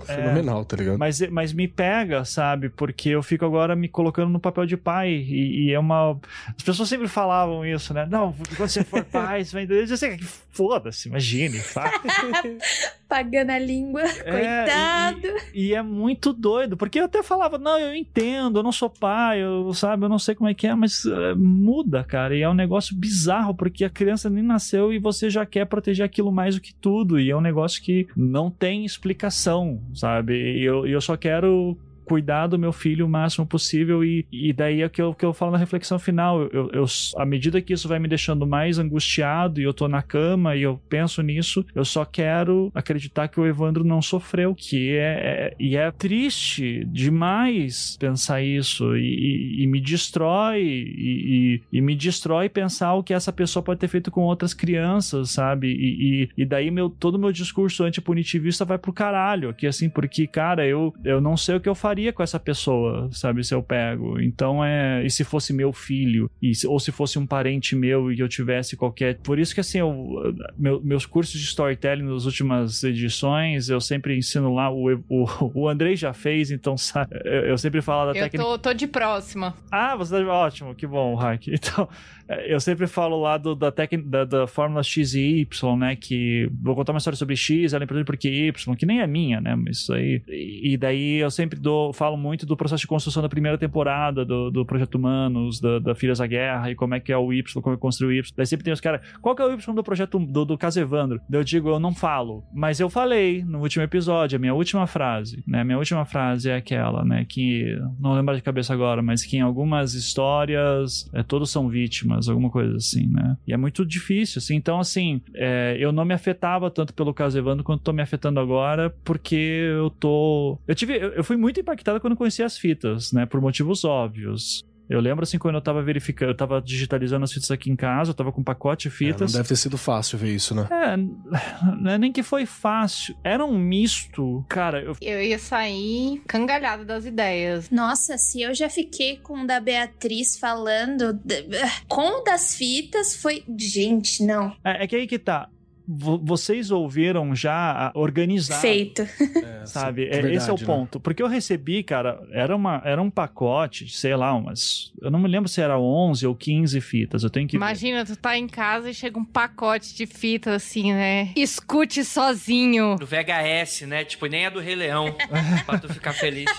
é, 0.10 0.16
fenomenal, 0.16 0.66
tá 0.66 0.78
ligado? 0.78 0.98
Mas, 0.98 1.20
mas 1.30 1.54
me 1.54 1.68
pega, 1.68 2.26
sabe? 2.26 2.70
Porque 2.70 3.10
eu 3.10 3.24
fico 3.24 3.46
agora 3.46 3.76
me 3.76 3.88
colocando 3.88 4.30
no 4.30 4.40
papel 4.40 4.66
de 4.66 4.78
pai 4.78 5.10
e, 5.10 5.68
e 5.68 5.74
é 5.74 5.80
uma... 5.80 6.20
As 6.48 6.64
pessoas 6.64 6.90
sempre 6.90 7.08
falavam 7.08 7.66
isso, 7.66 7.94
né? 7.94 8.08
Não, 8.10 8.34
quando 8.56 8.70
você 8.70 8.84
for 8.84 9.04
pai, 9.04 9.44
você 9.44 9.54
vai 9.54 9.64
entender. 9.64 9.90
Eu 9.90 9.98
sei, 9.98 10.20
foda-se, 10.52 11.08
imagine, 11.08 11.58
sabe? 11.60 11.96
Pagando 13.08 13.52
a 13.52 13.58
língua, 13.58 14.04
é, 14.04 14.32
coitado. 14.32 15.28
E, 15.54 15.68
e, 15.68 15.74
é 15.74 15.82
muito 15.82 16.32
doido, 16.32 16.78
porque 16.78 17.00
eu 17.00 17.06
até 17.06 17.24
falava, 17.24 17.58
não, 17.58 17.80
eu 17.80 17.96
entendo, 17.96 18.60
eu 18.60 18.64
não 18.64 18.72
sou 18.72 18.90
pai, 18.90 19.42
eu, 19.42 19.74
sabe, 19.74 20.06
eu 20.06 20.10
não 20.10 20.20
sei 20.20 20.36
como 20.36 20.50
é 20.50 20.54
que 20.54 20.68
é, 20.68 20.76
mas 20.76 21.06
uh, 21.06 21.36
muda, 21.36 22.04
cara, 22.04 22.36
e 22.36 22.42
é 22.42 22.50
um 22.50 22.54
negócio 22.54 22.96
bizarro, 22.96 23.56
porque 23.56 23.84
a 23.84 23.90
criança 23.90 24.30
nem 24.30 24.44
nasceu 24.44 24.94
e 24.94 25.00
você 25.00 25.30
já 25.30 25.46
quer 25.46 25.66
proteger 25.66 26.06
aquilo 26.06 26.32
mais 26.32 26.56
do 26.56 26.62
que 26.62 26.74
tudo, 26.74 27.20
e 27.20 27.32
é 27.32 27.36
um 27.36 27.42
negócio 27.42 27.82
que 27.82 28.08
não 28.16 28.52
tem 28.52 28.86
explicação, 28.86 29.82
sabe? 30.00 30.34
E 30.34 30.64
eu, 30.64 30.88
eu 30.88 31.02
só 31.02 31.18
quero 31.18 31.78
cuidar 32.10 32.48
do 32.48 32.58
meu 32.58 32.74
filho 32.74 33.06
o 33.06 33.10
máximo 33.10 33.46
possível 33.46 34.04
e, 34.04 34.26
e 34.32 34.52
daí 34.52 34.82
é 34.82 34.88
o 34.88 34.90
que 34.90 35.00
eu, 35.00 35.14
que 35.14 35.24
eu 35.24 35.32
falo 35.32 35.52
na 35.52 35.60
reflexão 35.60 36.00
final. 36.00 36.42
Eu, 36.42 36.72
eu, 36.74 36.86
à 37.18 37.24
medida 37.24 37.62
que 37.62 37.72
isso 37.72 37.88
vai 37.88 38.00
me 38.00 38.08
deixando 38.08 38.48
mais 38.48 38.80
angustiado 38.80 39.62
e 39.62 39.64
eu 39.64 39.74
tô 39.74 39.88
na 39.88 40.02
cama 40.02 40.56
e 40.56 40.64
eu 40.64 40.82
penso 40.90 41.22
nisso, 41.22 41.64
eu 41.76 41.86
só 41.86 42.04
quero 42.04 42.72
acreditar 42.74 43.28
que 43.28 43.40
o 43.40 43.46
Evandro 43.46 43.84
não 43.84 44.02
sofreu, 44.02 44.56
que 44.56 44.96
é, 44.96 45.54
é 45.54 45.56
e 45.60 45.76
é 45.76 45.92
triste 45.92 46.84
demais 46.86 47.96
pensar 48.00 48.42
isso 48.42 48.98
e, 48.98 49.60
e, 49.60 49.64
e 49.64 49.68
me 49.68 49.80
destrói 49.80 50.64
e, 50.64 51.62
e, 51.72 51.82
me 51.82 51.96
destrói 51.96 52.50
pensar 52.50 52.96
o 52.96 53.04
que 53.04 53.14
essa 53.14 53.32
pessoa 53.32 53.62
pode 53.62 53.80
ter 53.80 53.88
feito 53.88 54.10
com 54.10 54.22
outras 54.22 54.54
crianças, 54.54 55.30
sabe? 55.30 55.68
E, 55.68 56.30
e, 56.36 56.46
daí 56.46 56.72
meu, 56.72 56.90
todo 56.90 57.20
meu 57.20 57.32
discurso 57.32 57.84
antipunitivista 57.84 58.66
vai 58.66 58.80
pro 58.80 58.92
caralho, 58.92 59.50
aqui 59.50 59.68
assim, 59.68 59.90
porque, 59.90 60.26
cara, 60.26 60.66
eu, 60.66 60.92
eu 61.04 61.22
não 61.22 61.38
sei 61.38 61.56
o 61.56 61.60
que 61.60 61.70
eu 61.70 61.76
faria 61.76 61.99
faria 62.00 62.14
com 62.14 62.24
essa 62.24 62.40
pessoa, 62.40 63.10
sabe? 63.12 63.44
Se 63.44 63.54
eu 63.54 63.62
pego. 63.62 64.20
Então 64.20 64.64
é. 64.64 65.06
E 65.06 65.10
se 65.10 65.24
fosse 65.24 65.52
meu 65.52 65.74
filho, 65.74 66.32
e 66.42 66.56
se, 66.56 66.66
ou 66.66 66.80
se 66.80 66.92
fosse 66.92 67.20
um 67.20 67.26
parente 67.26 67.76
meu 67.76 68.12
e 68.12 68.20
eu 68.20 68.30
tivesse 68.30 68.78
qualquer. 68.78 69.18
Por 69.18 69.38
isso 69.38 69.54
que 69.54 69.60
assim, 69.60 69.80
eu, 69.80 70.34
meu, 70.58 70.82
meus 70.82 71.06
cursos 71.06 71.40
de 71.40 71.46
storytelling 71.46 72.04
nas 72.04 72.26
últimas 72.26 72.84
edições, 72.84 73.70
eu 73.70 73.82
sempre 73.82 74.18
ensino 74.18 74.54
lá. 74.54 74.72
O, 74.72 74.96
o, 75.10 75.28
o 75.54 75.68
Andrei 75.68 75.96
já 75.96 76.14
fez, 76.14 76.52
então 76.52 76.76
sabe, 76.78 77.20
eu, 77.26 77.42
eu 77.42 77.58
sempre 77.58 77.82
falo 77.82 78.14
da 78.14 78.20
Eu 78.20 78.24
técnica. 78.24 78.44
tô, 78.44 78.58
tô 78.58 78.74
de 78.74 78.88
próxima. 78.88 79.54
Ah, 79.70 79.96
você 79.96 80.24
tá 80.24 80.34
ótimo, 80.34 80.74
que 80.74 80.88
bom, 80.88 81.16
Hack. 81.16 81.48
Então, 81.60 81.90
é, 82.30 82.54
eu 82.54 82.60
sempre 82.60 82.88
falo 82.88 83.20
lá 83.20 83.38
do, 83.38 83.54
da, 83.54 83.72
técnica, 83.72 84.08
da, 84.08 84.24
da 84.24 84.48
fórmula 84.48 84.82
X 84.82 85.14
e 85.14 85.42
Y, 85.42 85.78
né? 85.78 85.96
Que 85.96 86.50
vou 86.62 86.74
contar 86.76 86.94
uma 86.94 87.00
história 87.00 87.18
sobre 87.18 87.36
X, 87.36 87.74
ela 87.74 87.84
é 87.84 87.86
importante 87.86 88.06
porque 88.06 88.30
Y, 88.30 88.76
que 88.76 88.86
nem 88.86 89.02
é 89.02 89.08
minha, 89.08 89.42
né? 89.42 89.56
Mas 89.56 89.80
isso 89.80 89.94
aí. 89.94 90.22
E 90.28 90.78
daí 90.78 91.16
eu 91.16 91.32
sempre 91.32 91.60
dou, 91.60 91.89
falo 91.94 92.18
muito 92.18 92.46
do 92.46 92.56
processo 92.56 92.82
de 92.82 92.88
construção 92.88 93.22
da 93.22 93.30
primeira 93.30 93.58
temporada 93.58 94.26
do, 94.26 94.50
do 94.50 94.66
Projeto 94.66 94.96
Humanos, 94.96 95.60
da, 95.60 95.80
da 95.80 95.96
Filhas 95.96 96.20
da 96.20 96.28
Guerra, 96.28 96.72
e 96.72 96.76
como 96.76 96.96
é 96.96 97.00
que 97.00 97.12
é 97.12 97.18
o 97.18 97.34
Y, 97.34 97.62
como 97.62 97.74
é 97.74 97.78
que 97.78 97.82
construiu 97.82 98.10
o 98.10 98.14
Y. 98.14 98.34
Daí 98.36 98.46
sempre 98.46 98.64
tem 98.64 98.74
os 98.74 98.82
caras, 98.82 99.02
qual 99.22 99.36
que 99.36 99.42
é 99.42 99.46
o 99.46 99.54
Y 99.54 99.76
do 99.76 99.84
projeto 99.84 100.20
do, 100.20 100.46
do 100.46 100.58
caso 100.58 100.80
Evandro? 100.80 101.20
Daí 101.30 101.40
eu 101.40 101.44
digo, 101.44 101.70
eu 101.70 101.80
não 101.80 101.94
falo. 101.94 102.44
Mas 102.54 102.80
eu 102.80 102.90
falei 102.90 103.44
no 103.44 103.60
último 103.60 103.84
episódio, 103.84 104.38
a 104.38 104.40
minha 104.40 104.54
última 104.54 104.88
frase, 104.88 105.44
né? 105.48 105.64
Minha 105.64 105.78
última 105.78 106.06
frase 106.06 106.50
é 106.50 106.56
aquela, 106.56 107.04
né? 107.04 107.26
Que 107.28 107.78
não 108.00 108.14
lembro 108.14 108.36
de 108.36 108.42
cabeça 108.42 108.74
agora, 108.74 109.02
mas 109.02 109.24
que 109.24 109.38
em 109.38 109.42
algumas 109.42 109.94
histórias 109.94 111.10
é, 111.14 111.24
todos 111.24 111.50
são 111.50 111.68
vítimas, 111.68 112.30
alguma 112.30 112.50
coisa 112.50 112.76
assim, 112.76 113.08
né? 113.08 113.38
E 113.48 113.54
é 113.54 113.58
muito 113.58 113.86
difícil, 113.86 114.40
assim. 114.40 114.56
Então, 114.56 114.80
assim, 114.80 115.22
é, 115.36 115.76
eu 115.80 115.92
não 115.92 116.06
me 116.06 116.14
afetava 116.14 116.70
tanto 116.70 116.94
pelo 116.94 117.14
caso 117.14 117.38
Evandro 117.38 117.64
quanto 117.64 117.84
tô 117.84 117.94
me 117.94 118.02
afetando 118.02 118.40
agora, 118.40 118.90
porque 119.04 119.36
eu 119.36 119.90
tô. 119.90 120.58
Eu 120.68 120.76
tive. 120.76 120.96
Eu, 120.96 121.10
eu 121.10 121.24
fui 121.24 121.38
muito 121.38 121.60
impactado 121.60 121.79
quando 122.00 122.16
conheci 122.16 122.44
as 122.44 122.58
fitas, 122.58 123.12
né? 123.12 123.26
Por 123.26 123.42
motivos 123.42 123.84
óbvios. 123.86 124.62
Eu 124.90 125.00
lembro 125.00 125.22
assim 125.22 125.38
quando 125.38 125.54
eu 125.54 125.62
tava 125.62 125.84
verificando, 125.84 126.30
eu 126.30 126.36
tava 126.36 126.60
digitalizando 126.60 127.24
as 127.24 127.32
fitas 127.32 127.52
aqui 127.52 127.70
em 127.70 127.76
casa, 127.76 128.10
eu 128.10 128.16
tava 128.16 128.32
com 128.32 128.42
um 128.42 128.44
pacote 128.44 128.90
de 128.90 128.96
É, 129.06 129.08
não 129.10 129.14
fitas. 129.14 129.34
deve 129.34 129.48
ter 129.48 129.56
sido 129.56 129.78
fácil 129.78 130.18
ver 130.18 130.34
isso, 130.34 130.56
né? 130.56 130.68
É, 130.72 130.98
não 131.80 131.92
é 131.92 131.98
nem 132.00 132.12
que 132.12 132.24
foi 132.24 132.48
fácil. 132.48 133.16
Era 133.24 133.46
um 133.46 133.56
misto. 133.56 134.44
Cara, 134.50 134.82
eu 134.82 134.96
Eu 135.00 135.22
ia 135.22 135.38
sair 135.38 136.24
cangalhada 136.28 136.84
das 136.84 137.06
ideias. 137.06 137.70
Nossa, 137.70 138.18
se 138.18 138.42
eu 138.42 138.52
já 138.56 138.68
fiquei 138.68 139.18
com 139.18 139.44
o 139.44 139.46
da 139.46 139.60
Beatriz 139.60 140.40
falando. 140.40 141.14
de- 141.14 141.46
Com 141.88 142.22
o 142.22 142.24
das 142.24 142.56
fitas 142.56 143.16
foi. 143.16 143.44
Gente, 143.60 144.24
não. 144.26 144.56
É, 144.66 144.86
é 144.86 144.88
que 144.88 144.96
aí 144.96 145.06
que 145.06 145.20
tá. 145.20 145.50
Vo- 145.92 146.20
Vocês 146.24 146.70
ouviram 146.70 147.36
já 147.36 147.88
a- 147.88 147.92
organizado, 147.96 148.62
Feito. 148.62 149.02
É, 149.02 149.66
sabe? 149.66 150.06
É, 150.06 150.12
verdade, 150.12 150.36
esse 150.36 150.50
é 150.50 150.54
o 150.54 150.58
né? 150.60 150.66
ponto. 150.66 151.00
Porque 151.00 151.24
eu 151.24 151.28
recebi, 151.28 151.82
cara, 151.82 152.22
era, 152.32 152.56
uma, 152.56 152.80
era 152.86 153.02
um 153.02 153.10
pacote, 153.10 153.90
sei 153.90 154.16
lá, 154.16 154.34
umas. 154.36 154.94
Eu 155.02 155.10
não 155.10 155.18
me 155.20 155.28
lembro 155.28 155.50
se 155.50 155.60
era 155.62 155.80
11 155.80 156.28
ou 156.28 156.36
15 156.36 156.80
fitas. 156.80 157.24
Eu 157.24 157.30
tenho 157.30 157.48
que. 157.48 157.58
ver. 157.58 157.64
Imagina, 157.66 158.06
tu 158.06 158.16
tá 158.16 158.38
em 158.38 158.48
casa 158.48 158.90
e 158.92 158.94
chega 158.94 159.18
um 159.18 159.26
pacote 159.26 159.96
de 159.96 160.06
fita 160.06 160.54
assim, 160.54 160.94
né? 160.94 161.32
Escute 161.36 162.04
sozinho. 162.04 162.96
Do 162.96 163.08
VHS, 163.08 163.82
né? 163.88 164.04
Tipo, 164.06 164.28
nem 164.28 164.46
é 164.46 164.50
do 164.52 164.60
Rei 164.60 164.76
Leão. 164.76 165.16
pra 165.66 165.80
tu 165.80 165.92
ficar 165.92 166.14
feliz. 166.14 166.50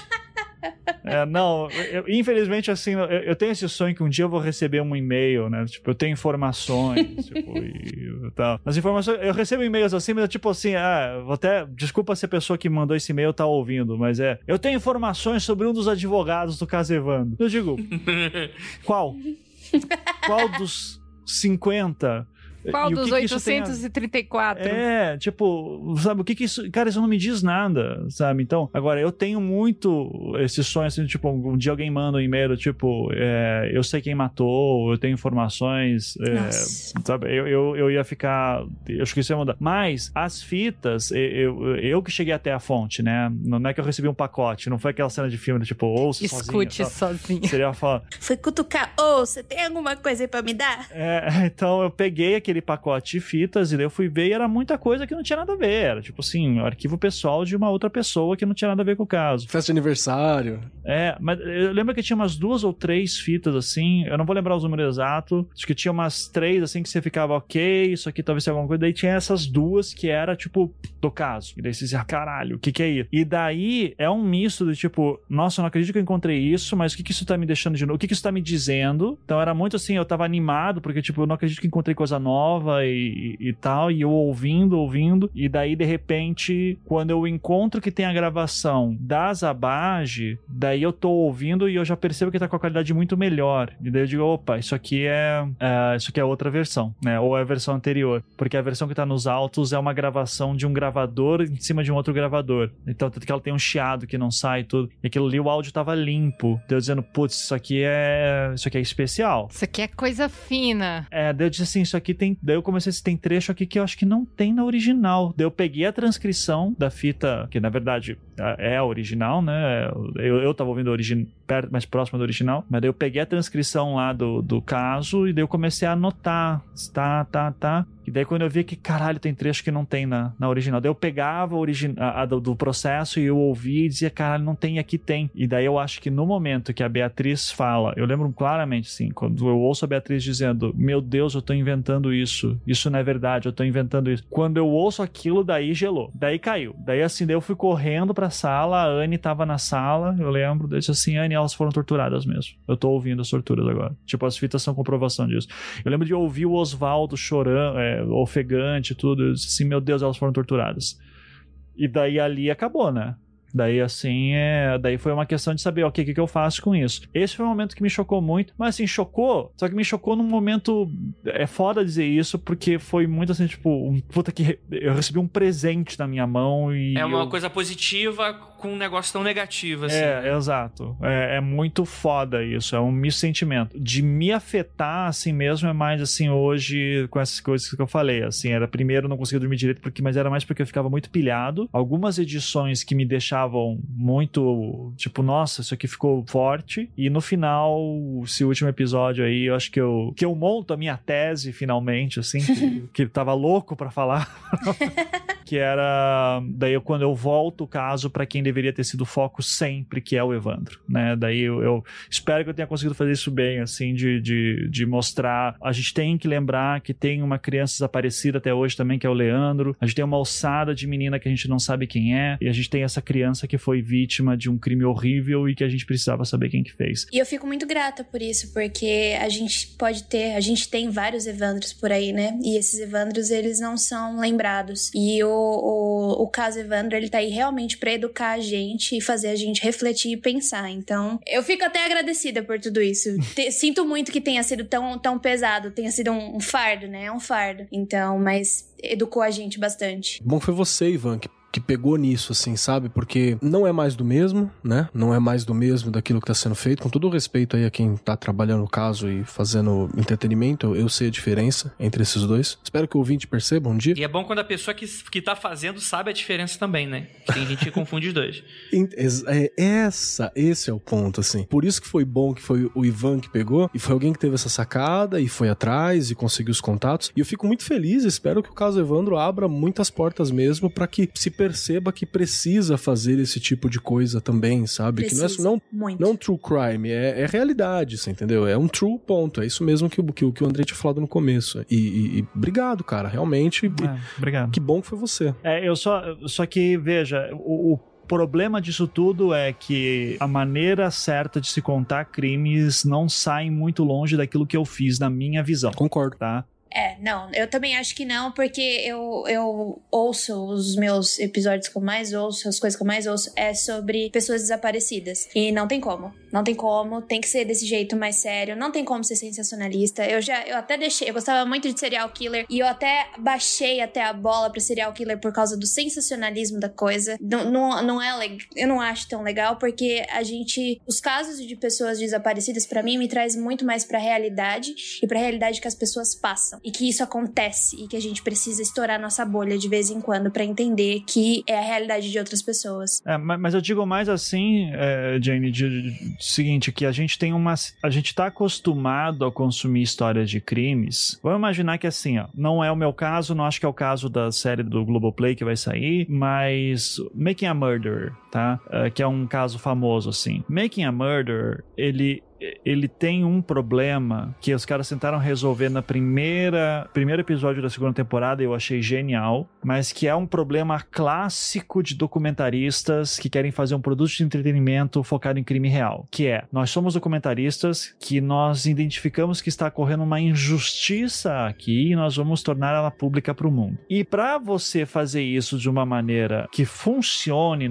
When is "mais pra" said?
333.65-333.99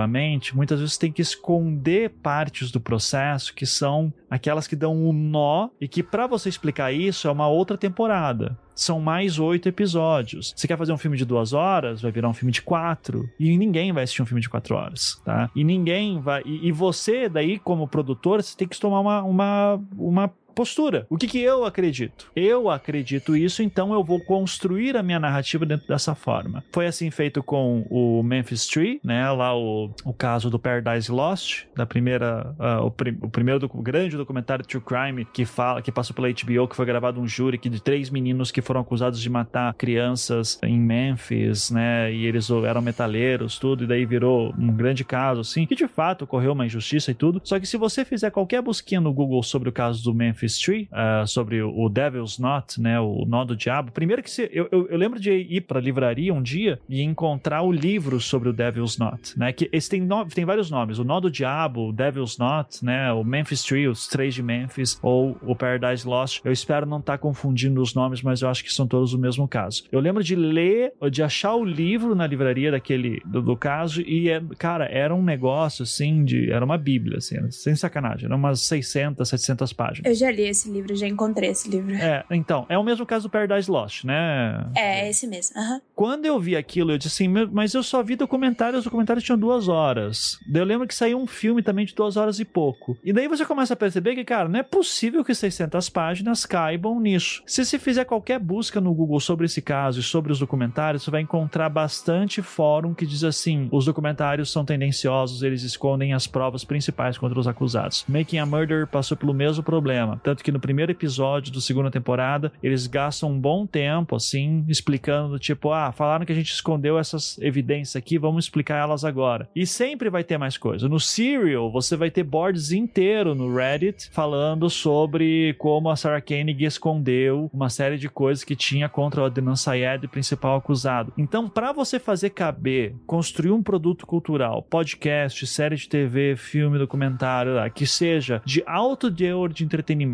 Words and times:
narrativamente, 0.00 0.56
muitas 0.56 0.80
vezes 0.80 0.96
tem 0.96 1.12
que 1.12 1.22
esconder 1.22 2.10
partes 2.22 2.70
do 2.70 2.80
processo 2.80 3.54
que 3.54 3.66
são 3.66 4.12
aquelas 4.30 4.66
que 4.66 4.76
dão 4.76 4.96
um 4.96 5.12
nó 5.12 5.68
e 5.80 5.88
que 5.88 6.02
para 6.02 6.26
você 6.26 6.48
explicar 6.48 6.92
isso 6.92 7.28
é 7.28 7.30
uma 7.30 7.48
outra 7.48 7.76
temporada. 7.76 8.58
São 8.74 8.98
mais 8.98 9.38
oito 9.38 9.68
episódios. 9.68 10.54
Você 10.56 10.66
quer 10.66 10.78
fazer 10.78 10.92
um 10.92 10.98
filme 10.98 11.16
de 11.16 11.24
duas 11.24 11.52
horas, 11.52 12.00
vai 12.00 12.10
virar 12.10 12.28
um 12.28 12.32
filme 12.32 12.50
de 12.50 12.62
quatro. 12.62 13.28
E 13.38 13.54
ninguém 13.58 13.92
vai 13.92 14.04
assistir 14.04 14.22
um 14.22 14.26
filme 14.26 14.40
de 14.40 14.48
quatro 14.48 14.74
horas, 14.74 15.20
tá? 15.22 15.50
E 15.54 15.62
ninguém 15.62 16.18
vai. 16.18 16.42
E, 16.46 16.68
e 16.68 16.72
você, 16.72 17.28
daí, 17.28 17.58
como 17.58 17.86
produtor, 17.86 18.42
você 18.42 18.56
tem 18.56 18.66
que 18.66 18.80
tomar 18.80 19.00
uma, 19.00 19.22
uma, 19.22 19.80
uma 19.98 20.32
postura. 20.64 21.06
O 21.08 21.16
que, 21.16 21.26
que 21.26 21.38
eu 21.40 21.64
acredito? 21.64 22.30
Eu 22.36 22.68
acredito 22.68 23.34
isso, 23.34 23.62
então 23.62 23.94
eu 23.94 24.04
vou 24.04 24.20
construir 24.20 24.94
a 24.94 25.02
minha 25.02 25.18
narrativa 25.18 25.64
dentro 25.64 25.88
dessa 25.88 26.14
forma. 26.14 26.62
Foi 26.70 26.86
assim 26.86 27.10
feito 27.10 27.42
com 27.42 27.86
o 27.88 28.22
Memphis 28.22 28.66
Tree, 28.66 29.00
né? 29.02 29.30
Lá 29.30 29.56
o, 29.56 29.90
o 30.04 30.12
caso 30.12 30.50
do 30.50 30.58
Paradise 30.58 31.10
Lost, 31.10 31.64
da 31.74 31.86
primeira, 31.86 32.54
ah, 32.58 32.82
o, 32.82 32.90
prim- 32.90 33.16
o 33.22 33.28
primeiro 33.30 33.58
docu- 33.58 33.80
grande 33.80 34.18
documentário 34.18 34.62
True 34.66 34.82
Crime 34.82 35.24
que 35.24 35.46
fala, 35.46 35.80
que 35.80 35.90
passou 35.90 36.14
pela 36.14 36.28
HBO, 36.28 36.68
que 36.68 36.76
foi 36.76 36.84
gravado 36.84 37.18
um 37.20 37.26
júri 37.26 37.56
que 37.56 37.70
de 37.70 37.82
três 37.82 38.10
meninos 38.10 38.50
que 38.50 38.60
foram 38.60 38.82
acusados 38.82 39.18
de 39.18 39.30
matar 39.30 39.72
crianças 39.74 40.58
em 40.62 40.78
Memphis, 40.78 41.70
né? 41.70 42.12
E 42.12 42.26
eles 42.26 42.50
eram 42.50 42.82
metaleiros, 42.82 43.58
tudo, 43.58 43.84
e 43.84 43.86
daí 43.86 44.04
virou 44.04 44.54
um 44.58 44.70
grande 44.72 45.04
caso, 45.04 45.40
assim, 45.40 45.64
que 45.66 45.74
de 45.74 45.88
fato 45.88 46.24
ocorreu 46.24 46.52
uma 46.52 46.66
injustiça 46.66 47.10
e 47.10 47.14
tudo. 47.14 47.40
Só 47.44 47.58
que 47.58 47.66
se 47.66 47.78
você 47.78 48.04
fizer 48.04 48.30
qualquer 48.30 48.60
busquinha 48.60 49.00
no 49.00 49.12
Google 49.12 49.42
sobre 49.42 49.68
o 49.68 49.72
caso 49.72 50.02
do 50.04 50.14
Memphis 50.14 50.49
Tree, 50.58 50.88
ah, 50.92 51.24
sobre 51.26 51.62
o 51.62 51.88
Devil's 51.88 52.38
Knot, 52.38 52.80
né? 52.80 52.98
O 53.00 53.24
nó 53.26 53.44
do 53.44 53.56
diabo, 53.56 53.92
primeiro 53.92 54.22
que 54.22 54.30
se, 54.30 54.48
eu, 54.52 54.68
eu, 54.70 54.88
eu 54.88 54.98
lembro 54.98 55.20
de 55.20 55.30
ir 55.30 55.62
pra 55.62 55.80
livraria 55.80 56.32
um 56.32 56.42
dia 56.42 56.78
e 56.88 57.02
encontrar 57.02 57.62
o 57.62 57.72
livro 57.72 58.20
sobre 58.20 58.48
o 58.48 58.52
Devil's 58.52 58.96
Knot, 58.96 59.38
né? 59.38 59.52
Que 59.52 59.68
esse 59.72 59.90
tem, 59.90 60.00
no, 60.00 60.24
tem 60.26 60.44
vários 60.44 60.70
nomes: 60.70 60.98
o 60.98 61.04
nó 61.04 61.20
do 61.20 61.30
diabo, 61.30 61.88
o 61.88 61.92
Devil's 61.92 62.36
Knot, 62.36 62.84
né? 62.84 63.12
O 63.12 63.24
Memphis 63.24 63.62
Tree, 63.62 63.88
os 63.88 64.06
três 64.06 64.34
de 64.34 64.42
Memphis, 64.42 64.98
ou 65.02 65.38
o 65.42 65.54
Paradise 65.54 66.06
Lost. 66.06 66.40
Eu 66.44 66.52
espero 66.52 66.86
não 66.86 66.98
estar 66.98 67.18
confundindo 67.18 67.80
os 67.80 67.94
nomes, 67.94 68.22
mas 68.22 68.42
eu 68.42 68.48
acho 68.48 68.64
que 68.64 68.72
são 68.72 68.86
todos 68.86 69.12
o 69.12 69.18
mesmo 69.18 69.46
caso. 69.46 69.84
Eu 69.90 70.00
lembro 70.00 70.22
de 70.22 70.34
ler, 70.34 70.92
de 71.10 71.22
achar 71.22 71.54
o 71.54 71.64
livro 71.64 72.14
na 72.14 72.26
livraria 72.26 72.70
daquele 72.70 73.20
do, 73.24 73.42
do 73.42 73.56
caso 73.56 74.02
e, 74.02 74.28
é, 74.30 74.42
cara, 74.58 74.86
era 74.86 75.14
um 75.14 75.22
negócio 75.22 75.82
assim 75.82 76.24
de. 76.24 76.50
Era 76.50 76.64
uma 76.64 76.78
bíblia, 76.78 77.18
assim, 77.18 77.50
sem 77.50 77.74
sacanagem. 77.74 78.26
Era 78.26 78.36
umas 78.36 78.60
600, 78.62 79.28
700 79.28 79.72
páginas. 79.72 80.10
Eu 80.10 80.14
já 80.14 80.29
já 80.30 80.32
li 80.32 80.48
esse 80.48 80.70
livro, 80.70 80.94
já 80.94 81.06
encontrei 81.06 81.50
esse 81.50 81.68
livro. 81.68 81.94
É, 81.94 82.24
então, 82.30 82.64
é 82.68 82.78
o 82.78 82.84
mesmo 82.84 83.04
caso 83.04 83.28
do 83.28 83.30
Paradise 83.30 83.70
Lost, 83.70 84.04
né? 84.04 84.70
É, 84.76 85.08
esse 85.10 85.26
mesmo. 85.26 85.58
Aham. 85.58 85.80
Quando 85.94 86.24
eu 86.24 86.38
vi 86.38 86.56
aquilo, 86.56 86.92
eu 86.92 86.98
disse 86.98 87.22
assim, 87.22 87.28
"Meu, 87.28 87.48
mas 87.50 87.74
eu 87.74 87.82
só 87.82 88.02
vi 88.02 88.16
documentários, 88.16 88.78
os 88.78 88.84
documentários 88.84 89.24
tinham 89.24 89.38
duas 89.38 89.68
horas. 89.68 90.38
Daí 90.48 90.62
eu 90.62 90.66
lembro 90.66 90.86
que 90.86 90.94
saiu 90.94 91.18
um 91.18 91.26
filme 91.26 91.62
também 91.62 91.84
de 91.84 91.94
duas 91.94 92.16
horas 92.16 92.38
e 92.40 92.44
pouco. 92.44 92.96
E 93.04 93.12
daí 93.12 93.28
você 93.28 93.44
começa 93.44 93.74
a 93.74 93.76
perceber 93.76 94.14
que, 94.14 94.24
cara, 94.24 94.48
não 94.48 94.58
é 94.60 94.62
possível 94.62 95.24
que 95.24 95.34
600 95.34 95.88
páginas 95.90 96.46
caibam 96.46 97.00
nisso. 97.00 97.42
Se 97.46 97.64
você 97.64 97.78
fizer 97.78 98.04
qualquer 98.04 98.38
busca 98.38 98.80
no 98.80 98.94
Google 98.94 99.20
sobre 99.20 99.46
esse 99.46 99.60
caso 99.60 100.00
e 100.00 100.02
sobre 100.02 100.32
os 100.32 100.38
documentários, 100.38 101.02
você 101.02 101.10
vai 101.10 101.20
encontrar 101.20 101.68
bastante 101.68 102.40
fórum 102.42 102.94
que 102.94 103.06
diz 103.06 103.24
assim, 103.24 103.68
os 103.72 103.84
documentários 103.84 104.50
são 104.50 104.64
tendenciosos, 104.64 105.42
eles 105.42 105.62
escondem 105.62 106.12
as 106.14 106.26
provas 106.26 106.64
principais 106.64 107.18
contra 107.18 107.38
os 107.38 107.48
acusados. 107.48 108.04
Making 108.08 108.38
a 108.38 108.46
Murder 108.46 108.86
passou 108.86 109.16
pelo 109.16 109.34
mesmo 109.34 109.62
problema. 109.62 110.19
Tanto 110.22 110.44
que 110.44 110.52
no 110.52 110.60
primeiro 110.60 110.92
episódio 110.92 111.52
da 111.52 111.60
segunda 111.60 111.90
temporada, 111.90 112.52
eles 112.62 112.86
gastam 112.86 113.30
um 113.30 113.40
bom 113.40 113.66
tempo, 113.66 114.16
assim, 114.16 114.64
explicando, 114.68 115.38
tipo, 115.38 115.72
ah, 115.72 115.92
falaram 115.92 116.24
que 116.26 116.32
a 116.32 116.34
gente 116.34 116.52
escondeu 116.52 116.98
essas 116.98 117.38
evidências 117.38 117.96
aqui, 117.96 118.18
vamos 118.18 118.44
explicar 118.44 118.76
elas 118.76 119.04
agora. 119.04 119.48
E 119.54 119.66
sempre 119.66 120.10
vai 120.10 120.22
ter 120.22 120.38
mais 120.38 120.56
coisa. 120.56 120.88
No 120.88 121.00
Serial, 121.00 121.70
você 121.70 121.96
vai 121.96 122.10
ter 122.10 122.22
boards 122.22 122.72
inteiro 122.72 123.34
no 123.34 123.54
Reddit 123.54 124.10
falando 124.10 124.68
sobre 124.68 125.54
como 125.54 125.90
a 125.90 125.96
Sarah 125.96 126.20
Koenig 126.20 126.64
escondeu 126.64 127.50
uma 127.52 127.70
série 127.70 127.96
de 127.96 128.08
coisas 128.08 128.44
que 128.44 128.56
tinha 128.56 128.88
contra 128.88 129.22
o 129.22 129.24
Adnan 129.24 129.56
Syed, 129.56 130.06
principal 130.08 130.56
acusado. 130.56 131.12
Então, 131.16 131.48
para 131.48 131.72
você 131.72 131.98
fazer 131.98 132.30
caber, 132.30 132.94
construir 133.06 133.52
um 133.52 133.62
produto 133.62 134.06
cultural, 134.06 134.62
podcast, 134.62 135.46
série 135.46 135.76
de 135.76 135.88
TV, 135.88 136.36
filme, 136.36 136.78
documentário, 136.78 137.52
que 137.72 137.86
seja 137.86 138.42
de 138.44 138.62
alto 138.66 139.10
teor 139.10 139.52
de 139.52 139.64
entretenimento 139.64 140.09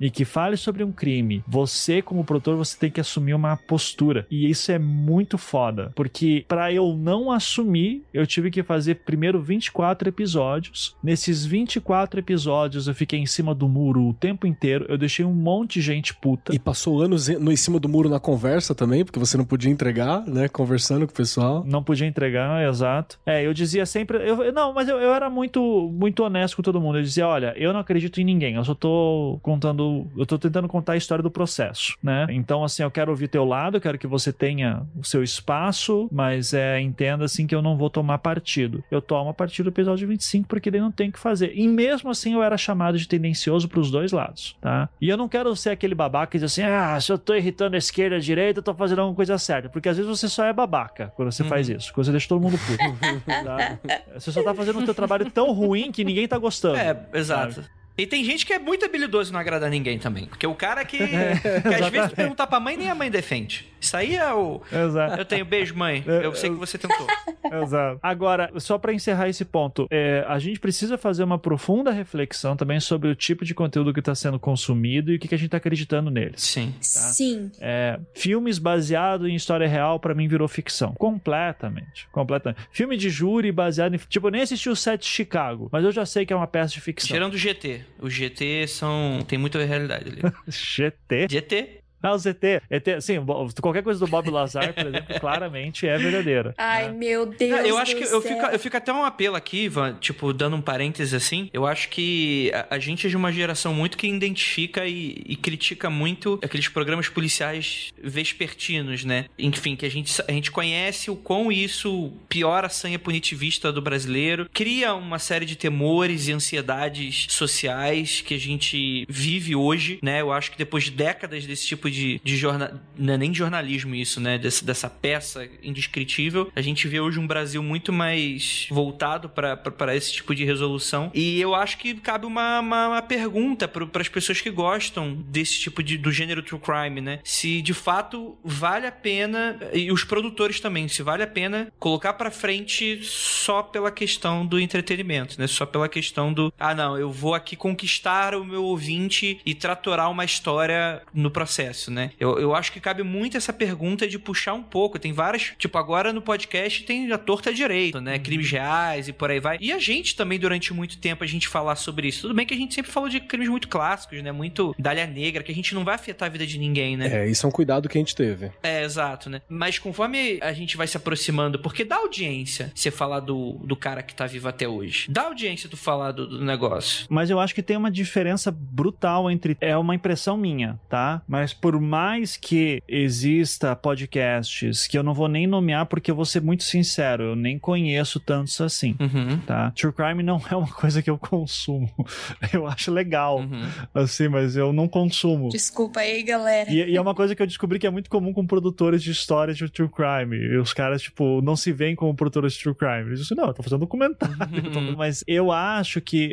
e 0.00 0.10
que 0.10 0.24
fale 0.24 0.56
sobre 0.56 0.84
um 0.84 0.92
crime, 0.92 1.42
você 1.46 2.02
como 2.02 2.24
produtor, 2.24 2.56
você 2.56 2.76
tem 2.78 2.90
que 2.90 3.00
assumir 3.00 3.34
uma 3.34 3.56
postura. 3.56 4.26
E 4.30 4.48
isso 4.48 4.70
é 4.72 4.78
muito 4.78 5.36
foda, 5.38 5.92
porque 5.94 6.44
para 6.48 6.72
eu 6.72 6.94
não 6.96 7.30
assumir, 7.32 8.02
eu 8.12 8.26
tive 8.26 8.50
que 8.50 8.62
fazer 8.62 8.96
primeiro 8.96 9.40
24 9.40 10.08
episódios. 10.08 10.96
Nesses 11.02 11.44
24 11.44 12.20
episódios 12.20 12.86
eu 12.88 12.94
fiquei 12.94 13.18
em 13.18 13.26
cima 13.26 13.54
do 13.54 13.68
muro 13.68 14.08
o 14.08 14.14
tempo 14.14 14.46
inteiro, 14.46 14.86
eu 14.88 14.98
deixei 14.98 15.24
um 15.24 15.32
monte 15.32 15.74
de 15.74 15.80
gente 15.82 16.14
puta. 16.14 16.54
E 16.54 16.58
passou 16.58 17.00
anos 17.00 17.28
em- 17.28 17.38
no 17.38 17.50
em 17.52 17.56
cima 17.56 17.78
do 17.80 17.88
muro 17.88 18.08
na 18.08 18.20
conversa 18.20 18.74
também, 18.74 19.04
porque 19.04 19.18
você 19.18 19.36
não 19.36 19.44
podia 19.44 19.70
entregar, 19.70 20.26
né? 20.26 20.48
Conversando 20.48 21.06
com 21.06 21.12
o 21.12 21.16
pessoal. 21.16 21.64
Não 21.66 21.82
podia 21.82 22.06
entregar, 22.06 22.62
exato. 22.68 23.18
É, 23.26 23.44
eu 23.46 23.52
dizia 23.54 23.84
sempre. 23.86 24.18
Eu- 24.28 24.52
não, 24.52 24.72
mas 24.72 24.88
eu, 24.88 24.98
eu 24.98 25.12
era 25.14 25.28
muito, 25.30 25.90
muito 25.92 26.22
honesto 26.22 26.56
com 26.56 26.62
todo 26.62 26.80
mundo. 26.80 26.98
Eu 26.98 27.02
dizia: 27.02 27.26
olha, 27.26 27.52
eu 27.56 27.72
não 27.72 27.80
acredito 27.80 28.20
em 28.20 28.24
ninguém, 28.24 28.54
eu 28.54 28.64
só 28.64 28.74
tô 28.74 29.37
contando. 29.42 30.06
Eu 30.16 30.26
tô 30.26 30.38
tentando 30.38 30.68
contar 30.68 30.92
a 30.92 30.96
história 30.96 31.22
do 31.22 31.30
processo, 31.30 31.96
né? 32.02 32.26
Então, 32.30 32.64
assim, 32.64 32.82
eu 32.82 32.90
quero 32.90 33.10
ouvir 33.10 33.28
teu 33.28 33.44
lado, 33.44 33.76
eu 33.76 33.80
quero 33.80 33.98
que 33.98 34.06
você 34.06 34.32
tenha 34.32 34.82
o 34.96 35.04
seu 35.04 35.22
espaço, 35.22 36.08
mas 36.12 36.52
é, 36.54 36.80
entenda 36.80 37.24
assim 37.24 37.46
que 37.46 37.54
eu 37.54 37.62
não 37.62 37.76
vou 37.76 37.90
tomar 37.90 38.18
partido. 38.18 38.82
Eu 38.90 39.00
tomo 39.00 39.30
a 39.30 39.34
partir 39.34 39.62
do 39.62 39.70
episódio 39.70 40.08
25, 40.08 40.48
porque 40.48 40.70
daí 40.70 40.80
não 40.80 40.92
tem 40.92 41.08
o 41.08 41.12
que 41.12 41.18
fazer. 41.18 41.52
E 41.54 41.66
mesmo 41.66 42.10
assim 42.10 42.34
eu 42.34 42.42
era 42.42 42.56
chamado 42.56 42.98
de 42.98 43.06
tendencioso 43.06 43.68
pros 43.68 43.90
dois 43.90 44.12
lados, 44.12 44.56
tá? 44.60 44.88
E 45.00 45.08
eu 45.08 45.16
não 45.16 45.28
quero 45.28 45.54
ser 45.56 45.70
aquele 45.70 45.94
babaca 45.94 46.32
que 46.32 46.38
diz 46.38 46.52
assim: 46.52 46.62
ah, 46.62 46.98
se 47.00 47.12
eu 47.12 47.18
tô 47.18 47.34
irritando 47.34 47.74
a 47.76 47.78
esquerda 47.78 48.16
e 48.16 48.18
a 48.18 48.20
direita, 48.20 48.58
eu 48.60 48.62
tô 48.62 48.74
fazendo 48.74 49.00
alguma 49.00 49.16
coisa 49.16 49.38
certa. 49.38 49.68
Porque 49.68 49.88
às 49.88 49.96
vezes 49.96 50.08
você 50.08 50.28
só 50.28 50.44
é 50.44 50.52
babaca 50.52 51.12
quando 51.16 51.30
você 51.30 51.44
faz 51.44 51.68
isso. 51.68 51.92
Quando 51.92 52.06
você 52.06 52.12
deixa 52.12 52.28
todo 52.28 52.40
mundo 52.40 52.58
puto. 52.58 53.24
tá? 53.26 53.78
Você 54.14 54.32
só 54.32 54.42
tá 54.42 54.54
fazendo 54.54 54.80
o 54.80 54.84
teu 54.84 54.94
trabalho 54.94 55.30
tão 55.30 55.52
ruim 55.52 55.90
que 55.90 56.04
ninguém 56.04 56.26
tá 56.26 56.38
gostando. 56.38 56.76
É, 56.76 56.96
exato. 57.14 57.64
E 57.98 58.06
tem 58.06 58.22
gente 58.24 58.46
que 58.46 58.52
é 58.52 58.58
muito 58.60 58.84
habilidoso 58.84 59.30
em 59.30 59.32
não 59.32 59.40
agradar 59.40 59.68
ninguém 59.68 59.98
também. 59.98 60.26
Porque 60.26 60.46
o 60.46 60.54
cara 60.54 60.84
que, 60.84 60.98
É, 61.02 61.60
que 61.60 61.74
às 61.82 61.88
vezes 61.90 62.10
tu 62.10 62.16
perguntar 62.16 62.46
pra 62.46 62.60
mãe, 62.60 62.76
nem 62.76 62.88
a 62.88 62.94
mãe 62.94 63.10
defende. 63.10 63.66
Isso 63.80 63.96
aí 63.96 64.16
é 64.16 64.32
o. 64.32 64.60
Exato. 64.72 65.20
Eu 65.20 65.24
tenho 65.24 65.44
beijo, 65.44 65.74
mãe. 65.74 66.04
É, 66.06 66.24
Eu 66.24 66.34
sei 66.34 66.50
que 66.50 66.56
você 66.56 66.78
tentou. 66.78 67.06
Exato. 67.62 67.98
Agora, 68.02 68.50
só 68.56 68.76
pra 68.78 68.92
encerrar 68.92 69.28
esse 69.28 69.44
ponto, 69.44 69.86
é, 69.90 70.24
a 70.28 70.38
gente 70.38 70.58
precisa 70.60 70.98
fazer 70.98 71.22
uma 71.22 71.38
profunda 71.38 71.90
reflexão 71.90 72.56
também 72.56 72.80
sobre 72.80 73.08
o 73.08 73.14
tipo 73.14 73.44
de 73.44 73.54
conteúdo 73.54 73.92
que 73.92 74.00
está 74.00 74.14
sendo 74.14 74.38
consumido 74.38 75.12
e 75.12 75.16
o 75.16 75.18
que, 75.18 75.28
que 75.28 75.34
a 75.34 75.38
gente 75.38 75.50
tá 75.50 75.56
acreditando 75.56 76.10
neles. 76.10 76.42
Sim. 76.42 76.74
Sim. 76.80 77.50
É, 77.60 77.98
filmes 78.14 78.58
baseados 78.58 79.28
em 79.28 79.34
história 79.34 79.68
real, 79.68 79.98
pra 80.00 80.14
mim, 80.14 80.26
virou 80.28 80.48
ficção. 80.48 80.92
Completamente. 80.94 82.08
Completamente. 82.12 82.60
Filme 82.70 82.96
de 82.96 83.08
júri 83.10 83.52
baseado 83.52 83.94
em. 83.94 83.98
Tipo, 83.98 84.26
eu 84.28 84.32
nem 84.32 84.42
assisti 84.42 84.68
o 84.68 84.76
set 84.76 85.00
de 85.02 85.06
Chicago, 85.06 85.68
mas 85.72 85.84
eu 85.84 85.92
já 85.92 86.04
sei 86.04 86.26
que 86.26 86.32
é 86.32 86.36
uma 86.36 86.46
peça 86.46 86.74
de 86.74 86.80
ficção. 86.80 87.08
Tirando 87.14 87.34
o 87.34 87.38
GT. 87.38 87.82
Os 87.98 88.12
GT 88.12 88.66
são. 88.68 89.24
tem 89.26 89.38
muita 89.38 89.62
realidade 89.64 90.08
ali. 90.08 90.20
GT. 90.48 91.26
GT? 91.30 91.80
Ah, 92.02 92.12
o 92.14 92.18
ZT. 92.18 92.62
ET, 92.70 93.00
sim, 93.00 93.16
qualquer 93.60 93.82
coisa 93.82 93.98
do 94.00 94.06
Bob 94.06 94.30
Lazar, 94.30 94.72
por 94.72 94.86
exemplo, 94.86 95.14
claramente 95.20 95.86
é 95.86 95.98
verdadeira. 95.98 96.54
Ai, 96.56 96.92
meu 96.92 97.26
Deus. 97.26 97.50
Não, 97.50 97.66
eu 97.66 97.78
acho 97.78 97.94
do 97.94 97.98
que 97.98 98.04
eu 98.04 98.20
céu. 98.20 98.22
fico, 98.22 98.46
eu 98.46 98.58
fico 98.58 98.76
até 98.76 98.92
um 98.92 99.04
apelo 99.04 99.36
aqui, 99.36 99.64
Ivan, 99.64 99.96
tipo, 100.00 100.32
dando 100.32 100.56
um 100.56 100.60
parêntese 100.60 101.14
assim. 101.16 101.50
Eu 101.52 101.66
acho 101.66 101.88
que 101.88 102.50
a, 102.54 102.76
a 102.76 102.78
gente 102.78 103.06
é 103.06 103.10
de 103.10 103.16
uma 103.16 103.32
geração 103.32 103.74
muito 103.74 103.96
que 103.96 104.06
identifica 104.06 104.86
e, 104.86 105.22
e 105.26 105.36
critica 105.36 105.90
muito 105.90 106.38
aqueles 106.42 106.68
programas 106.68 107.08
policiais 107.08 107.92
vespertinos, 108.02 109.04
né? 109.04 109.26
Enfim, 109.38 109.74
que 109.74 109.84
a 109.84 109.90
gente, 109.90 110.22
a 110.26 110.32
gente 110.32 110.50
conhece 110.50 111.10
o 111.10 111.16
quão 111.16 111.50
isso 111.50 112.12
piora 112.28 112.66
a 112.66 112.70
sanha 112.70 112.98
punitivista 112.98 113.72
do 113.72 113.82
brasileiro, 113.82 114.48
cria 114.52 114.94
uma 114.94 115.18
série 115.18 115.44
de 115.44 115.56
temores 115.56 116.28
e 116.28 116.32
ansiedades 116.32 117.26
sociais 117.30 118.20
que 118.20 118.34
a 118.34 118.38
gente 118.38 119.04
vive 119.08 119.54
hoje, 119.54 119.98
né? 120.02 120.20
Eu 120.20 120.32
acho 120.32 120.52
que 120.52 120.58
depois 120.58 120.84
de 120.84 120.90
décadas 120.90 121.46
desse 121.46 121.66
tipo 121.66 121.87
de, 121.90 122.20
de 122.22 122.36
jornal. 122.36 122.70
Não 122.96 123.14
é 123.14 123.18
nem 123.18 123.32
jornalismo 123.32 123.94
isso, 123.94 124.20
né? 124.20 124.38
Desse, 124.38 124.64
dessa 124.64 124.88
peça 124.90 125.48
indescritível, 125.62 126.50
a 126.54 126.60
gente 126.60 126.88
vê 126.88 127.00
hoje 127.00 127.18
um 127.18 127.26
Brasil 127.26 127.62
muito 127.62 127.92
mais 127.92 128.66
voltado 128.70 129.28
para 129.28 129.96
esse 129.96 130.12
tipo 130.12 130.34
de 130.34 130.44
resolução. 130.44 131.10
E 131.14 131.40
eu 131.40 131.54
acho 131.54 131.78
que 131.78 131.94
cabe 131.94 132.26
uma, 132.26 132.60
uma, 132.60 132.88
uma 132.88 133.02
pergunta 133.02 133.68
para 133.68 134.00
as 134.00 134.08
pessoas 134.08 134.40
que 134.40 134.50
gostam 134.50 135.14
desse 135.14 135.58
tipo 135.58 135.82
de 135.82 135.98
do 135.98 136.10
gênero 136.10 136.42
true 136.42 136.60
crime, 136.60 137.00
né? 137.00 137.20
Se 137.24 137.60
de 137.62 137.74
fato 137.74 138.36
vale 138.42 138.86
a 138.86 138.92
pena 138.92 139.58
e 139.72 139.92
os 139.92 140.04
produtores 140.04 140.60
também, 140.60 140.88
se 140.88 141.02
vale 141.02 141.22
a 141.22 141.26
pena 141.26 141.70
colocar 141.78 142.14
para 142.14 142.30
frente 142.30 143.00
só 143.02 143.62
pela 143.62 143.90
questão 143.90 144.46
do 144.46 144.58
entretenimento, 144.58 145.38
né? 145.38 145.46
Só 145.46 145.66
pela 145.66 145.88
questão 145.88 146.32
do 146.32 146.52
ah 146.58 146.74
não, 146.74 146.98
eu 146.98 147.10
vou 147.10 147.34
aqui 147.34 147.56
conquistar 147.56 148.34
o 148.34 148.44
meu 148.44 148.64
ouvinte 148.64 149.40
e 149.44 149.54
tratorar 149.54 150.10
uma 150.10 150.24
história 150.24 151.02
no 151.12 151.30
processo, 151.30 151.77
né? 151.86 152.10
Eu, 152.18 152.38
eu 152.38 152.54
acho 152.54 152.72
que 152.72 152.80
cabe 152.80 153.02
muito 153.02 153.36
essa 153.36 153.52
pergunta 153.52 154.06
de 154.06 154.18
puxar 154.18 154.54
um 154.54 154.62
pouco. 154.62 154.98
Tem 154.98 155.12
várias, 155.12 155.52
tipo, 155.56 155.78
agora 155.78 156.12
no 156.12 156.20
podcast 156.20 156.82
tem 156.82 157.12
a 157.12 157.18
torta 157.18 157.52
direito, 157.52 158.00
né? 158.00 158.18
Crimes 158.18 158.50
reais 158.50 159.08
e 159.08 159.12
por 159.12 159.30
aí 159.30 159.40
vai. 159.40 159.56
E 159.60 159.72
a 159.72 159.78
gente 159.78 160.16
também, 160.16 160.38
durante 160.38 160.72
muito 160.72 160.98
tempo, 160.98 161.22
a 161.22 161.26
gente 161.26 161.48
falar 161.48 161.76
sobre 161.76 162.08
isso. 162.08 162.22
Tudo 162.22 162.34
bem 162.34 162.46
que 162.46 162.54
a 162.54 162.56
gente 162.56 162.74
sempre 162.74 162.90
falou 162.90 163.08
de 163.08 163.20
crimes 163.20 163.48
muito 163.48 163.68
clássicos, 163.68 164.22
né? 164.22 164.32
Muito 164.32 164.74
dália 164.78 165.06
negra, 165.06 165.42
que 165.42 165.52
a 165.52 165.54
gente 165.54 165.74
não 165.74 165.84
vai 165.84 165.94
afetar 165.94 166.26
a 166.26 166.30
vida 166.30 166.46
de 166.46 166.58
ninguém, 166.58 166.96
né? 166.96 167.24
É, 167.24 167.28
isso 167.28 167.46
é 167.46 167.48
um 167.48 167.52
cuidado 167.52 167.88
que 167.88 167.96
a 167.96 168.00
gente 168.00 168.14
teve. 168.14 168.50
É, 168.62 168.82
exato, 168.82 169.30
né? 169.30 169.40
Mas 169.48 169.78
conforme 169.78 170.38
a 170.40 170.52
gente 170.52 170.76
vai 170.76 170.86
se 170.86 170.96
aproximando, 170.96 171.58
porque 171.58 171.84
dá 171.84 171.96
audiência 171.96 172.72
você 172.74 172.90
falar 172.90 173.20
do, 173.20 173.52
do 173.64 173.76
cara 173.76 174.02
que 174.02 174.14
tá 174.14 174.26
vivo 174.26 174.48
até 174.48 174.66
hoje. 174.66 175.06
Dá 175.08 175.22
audiência 175.22 175.68
tu 175.68 175.76
falar 175.76 176.12
do, 176.12 176.26
do 176.26 176.44
negócio. 176.44 177.06
Mas 177.08 177.30
eu 177.30 177.38
acho 177.38 177.54
que 177.54 177.62
tem 177.62 177.76
uma 177.76 177.90
diferença 177.90 178.50
brutal 178.50 179.30
entre. 179.30 179.56
É 179.60 179.76
uma 179.76 179.94
impressão 179.94 180.36
minha, 180.36 180.78
tá? 180.88 181.22
Mas 181.26 181.52
por 181.52 181.67
mais 181.80 182.36
que 182.36 182.82
exista 182.88 183.74
podcasts 183.76 184.86
que 184.86 184.96
eu 184.96 185.02
não 185.02 185.12
vou 185.14 185.28
nem 185.28 185.46
nomear, 185.46 185.86
porque 185.86 186.10
eu 186.10 186.14
vou 186.14 186.24
ser 186.24 186.40
muito 186.42 186.62
sincero, 186.64 187.22
eu 187.24 187.36
nem 187.36 187.58
conheço 187.58 188.18
tantos 188.20 188.60
assim. 188.60 188.96
Uhum. 189.00 189.38
Tá? 189.46 189.70
True 189.72 189.92
crime 189.92 190.22
não 190.22 190.40
é 190.50 190.56
uma 190.56 190.68
coisa 190.72 191.02
que 191.02 191.10
eu 191.10 191.18
consumo. 191.18 191.90
Eu 192.52 192.66
acho 192.66 192.90
legal, 192.90 193.38
Uhum. 193.40 193.62
assim, 193.94 194.28
mas 194.28 194.56
eu 194.56 194.72
não 194.72 194.88
consumo. 194.88 195.48
Desculpa 195.50 196.00
aí, 196.00 196.22
galera. 196.22 196.70
E, 196.70 196.90
e 196.92 196.96
é 196.96 197.00
uma 197.00 197.14
coisa 197.14 197.34
que 197.34 197.42
eu 197.42 197.46
descobri 197.46 197.78
que 197.78 197.86
é 197.86 197.90
muito 197.90 198.08
comum 198.08 198.32
com 198.32 198.46
produtores 198.46 199.02
de 199.02 199.10
histórias 199.10 199.56
de 199.58 199.68
true 199.70 199.88
crime. 199.88 200.36
E 200.36 200.56
os 200.56 200.72
caras, 200.72 201.02
tipo, 201.02 201.40
não 201.42 201.56
se 201.56 201.72
veem 201.72 201.94
como 201.94 202.14
produtores 202.14 202.54
de 202.54 202.60
true 202.62 202.74
crime. 202.74 203.08
Eles 203.08 203.20
dizem, 203.20 203.36
não, 203.36 203.46
eu 203.48 203.54
tô 203.54 203.62
fazendo 203.62 203.80
documentário. 203.80 204.36
eu 204.64 204.70
tô- 204.72 204.78
Mas 204.96 205.22
eu 205.26 205.52
acho 205.52 206.00
que. 206.00 206.32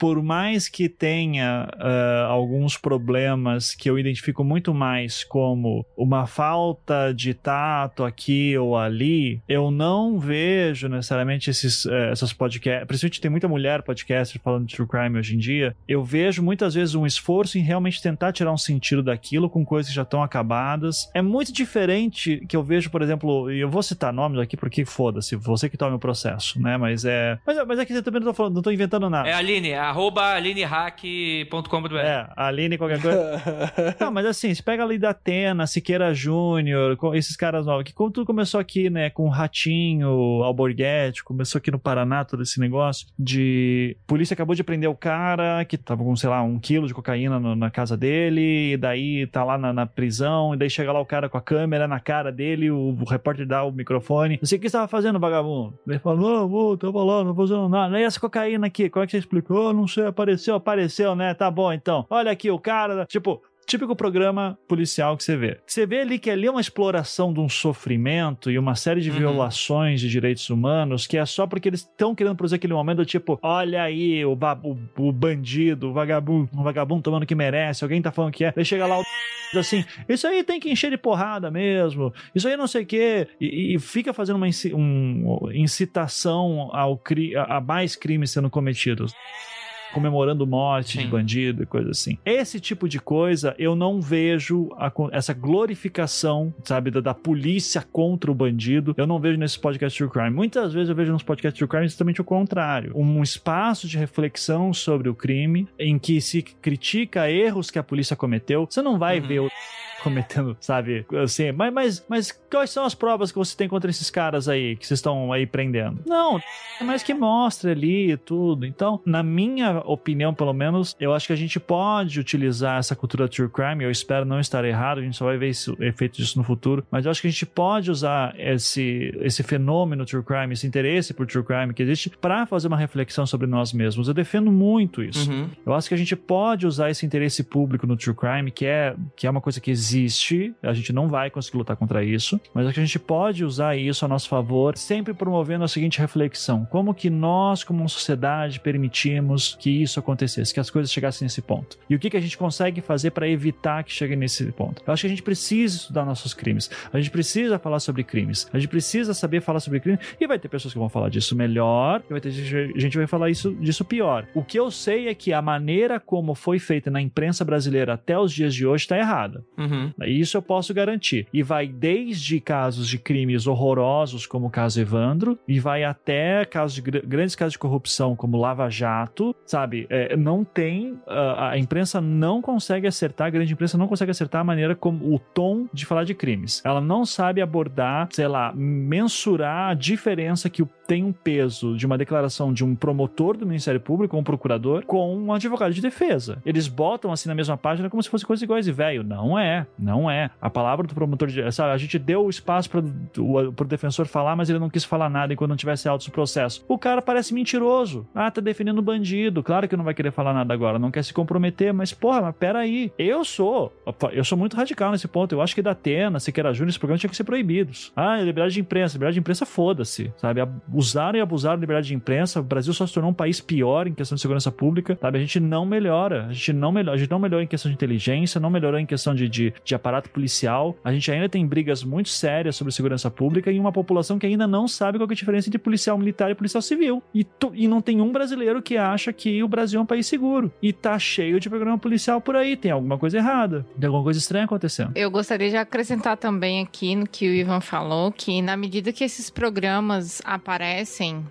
Por 0.00 0.22
mais 0.22 0.66
que 0.66 0.88
tenha 0.88 1.68
ah, 1.78 2.26
alguns 2.30 2.78
problemas 2.78 3.74
que 3.74 3.90
eu 3.90 3.98
identifico 3.98 4.42
muito 4.42 4.72
mais 4.72 5.22
como 5.22 5.84
uma 5.94 6.26
falta 6.26 7.12
de 7.12 7.34
tato 7.34 8.02
aqui 8.02 8.56
ou 8.56 8.78
ali, 8.78 9.42
eu 9.46 9.70
não 9.70 10.18
vejo 10.18 10.88
necessariamente 10.88 11.50
esses, 11.50 11.84
eh, 11.84 12.10
essas 12.10 12.32
podcasts. 12.32 12.86
Principalmente 12.86 13.20
tem 13.20 13.30
muita 13.30 13.46
mulher 13.46 13.82
podcaster 13.82 14.40
falando 14.42 14.66
de 14.66 14.74
true 14.74 14.88
crime 14.88 15.18
hoje 15.18 15.34
em 15.34 15.38
dia. 15.38 15.76
Eu 15.86 16.02
vejo 16.02 16.42
muitas 16.42 16.72
vezes 16.74 16.94
um 16.94 17.04
esforço 17.04 17.58
em 17.58 17.60
realmente 17.60 18.00
tentar 18.00 18.32
tirar 18.32 18.52
um 18.52 18.56
sentido 18.56 19.02
daquilo 19.02 19.50
com 19.50 19.64
coisas 19.66 19.90
que 19.90 19.96
já 19.96 20.02
estão 20.02 20.22
acabadas. 20.22 21.10
É 21.12 21.20
muito 21.20 21.52
diferente 21.52 22.42
que 22.48 22.56
eu 22.56 22.62
vejo, 22.62 22.88
por 22.90 23.02
exemplo, 23.02 23.52
e 23.52 23.60
eu 23.60 23.68
vou 23.68 23.82
citar 23.82 24.12
nomes 24.12 24.40
aqui 24.40 24.56
porque 24.56 24.86
foda-se, 24.86 25.36
você 25.36 25.68
que 25.68 25.76
tome 25.76 25.96
o 25.96 25.98
processo, 25.98 26.58
né? 26.58 26.78
Mas 26.78 27.04
é. 27.04 27.38
Mas, 27.46 27.66
mas 27.66 27.78
é 27.78 27.84
que 27.84 27.92
eu 27.92 28.02
também 28.02 28.20
não 28.20 28.28
tô 28.28 28.34
falando, 28.34 28.54
não 28.54 28.62
tô 28.62 28.70
inventando 28.70 29.10
nada. 29.10 29.28
É, 29.28 29.34
Aline, 29.34 29.74
a 29.74 29.89
Arroba 29.90 30.34
alinehack.com.br. 30.34 31.96
É, 31.96 32.28
Aline 32.36 32.78
qualquer 32.78 33.02
coisa. 33.02 33.42
Não, 33.98 34.12
mas 34.12 34.24
assim, 34.24 34.54
se 34.54 34.62
pega 34.62 34.84
ali 34.84 34.96
da 34.98 35.10
Atena, 35.10 35.66
Siqueira 35.66 36.14
Júnior, 36.14 36.96
esses 37.14 37.34
caras 37.34 37.66
novos, 37.66 37.82
que 37.82 37.92
como 37.92 38.08
tudo 38.08 38.24
começou 38.24 38.60
aqui, 38.60 38.88
né, 38.88 39.10
com 39.10 39.24
o 39.24 39.28
Ratinho, 39.28 40.44
Alborguete, 40.44 41.24
começou 41.24 41.58
aqui 41.58 41.72
no 41.72 41.78
Paraná 41.78 42.24
todo 42.24 42.44
esse 42.44 42.60
negócio 42.60 43.08
de 43.18 43.96
polícia 44.06 44.32
acabou 44.34 44.54
de 44.54 44.62
prender 44.62 44.88
o 44.88 44.94
cara 44.94 45.64
que 45.64 45.76
tava 45.76 46.04
com, 46.04 46.14
sei 46.14 46.30
lá, 46.30 46.40
um 46.40 46.60
quilo 46.60 46.86
de 46.86 46.94
cocaína 46.94 47.40
no, 47.40 47.56
na 47.56 47.68
casa 47.68 47.96
dele, 47.96 48.74
e 48.74 48.76
daí 48.76 49.26
tá 49.26 49.42
lá 49.42 49.58
na, 49.58 49.72
na, 49.72 49.86
prisão, 49.86 50.54
e 50.54 50.56
daí 50.56 50.70
chega 50.70 50.92
lá 50.92 51.00
o 51.00 51.06
cara 51.06 51.28
com 51.28 51.36
a 51.36 51.42
câmera 51.42 51.88
na 51.88 51.98
cara 51.98 52.30
dele, 52.30 52.70
o, 52.70 52.96
o 53.00 53.04
repórter 53.04 53.44
dá 53.44 53.64
o 53.64 53.72
microfone. 53.72 54.38
Não 54.40 54.46
sei 54.46 54.56
o 54.56 54.60
que 54.60 54.68
você 54.68 54.76
tava 54.76 54.86
fazendo, 54.86 55.18
vagabundo. 55.18 55.74
Ele 55.84 55.98
fala, 55.98 56.20
não, 56.20 56.48
vou, 56.48 56.76
tava 56.76 57.02
lá, 57.02 57.24
não 57.24 57.34
fazendo 57.34 57.68
nada. 57.68 57.98
E 57.98 58.04
essa 58.04 58.20
cocaína 58.20 58.68
aqui, 58.68 58.88
como 58.88 59.02
é 59.02 59.06
que 59.06 59.10
você 59.10 59.18
explicou? 59.18 59.79
Não 59.80 59.88
sei, 59.88 60.04
apareceu, 60.04 60.54
apareceu, 60.54 61.14
né? 61.14 61.32
Tá 61.32 61.50
bom, 61.50 61.72
então. 61.72 62.06
Olha 62.10 62.30
aqui 62.30 62.50
o 62.50 62.58
cara, 62.58 63.06
tipo, 63.06 63.42
típico 63.70 63.94
programa 63.94 64.58
policial 64.66 65.16
que 65.16 65.22
você 65.22 65.36
vê. 65.36 65.60
Você 65.64 65.86
vê 65.86 66.00
ali 66.00 66.18
que 66.18 66.28
ali 66.28 66.46
é 66.46 66.50
uma 66.50 66.60
exploração 66.60 67.32
de 67.32 67.38
um 67.38 67.48
sofrimento 67.48 68.50
e 68.50 68.58
uma 68.58 68.74
série 68.74 69.00
de 69.00 69.10
uhum. 69.10 69.18
violações 69.18 70.00
de 70.00 70.08
direitos 70.08 70.50
humanos 70.50 71.06
que 71.06 71.16
é 71.16 71.24
só 71.24 71.46
porque 71.46 71.68
eles 71.68 71.80
estão 71.80 72.12
querendo 72.12 72.34
produzir 72.34 72.56
aquele 72.56 72.74
momento 72.74 73.04
tipo, 73.04 73.38
olha 73.40 73.84
aí 73.84 74.24
o, 74.24 74.32
o, 74.32 75.08
o 75.08 75.12
bandido, 75.12 75.90
o 75.90 75.92
vagabundo, 75.92 76.50
o 76.52 76.62
vagabundo 76.64 77.02
tomando 77.02 77.22
o 77.22 77.26
que 77.26 77.34
merece, 77.34 77.84
alguém 77.84 78.02
tá 78.02 78.10
falando 78.10 78.32
que 78.32 78.44
é. 78.44 78.52
Aí 78.56 78.64
chega 78.64 78.86
lá 78.86 78.98
o 78.98 79.04
assim, 79.56 79.84
isso 80.08 80.26
aí 80.26 80.42
tem 80.42 80.60
que 80.60 80.70
encher 80.70 80.90
de 80.90 80.98
porrada 80.98 81.50
mesmo, 81.50 82.12
isso 82.34 82.48
aí 82.48 82.56
não 82.56 82.66
sei 82.66 82.82
o 82.82 82.86
quê, 82.86 83.28
e, 83.40 83.74
e, 83.74 83.78
fica 83.80 84.12
fazendo 84.12 84.36
uma 84.36 84.46
um, 84.74 85.50
incitação 85.52 86.70
ao 86.72 86.96
cri, 86.96 87.36
a 87.36 87.60
mais 87.60 87.96
crimes 87.96 88.30
sendo 88.30 88.48
cometidos 88.48 89.12
comemorando 89.92 90.46
morte 90.46 90.98
Sim. 90.98 91.04
de 91.04 91.06
bandido 91.06 91.62
e 91.62 91.66
coisa 91.66 91.90
assim. 91.90 92.18
Esse 92.24 92.60
tipo 92.60 92.88
de 92.88 92.98
coisa 92.98 93.54
eu 93.58 93.74
não 93.74 94.00
vejo 94.00 94.68
a, 94.76 94.92
essa 95.12 95.32
glorificação, 95.32 96.52
sabe, 96.64 96.90
da, 96.90 97.00
da, 97.00 97.14
polícia 97.14 97.82
contra 97.92 98.30
o 98.30 98.34
bandido. 98.34 98.94
Eu 98.96 99.06
não 99.06 99.18
vejo 99.18 99.38
nesse 99.38 99.58
podcast 99.58 99.96
True 99.96 100.10
Crime. 100.10 100.30
Muitas 100.30 100.72
vezes 100.72 100.88
eu 100.88 100.94
vejo 100.94 101.12
nos 101.12 101.22
podcasts 101.22 101.58
True 101.58 101.68
Crime 101.68 101.84
exatamente 101.86 102.20
o 102.20 102.24
contrário. 102.24 102.92
Um 102.94 103.22
espaço 103.22 103.86
de 103.86 103.98
reflexão 103.98 104.72
sobre 104.72 105.08
o 105.08 105.14
crime 105.14 105.68
em 105.78 105.98
que 105.98 106.20
se 106.20 106.42
critica 106.42 107.30
erros 107.30 107.70
que 107.70 107.78
a 107.78 107.82
polícia 107.82 108.16
cometeu. 108.16 108.66
Você 108.68 108.82
não 108.82 108.98
vai 108.98 109.20
uhum. 109.20 109.26
ver 109.26 109.40
o 109.40 109.50
cometendo, 110.02 110.56
sabe? 110.60 111.04
Assim, 111.22 111.52
mas, 111.52 111.72
mas, 111.72 112.06
mas 112.08 112.32
quais 112.50 112.70
são 112.70 112.84
as 112.84 112.94
provas 112.94 113.30
que 113.30 113.38
você 113.38 113.56
tem 113.56 113.68
contra 113.68 113.90
esses 113.90 114.10
caras 114.10 114.48
aí 114.48 114.76
que 114.76 114.86
vocês 114.86 114.98
estão 114.98 115.32
aí 115.32 115.46
prendendo? 115.46 116.00
Não, 116.06 116.40
é 116.80 116.84
mais 116.84 117.02
que 117.02 117.14
mostra 117.14 117.72
ali 117.72 118.16
tudo. 118.16 118.66
Então, 118.66 119.00
na 119.04 119.22
minha 119.22 119.80
opinião, 119.80 120.34
pelo 120.34 120.52
menos, 120.52 120.96
eu 120.98 121.14
acho 121.14 121.26
que 121.26 121.32
a 121.32 121.36
gente 121.36 121.60
pode 121.60 122.18
utilizar 122.18 122.78
essa 122.78 122.96
cultura 122.96 123.28
true 123.28 123.48
crime. 123.48 123.84
Eu 123.84 123.90
espero 123.90 124.24
não 124.24 124.40
estar 124.40 124.64
errado, 124.64 124.98
a 124.98 125.02
gente 125.02 125.16
só 125.16 125.24
vai 125.24 125.38
ver 125.38 125.48
esse 125.48 125.70
efeito 125.80 126.16
disso 126.16 126.38
no 126.38 126.44
futuro. 126.44 126.84
Mas 126.90 127.04
eu 127.04 127.10
acho 127.10 127.20
que 127.20 127.28
a 127.28 127.30
gente 127.30 127.46
pode 127.46 127.90
usar 127.90 128.34
esse, 128.38 129.16
esse 129.20 129.42
fenômeno 129.42 130.04
true 130.04 130.22
crime, 130.22 130.52
esse 130.52 130.66
interesse 130.66 131.14
por 131.14 131.26
true 131.26 131.44
crime 131.44 131.74
que 131.74 131.82
existe, 131.82 132.10
para 132.10 132.46
fazer 132.46 132.68
uma 132.68 132.76
reflexão 132.76 133.26
sobre 133.26 133.46
nós 133.46 133.72
mesmos. 133.72 134.08
Eu 134.08 134.14
defendo 134.14 134.50
muito 134.50 135.02
isso. 135.02 135.30
Uhum. 135.30 135.48
Eu 135.64 135.74
acho 135.74 135.88
que 135.88 135.94
a 135.94 135.98
gente 135.98 136.16
pode 136.16 136.66
usar 136.66 136.90
esse 136.90 137.04
interesse 137.04 137.42
público 137.42 137.86
no 137.86 137.96
true 137.96 138.14
crime, 138.14 138.50
que 138.50 138.66
é, 138.66 138.94
que 139.16 139.26
é 139.26 139.30
uma 139.30 139.40
coisa 139.40 139.60
que 139.60 139.70
existe 139.70 139.89
existe, 139.90 140.54
a 140.62 140.72
gente 140.72 140.92
não 140.92 141.08
vai 141.08 141.30
conseguir 141.30 141.58
lutar 141.58 141.76
contra 141.76 142.04
isso, 142.04 142.40
mas 142.54 142.66
é 142.66 142.72
que 142.72 142.80
a 142.80 142.84
gente 142.84 142.98
pode 142.98 143.44
usar 143.44 143.76
isso 143.76 144.04
a 144.04 144.08
nosso 144.08 144.28
favor, 144.28 144.76
sempre 144.76 145.12
promovendo 145.12 145.64
a 145.64 145.68
seguinte 145.68 145.98
reflexão: 145.98 146.66
como 146.70 146.94
que 146.94 147.10
nós, 147.10 147.64
como 147.64 147.88
sociedade, 147.88 148.60
permitimos 148.60 149.56
que 149.58 149.82
isso 149.82 149.98
acontecesse, 149.98 150.54
que 150.54 150.60
as 150.60 150.70
coisas 150.70 150.92
chegassem 150.92 151.26
nesse 151.26 151.42
ponto? 151.42 151.78
E 151.88 151.94
o 151.94 151.98
que, 151.98 152.10
que 152.10 152.16
a 152.16 152.20
gente 152.20 152.38
consegue 152.38 152.80
fazer 152.80 153.10
para 153.10 153.28
evitar 153.28 153.82
que 153.84 153.92
chegue 153.92 154.14
nesse 154.14 154.44
ponto? 154.52 154.82
Eu 154.86 154.92
acho 154.92 155.02
que 155.02 155.06
a 155.06 155.10
gente 155.10 155.22
precisa 155.22 155.76
estudar 155.76 156.04
nossos 156.04 156.34
crimes, 156.34 156.70
a 156.92 156.98
gente 156.98 157.10
precisa 157.10 157.58
falar 157.58 157.80
sobre 157.80 158.04
crimes, 158.04 158.48
a 158.52 158.58
gente 158.58 158.68
precisa 158.68 159.12
saber 159.14 159.40
falar 159.40 159.60
sobre 159.60 159.80
crimes, 159.80 160.00
e 160.20 160.26
vai 160.26 160.38
ter 160.38 160.48
pessoas 160.48 160.72
que 160.72 160.78
vão 160.78 160.88
falar 160.88 161.08
disso 161.08 161.34
melhor, 161.34 162.02
e 162.08 162.12
vai 162.12 162.20
ter 162.20 162.30
gente 162.30 162.90
que 162.90 162.98
vai 162.98 163.06
falar 163.06 163.30
isso, 163.30 163.52
disso 163.54 163.84
pior. 163.84 164.26
O 164.34 164.44
que 164.44 164.58
eu 164.58 164.70
sei 164.70 165.08
é 165.08 165.14
que 165.14 165.32
a 165.32 165.42
maneira 165.42 165.98
como 165.98 166.34
foi 166.34 166.58
feita 166.58 166.90
na 166.90 167.00
imprensa 167.00 167.44
brasileira 167.44 167.94
até 167.94 168.18
os 168.18 168.32
dias 168.32 168.54
de 168.54 168.66
hoje 168.66 168.84
está 168.84 168.96
errada. 168.96 169.44
Uhum. 169.56 169.79
Uhum. 169.80 170.06
Isso 170.06 170.36
eu 170.36 170.42
posso 170.42 170.72
garantir. 170.74 171.26
E 171.32 171.42
vai 171.42 171.66
desde 171.66 172.40
casos 172.40 172.88
de 172.88 172.98
crimes 172.98 173.46
horrorosos, 173.46 174.26
como 174.26 174.46
o 174.46 174.50
caso 174.50 174.80
Evandro, 174.80 175.38
e 175.46 175.58
vai 175.58 175.84
até 175.84 176.44
casos 176.44 176.74
de 176.74 176.82
grandes 176.82 177.34
casos 177.34 177.52
de 177.52 177.58
corrupção, 177.58 178.16
como 178.16 178.36
Lava 178.36 178.68
Jato, 178.68 179.34
sabe? 179.46 179.86
É, 179.88 180.16
não 180.16 180.44
tem. 180.44 180.98
A, 181.06 181.50
a 181.50 181.58
imprensa 181.58 182.00
não 182.00 182.40
consegue 182.40 182.86
acertar, 182.86 183.28
a 183.28 183.30
grande 183.30 183.52
imprensa 183.52 183.78
não 183.78 183.88
consegue 183.88 184.10
acertar 184.10 184.40
a 184.40 184.44
maneira 184.44 184.74
como 184.74 185.14
o 185.14 185.18
tom 185.18 185.66
de 185.72 185.86
falar 185.86 186.04
de 186.04 186.14
crimes. 186.14 186.62
Ela 186.64 186.80
não 186.80 187.04
sabe 187.04 187.40
abordar, 187.40 188.08
sei 188.12 188.28
lá, 188.28 188.52
mensurar 188.54 189.70
a 189.70 189.74
diferença 189.74 190.48
que 190.50 190.62
tem 190.90 191.04
um 191.04 191.12
peso 191.12 191.76
de 191.76 191.86
uma 191.86 191.96
declaração 191.96 192.52
de 192.52 192.64
um 192.64 192.74
promotor 192.74 193.36
do 193.36 193.46
Ministério 193.46 193.80
Público, 193.80 194.16
um 194.16 194.24
procurador, 194.24 194.84
com 194.84 195.16
um 195.16 195.32
advogado 195.32 195.72
de 195.72 195.80
defesa. 195.80 196.42
Eles 196.44 196.66
botam 196.66 197.12
assim 197.12 197.28
na 197.28 197.34
mesma 197.34 197.56
página 197.56 197.88
como 197.88 198.02
se 198.02 198.08
fosse 198.08 198.26
coisas 198.26 198.42
iguais 198.42 198.66
e 198.66 198.72
velho. 198.72 199.04
Não 199.04 199.38
é. 199.38 199.68
Não 199.78 200.10
é. 200.10 200.30
A 200.42 200.50
palavra 200.50 200.84
do 200.84 200.92
promotor 200.92 201.28
de. 201.28 201.52
Sabe, 201.52 201.70
a 201.70 201.76
gente 201.76 201.96
deu 201.96 202.24
o 202.24 202.28
espaço 202.28 202.68
para 202.68 202.80
o 202.80 203.64
defensor 203.68 204.08
falar, 204.08 204.34
mas 204.34 204.50
ele 204.50 204.58
não 204.58 204.68
quis 204.68 204.82
falar 204.82 205.08
nada 205.08 205.32
enquanto 205.32 205.50
não 205.50 205.56
tivesse 205.56 205.88
autos 205.88 206.08
do 206.08 206.12
processo. 206.12 206.64
O 206.66 206.76
cara 206.76 207.00
parece 207.00 207.32
mentiroso. 207.32 208.04
Ah, 208.12 208.28
tá 208.28 208.40
defendendo 208.40 208.82
bandido. 208.82 209.44
Claro 209.44 209.68
que 209.68 209.76
não 209.76 209.84
vai 209.84 209.94
querer 209.94 210.10
falar 210.10 210.34
nada 210.34 210.52
agora, 210.52 210.76
não 210.76 210.90
quer 210.90 211.04
se 211.04 211.14
comprometer, 211.14 211.72
mas 211.72 211.92
porra, 211.92 212.20
mas 212.20 212.34
peraí. 212.34 212.90
Eu 212.98 213.24
sou. 213.24 213.72
Eu 214.10 214.24
sou 214.24 214.36
muito 214.36 214.56
radical 214.56 214.90
nesse 214.90 215.06
ponto. 215.06 215.36
Eu 215.36 215.40
acho 215.40 215.54
que 215.54 215.62
da 215.62 215.70
Atena, 215.70 216.18
Siqueira 216.18 216.52
Júnior, 216.52 216.70
esse 216.70 216.80
programa 216.80 216.98
tinha 216.98 217.10
que 217.10 217.16
ser 217.16 217.22
proibidos. 217.22 217.92
Ah, 217.94 218.16
liberdade 218.16 218.54
de 218.54 218.60
imprensa. 218.60 218.96
Liberdade 218.96 219.14
de 219.14 219.20
imprensa, 219.20 219.46
foda-se. 219.46 220.12
Sabe? 220.16 220.40
Usaram 220.80 221.18
e 221.18 221.20
abusaram 221.20 221.56
da 221.56 221.60
liberdade 221.60 221.88
de 221.88 221.94
imprensa. 221.94 222.40
O 222.40 222.42
Brasil 222.42 222.72
só 222.72 222.86
se 222.86 222.94
tornou 222.94 223.10
um 223.10 223.14
país 223.14 223.38
pior 223.38 223.86
em 223.86 223.92
questão 223.92 224.16
de 224.16 224.22
segurança 224.22 224.50
pública. 224.50 224.96
Sabe? 224.98 225.18
A 225.18 225.20
gente 225.20 225.38
não 225.38 225.66
melhora. 225.66 226.24
A 226.24 226.32
gente 226.32 226.54
não 226.54 226.72
melhora. 226.72 226.96
A 226.96 226.98
gente 226.98 227.10
não 227.10 227.18
melhora 227.18 227.44
em 227.44 227.46
questão 227.46 227.70
de 227.70 227.74
inteligência, 227.74 228.40
não 228.40 228.48
melhorou 228.48 228.80
em 228.80 228.86
questão 228.86 229.14
de, 229.14 229.28
de, 229.28 229.52
de 229.62 229.74
aparato 229.74 230.08
policial. 230.08 230.74
A 230.82 230.90
gente 230.90 231.12
ainda 231.12 231.28
tem 231.28 231.46
brigas 231.46 231.84
muito 231.84 232.08
sérias 232.08 232.56
sobre 232.56 232.72
segurança 232.72 233.10
pública 233.10 233.52
e 233.52 233.60
uma 233.60 233.70
população 233.70 234.18
que 234.18 234.26
ainda 234.26 234.46
não 234.46 234.66
sabe 234.66 234.96
qual 234.96 235.06
é 235.06 235.12
a 235.12 235.14
diferença 235.14 235.50
entre 235.50 235.58
policial 235.58 235.98
militar 235.98 236.30
e 236.30 236.34
policial 236.34 236.62
civil. 236.62 237.02
E, 237.12 237.24
tu, 237.24 237.52
e 237.54 237.68
não 237.68 237.82
tem 237.82 238.00
um 238.00 238.10
brasileiro 238.10 238.62
que 238.62 238.78
acha 238.78 239.12
que 239.12 239.42
o 239.42 239.48
Brasil 239.48 239.80
é 239.80 239.82
um 239.82 239.86
país 239.86 240.06
seguro. 240.06 240.50
E 240.62 240.72
tá 240.72 240.98
cheio 240.98 241.38
de 241.38 241.50
programa 241.50 241.76
policial 241.76 242.22
por 242.22 242.36
aí. 242.36 242.56
Tem 242.56 242.70
alguma 242.70 242.96
coisa 242.96 243.18
errada. 243.18 243.66
Tem 243.78 243.86
alguma 243.86 244.02
coisa 244.02 244.18
estranha 244.18 244.46
acontecendo. 244.46 244.92
Eu 244.94 245.10
gostaria 245.10 245.50
de 245.50 245.58
acrescentar 245.58 246.16
também 246.16 246.62
aqui 246.62 246.96
no 246.96 247.06
que 247.06 247.28
o 247.28 247.34
Ivan 247.34 247.60
falou, 247.60 248.10
que 248.10 248.40
na 248.40 248.56
medida 248.56 248.94
que 248.94 249.04
esses 249.04 249.28
programas 249.28 250.22
aparecem 250.24 250.69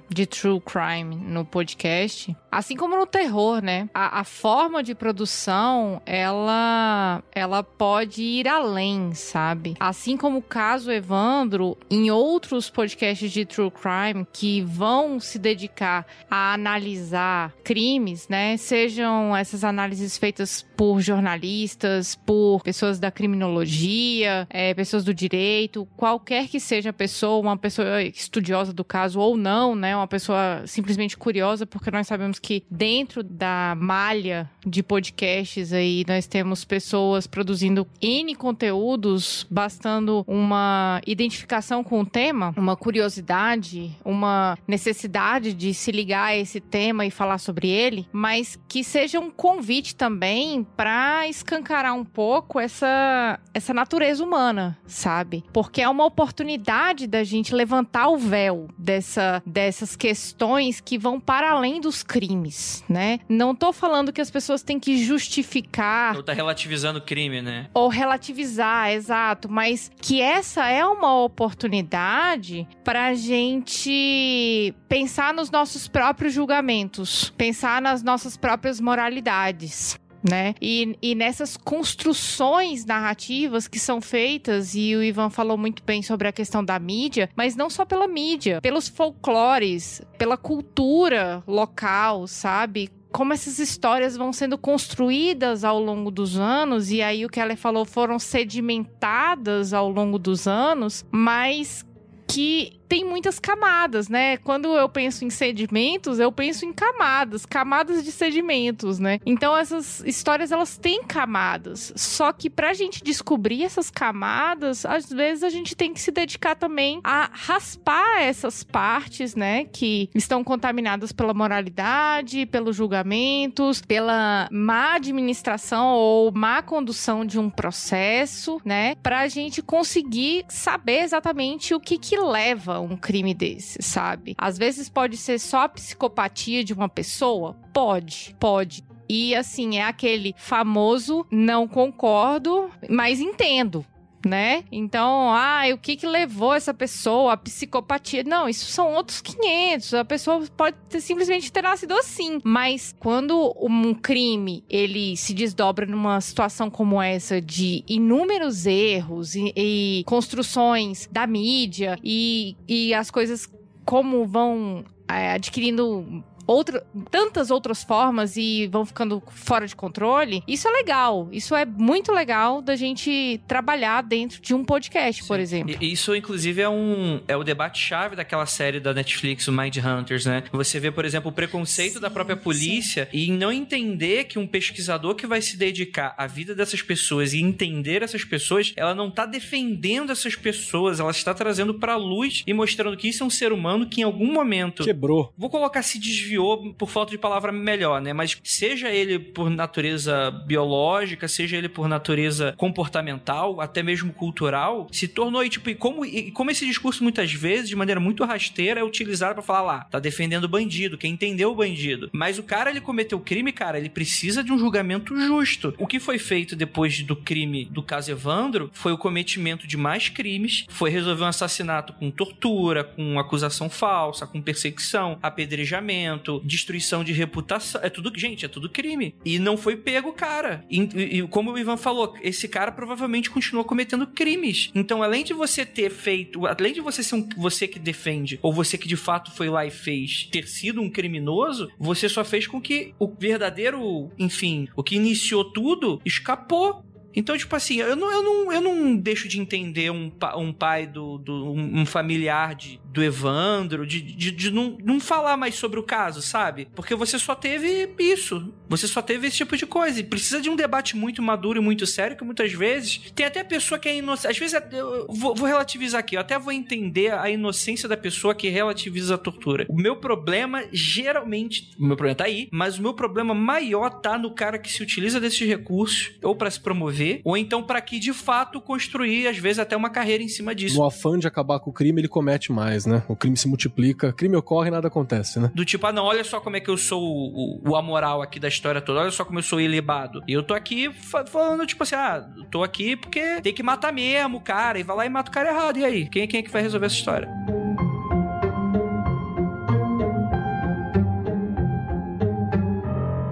de 0.09 0.25
true 0.25 0.59
crime 0.59 1.15
no 1.15 1.45
podcast, 1.45 2.35
assim 2.51 2.75
como 2.75 2.97
no 2.97 3.05
terror, 3.05 3.61
né? 3.61 3.89
A, 3.93 4.19
a 4.19 4.23
forma 4.23 4.83
de 4.83 4.93
produção, 4.93 6.01
ela, 6.05 7.23
ela 7.33 7.63
pode 7.63 8.21
ir 8.21 8.47
além, 8.47 9.13
sabe? 9.13 9.75
Assim 9.79 10.17
como 10.17 10.39
o 10.39 10.43
caso 10.43 10.91
Evandro, 10.91 11.77
em 11.89 12.11
outros 12.11 12.69
podcasts 12.69 13.31
de 13.31 13.45
true 13.45 13.71
crime 13.71 14.27
que 14.33 14.61
vão 14.61 15.19
se 15.19 15.39
dedicar 15.39 16.05
a 16.29 16.53
analisar 16.53 17.53
crimes, 17.63 18.27
né? 18.27 18.57
Sejam 18.57 19.35
essas 19.35 19.63
análises 19.63 20.17
feitas 20.17 20.65
por 20.79 21.01
jornalistas, 21.01 22.15
por 22.15 22.63
pessoas 22.63 23.01
da 23.01 23.11
criminologia, 23.11 24.47
é, 24.49 24.73
pessoas 24.73 25.03
do 25.03 25.13
direito, 25.13 25.85
qualquer 25.97 26.47
que 26.47 26.57
seja 26.57 26.91
a 26.91 26.93
pessoa, 26.93 27.41
uma 27.41 27.57
pessoa 27.57 28.01
estudiosa 28.01 28.71
do 28.71 28.85
caso 28.85 29.19
ou 29.19 29.35
não, 29.35 29.75
né? 29.75 29.93
Uma 29.93 30.07
pessoa 30.07 30.63
simplesmente 30.65 31.17
curiosa, 31.17 31.65
porque 31.65 31.91
nós 31.91 32.07
sabemos 32.07 32.39
que 32.39 32.63
dentro 32.71 33.21
da 33.21 33.75
malha 33.77 34.49
de 34.65 34.81
podcasts 34.81 35.73
aí 35.73 36.05
nós 36.07 36.27
temos 36.27 36.63
pessoas 36.63 37.27
produzindo 37.27 37.85
N 38.01 38.33
conteúdos, 38.33 39.45
bastando 39.51 40.23
uma 40.25 41.01
identificação 41.05 41.83
com 41.83 41.99
o 41.99 42.05
tema, 42.05 42.53
uma 42.55 42.77
curiosidade, 42.77 43.97
uma 44.05 44.57
necessidade 44.65 45.53
de 45.53 45.73
se 45.73 45.91
ligar 45.91 46.27
a 46.27 46.37
esse 46.37 46.61
tema 46.61 47.05
e 47.05 47.11
falar 47.11 47.37
sobre 47.37 47.67
ele, 47.67 48.07
mas 48.13 48.57
que 48.65 48.81
seja 48.81 49.19
um 49.19 49.29
convite 49.29 49.93
também 49.93 50.65
para 50.75 51.27
escancarar 51.27 51.93
um 51.93 52.05
pouco 52.05 52.59
essa, 52.59 53.39
essa 53.53 53.73
natureza 53.73 54.23
humana, 54.23 54.77
sabe? 54.85 55.43
Porque 55.51 55.81
é 55.81 55.89
uma 55.89 56.05
oportunidade 56.05 57.07
da 57.07 57.23
gente 57.23 57.53
levantar 57.53 58.09
o 58.09 58.17
véu 58.17 58.67
dessa, 58.77 59.41
dessas 59.45 59.95
questões 59.95 60.79
que 60.79 60.97
vão 60.97 61.19
para 61.19 61.51
além 61.51 61.81
dos 61.81 62.03
crimes, 62.03 62.83
né? 62.87 63.19
Não 63.27 63.53
tô 63.55 63.73
falando 63.73 64.13
que 64.13 64.21
as 64.21 64.31
pessoas 64.31 64.63
têm 64.63 64.79
que 64.79 65.03
justificar. 65.03 66.15
Ou 66.15 66.23
tá 66.23 66.33
relativizando 66.33 66.99
o 66.99 67.01
crime, 67.01 67.41
né? 67.41 67.69
Ou 67.73 67.87
relativizar, 67.87 68.91
exato. 68.91 69.49
Mas 69.49 69.91
que 70.01 70.21
essa 70.21 70.67
é 70.69 70.85
uma 70.85 71.21
oportunidade 71.21 72.67
pra 72.83 73.13
gente 73.13 74.73
pensar 74.87 75.33
nos 75.33 75.51
nossos 75.51 75.87
próprios 75.87 76.33
julgamentos, 76.33 77.33
pensar 77.37 77.81
nas 77.81 78.03
nossas 78.03 78.37
próprias 78.37 78.79
moralidades 78.79 79.99
né? 80.23 80.53
E, 80.61 80.97
e 81.01 81.15
nessas 81.15 81.55
construções 81.57 82.85
narrativas 82.85 83.67
que 83.67 83.79
são 83.79 84.01
feitas, 84.01 84.75
e 84.75 84.95
o 84.95 85.03
Ivan 85.03 85.29
falou 85.29 85.57
muito 85.57 85.83
bem 85.83 86.01
sobre 86.01 86.27
a 86.27 86.31
questão 86.31 86.63
da 86.63 86.77
mídia, 86.79 87.29
mas 87.35 87.55
não 87.55 87.69
só 87.69 87.85
pela 87.85 88.07
mídia, 88.07 88.59
pelos 88.61 88.87
folclores, 88.87 90.01
pela 90.17 90.37
cultura 90.37 91.43
local, 91.47 92.27
sabe? 92.27 92.89
como 93.11 93.33
essas 93.33 93.57
histórias 93.57 94.15
vão 94.15 94.31
sendo 94.31 94.57
construídas 94.57 95.63
ao 95.63 95.79
longo 95.79 96.11
dos 96.11 96.37
anos, 96.37 96.91
e 96.91 97.01
aí 97.01 97.25
o 97.25 97.29
que 97.29 97.39
ela 97.39 97.55
falou 97.55 97.83
foram 97.83 98.19
sedimentadas 98.19 99.73
ao 99.73 99.89
longo 99.89 100.19
dos 100.19 100.47
anos, 100.47 101.03
mas 101.11 101.83
que 102.27 102.78
tem 102.89 103.05
muitas 103.05 103.39
camadas, 103.39 104.09
né? 104.09 104.37
Quando 104.37 104.75
eu 104.75 104.89
penso 104.89 105.23
em 105.23 105.29
sedimentos, 105.29 106.17
eu 106.19 106.31
penso 106.31 106.65
em 106.65 106.73
camadas, 106.73 107.45
camadas 107.45 108.03
de 108.03 108.11
sedimentos, 108.11 108.97
né? 108.97 109.19
Então 109.23 109.55
essas 109.55 110.01
histórias 110.05 110.51
elas 110.51 110.75
têm 110.75 111.03
camadas. 111.03 111.93
Só 111.95 112.33
que 112.33 112.49
pra 112.49 112.73
gente 112.73 113.03
descobrir 113.03 113.63
essas 113.63 113.91
camadas, 113.91 114.85
às 114.85 115.07
vezes 115.07 115.43
a 115.43 115.49
gente 115.49 115.75
tem 115.75 115.93
que 115.93 116.01
se 116.01 116.09
dedicar 116.09 116.55
também 116.55 116.99
a 117.03 117.29
raspar 117.31 118.21
essas 118.21 118.63
partes, 118.63 119.35
né, 119.35 119.65
que 119.65 120.09
estão 120.15 120.43
contaminadas 120.43 121.11
pela 121.11 121.33
moralidade, 121.33 122.47
pelos 122.47 122.75
julgamentos, 122.75 123.81
pela 123.81 124.49
má 124.51 124.95
administração 124.95 125.93
ou 125.93 126.31
má 126.31 126.63
condução 126.63 127.23
de 127.23 127.37
um 127.37 127.49
processo, 127.51 128.59
né? 128.65 128.95
Pra 128.95 129.27
gente 129.27 129.61
conseguir 129.61 130.45
saber 130.49 131.01
exatamente 131.01 131.75
o 131.75 131.79
que 131.79 131.99
que 131.99 132.17
leva 132.17 132.78
um 132.79 132.97
crime 132.97 133.33
desse, 133.33 133.81
sabe? 133.81 134.35
Às 134.37 134.57
vezes 134.57 134.89
pode 134.89 135.17
ser 135.17 135.39
só 135.39 135.63
a 135.63 135.69
psicopatia 135.69 136.63
de 136.63 136.73
uma 136.73 136.89
pessoa? 136.89 137.55
Pode, 137.73 138.35
pode. 138.39 138.83
E 139.07 139.33
assim, 139.33 139.77
é 139.77 139.83
aquele 139.83 140.35
famoso 140.37 141.25
não 141.31 141.67
concordo, 141.67 142.69
mas 142.87 143.19
entendo 143.19 143.85
né? 144.25 144.63
Então, 144.71 145.33
ah, 145.33 145.63
o 145.73 145.77
que 145.77 145.95
que 145.95 146.05
levou 146.05 146.53
essa 146.53 146.73
pessoa 146.73 147.33
à 147.33 147.37
psicopatia? 147.37 148.23
Não, 148.23 148.49
isso 148.49 148.65
são 148.71 148.93
outros 148.93 149.21
500. 149.21 149.93
A 149.93 150.05
pessoa 150.05 150.43
pode 150.57 150.75
ter, 150.89 151.01
simplesmente 151.01 151.51
ter 151.51 151.61
nascido 151.61 151.93
assim. 151.93 152.39
Mas 152.43 152.93
quando 152.99 153.55
um 153.59 153.93
crime, 153.93 154.63
ele 154.69 155.15
se 155.15 155.33
desdobra 155.33 155.85
numa 155.85 156.19
situação 156.21 156.69
como 156.69 157.01
essa 157.01 157.41
de 157.41 157.83
inúmeros 157.87 158.65
erros 158.65 159.35
e, 159.35 159.53
e 159.55 160.03
construções 160.05 161.07
da 161.11 161.25
mídia 161.25 161.97
e, 162.03 162.55
e 162.67 162.93
as 162.93 163.09
coisas 163.09 163.49
como 163.85 164.25
vão 164.27 164.83
é, 165.07 165.31
adquirindo 165.31 166.23
outra, 166.49 166.83
tantas 167.11 167.51
outras 167.51 167.83
formas 167.83 168.35
e 168.35 168.67
vão 168.67 168.85
ficando 168.85 169.21
fora 169.29 169.67
de 169.67 169.75
controle, 169.75 170.43
isso 170.47 170.67
é 170.67 170.71
legal. 170.71 171.29
Isso 171.31 171.55
é 171.55 171.65
muito 171.65 172.11
legal 172.11 172.61
da 172.61 172.75
gente 172.75 173.39
trabalhar 173.47 174.01
dentro 174.01 174.41
de 174.41 174.53
um 174.53 174.63
podcast, 174.63 175.21
Sim. 175.21 175.27
por 175.27 175.39
exemplo. 175.39 175.75
E, 175.79 175.91
isso, 175.91 176.15
inclusive, 176.15 176.61
é 176.61 176.69
um 176.69 177.21
é 177.27 177.37
o 177.37 177.43
debate-chave 177.43 178.15
daquela 178.15 178.45
série 178.45 178.79
da 178.79 178.93
Netflix, 178.93 179.47
o 179.47 179.51
Mind 179.51 179.77
Hunters, 179.77 180.25
né? 180.25 180.43
Você 180.51 180.79
vê, 180.79 180.91
por 180.91 181.05
exemplo, 181.05 181.29
o 181.29 181.33
preconceito 181.33 181.93
sim, 181.93 181.99
da 181.99 182.09
própria 182.09 182.35
polícia 182.35 183.07
sim. 183.11 183.17
e 183.17 183.31
não 183.31 183.51
entender 183.51 184.25
que 184.25 184.39
um 184.39 184.47
pesquisador 184.47 185.15
que 185.15 185.27
vai 185.27 185.41
se 185.41 185.57
dedicar 185.57 186.15
à 186.17 186.25
vida 186.25 186.55
dessas 186.55 186.81
pessoas 186.81 187.33
e 187.33 187.39
entender 187.39 188.01
essas 188.01 188.23
pessoas, 188.23 188.73
ela 188.75 188.95
não 188.95 189.11
tá 189.11 189.25
defendendo 189.25 190.11
essas 190.11 190.35
pessoas, 190.35 190.99
ela 190.99 191.11
está 191.11 191.33
trazendo 191.33 191.75
pra 191.75 191.95
luz 191.95 192.43
e 192.47 192.53
mostrando 192.53 192.97
que 192.97 193.07
isso 193.07 193.23
é 193.23 193.25
um 193.25 193.29
ser 193.29 193.51
humano 193.51 193.87
que 193.87 194.01
em 194.01 194.03
algum 194.03 194.31
momento. 194.31 194.83
Quebrou. 194.83 195.33
Vou 195.37 195.49
colocar 195.49 195.83
se 195.83 195.99
desviou 195.99 196.38
por 196.77 196.89
falta 196.89 197.11
de 197.11 197.17
palavra 197.17 197.51
melhor, 197.51 198.01
né? 198.01 198.13
Mas 198.13 198.37
seja 198.43 198.89
ele 198.89 199.19
por 199.19 199.49
natureza 199.49 200.31
biológica, 200.45 201.27
seja 201.27 201.57
ele 201.57 201.69
por 201.69 201.87
natureza 201.87 202.53
comportamental, 202.57 203.61
até 203.61 203.83
mesmo 203.83 204.13
cultural, 204.13 204.87
se 204.91 205.07
tornou 205.07 205.43
e 205.43 205.49
tipo, 205.49 205.69
e 205.69 205.75
como, 205.75 206.05
e 206.05 206.31
como 206.31 206.51
esse 206.51 206.65
discurso 206.65 207.03
muitas 207.03 207.31
vezes, 207.33 207.69
de 207.69 207.75
maneira 207.75 207.99
muito 207.99 208.23
rasteira, 208.23 208.79
é 208.79 208.83
utilizado 208.83 209.35
para 209.35 209.43
falar 209.43 209.61
lá, 209.61 209.79
tá 209.85 209.99
defendendo 209.99 210.45
o 210.45 210.49
bandido, 210.49 210.97
quem 210.97 211.13
entendeu 211.13 211.51
o 211.51 211.55
bandido. 211.55 212.09
Mas 212.11 212.37
o 212.37 212.43
cara, 212.43 212.69
ele 212.69 212.81
cometeu 212.81 213.19
crime, 213.19 213.51
cara, 213.51 213.77
ele 213.77 213.89
precisa 213.89 214.43
de 214.43 214.51
um 214.51 214.57
julgamento 214.57 215.17
justo. 215.19 215.73
O 215.77 215.87
que 215.87 215.99
foi 215.99 216.17
feito 216.17 216.55
depois 216.55 217.01
do 217.01 217.15
crime 217.15 217.65
do 217.65 217.83
caso 217.83 218.11
Evandro 218.11 218.69
foi 218.73 218.91
o 218.91 218.97
cometimento 218.97 219.67
de 219.67 219.77
mais 219.77 220.09
crimes, 220.09 220.65
foi 220.69 220.89
resolver 220.89 221.23
um 221.23 221.27
assassinato 221.27 221.93
com 221.93 222.11
tortura, 222.11 222.83
com 222.83 223.19
acusação 223.19 223.69
falsa, 223.69 224.27
com 224.27 224.41
perseguição, 224.41 225.17
apedrejamento, 225.21 226.28
destruição 226.43 227.03
de 227.03 227.13
reputação. 227.13 227.81
É 227.83 227.89
tudo, 227.89 228.11
gente, 228.17 228.45
é 228.45 228.47
tudo 228.47 228.69
crime. 228.69 229.15
E 229.25 229.39
não 229.39 229.57
foi 229.57 229.75
pego 229.75 230.13
cara. 230.13 230.63
E, 230.69 230.81
e, 230.81 231.27
como 231.27 231.51
o 231.51 231.57
Ivan 231.57 231.77
falou, 231.77 232.15
esse 232.21 232.47
cara 232.47 232.71
provavelmente 232.71 233.29
continuou 233.29 233.65
cometendo 233.65 234.05
crimes. 234.05 234.69
Então, 234.75 235.01
além 235.01 235.23
de 235.23 235.33
você 235.33 235.65
ter 235.65 235.89
feito, 235.89 236.45
além 236.45 236.73
de 236.73 236.81
você 236.81 237.01
ser 237.01 237.15
um, 237.15 237.27
você 237.37 237.67
que 237.67 237.79
defende, 237.79 238.37
ou 238.41 238.53
você 238.53 238.77
que 238.77 238.87
de 238.87 238.97
fato 238.97 239.31
foi 239.31 239.49
lá 239.49 239.65
e 239.65 239.71
fez, 239.71 240.27
ter 240.31 240.47
sido 240.47 240.81
um 240.81 240.89
criminoso, 240.89 241.69
você 241.79 242.09
só 242.09 242.23
fez 242.23 242.45
com 242.45 242.61
que 242.61 242.93
o 242.99 243.07
verdadeiro, 243.07 244.11
enfim, 244.17 244.67
o 244.75 244.83
que 244.83 244.95
iniciou 244.95 245.45
tudo 245.45 246.01
escapou. 246.05 246.83
Então, 247.15 247.37
tipo 247.37 247.55
assim, 247.55 247.77
eu 247.77 247.95
não, 247.95 248.11
eu 248.11 248.23
não, 248.23 248.53
eu 248.53 248.61
não 248.61 248.95
deixo 248.95 249.27
de 249.27 249.39
entender 249.39 249.91
um, 249.91 250.11
um 250.37 250.53
pai 250.53 250.85
do, 250.85 251.17
do 251.17 251.51
um, 251.51 251.85
familiar 251.85 252.55
de, 252.55 252.79
do 252.85 253.03
Evandro, 253.03 253.85
de, 253.85 254.01
de, 254.01 254.31
de 254.31 254.51
não, 254.51 254.77
não 254.83 254.99
falar 254.99 255.35
mais 255.35 255.55
sobre 255.55 255.79
o 255.79 255.83
caso, 255.83 256.21
sabe? 256.21 256.67
Porque 256.75 256.95
você 256.95 257.17
só 257.17 257.35
teve 257.35 257.93
isso. 257.97 258.53
Você 258.67 258.87
só 258.87 259.01
teve 259.01 259.27
esse 259.27 259.37
tipo 259.37 259.57
de 259.57 259.65
coisa. 259.65 259.99
E 259.99 260.03
precisa 260.03 260.41
de 260.41 260.49
um 260.49 260.55
debate 260.55 260.95
muito 260.95 261.21
maduro 261.21 261.59
e 261.59 261.63
muito 261.63 261.85
sério, 261.87 262.15
que 262.15 262.23
muitas 262.23 262.51
vezes 262.53 263.11
tem 263.15 263.25
até 263.25 263.43
pessoa 263.43 263.79
que 263.79 263.89
é 263.89 263.97
inocente. 263.97 264.31
Às 264.31 264.37
vezes, 264.37 264.61
eu 264.71 265.07
vou, 265.09 265.33
vou 265.35 265.47
relativizar 265.47 265.99
aqui, 265.99 266.15
eu 266.15 266.21
até 266.21 266.37
vou 266.37 266.53
entender 266.53 267.13
a 267.13 267.29
inocência 267.29 267.89
da 267.89 267.97
pessoa 267.97 268.35
que 268.35 268.49
relativiza 268.49 269.15
a 269.15 269.17
tortura. 269.17 269.65
O 269.69 269.75
meu 269.75 269.95
problema, 269.95 270.63
geralmente, 270.71 271.71
o 271.77 271.85
meu 271.85 271.95
problema 271.95 272.15
tá 272.15 272.25
aí, 272.25 272.47
mas 272.51 272.77
o 272.77 272.81
meu 272.81 272.93
problema 272.93 273.33
maior 273.33 273.89
tá 273.89 274.17
no 274.17 274.31
cara 274.31 274.59
que 274.59 274.71
se 274.71 274.83
utiliza 274.83 275.19
desses 275.19 275.47
recursos, 275.47 276.11
ou 276.23 276.35
para 276.35 276.51
se 276.51 276.59
promover 276.59 276.98
ou 277.23 277.37
então 277.37 277.63
para 277.63 277.81
que 277.81 277.99
de 277.99 278.13
fato 278.13 278.61
construir, 278.61 279.27
às 279.27 279.37
vezes, 279.37 279.59
até 279.59 279.75
uma 279.75 279.89
carreira 279.89 280.23
em 280.23 280.27
cima 280.27 280.53
disso. 280.53 280.77
No 280.77 280.85
afã 280.85 281.17
de 281.17 281.27
acabar 281.27 281.59
com 281.59 281.69
o 281.69 281.73
crime, 281.73 282.01
ele 282.01 282.07
comete 282.07 282.51
mais, 282.51 282.85
né? 282.85 283.03
O 283.07 283.15
crime 283.15 283.37
se 283.37 283.47
multiplica, 283.47 284.13
crime 284.13 284.35
ocorre 284.35 284.69
e 284.69 284.71
nada 284.71 284.87
acontece, 284.87 285.39
né? 285.39 285.51
Do 285.53 285.65
tipo, 285.65 285.85
ah, 285.87 285.91
não, 285.91 286.05
olha 286.05 286.23
só 286.23 286.39
como 286.39 286.57
é 286.57 286.59
que 286.59 286.69
eu 286.69 286.77
sou 286.77 287.01
o, 287.01 287.61
o, 287.65 287.69
o 287.71 287.75
amoral 287.75 288.21
aqui 288.21 288.39
da 288.39 288.47
história 288.47 288.81
toda, 288.81 289.01
olha 289.01 289.11
só 289.11 289.25
como 289.25 289.39
eu 289.39 289.43
sou 289.43 289.59
ilibado. 289.59 290.21
E 290.27 290.33
eu 290.33 290.43
tô 290.43 290.53
aqui 290.53 290.91
falando, 291.27 291.65
tipo 291.65 291.83
assim, 291.83 291.95
ah, 291.95 292.27
tô 292.51 292.63
aqui 292.63 292.95
porque 292.95 293.41
tem 293.41 293.53
que 293.53 293.63
matar 293.63 293.93
mesmo 293.93 294.37
o 294.37 294.41
cara, 294.41 294.79
e 294.79 294.83
vai 294.83 294.95
lá 294.95 295.05
e 295.05 295.09
mata 295.09 295.29
o 295.29 295.33
cara 295.33 295.49
errado. 295.49 295.79
E 295.79 295.85
aí? 295.85 296.09
Quem, 296.09 296.27
quem 296.27 296.39
é 296.39 296.43
que 296.43 296.51
vai 296.51 296.61
resolver 296.61 296.85
essa 296.85 296.95
história? 296.95 297.29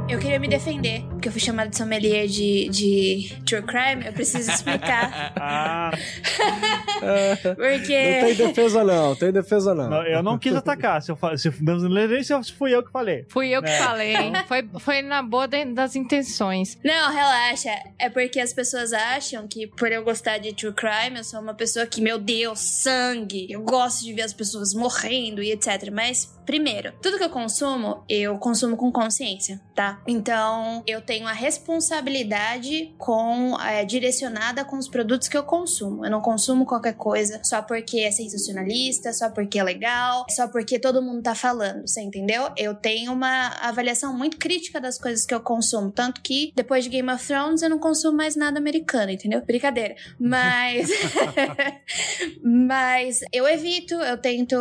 Eu 0.10 0.20
queria 0.20 0.40
me 0.40 0.48
defender, 0.48 1.04
porque 1.10 1.28
eu 1.28 1.32
fui 1.34 1.42
chamada 1.42 1.70
de 1.70 1.78
sommelier 1.78 2.28
de, 2.28 2.70
de 2.70 3.38
true 3.46 3.62
crime, 3.62 4.06
eu 4.06 4.14
preciso 4.14 4.50
explicar. 4.50 5.34
ah. 5.36 5.92
porque... 7.56 8.22
Não 8.22 8.28
tem 8.28 8.36
defesa 8.36 8.84
não, 8.86 9.16
tem 9.16 9.32
defesa 9.34 9.76
não. 9.76 9.90
não 9.90 10.04
eu 10.04 10.24
não 10.24 10.40
quis 10.40 10.56
atacar, 10.56 11.02
se 11.02 11.12
eu 11.12 11.18
se, 11.38 11.52
se 11.52 12.54
fui 12.54 12.74
eu 12.74 12.82
que 12.84 12.90
falei. 12.90 13.26
Fui 13.28 13.50
eu 13.50 13.62
que 13.62 13.70
é. 13.70 13.78
falei, 13.80 14.16
foi, 14.48 14.70
foi 14.80 15.02
na 15.02 15.22
boa 15.22 15.46
das 15.46 15.98
intenções. 15.98 16.78
Não, 16.86 17.12
relaxa, 17.12 17.72
é 18.00 18.10
porque 18.10 18.40
as 18.40 18.54
pessoas 18.54 18.94
acham 18.94 19.46
que 19.46 19.68
por 19.68 19.92
eu 19.92 20.06
gostar 20.06 20.38
de 20.38 20.54
true 20.54 20.72
crime, 20.72 21.18
eu 21.18 21.24
sou 21.26 21.42
uma 21.42 21.54
pessoa 21.54 21.86
que, 21.86 22.00
meu 22.00 22.18
Deus, 22.18 22.60
sangue, 22.60 23.46
eu 23.50 23.62
gosto 23.62 24.06
de 24.06 24.14
ver 24.14 24.22
as 24.22 24.34
pessoas 24.34 24.74
morrendo 24.74 25.44
e 25.44 25.52
etc, 25.52 25.92
mas 25.92 26.38
Primeiro, 26.48 26.94
tudo 27.02 27.18
que 27.18 27.26
eu 27.26 27.30
consumo, 27.30 28.06
eu 28.08 28.38
consumo 28.38 28.78
com 28.78 28.90
consciência, 28.90 29.60
tá? 29.76 29.97
Então, 30.06 30.84
eu 30.86 31.02
tenho 31.02 31.28
a 31.28 31.34
responsabilidade 31.34 32.94
com 32.98 33.60
é, 33.60 33.84
direcionada 33.86 34.64
com 34.64 34.78
os 34.78 34.88
produtos 34.88 35.28
que 35.28 35.38
eu 35.38 35.44
consumo. 35.44 36.06
Eu 36.06 36.12
não 36.12 36.22
consumo 36.22 36.66
qualquer 36.66 36.94
coisa 36.94 37.40
só 37.44 37.62
porque 37.62 38.00
é 38.00 38.12
sensacionalista, 38.12 39.14
só 39.14 39.30
porque 39.30 39.60
é 39.60 39.64
legal, 39.64 40.26
só 40.30 40.48
porque 40.48 40.80
todo 40.80 41.02
mundo 41.02 41.22
tá 41.22 41.36
falando, 41.36 41.88
você 41.88 42.02
entendeu? 42.02 42.50
Eu 42.58 42.74
tenho 42.74 43.12
uma 43.12 43.50
avaliação 43.62 44.16
muito 44.16 44.38
crítica 44.38 44.80
das 44.80 44.98
coisas 44.98 45.26
que 45.26 45.34
eu 45.34 45.40
consumo, 45.40 45.92
tanto 45.92 46.22
que 46.22 46.52
depois 46.56 46.84
de 46.84 46.90
Game 46.90 47.10
of 47.12 47.26
Thrones 47.26 47.62
eu 47.62 47.70
não 47.70 47.80
consumo 47.80 48.18
mais 48.18 48.36
nada 48.36 48.60
americano, 48.60 49.12
entendeu? 49.12 49.42
Brincadeira. 49.46 49.96
Mas 50.20 50.90
mas 52.44 53.22
eu 53.32 53.48
evito, 53.48 53.96
eu 53.96 54.18
tento 54.18 54.56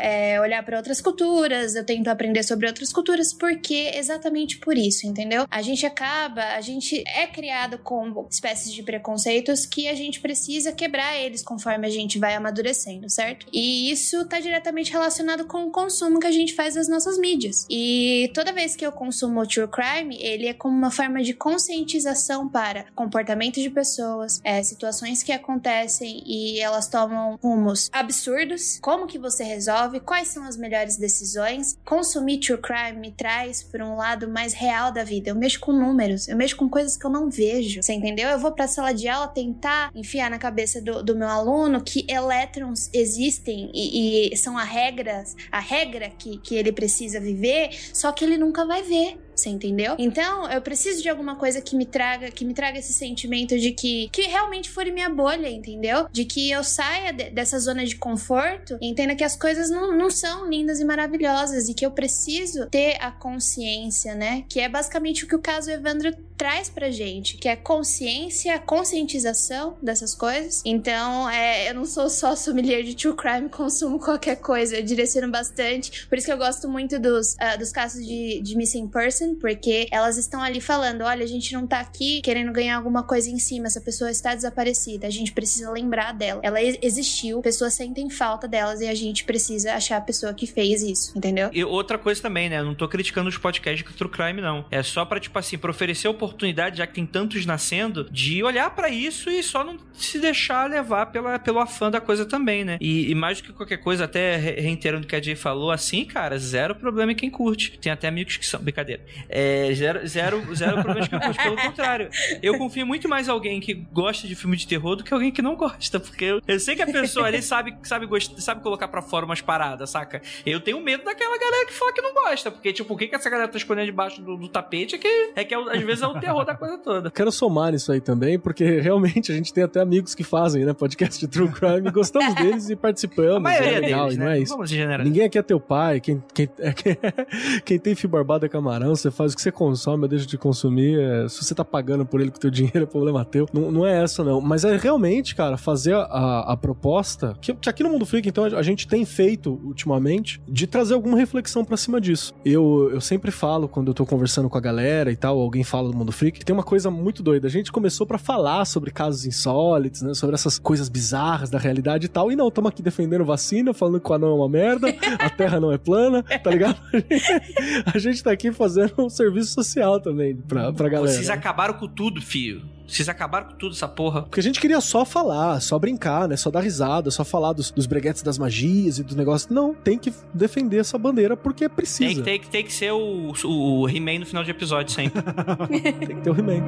é, 0.00 0.40
olhar 0.40 0.64
para 0.64 0.76
outras 0.76 1.00
culturas, 1.00 1.74
eu 1.74 1.84
tento 1.84 2.08
aprender 2.08 2.42
sobre 2.42 2.66
outras 2.66 2.92
culturas, 2.92 3.32
porque 3.32 3.92
exatamente 3.94 4.58
por 4.58 4.76
isso, 4.80 5.06
entendeu? 5.06 5.46
A 5.50 5.62
gente 5.62 5.86
acaba, 5.86 6.42
a 6.54 6.60
gente 6.60 7.02
é 7.06 7.26
criado 7.26 7.78
com 7.78 8.26
espécies 8.30 8.72
de 8.72 8.82
preconceitos 8.82 9.66
que 9.66 9.88
a 9.88 9.94
gente 9.94 10.20
precisa 10.20 10.72
quebrar 10.72 11.16
eles 11.16 11.42
conforme 11.42 11.86
a 11.86 11.90
gente 11.90 12.18
vai 12.18 12.34
amadurecendo, 12.34 13.08
certo? 13.08 13.46
E 13.52 13.90
isso 13.90 14.24
tá 14.26 14.40
diretamente 14.40 14.92
relacionado 14.92 15.44
com 15.44 15.64
o 15.64 15.70
consumo 15.70 16.18
que 16.18 16.26
a 16.26 16.32
gente 16.32 16.54
faz 16.54 16.74
das 16.74 16.88
nossas 16.88 17.18
mídias. 17.18 17.66
E 17.68 18.30
toda 18.34 18.52
vez 18.52 18.74
que 18.74 18.84
eu 18.84 18.92
consumo 18.92 19.46
true 19.46 19.68
crime, 19.68 20.16
ele 20.20 20.46
é 20.46 20.54
como 20.54 20.76
uma 20.76 20.90
forma 20.90 21.22
de 21.22 21.34
conscientização 21.34 22.48
para 22.48 22.86
comportamento 22.94 23.60
de 23.60 23.70
pessoas, 23.70 24.40
é, 24.42 24.62
situações 24.62 25.22
que 25.22 25.32
acontecem 25.32 26.22
e 26.26 26.60
elas 26.60 26.88
tomam 26.88 27.38
rumos 27.42 27.88
absurdos. 27.92 28.78
Como 28.80 29.06
que 29.06 29.18
você 29.18 29.44
resolve? 29.44 30.00
Quais 30.00 30.28
são 30.28 30.44
as 30.44 30.56
melhores 30.56 30.96
decisões? 30.96 31.78
Consumir 31.84 32.38
true 32.38 32.58
crime 32.58 32.98
me 32.98 33.12
traz 33.12 33.62
para 33.62 33.84
um 33.84 33.96
lado 33.96 34.28
mais 34.28 34.52
real 34.52 34.69
da 34.92 35.04
vida. 35.04 35.30
Eu 35.30 35.34
mexo 35.34 35.60
com 35.60 35.72
números, 35.72 36.28
eu 36.28 36.36
mexo 36.36 36.56
com 36.56 36.68
coisas 36.68 36.96
que 36.96 37.04
eu 37.04 37.10
não 37.10 37.28
vejo. 37.28 37.82
Você 37.82 37.92
entendeu? 37.92 38.28
Eu 38.28 38.38
vou 38.38 38.52
para 38.52 38.64
a 38.64 38.68
sala 38.68 38.92
de 38.92 39.08
aula 39.08 39.28
tentar 39.28 39.90
enfiar 39.94 40.30
na 40.30 40.38
cabeça 40.38 40.80
do, 40.80 41.02
do 41.02 41.16
meu 41.16 41.28
aluno 41.28 41.82
que 41.82 42.06
elétrons 42.08 42.88
existem 42.92 43.70
e, 43.74 44.32
e 44.32 44.36
são 44.36 44.56
a 44.56 44.64
regras, 44.64 45.34
a 45.50 45.60
regra 45.60 46.10
que, 46.10 46.38
que 46.38 46.54
ele 46.54 46.72
precisa 46.72 47.18
viver, 47.20 47.70
só 47.92 48.12
que 48.12 48.24
ele 48.24 48.36
nunca 48.36 48.64
vai 48.64 48.82
ver. 48.82 49.18
Você 49.40 49.48
entendeu? 49.48 49.96
Então, 49.98 50.50
eu 50.50 50.60
preciso 50.60 51.02
de 51.02 51.08
alguma 51.08 51.36
coisa 51.36 51.60
que 51.60 51.74
me 51.74 51.86
traga, 51.86 52.30
que 52.30 52.44
me 52.44 52.52
traga 52.52 52.78
esse 52.78 52.92
sentimento 52.92 53.58
de 53.58 53.72
que 53.72 54.08
que 54.12 54.22
realmente 54.22 54.68
fure 54.68 54.92
minha 54.92 55.08
bolha, 55.08 55.48
entendeu? 55.48 56.06
De 56.12 56.24
que 56.24 56.50
eu 56.50 56.62
saia 56.62 57.12
de, 57.12 57.30
dessa 57.30 57.58
zona 57.58 57.84
de 57.84 57.96
conforto 57.96 58.76
e 58.80 58.88
entenda 58.88 59.14
que 59.14 59.24
as 59.24 59.36
coisas 59.36 59.70
não, 59.70 59.96
não 59.96 60.10
são 60.10 60.48
lindas 60.48 60.80
e 60.80 60.84
maravilhosas 60.84 61.68
e 61.68 61.74
que 61.74 61.86
eu 61.86 61.90
preciso 61.90 62.66
ter 62.66 62.96
a 63.00 63.10
consciência, 63.10 64.14
né? 64.14 64.44
Que 64.48 64.60
é 64.60 64.68
basicamente 64.68 65.24
o 65.24 65.26
que 65.26 65.34
o 65.34 65.40
caso 65.40 65.70
Evandro 65.70 66.14
traz 66.40 66.70
pra 66.70 66.90
gente, 66.90 67.36
que 67.36 67.46
é 67.46 67.54
consciência, 67.54 68.58
conscientização 68.58 69.76
dessas 69.82 70.14
coisas. 70.14 70.62
Então, 70.64 71.28
é, 71.28 71.68
eu 71.68 71.74
não 71.74 71.84
sou 71.84 72.08
só 72.08 72.34
sommelier 72.34 72.82
de 72.82 72.96
true 72.96 73.14
crime, 73.14 73.50
consumo 73.50 73.98
qualquer 73.98 74.36
coisa, 74.36 74.78
eu 74.78 74.82
direciono 74.82 75.30
bastante. 75.30 76.06
Por 76.06 76.16
isso 76.16 76.26
que 76.26 76.32
eu 76.32 76.38
gosto 76.38 76.66
muito 76.66 76.98
dos, 76.98 77.34
uh, 77.34 77.58
dos 77.58 77.70
casos 77.70 78.02
de, 78.06 78.40
de 78.40 78.56
missing 78.56 78.88
person, 78.88 79.34
porque 79.34 79.86
elas 79.90 80.16
estão 80.16 80.42
ali 80.42 80.62
falando: 80.62 81.02
olha, 81.02 81.22
a 81.22 81.26
gente 81.26 81.52
não 81.52 81.66
tá 81.66 81.78
aqui 81.80 82.22
querendo 82.22 82.50
ganhar 82.52 82.76
alguma 82.76 83.02
coisa 83.02 83.28
em 83.28 83.38
cima, 83.38 83.66
essa 83.66 83.80
pessoa 83.82 84.10
está 84.10 84.34
desaparecida, 84.34 85.06
a 85.06 85.10
gente 85.10 85.32
precisa 85.32 85.70
lembrar 85.70 86.14
dela. 86.14 86.40
Ela 86.42 86.62
existiu, 86.62 87.42
pessoas 87.42 87.74
sentem 87.74 88.08
falta 88.08 88.48
delas 88.48 88.80
e 88.80 88.88
a 88.88 88.94
gente 88.94 89.24
precisa 89.24 89.74
achar 89.74 89.98
a 89.98 90.00
pessoa 90.00 90.32
que 90.32 90.46
fez 90.46 90.82
isso, 90.82 91.12
entendeu? 91.14 91.50
E 91.52 91.62
outra 91.62 91.98
coisa 91.98 92.22
também, 92.22 92.48
né? 92.48 92.60
Eu 92.60 92.64
não 92.64 92.74
tô 92.74 92.88
criticando 92.88 93.28
os 93.28 93.36
podcasts 93.36 93.86
de 93.86 93.94
true 93.94 94.10
crime, 94.10 94.40
não. 94.40 94.64
É 94.70 94.82
só 94.82 95.04
pra, 95.04 95.20
tipo 95.20 95.38
assim, 95.38 95.58
pra 95.58 95.70
oferecer 95.70 96.08
oportunidade, 96.08 96.29
já 96.74 96.86
que 96.86 96.94
tem 96.94 97.06
tantos 97.06 97.46
nascendo, 97.46 98.08
de 98.10 98.42
olhar 98.42 98.70
para 98.70 98.88
isso 98.88 99.30
e 99.30 99.42
só 99.42 99.64
não 99.64 99.78
se 99.92 100.18
deixar 100.18 100.68
levar 100.68 101.06
pela, 101.06 101.38
pelo 101.38 101.58
afã 101.58 101.90
da 101.90 102.00
coisa 102.00 102.24
também, 102.24 102.64
né? 102.64 102.78
E, 102.80 103.10
e 103.10 103.14
mais 103.14 103.40
do 103.40 103.44
que 103.44 103.52
qualquer 103.52 103.78
coisa, 103.78 104.04
até 104.04 104.36
reiterando 104.36 105.04
o 105.04 105.08
que 105.08 105.16
a 105.16 105.22
Jay 105.22 105.36
falou, 105.36 105.70
assim, 105.70 106.04
cara, 106.04 106.38
zero 106.38 106.74
problema 106.74 107.12
em 107.12 107.14
quem 107.14 107.30
curte. 107.30 107.78
Tem 107.78 107.92
até 107.92 108.08
amigos 108.08 108.36
que 108.36 108.46
são. 108.46 108.60
Brincadeira. 108.60 109.02
É, 109.28 109.72
zero, 109.74 110.06
zero, 110.06 110.54
zero 110.54 110.82
problema 110.82 111.00
de 111.02 111.10
quem 111.10 111.20
curte. 111.20 111.42
Pelo 111.42 111.56
contrário, 111.56 112.10
eu 112.42 112.56
confio 112.58 112.86
muito 112.86 113.08
mais 113.08 113.28
em 113.28 113.30
alguém 113.30 113.60
que 113.60 113.74
gosta 113.74 114.26
de 114.26 114.34
filme 114.34 114.56
de 114.56 114.66
terror 114.66 114.96
do 114.96 115.04
que 115.04 115.12
alguém 115.12 115.30
que 115.30 115.42
não 115.42 115.56
gosta, 115.56 115.98
porque 115.98 116.24
eu, 116.24 116.42
eu 116.46 116.60
sei 116.60 116.76
que 116.76 116.82
a 116.82 116.86
pessoa 116.86 117.26
ali 117.26 117.42
sabe, 117.42 117.76
sabe, 117.82 118.06
gost, 118.06 118.40
sabe 118.40 118.62
colocar 118.62 118.88
para 118.88 119.02
fora 119.02 119.24
umas 119.24 119.40
paradas, 119.40 119.90
saca? 119.90 120.22
Eu 120.44 120.60
tenho 120.60 120.80
medo 120.80 121.04
daquela 121.04 121.38
galera 121.38 121.66
que 121.66 121.72
fala 121.72 121.92
que 121.92 122.00
não 122.00 122.14
gosta, 122.14 122.50
porque, 122.50 122.72
tipo, 122.72 122.94
o 122.94 122.96
que, 122.96 123.08
que 123.08 123.14
essa 123.14 123.30
galera 123.30 123.48
tá 123.48 123.58
escondendo 123.58 123.86
debaixo 123.86 124.20
do, 124.22 124.36
do 124.36 124.48
tapete 124.48 124.94
é 124.94 124.98
que, 124.98 125.32
é 125.36 125.44
que 125.44 125.54
às 125.54 125.82
vezes 125.82 126.02
é 126.02 126.06
o 126.06 126.19
terror 126.20 126.44
da 126.44 126.54
coisa 126.54 126.78
toda. 126.78 127.10
Quero 127.10 127.32
somar 127.32 127.72
nisso 127.72 127.92
aí 127.92 128.00
também, 128.00 128.38
porque 128.38 128.80
realmente 128.80 129.32
a 129.32 129.34
gente 129.34 129.52
tem 129.52 129.64
até 129.64 129.80
amigos 129.80 130.14
que 130.14 130.24
fazem, 130.24 130.64
né, 130.64 130.72
podcast 130.72 131.18
de 131.18 131.28
True 131.28 131.48
Crime, 131.48 131.90
gostamos 131.90 132.34
deles 132.36 132.70
e 132.70 132.76
participamos. 132.76 133.36
A 133.36 133.40
maioria 133.40 133.76
é 133.76 133.80
legal, 133.80 134.04
deles, 134.04 134.18
não 134.18 134.26
né? 134.26 134.38
é 134.38 134.40
isso. 134.40 134.52
Vamos 134.52 134.70
generalizar. 134.70 135.06
Ninguém 135.06 135.26
aqui 135.26 135.38
é 135.38 135.42
teu 135.42 135.60
pai, 135.60 136.00
quem, 136.00 136.22
quem, 136.34 136.48
é, 136.58 136.72
quem 137.64 137.78
tem 137.78 137.94
fio 137.94 138.08
barbado 138.08 138.46
é 138.46 138.48
camarão, 138.48 138.94
você 138.94 139.10
faz 139.10 139.32
o 139.32 139.36
que 139.36 139.42
você 139.42 139.52
consome, 139.52 140.04
eu 140.04 140.08
deixo 140.08 140.26
de 140.26 140.38
consumir, 140.38 140.98
é, 140.98 141.28
se 141.28 141.44
você 141.44 141.54
tá 141.54 141.64
pagando 141.64 142.04
por 142.04 142.20
ele 142.20 142.30
com 142.30 142.38
teu 142.38 142.50
dinheiro, 142.50 142.82
é 142.82 142.86
problema 142.86 143.24
teu. 143.24 143.48
Não, 143.52 143.70
não 143.70 143.86
é 143.86 144.02
essa, 144.02 144.24
não. 144.24 144.40
Mas 144.40 144.64
é 144.64 144.76
realmente, 144.76 145.34
cara, 145.34 145.56
fazer 145.56 145.94
a, 145.94 146.52
a 146.52 146.56
proposta, 146.56 147.36
que, 147.40 147.54
que 147.54 147.68
aqui 147.68 147.82
no 147.82 147.90
Mundo 147.90 148.06
Freak, 148.06 148.28
então, 148.28 148.44
a 148.44 148.62
gente 148.62 148.86
tem 148.86 149.04
feito 149.04 149.60
ultimamente, 149.64 150.40
de 150.48 150.66
trazer 150.66 150.94
alguma 150.94 151.16
reflexão 151.16 151.64
para 151.64 151.76
cima 151.76 152.00
disso. 152.00 152.34
Eu, 152.44 152.90
eu 152.92 153.00
sempre 153.00 153.30
falo, 153.30 153.68
quando 153.68 153.88
eu 153.88 153.94
tô 153.94 154.04
conversando 154.06 154.48
com 154.48 154.58
a 154.58 154.60
galera 154.60 155.10
e 155.10 155.16
tal, 155.16 155.38
alguém 155.38 155.64
fala 155.64 155.90
do 155.90 155.96
Mundo 155.96 156.09
Freak, 156.10 156.44
tem 156.44 156.52
uma 156.52 156.62
coisa 156.62 156.90
muito 156.90 157.22
doida. 157.22 157.46
A 157.46 157.50
gente 157.50 157.70
começou 157.72 158.06
para 158.06 158.18
falar 158.18 158.64
sobre 158.64 158.90
casos 158.90 159.26
insólitos, 159.26 160.02
né, 160.02 160.14
sobre 160.14 160.34
essas 160.34 160.58
coisas 160.58 160.88
bizarras 160.88 161.50
da 161.50 161.58
realidade 161.58 162.06
e 162.06 162.08
tal, 162.08 162.30
e 162.30 162.36
não, 162.36 162.48
estamos 162.48 162.70
aqui 162.70 162.82
defendendo 162.82 163.24
vacina, 163.24 163.72
falando 163.72 164.00
que 164.00 164.10
o 164.10 164.14
anão 164.14 164.30
é 164.30 164.34
uma 164.34 164.48
merda, 164.48 164.88
a 165.18 165.30
terra 165.30 165.60
não 165.60 165.72
é 165.72 165.78
plana, 165.78 166.22
tá 166.22 166.50
ligado? 166.50 166.80
A 167.92 167.98
gente 167.98 168.22
tá 168.22 168.30
aqui 168.30 168.52
fazendo 168.52 168.94
um 168.98 169.08
serviço 169.08 169.52
social 169.52 170.00
também 170.00 170.36
pra, 170.36 170.72
pra 170.72 170.88
galera. 170.88 171.12
Vocês 171.12 171.30
acabaram 171.30 171.74
com 171.74 171.88
tudo, 171.88 172.20
fio. 172.20 172.62
Vocês 172.90 173.08
acabaram 173.08 173.46
com 173.46 173.54
tudo 173.54 173.72
essa 173.72 173.86
porra. 173.86 174.22
Porque 174.22 174.40
a 174.40 174.42
gente 174.42 174.60
queria 174.60 174.80
só 174.80 175.04
falar, 175.04 175.60
só 175.60 175.78
brincar, 175.78 176.26
né? 176.26 176.36
Só 176.36 176.50
dar 176.50 176.60
risada, 176.60 177.08
só 177.10 177.24
falar 177.24 177.52
dos, 177.52 177.70
dos 177.70 177.86
breguetes 177.86 178.20
das 178.22 178.36
magias 178.36 178.98
e 178.98 179.04
dos 179.04 179.14
negócios. 179.14 179.48
Não, 179.48 179.72
tem 179.72 179.96
que 179.96 180.12
defender 180.34 180.78
essa 180.78 180.98
bandeira 180.98 181.36
porque 181.36 181.68
precisa. 181.68 182.20
Tem, 182.22 182.40
tem, 182.40 182.50
tem 182.50 182.64
que 182.64 182.72
ser 182.72 182.92
o, 182.92 183.32
o 183.44 183.88
He-Man 183.88 184.18
no 184.18 184.26
final 184.26 184.42
de 184.42 184.50
episódio 184.50 184.92
sempre. 184.92 185.22
tem 185.70 186.16
que 186.16 186.22
ter 186.22 186.30
o 186.30 186.36
He-Man. 186.36 186.64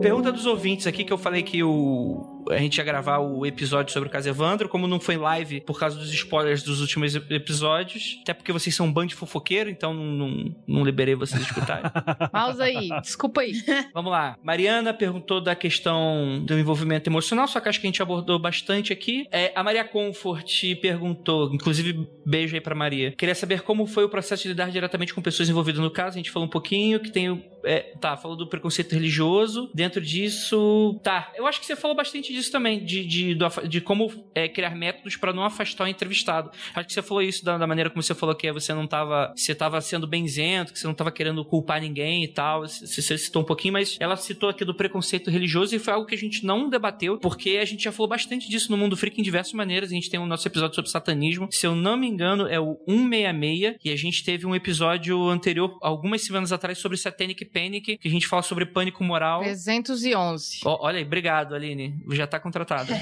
Pergunta 0.00 0.32
dos 0.32 0.44
ouvintes 0.44 0.88
aqui 0.88 1.04
que 1.04 1.12
eu 1.12 1.18
falei 1.18 1.42
que 1.42 1.62
o 1.62 2.29
a 2.50 2.58
gente 2.58 2.78
ia 2.78 2.84
gravar 2.84 3.18
o 3.18 3.44
episódio 3.46 3.92
sobre 3.92 4.08
o 4.08 4.12
caso 4.12 4.28
Evandro, 4.28 4.68
como 4.68 4.86
não 4.86 5.00
foi 5.00 5.16
live 5.16 5.60
por 5.62 5.78
causa 5.78 5.98
dos 5.98 6.12
spoilers 6.12 6.62
dos 6.62 6.80
últimos 6.80 7.14
episódios, 7.14 8.18
até 8.22 8.34
porque 8.34 8.52
vocês 8.52 8.74
são 8.74 8.86
um 8.86 8.92
bando 8.92 9.08
de 9.08 9.14
fofoqueiro, 9.14 9.70
então 9.70 9.92
não, 9.94 10.04
não, 10.04 10.54
não 10.66 10.84
liberei 10.84 11.14
vocês 11.14 11.40
escutarem. 11.42 11.90
Pausa 12.32 12.64
aí, 12.64 12.88
desculpa 13.00 13.40
aí. 13.42 13.52
Vamos 13.94 14.10
lá. 14.10 14.36
Mariana 14.42 14.92
perguntou 14.92 15.40
da 15.40 15.54
questão 15.54 16.42
do 16.44 16.58
envolvimento 16.58 17.08
emocional, 17.08 17.46
só 17.48 17.60
que 17.60 17.68
acho 17.68 17.80
que 17.80 17.86
a 17.86 17.90
gente 17.90 18.02
abordou 18.02 18.38
bastante 18.38 18.92
aqui. 18.92 19.26
É, 19.30 19.52
a 19.54 19.62
Maria 19.62 19.84
Comfort 19.84 20.50
perguntou, 20.80 21.52
inclusive 21.52 22.08
beijo 22.24 22.54
aí 22.54 22.60
pra 22.60 22.74
Maria, 22.74 23.12
queria 23.12 23.34
saber 23.34 23.62
como 23.62 23.86
foi 23.86 24.04
o 24.04 24.08
processo 24.08 24.42
de 24.44 24.50
lidar 24.50 24.70
diretamente 24.70 25.14
com 25.14 25.22
pessoas 25.22 25.48
envolvidas 25.48 25.80
no 25.80 25.90
caso. 25.90 26.16
A 26.16 26.18
gente 26.18 26.30
falou 26.30 26.46
um 26.46 26.50
pouquinho 26.50 27.00
que 27.00 27.10
tem 27.10 27.30
o. 27.30 27.42
É, 27.64 27.94
tá, 28.00 28.16
falou 28.16 28.36
do 28.36 28.46
preconceito 28.46 28.92
religioso. 28.92 29.70
Dentro 29.74 30.00
disso. 30.00 30.98
Tá, 31.02 31.32
eu 31.34 31.46
acho 31.46 31.60
que 31.60 31.66
você 31.66 31.76
falou 31.76 31.96
bastante 31.96 32.32
disso 32.32 32.50
também, 32.50 32.84
de, 32.84 33.04
de, 33.04 33.36
de 33.68 33.80
como 33.80 34.10
é, 34.34 34.48
criar 34.48 34.74
métodos 34.74 35.16
para 35.16 35.32
não 35.32 35.44
afastar 35.44 35.84
o 35.84 35.88
entrevistado. 35.88 36.50
Acho 36.74 36.86
que 36.86 36.92
você 36.92 37.02
falou 37.02 37.22
isso 37.22 37.44
da, 37.44 37.58
da, 37.58 37.66
maneira 37.66 37.90
como 37.90 38.02
você 38.02 38.14
falou 38.14 38.34
que 38.34 38.50
você 38.52 38.72
não 38.72 38.86
tava. 38.86 39.32
Você 39.36 39.54
tava 39.54 39.80
sendo 39.80 40.06
benzento, 40.06 40.72
que 40.72 40.78
você 40.78 40.86
não 40.86 40.94
tava 40.94 41.10
querendo 41.10 41.44
culpar 41.44 41.80
ninguém 41.80 42.24
e 42.24 42.28
tal. 42.28 42.62
Você, 42.62 42.86
você 43.02 43.18
citou 43.18 43.42
um 43.42 43.44
pouquinho, 43.44 43.72
mas 43.72 43.96
ela 44.00 44.16
citou 44.16 44.48
aqui 44.48 44.64
do 44.64 44.74
preconceito 44.74 45.30
religioso 45.30 45.74
e 45.74 45.78
foi 45.78 45.92
algo 45.92 46.06
que 46.06 46.14
a 46.14 46.18
gente 46.18 46.44
não 46.44 46.68
debateu, 46.68 47.18
porque 47.18 47.58
a 47.60 47.64
gente 47.64 47.84
já 47.84 47.92
falou 47.92 48.08
bastante 48.08 48.48
disso 48.48 48.70
no 48.70 48.76
Mundo 48.76 48.96
Freak 48.96 49.20
em 49.20 49.24
diversas 49.24 49.52
maneiras. 49.52 49.90
A 49.90 49.94
gente 49.94 50.10
tem 50.10 50.20
o 50.20 50.26
nosso 50.26 50.46
episódio 50.46 50.74
sobre 50.74 50.90
satanismo. 50.90 51.48
Se 51.50 51.66
eu 51.66 51.74
não 51.74 51.96
me 51.96 52.06
engano, 52.06 52.46
é 52.46 52.58
o 52.58 52.78
166, 52.88 53.76
e 53.84 53.90
a 53.90 53.96
gente 53.96 54.24
teve 54.24 54.46
um 54.46 54.54
episódio 54.54 55.28
anterior, 55.28 55.78
algumas 55.82 56.22
semanas 56.22 56.52
atrás, 56.52 56.78
sobre 56.78 56.96
Satanic 56.96 57.44
Panic, 57.52 57.98
que 57.98 58.08
a 58.08 58.10
gente 58.10 58.26
fala 58.26 58.42
sobre 58.42 58.66
pânico 58.66 59.02
moral. 59.02 59.42
311. 59.42 60.60
Ó, 60.64 60.86
olha 60.86 60.98
aí, 60.98 61.04
obrigado, 61.04 61.54
Aline. 61.54 61.94
Já 62.10 62.26
tá 62.26 62.38
contratada. 62.38 62.94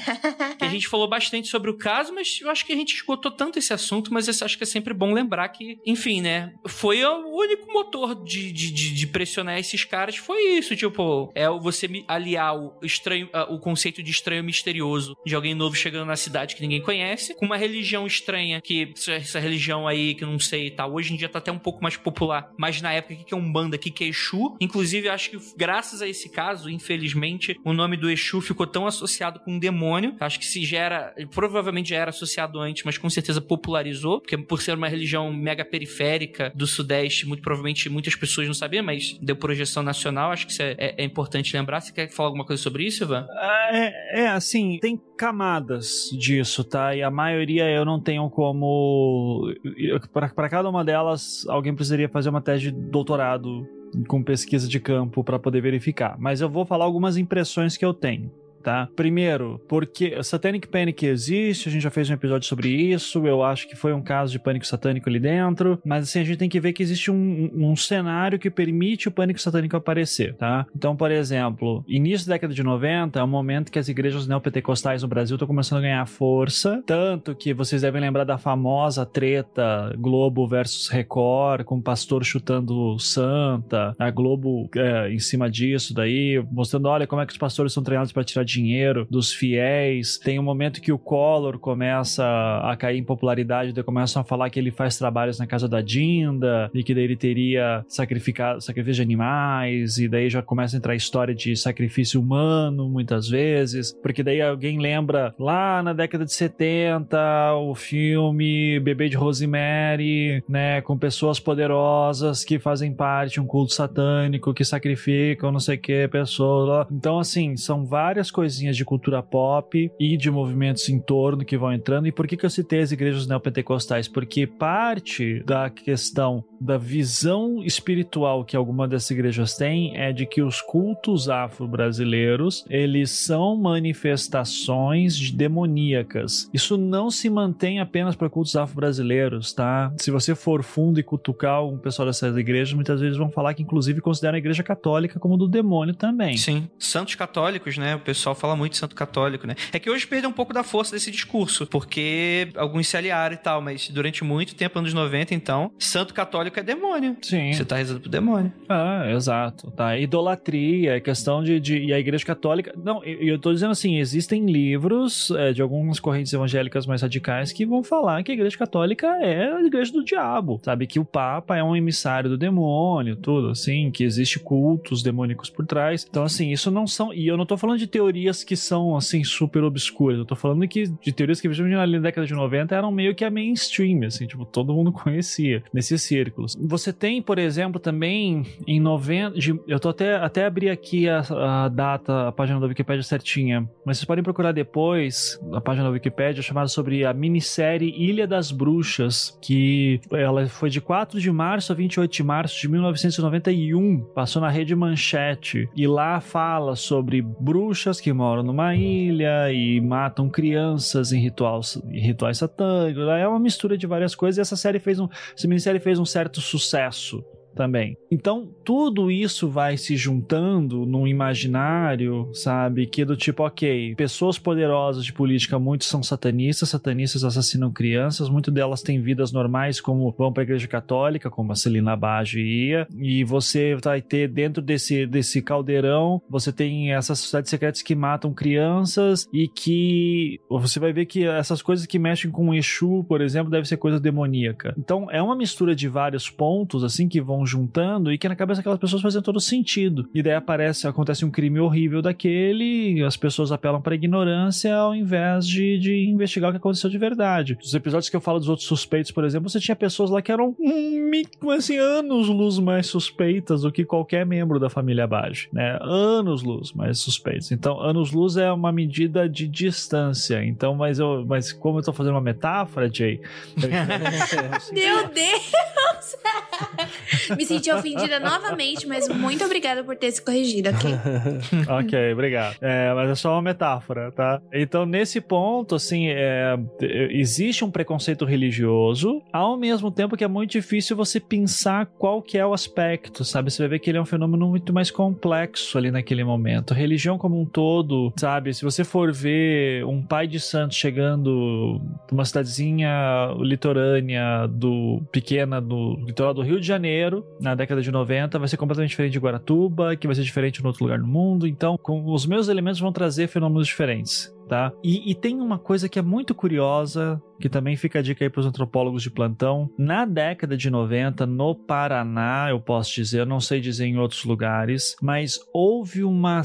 que 0.58 0.64
a 0.64 0.68
gente 0.68 0.88
falou 0.88 1.08
bastante 1.08 1.48
sobre 1.48 1.70
o 1.70 1.74
caso, 1.74 2.12
mas 2.14 2.40
eu 2.40 2.50
acho 2.50 2.64
que 2.64 2.72
a 2.72 2.76
gente 2.76 2.94
esgotou 2.94 3.30
tanto 3.30 3.58
esse 3.58 3.72
assunto, 3.72 4.12
mas 4.12 4.26
eu 4.28 4.44
acho 4.44 4.56
que 4.56 4.64
é 4.64 4.66
sempre 4.66 4.92
bom 4.94 5.12
lembrar 5.12 5.48
que, 5.48 5.78
enfim, 5.86 6.20
né? 6.20 6.52
Foi 6.66 7.04
o 7.04 7.36
único 7.36 7.72
motor 7.72 8.14
de, 8.24 8.52
de, 8.52 8.70
de, 8.70 8.94
de 8.94 9.06
pressionar 9.06 9.58
esses 9.58 9.84
caras, 9.84 10.16
foi 10.16 10.40
isso, 10.58 10.74
tipo, 10.76 11.30
é 11.34 11.48
você 11.48 11.88
aliar 12.06 12.56
o 12.56 12.74
estranho, 12.82 13.28
o 13.48 13.58
conceito 13.58 14.02
de 14.02 14.10
estranho 14.10 14.42
misterioso 14.44 15.16
de 15.24 15.34
alguém 15.34 15.54
novo 15.54 15.74
chegando 15.74 16.06
na 16.06 16.16
cidade 16.16 16.54
que 16.54 16.62
ninguém 16.62 16.82
conhece, 16.82 17.34
com 17.34 17.46
uma 17.46 17.56
religião 17.56 18.06
estranha, 18.06 18.60
que 18.60 18.92
essa 19.08 19.38
religião 19.38 19.86
aí, 19.86 20.14
que 20.14 20.24
eu 20.24 20.28
não 20.28 20.38
sei 20.38 20.66
e 20.66 20.70
tá, 20.70 20.84
tal, 20.84 20.94
hoje 20.94 21.12
em 21.12 21.16
dia 21.16 21.28
tá 21.28 21.38
até 21.38 21.52
um 21.52 21.58
pouco 21.58 21.82
mais 21.82 21.96
popular, 21.96 22.52
mas 22.56 22.80
na 22.80 22.92
época, 22.92 23.14
o 23.14 23.24
que 23.24 23.34
é 23.34 23.36
Umbanda, 23.36 23.76
o 23.76 23.78
que 23.78 24.04
é 24.04 24.08
Exu? 24.08 24.37
Inclusive, 24.60 25.08
acho 25.08 25.30
que 25.30 25.38
graças 25.56 26.02
a 26.02 26.08
esse 26.08 26.28
caso, 26.28 26.70
infelizmente, 26.70 27.58
o 27.64 27.72
nome 27.72 27.96
do 27.96 28.10
Exu 28.10 28.40
ficou 28.40 28.66
tão 28.66 28.86
associado 28.86 29.40
com 29.40 29.52
um 29.52 29.58
demônio, 29.58 30.14
acho 30.20 30.38
que 30.38 30.46
se 30.46 30.64
já 30.64 30.78
era, 30.78 31.14
provavelmente 31.34 31.90
já 31.90 31.96
era 31.96 32.10
associado 32.10 32.60
antes, 32.60 32.82
mas 32.84 32.98
com 32.98 33.08
certeza 33.10 33.40
popularizou, 33.40 34.20
porque 34.20 34.36
por 34.36 34.60
ser 34.62 34.74
uma 34.74 34.88
religião 34.88 35.32
mega 35.32 35.64
periférica 35.64 36.52
do 36.54 36.66
Sudeste, 36.66 37.26
muito 37.26 37.42
provavelmente 37.42 37.88
muitas 37.88 38.14
pessoas 38.14 38.46
não 38.46 38.54
sabiam, 38.54 38.84
mas 38.84 39.18
deu 39.20 39.36
projeção 39.36 39.82
nacional, 39.82 40.32
acho 40.32 40.46
que 40.46 40.52
isso 40.52 40.62
é, 40.62 40.74
é, 40.78 40.94
é 40.98 41.04
importante 41.04 41.56
lembrar. 41.56 41.80
Você 41.80 41.92
quer 41.92 42.08
falar 42.10 42.28
alguma 42.28 42.44
coisa 42.44 42.62
sobre 42.62 42.84
isso, 42.84 43.04
Ivan? 43.04 43.26
É, 43.70 44.22
é, 44.22 44.28
assim, 44.28 44.78
tem 44.80 45.00
camadas 45.16 46.08
disso, 46.12 46.62
tá? 46.64 46.94
E 46.94 47.02
a 47.02 47.10
maioria 47.10 47.68
eu 47.70 47.84
não 47.84 48.00
tenho 48.00 48.28
como. 48.30 49.52
Para 50.12 50.48
cada 50.48 50.68
uma 50.68 50.84
delas, 50.84 51.44
alguém 51.48 51.74
precisaria 51.74 52.08
fazer 52.08 52.28
uma 52.28 52.40
tese 52.40 52.70
de 52.70 52.72
doutorado 52.72 53.66
com 54.06 54.22
pesquisa 54.22 54.68
de 54.68 54.80
campo 54.80 55.22
para 55.24 55.38
poder 55.38 55.60
verificar. 55.60 56.16
Mas 56.18 56.40
eu 56.40 56.48
vou 56.48 56.64
falar 56.64 56.84
algumas 56.84 57.16
impressões 57.16 57.76
que 57.76 57.84
eu 57.84 57.94
tenho 57.94 58.30
tá? 58.68 58.86
Primeiro, 58.94 59.58
porque 59.66 60.22
Satanic 60.22 60.68
Panic 60.68 61.06
existe, 61.06 61.70
a 61.70 61.72
gente 61.72 61.80
já 61.80 61.90
fez 61.90 62.10
um 62.10 62.12
episódio 62.12 62.46
sobre 62.46 62.68
isso, 62.68 63.26
eu 63.26 63.42
acho 63.42 63.66
que 63.66 63.74
foi 63.74 63.94
um 63.94 64.02
caso 64.02 64.30
de 64.30 64.38
pânico 64.38 64.66
satânico 64.66 65.08
ali 65.08 65.18
dentro, 65.18 65.80
mas 65.82 66.04
assim, 66.04 66.20
a 66.20 66.24
gente 66.24 66.36
tem 66.36 66.50
que 66.50 66.60
ver 66.60 66.74
que 66.74 66.82
existe 66.82 67.10
um, 67.10 67.50
um 67.54 67.74
cenário 67.74 68.38
que 68.38 68.50
permite 68.50 69.08
o 69.08 69.10
pânico 69.10 69.40
satânico 69.40 69.74
aparecer, 69.74 70.34
tá? 70.34 70.66
Então, 70.76 70.94
por 70.94 71.10
exemplo, 71.10 71.82
início 71.88 72.28
da 72.28 72.34
década 72.34 72.52
de 72.52 72.62
90 72.62 73.18
é 73.18 73.24
um 73.24 73.26
momento 73.26 73.72
que 73.72 73.78
as 73.78 73.88
igrejas 73.88 74.28
neopentecostais 74.28 75.00
no 75.00 75.08
Brasil 75.08 75.36
estão 75.36 75.48
começando 75.48 75.78
a 75.78 75.82
ganhar 75.82 76.06
força, 76.06 76.82
tanto 76.84 77.34
que 77.34 77.54
vocês 77.54 77.80
devem 77.80 78.02
lembrar 78.02 78.24
da 78.24 78.36
famosa 78.36 79.06
treta 79.06 79.94
Globo 79.96 80.46
versus 80.46 80.88
Record, 80.88 81.64
com 81.64 81.78
o 81.78 81.82
pastor 81.82 82.22
chutando 82.22 82.98
santa, 82.98 83.94
a 83.98 84.10
Globo 84.10 84.68
é, 84.76 85.10
em 85.10 85.18
cima 85.18 85.50
disso 85.50 85.94
daí, 85.94 86.44
mostrando, 86.52 86.86
olha 86.88 87.06
como 87.06 87.22
é 87.22 87.24
que 87.24 87.32
os 87.32 87.38
pastores 87.38 87.72
são 87.72 87.82
treinados 87.82 88.12
para 88.12 88.24
tirar 88.24 88.44
dinheiro 88.44 88.57
dos 89.10 89.32
fiéis. 89.32 90.18
Tem 90.18 90.38
um 90.38 90.42
momento 90.42 90.80
que 90.80 90.92
o 90.92 90.98
Collor 90.98 91.58
começa 91.58 92.24
a 92.62 92.76
cair 92.76 92.98
em 92.98 93.04
popularidade, 93.04 93.72
daí 93.72 93.84
começam 93.84 94.22
a 94.22 94.24
falar 94.24 94.50
que 94.50 94.58
ele 94.58 94.70
faz 94.70 94.96
trabalhos 94.96 95.38
na 95.38 95.46
casa 95.46 95.68
da 95.68 95.80
Dinda 95.80 96.70
e 96.74 96.82
que 96.82 96.94
daí 96.94 97.04
ele 97.04 97.16
teria 97.16 97.84
sacrificado 97.88 98.60
sacrifício 98.60 98.96
de 98.96 99.02
animais 99.02 99.98
e 99.98 100.08
daí 100.08 100.28
já 100.28 100.42
começa 100.42 100.76
a 100.76 100.78
entrar 100.78 100.92
a 100.92 100.96
história 100.96 101.34
de 101.34 101.56
sacrifício 101.56 102.20
humano 102.20 102.88
muitas 102.88 103.28
vezes, 103.28 103.92
porque 104.02 104.22
daí 104.22 104.40
alguém 104.40 104.78
lembra 104.78 105.34
lá 105.38 105.82
na 105.82 105.92
década 105.92 106.24
de 106.24 106.32
70 106.32 107.54
o 107.56 107.74
filme 107.74 108.80
Bebê 108.80 109.08
de 109.08 109.16
Rosemary, 109.16 110.42
né, 110.48 110.80
com 110.80 110.96
pessoas 110.96 111.40
poderosas 111.40 112.44
que 112.44 112.58
fazem 112.58 112.92
parte 112.92 113.34
de 113.34 113.40
um 113.40 113.46
culto 113.46 113.72
satânico 113.72 114.54
que 114.54 114.64
sacrificam 114.64 115.52
não 115.52 115.60
sei 115.60 115.76
que 115.76 116.08
pessoas. 116.08 116.86
Então 116.90 117.18
assim, 117.18 117.56
são 117.56 117.84
várias 117.84 118.30
coisinhas 118.38 118.76
de 118.76 118.84
cultura 118.84 119.20
pop 119.20 119.90
e 119.98 120.16
de 120.16 120.30
movimentos 120.30 120.88
em 120.88 121.00
torno 121.00 121.44
que 121.44 121.58
vão 121.58 121.72
entrando. 121.72 122.06
E 122.06 122.12
por 122.12 122.24
que, 122.24 122.36
que 122.36 122.46
eu 122.46 122.50
citei 122.50 122.80
as 122.80 122.92
igrejas 122.92 123.26
neopentecostais? 123.26 124.06
Porque 124.06 124.46
parte 124.46 125.42
da 125.42 125.68
questão 125.68 126.44
da 126.60 126.76
visão 126.76 127.62
espiritual 127.62 128.44
que 128.44 128.56
alguma 128.56 128.88
dessas 128.88 129.10
igrejas 129.10 129.54
têm 129.54 129.96
é 129.96 130.12
de 130.12 130.26
que 130.26 130.42
os 130.42 130.60
cultos 130.60 131.28
afro-brasileiros 131.28 132.64
eles 132.68 133.10
são 133.10 133.56
manifestações 133.56 135.16
de 135.16 135.32
demoníacas. 135.32 136.48
Isso 136.52 136.76
não 136.76 137.10
se 137.10 137.28
mantém 137.30 137.80
apenas 137.80 138.16
para 138.16 138.28
cultos 138.28 138.56
afro-brasileiros, 138.56 139.52
tá? 139.52 139.92
Se 139.98 140.10
você 140.10 140.34
for 140.34 140.62
fundo 140.62 140.98
e 140.98 141.02
cutucar 141.02 141.64
um 141.64 141.78
pessoal 141.78 142.06
dessas 142.06 142.36
igrejas, 142.36 142.74
muitas 142.74 143.00
vezes 143.00 143.16
vão 143.16 143.30
falar 143.30 143.54
que 143.54 143.62
inclusive 143.62 144.00
consideram 144.00 144.36
a 144.36 144.38
igreja 144.38 144.62
católica 144.62 145.18
como 145.18 145.36
do 145.36 145.48
demônio 145.48 145.94
também. 145.94 146.36
Sim, 146.36 146.68
santos 146.78 147.14
católicos, 147.14 147.76
né? 147.76 147.94
O 147.96 148.00
pessoal 148.00 148.34
fala 148.34 148.56
muito 148.56 148.72
de 148.72 148.78
santo 148.78 148.94
católico, 148.94 149.46
né? 149.46 149.54
É 149.72 149.78
que 149.78 149.90
hoje 149.90 150.06
perdeu 150.06 150.30
um 150.30 150.32
pouco 150.32 150.52
da 150.52 150.62
força 150.62 150.92
desse 150.92 151.10
discurso, 151.10 151.66
porque 151.66 152.48
alguns 152.56 152.88
se 152.88 152.96
aliaram 152.96 153.34
e 153.34 153.38
tal, 153.38 153.60
mas 153.60 153.88
durante 153.88 154.24
muito 154.24 154.54
tempo, 154.54 154.78
anos 154.78 154.92
90, 154.92 155.34
então, 155.34 155.70
santo 155.78 156.14
católico 156.14 156.47
é 156.56 156.62
demônio. 156.62 157.16
Sim. 157.22 157.52
Você 157.52 157.64
tá 157.64 157.76
rezando 157.76 158.00
pro 158.00 158.10
demônio. 158.10 158.52
Ah, 158.68 159.10
exato. 159.10 159.70
Tá. 159.70 159.96
Idolatria, 159.96 160.96
é 160.96 161.00
questão 161.00 161.42
de, 161.42 161.58
de. 161.60 161.78
E 161.78 161.92
a 161.92 161.98
igreja 161.98 162.24
católica. 162.24 162.72
Não, 162.76 163.02
eu, 163.04 163.20
eu 163.20 163.38
tô 163.38 163.52
dizendo 163.52 163.70
assim: 163.70 163.98
existem 163.98 164.46
livros 164.46 165.30
é, 165.32 165.52
de 165.52 165.62
algumas 165.62 166.00
correntes 166.00 166.32
evangélicas 166.32 166.86
mais 166.86 167.02
radicais 167.02 167.52
que 167.52 167.64
vão 167.64 167.82
falar 167.82 168.22
que 168.22 168.30
a 168.30 168.34
igreja 168.34 168.56
católica 168.56 169.06
é 169.22 169.52
a 169.52 169.62
igreja 169.62 169.92
do 169.92 170.04
diabo, 170.04 170.60
sabe? 170.62 170.86
Que 170.86 170.98
o 170.98 171.04
Papa 171.04 171.56
é 171.56 171.62
um 171.62 171.76
emissário 171.76 172.30
do 172.30 172.38
demônio, 172.38 173.16
tudo, 173.16 173.50
assim, 173.50 173.90
que 173.90 174.04
existe 174.04 174.38
cultos 174.38 175.02
demônicos 175.02 175.50
por 175.50 175.66
trás. 175.66 176.06
Então, 176.08 176.24
assim, 176.24 176.50
isso 176.50 176.70
não 176.70 176.86
são. 176.86 177.12
E 177.12 177.26
eu 177.26 177.36
não 177.36 177.46
tô 177.46 177.56
falando 177.56 177.78
de 177.78 177.86
teoria 177.86 178.08
teorias 178.08 178.42
que 178.42 178.56
são, 178.56 178.96
assim, 178.96 179.22
super 179.22 179.62
obscuras. 179.62 180.18
Eu 180.18 180.24
tô 180.24 180.34
falando 180.34 180.66
que 180.66 180.86
de 180.86 181.12
teorias 181.12 181.40
que, 181.40 181.48
principalmente 181.48 181.92
na 181.92 181.98
década 181.98 182.26
de 182.26 182.34
90, 182.34 182.74
eram 182.74 182.90
meio 182.90 183.14
que 183.14 183.24
a 183.24 183.30
mainstream, 183.30 184.04
assim, 184.06 184.26
tipo, 184.26 184.44
todo 184.44 184.72
mundo 184.72 184.90
conhecia 184.92 185.62
nesses 185.72 186.02
círculos. 186.38 186.56
Você 186.60 186.92
tem, 186.92 187.20
por 187.20 187.38
exemplo, 187.38 187.80
também 187.80 188.46
em 188.66 188.80
90. 188.80 189.38
De, 189.38 189.58
eu 189.66 189.80
tô 189.80 189.88
até, 189.88 190.16
até 190.16 190.46
abrir 190.46 190.70
aqui 190.70 191.08
a, 191.08 191.22
a, 191.64 191.68
data, 191.68 192.28
a 192.28 192.32
página 192.32 192.60
da 192.60 192.66
Wikipedia 192.66 193.02
certinha, 193.02 193.68
mas 193.84 193.98
vocês 193.98 194.04
podem 194.04 194.22
procurar 194.22 194.52
depois, 194.52 195.40
a 195.52 195.60
página 195.60 195.86
da 195.86 195.90
Wikipedia, 195.90 196.42
chamada 196.42 196.68
sobre 196.68 197.04
a 197.04 197.12
minissérie 197.12 197.90
Ilha 197.96 198.26
das 198.26 198.52
Bruxas, 198.52 199.36
que 199.42 200.00
ela 200.12 200.46
foi 200.46 200.70
de 200.70 200.80
4 200.80 201.20
de 201.20 201.30
março 201.30 201.72
a 201.72 201.74
28 201.74 202.12
de 202.12 202.22
março 202.22 202.60
de 202.60 202.68
1991, 202.68 204.00
passou 204.14 204.40
na 204.40 204.50
rede 204.50 204.74
Manchete, 204.74 205.68
e 205.74 205.86
lá 205.86 206.20
fala 206.20 206.76
sobre 206.76 207.22
bruxas 207.22 208.00
que 208.00 208.12
moram 208.12 208.42
numa 208.42 208.74
ilha 208.74 209.52
e 209.52 209.80
matam 209.80 210.28
crianças 210.28 211.12
em, 211.12 211.20
ritual, 211.20 211.60
em 211.90 212.00
rituais 212.00 212.38
satânicos. 212.38 213.02
É 213.08 213.26
uma 213.26 213.38
mistura 213.38 213.76
de 213.76 213.86
várias 213.86 214.14
coisas 214.14 214.38
e 214.38 214.40
essa 214.40 214.56
série 214.56 214.78
fez 214.78 215.00
um. 215.00 215.08
Essa 215.36 215.48
minissérie 215.48 215.80
fez 215.80 215.98
um 215.98 216.04
certo 216.04 216.27
sucesso 216.36 217.24
também. 217.58 217.96
Então, 218.08 218.48
tudo 218.64 219.10
isso 219.10 219.48
vai 219.48 219.76
se 219.76 219.96
juntando 219.96 220.86
num 220.86 221.08
imaginário, 221.08 222.30
sabe? 222.32 222.86
Que 222.86 223.02
é 223.02 223.04
do 223.04 223.16
tipo, 223.16 223.42
ok, 223.42 223.96
pessoas 223.96 224.38
poderosas 224.38 225.04
de 225.04 225.12
política, 225.12 225.58
muitos 225.58 225.88
são 225.88 226.00
satanistas, 226.00 226.68
satanistas 226.68 227.24
assassinam 227.24 227.72
crianças, 227.72 228.28
muitas 228.28 228.54
delas 228.54 228.80
têm 228.80 229.02
vidas 229.02 229.32
normais, 229.32 229.80
como 229.80 230.14
vão 230.16 230.32
para 230.32 230.44
a 230.44 230.44
igreja 230.44 230.68
católica, 230.68 231.28
como 231.28 231.50
a 231.50 231.56
Celina 231.56 231.96
Baggio 231.96 232.40
ia, 232.40 232.86
e 232.96 233.24
você 233.24 233.74
vai 233.74 234.00
ter 234.00 234.28
dentro 234.28 234.62
desse, 234.62 235.04
desse 235.04 235.42
caldeirão, 235.42 236.22
você 236.30 236.52
tem 236.52 236.92
essas 236.92 237.18
sociedades 237.18 237.50
secretas 237.50 237.82
que 237.82 237.96
matam 237.96 238.32
crianças 238.32 239.26
e 239.32 239.48
que 239.48 240.40
você 240.48 240.78
vai 240.78 240.92
ver 240.92 241.06
que 241.06 241.26
essas 241.26 241.60
coisas 241.60 241.86
que 241.86 241.98
mexem 241.98 242.30
com 242.30 242.50
o 242.50 242.54
Exu, 242.54 243.04
por 243.08 243.20
exemplo, 243.20 243.50
deve 243.50 243.66
ser 243.66 243.78
coisa 243.78 243.98
demoníaca. 243.98 244.74
Então, 244.78 245.10
é 245.10 245.20
uma 245.20 245.34
mistura 245.34 245.74
de 245.74 245.88
vários 245.88 246.30
pontos, 246.30 246.84
assim, 246.84 247.08
que 247.08 247.20
vão 247.20 247.47
juntando 247.48 248.12
e 248.12 248.18
que 248.18 248.28
na 248.28 248.36
cabeça 248.36 248.58
daquelas 248.60 248.78
pessoas 248.78 249.02
fazem 249.02 249.22
todo 249.22 249.40
sentido. 249.40 250.08
E 250.14 250.22
daí 250.22 250.34
aparece, 250.34 250.86
acontece 250.86 251.24
um 251.24 251.30
crime 251.30 251.60
horrível 251.60 252.02
daquele, 252.02 253.02
as 253.02 253.16
pessoas 253.16 253.50
apelam 253.50 253.80
para 253.80 253.94
ignorância 253.94 254.74
ao 254.74 254.94
invés 254.94 255.46
de, 255.46 255.78
de 255.78 256.08
investigar 256.08 256.50
o 256.50 256.52
que 256.52 256.58
aconteceu 256.58 256.90
de 256.90 256.98
verdade. 256.98 257.58
Os 257.62 257.74
episódios 257.74 258.08
que 258.08 258.16
eu 258.16 258.20
falo 258.20 258.38
dos 258.38 258.48
outros 258.48 258.66
suspeitos, 258.66 259.10
por 259.10 259.24
exemplo, 259.24 259.48
você 259.48 259.60
tinha 259.60 259.76
pessoas 259.76 260.10
lá 260.10 260.20
que 260.20 260.30
eram 260.30 260.54
um, 260.58 261.10
assim, 261.56 261.76
anos 261.78 262.28
luz 262.28 262.58
mais 262.58 262.86
suspeitas 262.86 263.62
do 263.62 263.72
que 263.72 263.84
qualquer 263.84 264.26
membro 264.26 264.58
da 264.58 264.68
família 264.68 265.06
Bage, 265.06 265.48
né? 265.52 265.78
Anos 265.80 266.42
luz 266.42 266.72
mais 266.72 266.98
suspeitos. 266.98 267.50
Então, 267.50 267.80
anos 267.80 268.12
luz 268.12 268.36
é 268.36 268.52
uma 268.52 268.70
medida 268.70 269.28
de 269.28 269.48
distância. 269.48 270.44
Então, 270.44 270.74
mas 270.74 270.98
eu, 270.98 271.24
mas 271.26 271.52
como 271.52 271.78
eu 271.78 271.82
tô 271.82 271.92
fazendo 271.92 272.14
uma 272.14 272.20
metáfora, 272.20 272.92
Jay, 272.92 273.20
Meu 274.72 275.08
Deus! 275.08 275.52
Me 277.38 277.46
senti 277.46 277.70
ofendida 277.70 278.18
novamente, 278.20 278.84
mas 278.84 279.08
muito 279.08 279.44
obrigada 279.44 279.84
por 279.84 279.94
ter 279.94 280.10
se 280.10 280.20
corrigido, 280.20 280.70
ok? 280.70 280.90
ok, 281.80 282.12
obrigado. 282.12 282.56
É, 282.60 282.92
mas 282.92 283.10
é 283.10 283.14
só 283.14 283.34
uma 283.34 283.42
metáfora, 283.42 284.10
tá? 284.10 284.42
Então, 284.52 284.84
nesse 284.84 285.20
ponto, 285.20 285.76
assim, 285.76 286.08
é, 286.08 286.58
existe 287.10 287.64
um 287.64 287.70
preconceito 287.70 288.24
religioso, 288.24 289.22
ao 289.32 289.56
mesmo 289.56 289.88
tempo 289.92 290.16
que 290.16 290.24
é 290.24 290.28
muito 290.28 290.50
difícil 290.50 290.96
você 290.96 291.20
pensar 291.20 291.86
qual 291.86 292.20
que 292.20 292.36
é 292.36 292.44
o 292.44 292.52
aspecto, 292.52 293.24
sabe? 293.24 293.52
Você 293.52 293.62
vai 293.62 293.68
ver 293.68 293.78
que 293.78 293.88
ele 293.88 293.98
é 293.98 294.00
um 294.02 294.06
fenômeno 294.06 294.48
muito 294.48 294.72
mais 294.72 294.90
complexo 294.90 295.78
ali 295.78 295.92
naquele 295.92 296.24
momento. 296.24 296.72
A 296.72 296.76
religião 296.76 297.16
como 297.16 297.40
um 297.40 297.44
todo, 297.44 298.12
sabe? 298.16 298.52
Se 298.52 298.64
você 298.64 298.82
for 298.82 299.12
ver 299.12 299.84
um 299.84 300.02
pai 300.02 300.26
de 300.26 300.40
santo 300.40 300.74
chegando 300.74 301.80
numa 302.10 302.24
cidadezinha 302.24 303.32
litorânea 303.38 304.48
do 304.48 305.00
pequena 305.12 305.60
do 305.60 305.96
litoral 306.04 306.34
do 306.34 306.42
Rio 306.42 306.60
de 306.60 306.66
Janeiro, 306.66 307.17
na 307.40 307.54
década 307.54 307.82
de 307.82 307.90
90, 307.90 308.38
vai 308.38 308.48
ser 308.48 308.56
completamente 308.56 308.90
diferente 308.90 309.12
de 309.12 309.18
Guaratuba, 309.18 309.96
que 309.96 310.06
vai 310.06 310.16
ser 310.16 310.22
diferente 310.22 310.62
em 310.62 310.66
outro 310.66 310.84
lugar 310.84 310.98
do 310.98 311.06
mundo. 311.06 311.46
Então, 311.46 311.76
com 311.78 312.04
os 312.12 312.26
meus 312.26 312.48
elementos 312.48 312.80
vão 312.80 312.92
trazer 312.92 313.28
fenômenos 313.28 313.66
diferentes 313.66 314.32
tá? 314.48 314.72
E, 314.82 315.10
e, 315.10 315.14
tem 315.14 315.40
uma 315.40 315.58
coisa 315.58 315.88
que 315.88 315.98
é 315.98 316.02
muito 316.02 316.34
curiosa, 316.34 317.22
que 317.40 317.48
também 317.48 317.76
fica 317.76 317.98
a 317.98 318.02
dica 318.02 318.24
aí 318.24 318.30
para 318.30 318.40
os 318.40 318.46
antropólogos 318.46 319.02
de 319.02 319.10
plantão. 319.10 319.70
Na 319.78 320.04
década 320.04 320.56
de 320.56 320.70
90, 320.70 321.26
no 321.26 321.54
Paraná, 321.54 322.46
eu 322.50 322.60
posso 322.60 322.94
dizer, 322.94 323.20
eu 323.20 323.26
não 323.26 323.40
sei 323.40 323.60
dizer 323.60 323.86
em 323.86 323.98
outros 323.98 324.24
lugares, 324.24 324.96
mas 325.00 325.38
houve 325.52 326.04
uma, 326.04 326.42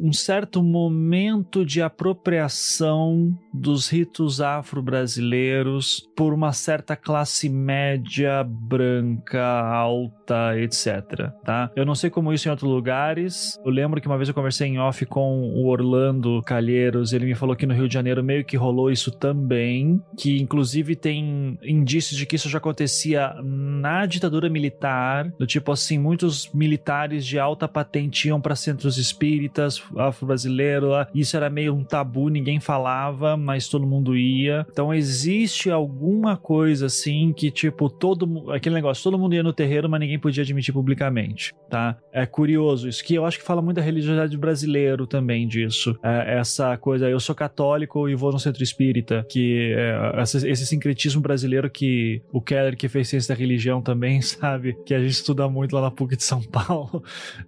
um 0.00 0.12
certo 0.12 0.62
momento 0.62 1.64
de 1.64 1.80
apropriação 1.80 3.36
dos 3.52 3.88
ritos 3.88 4.40
afro-brasileiros 4.40 6.08
por 6.16 6.32
uma 6.32 6.52
certa 6.52 6.96
classe 6.96 7.48
média 7.48 8.44
branca, 8.44 9.42
alta, 9.42 10.58
etc, 10.58 11.30
tá? 11.44 11.70
Eu 11.76 11.86
não 11.86 11.94
sei 11.94 12.10
como 12.10 12.32
isso 12.32 12.48
em 12.48 12.50
outros 12.50 12.70
lugares. 12.70 13.58
Eu 13.64 13.70
lembro 13.70 14.00
que 14.00 14.06
uma 14.06 14.16
vez 14.16 14.28
eu 14.28 14.34
conversei 14.34 14.68
em 14.68 14.78
off 14.78 15.04
com 15.06 15.42
o 15.42 15.66
Orlando 15.66 16.42
Calheiros, 16.42 17.12
ele 17.12 17.26
me 17.26 17.34
falou 17.34 17.54
que 17.54 17.66
no 17.66 17.74
Rio 17.74 17.88
de 17.88 17.94
Janeiro 17.94 18.22
meio 18.22 18.44
que 18.44 18.56
rolou 18.56 18.90
isso 18.90 19.10
também, 19.10 20.02
que 20.24 20.40
inclusive 20.40 20.96
tem 20.96 21.58
indícios 21.62 22.16
de 22.16 22.24
que 22.24 22.36
isso 22.36 22.48
já 22.48 22.56
acontecia 22.56 23.34
na 23.42 24.06
ditadura 24.06 24.48
militar, 24.48 25.30
do 25.38 25.46
tipo 25.46 25.70
assim, 25.70 25.98
muitos 25.98 26.50
militares 26.54 27.26
de 27.26 27.38
alta 27.38 27.68
patente 27.68 28.28
iam 28.28 28.40
para 28.40 28.56
centros 28.56 28.96
espíritas 28.96 29.82
afro-brasileiro, 29.94 30.92
isso 31.14 31.36
era 31.36 31.50
meio 31.50 31.74
um 31.74 31.84
tabu, 31.84 32.30
ninguém 32.30 32.58
falava, 32.58 33.36
mas 33.36 33.68
todo 33.68 33.86
mundo 33.86 34.16
ia. 34.16 34.66
Então 34.72 34.94
existe 34.94 35.70
alguma 35.70 36.38
coisa 36.38 36.86
assim 36.86 37.30
que 37.34 37.50
tipo 37.50 37.90
todo 37.90 38.50
aquele 38.50 38.76
negócio, 38.76 39.04
todo 39.04 39.18
mundo 39.18 39.34
ia 39.34 39.42
no 39.42 39.52
terreiro, 39.52 39.90
mas 39.90 40.00
ninguém 40.00 40.18
podia 40.18 40.42
admitir 40.42 40.72
publicamente, 40.72 41.52
tá? 41.68 41.98
É 42.10 42.24
curioso 42.24 42.88
isso 42.88 43.04
que 43.04 43.14
eu 43.14 43.26
acho 43.26 43.38
que 43.38 43.44
fala 43.44 43.60
muito 43.60 43.76
da 43.76 43.82
religiosidade 43.82 44.38
brasileiro 44.38 45.06
também 45.06 45.46
disso. 45.46 45.94
É, 46.02 46.38
essa 46.38 46.78
coisa, 46.78 47.10
eu 47.10 47.20
sou 47.20 47.34
católico 47.34 48.08
e 48.08 48.14
vou 48.14 48.32
no 48.32 48.38
centro 48.38 48.62
espírita, 48.62 49.26
que 49.28 49.74
é, 49.76 50.13
esse 50.22 50.66
sincretismo 50.66 51.20
brasileiro 51.20 51.70
que 51.70 52.22
o 52.32 52.40
Keller, 52.40 52.76
que 52.76 52.88
fez 52.88 53.08
ciência 53.08 53.34
da 53.34 53.38
religião 53.38 53.82
também, 53.82 54.20
sabe? 54.22 54.76
Que 54.84 54.94
a 54.94 55.00
gente 55.00 55.12
estuda 55.12 55.48
muito 55.48 55.74
lá 55.74 55.82
na 55.82 55.90
PUC 55.90 56.16
de 56.16 56.24
São 56.24 56.42
Paulo. 56.42 57.02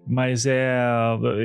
Mas 0.06 0.46
é. 0.46 0.78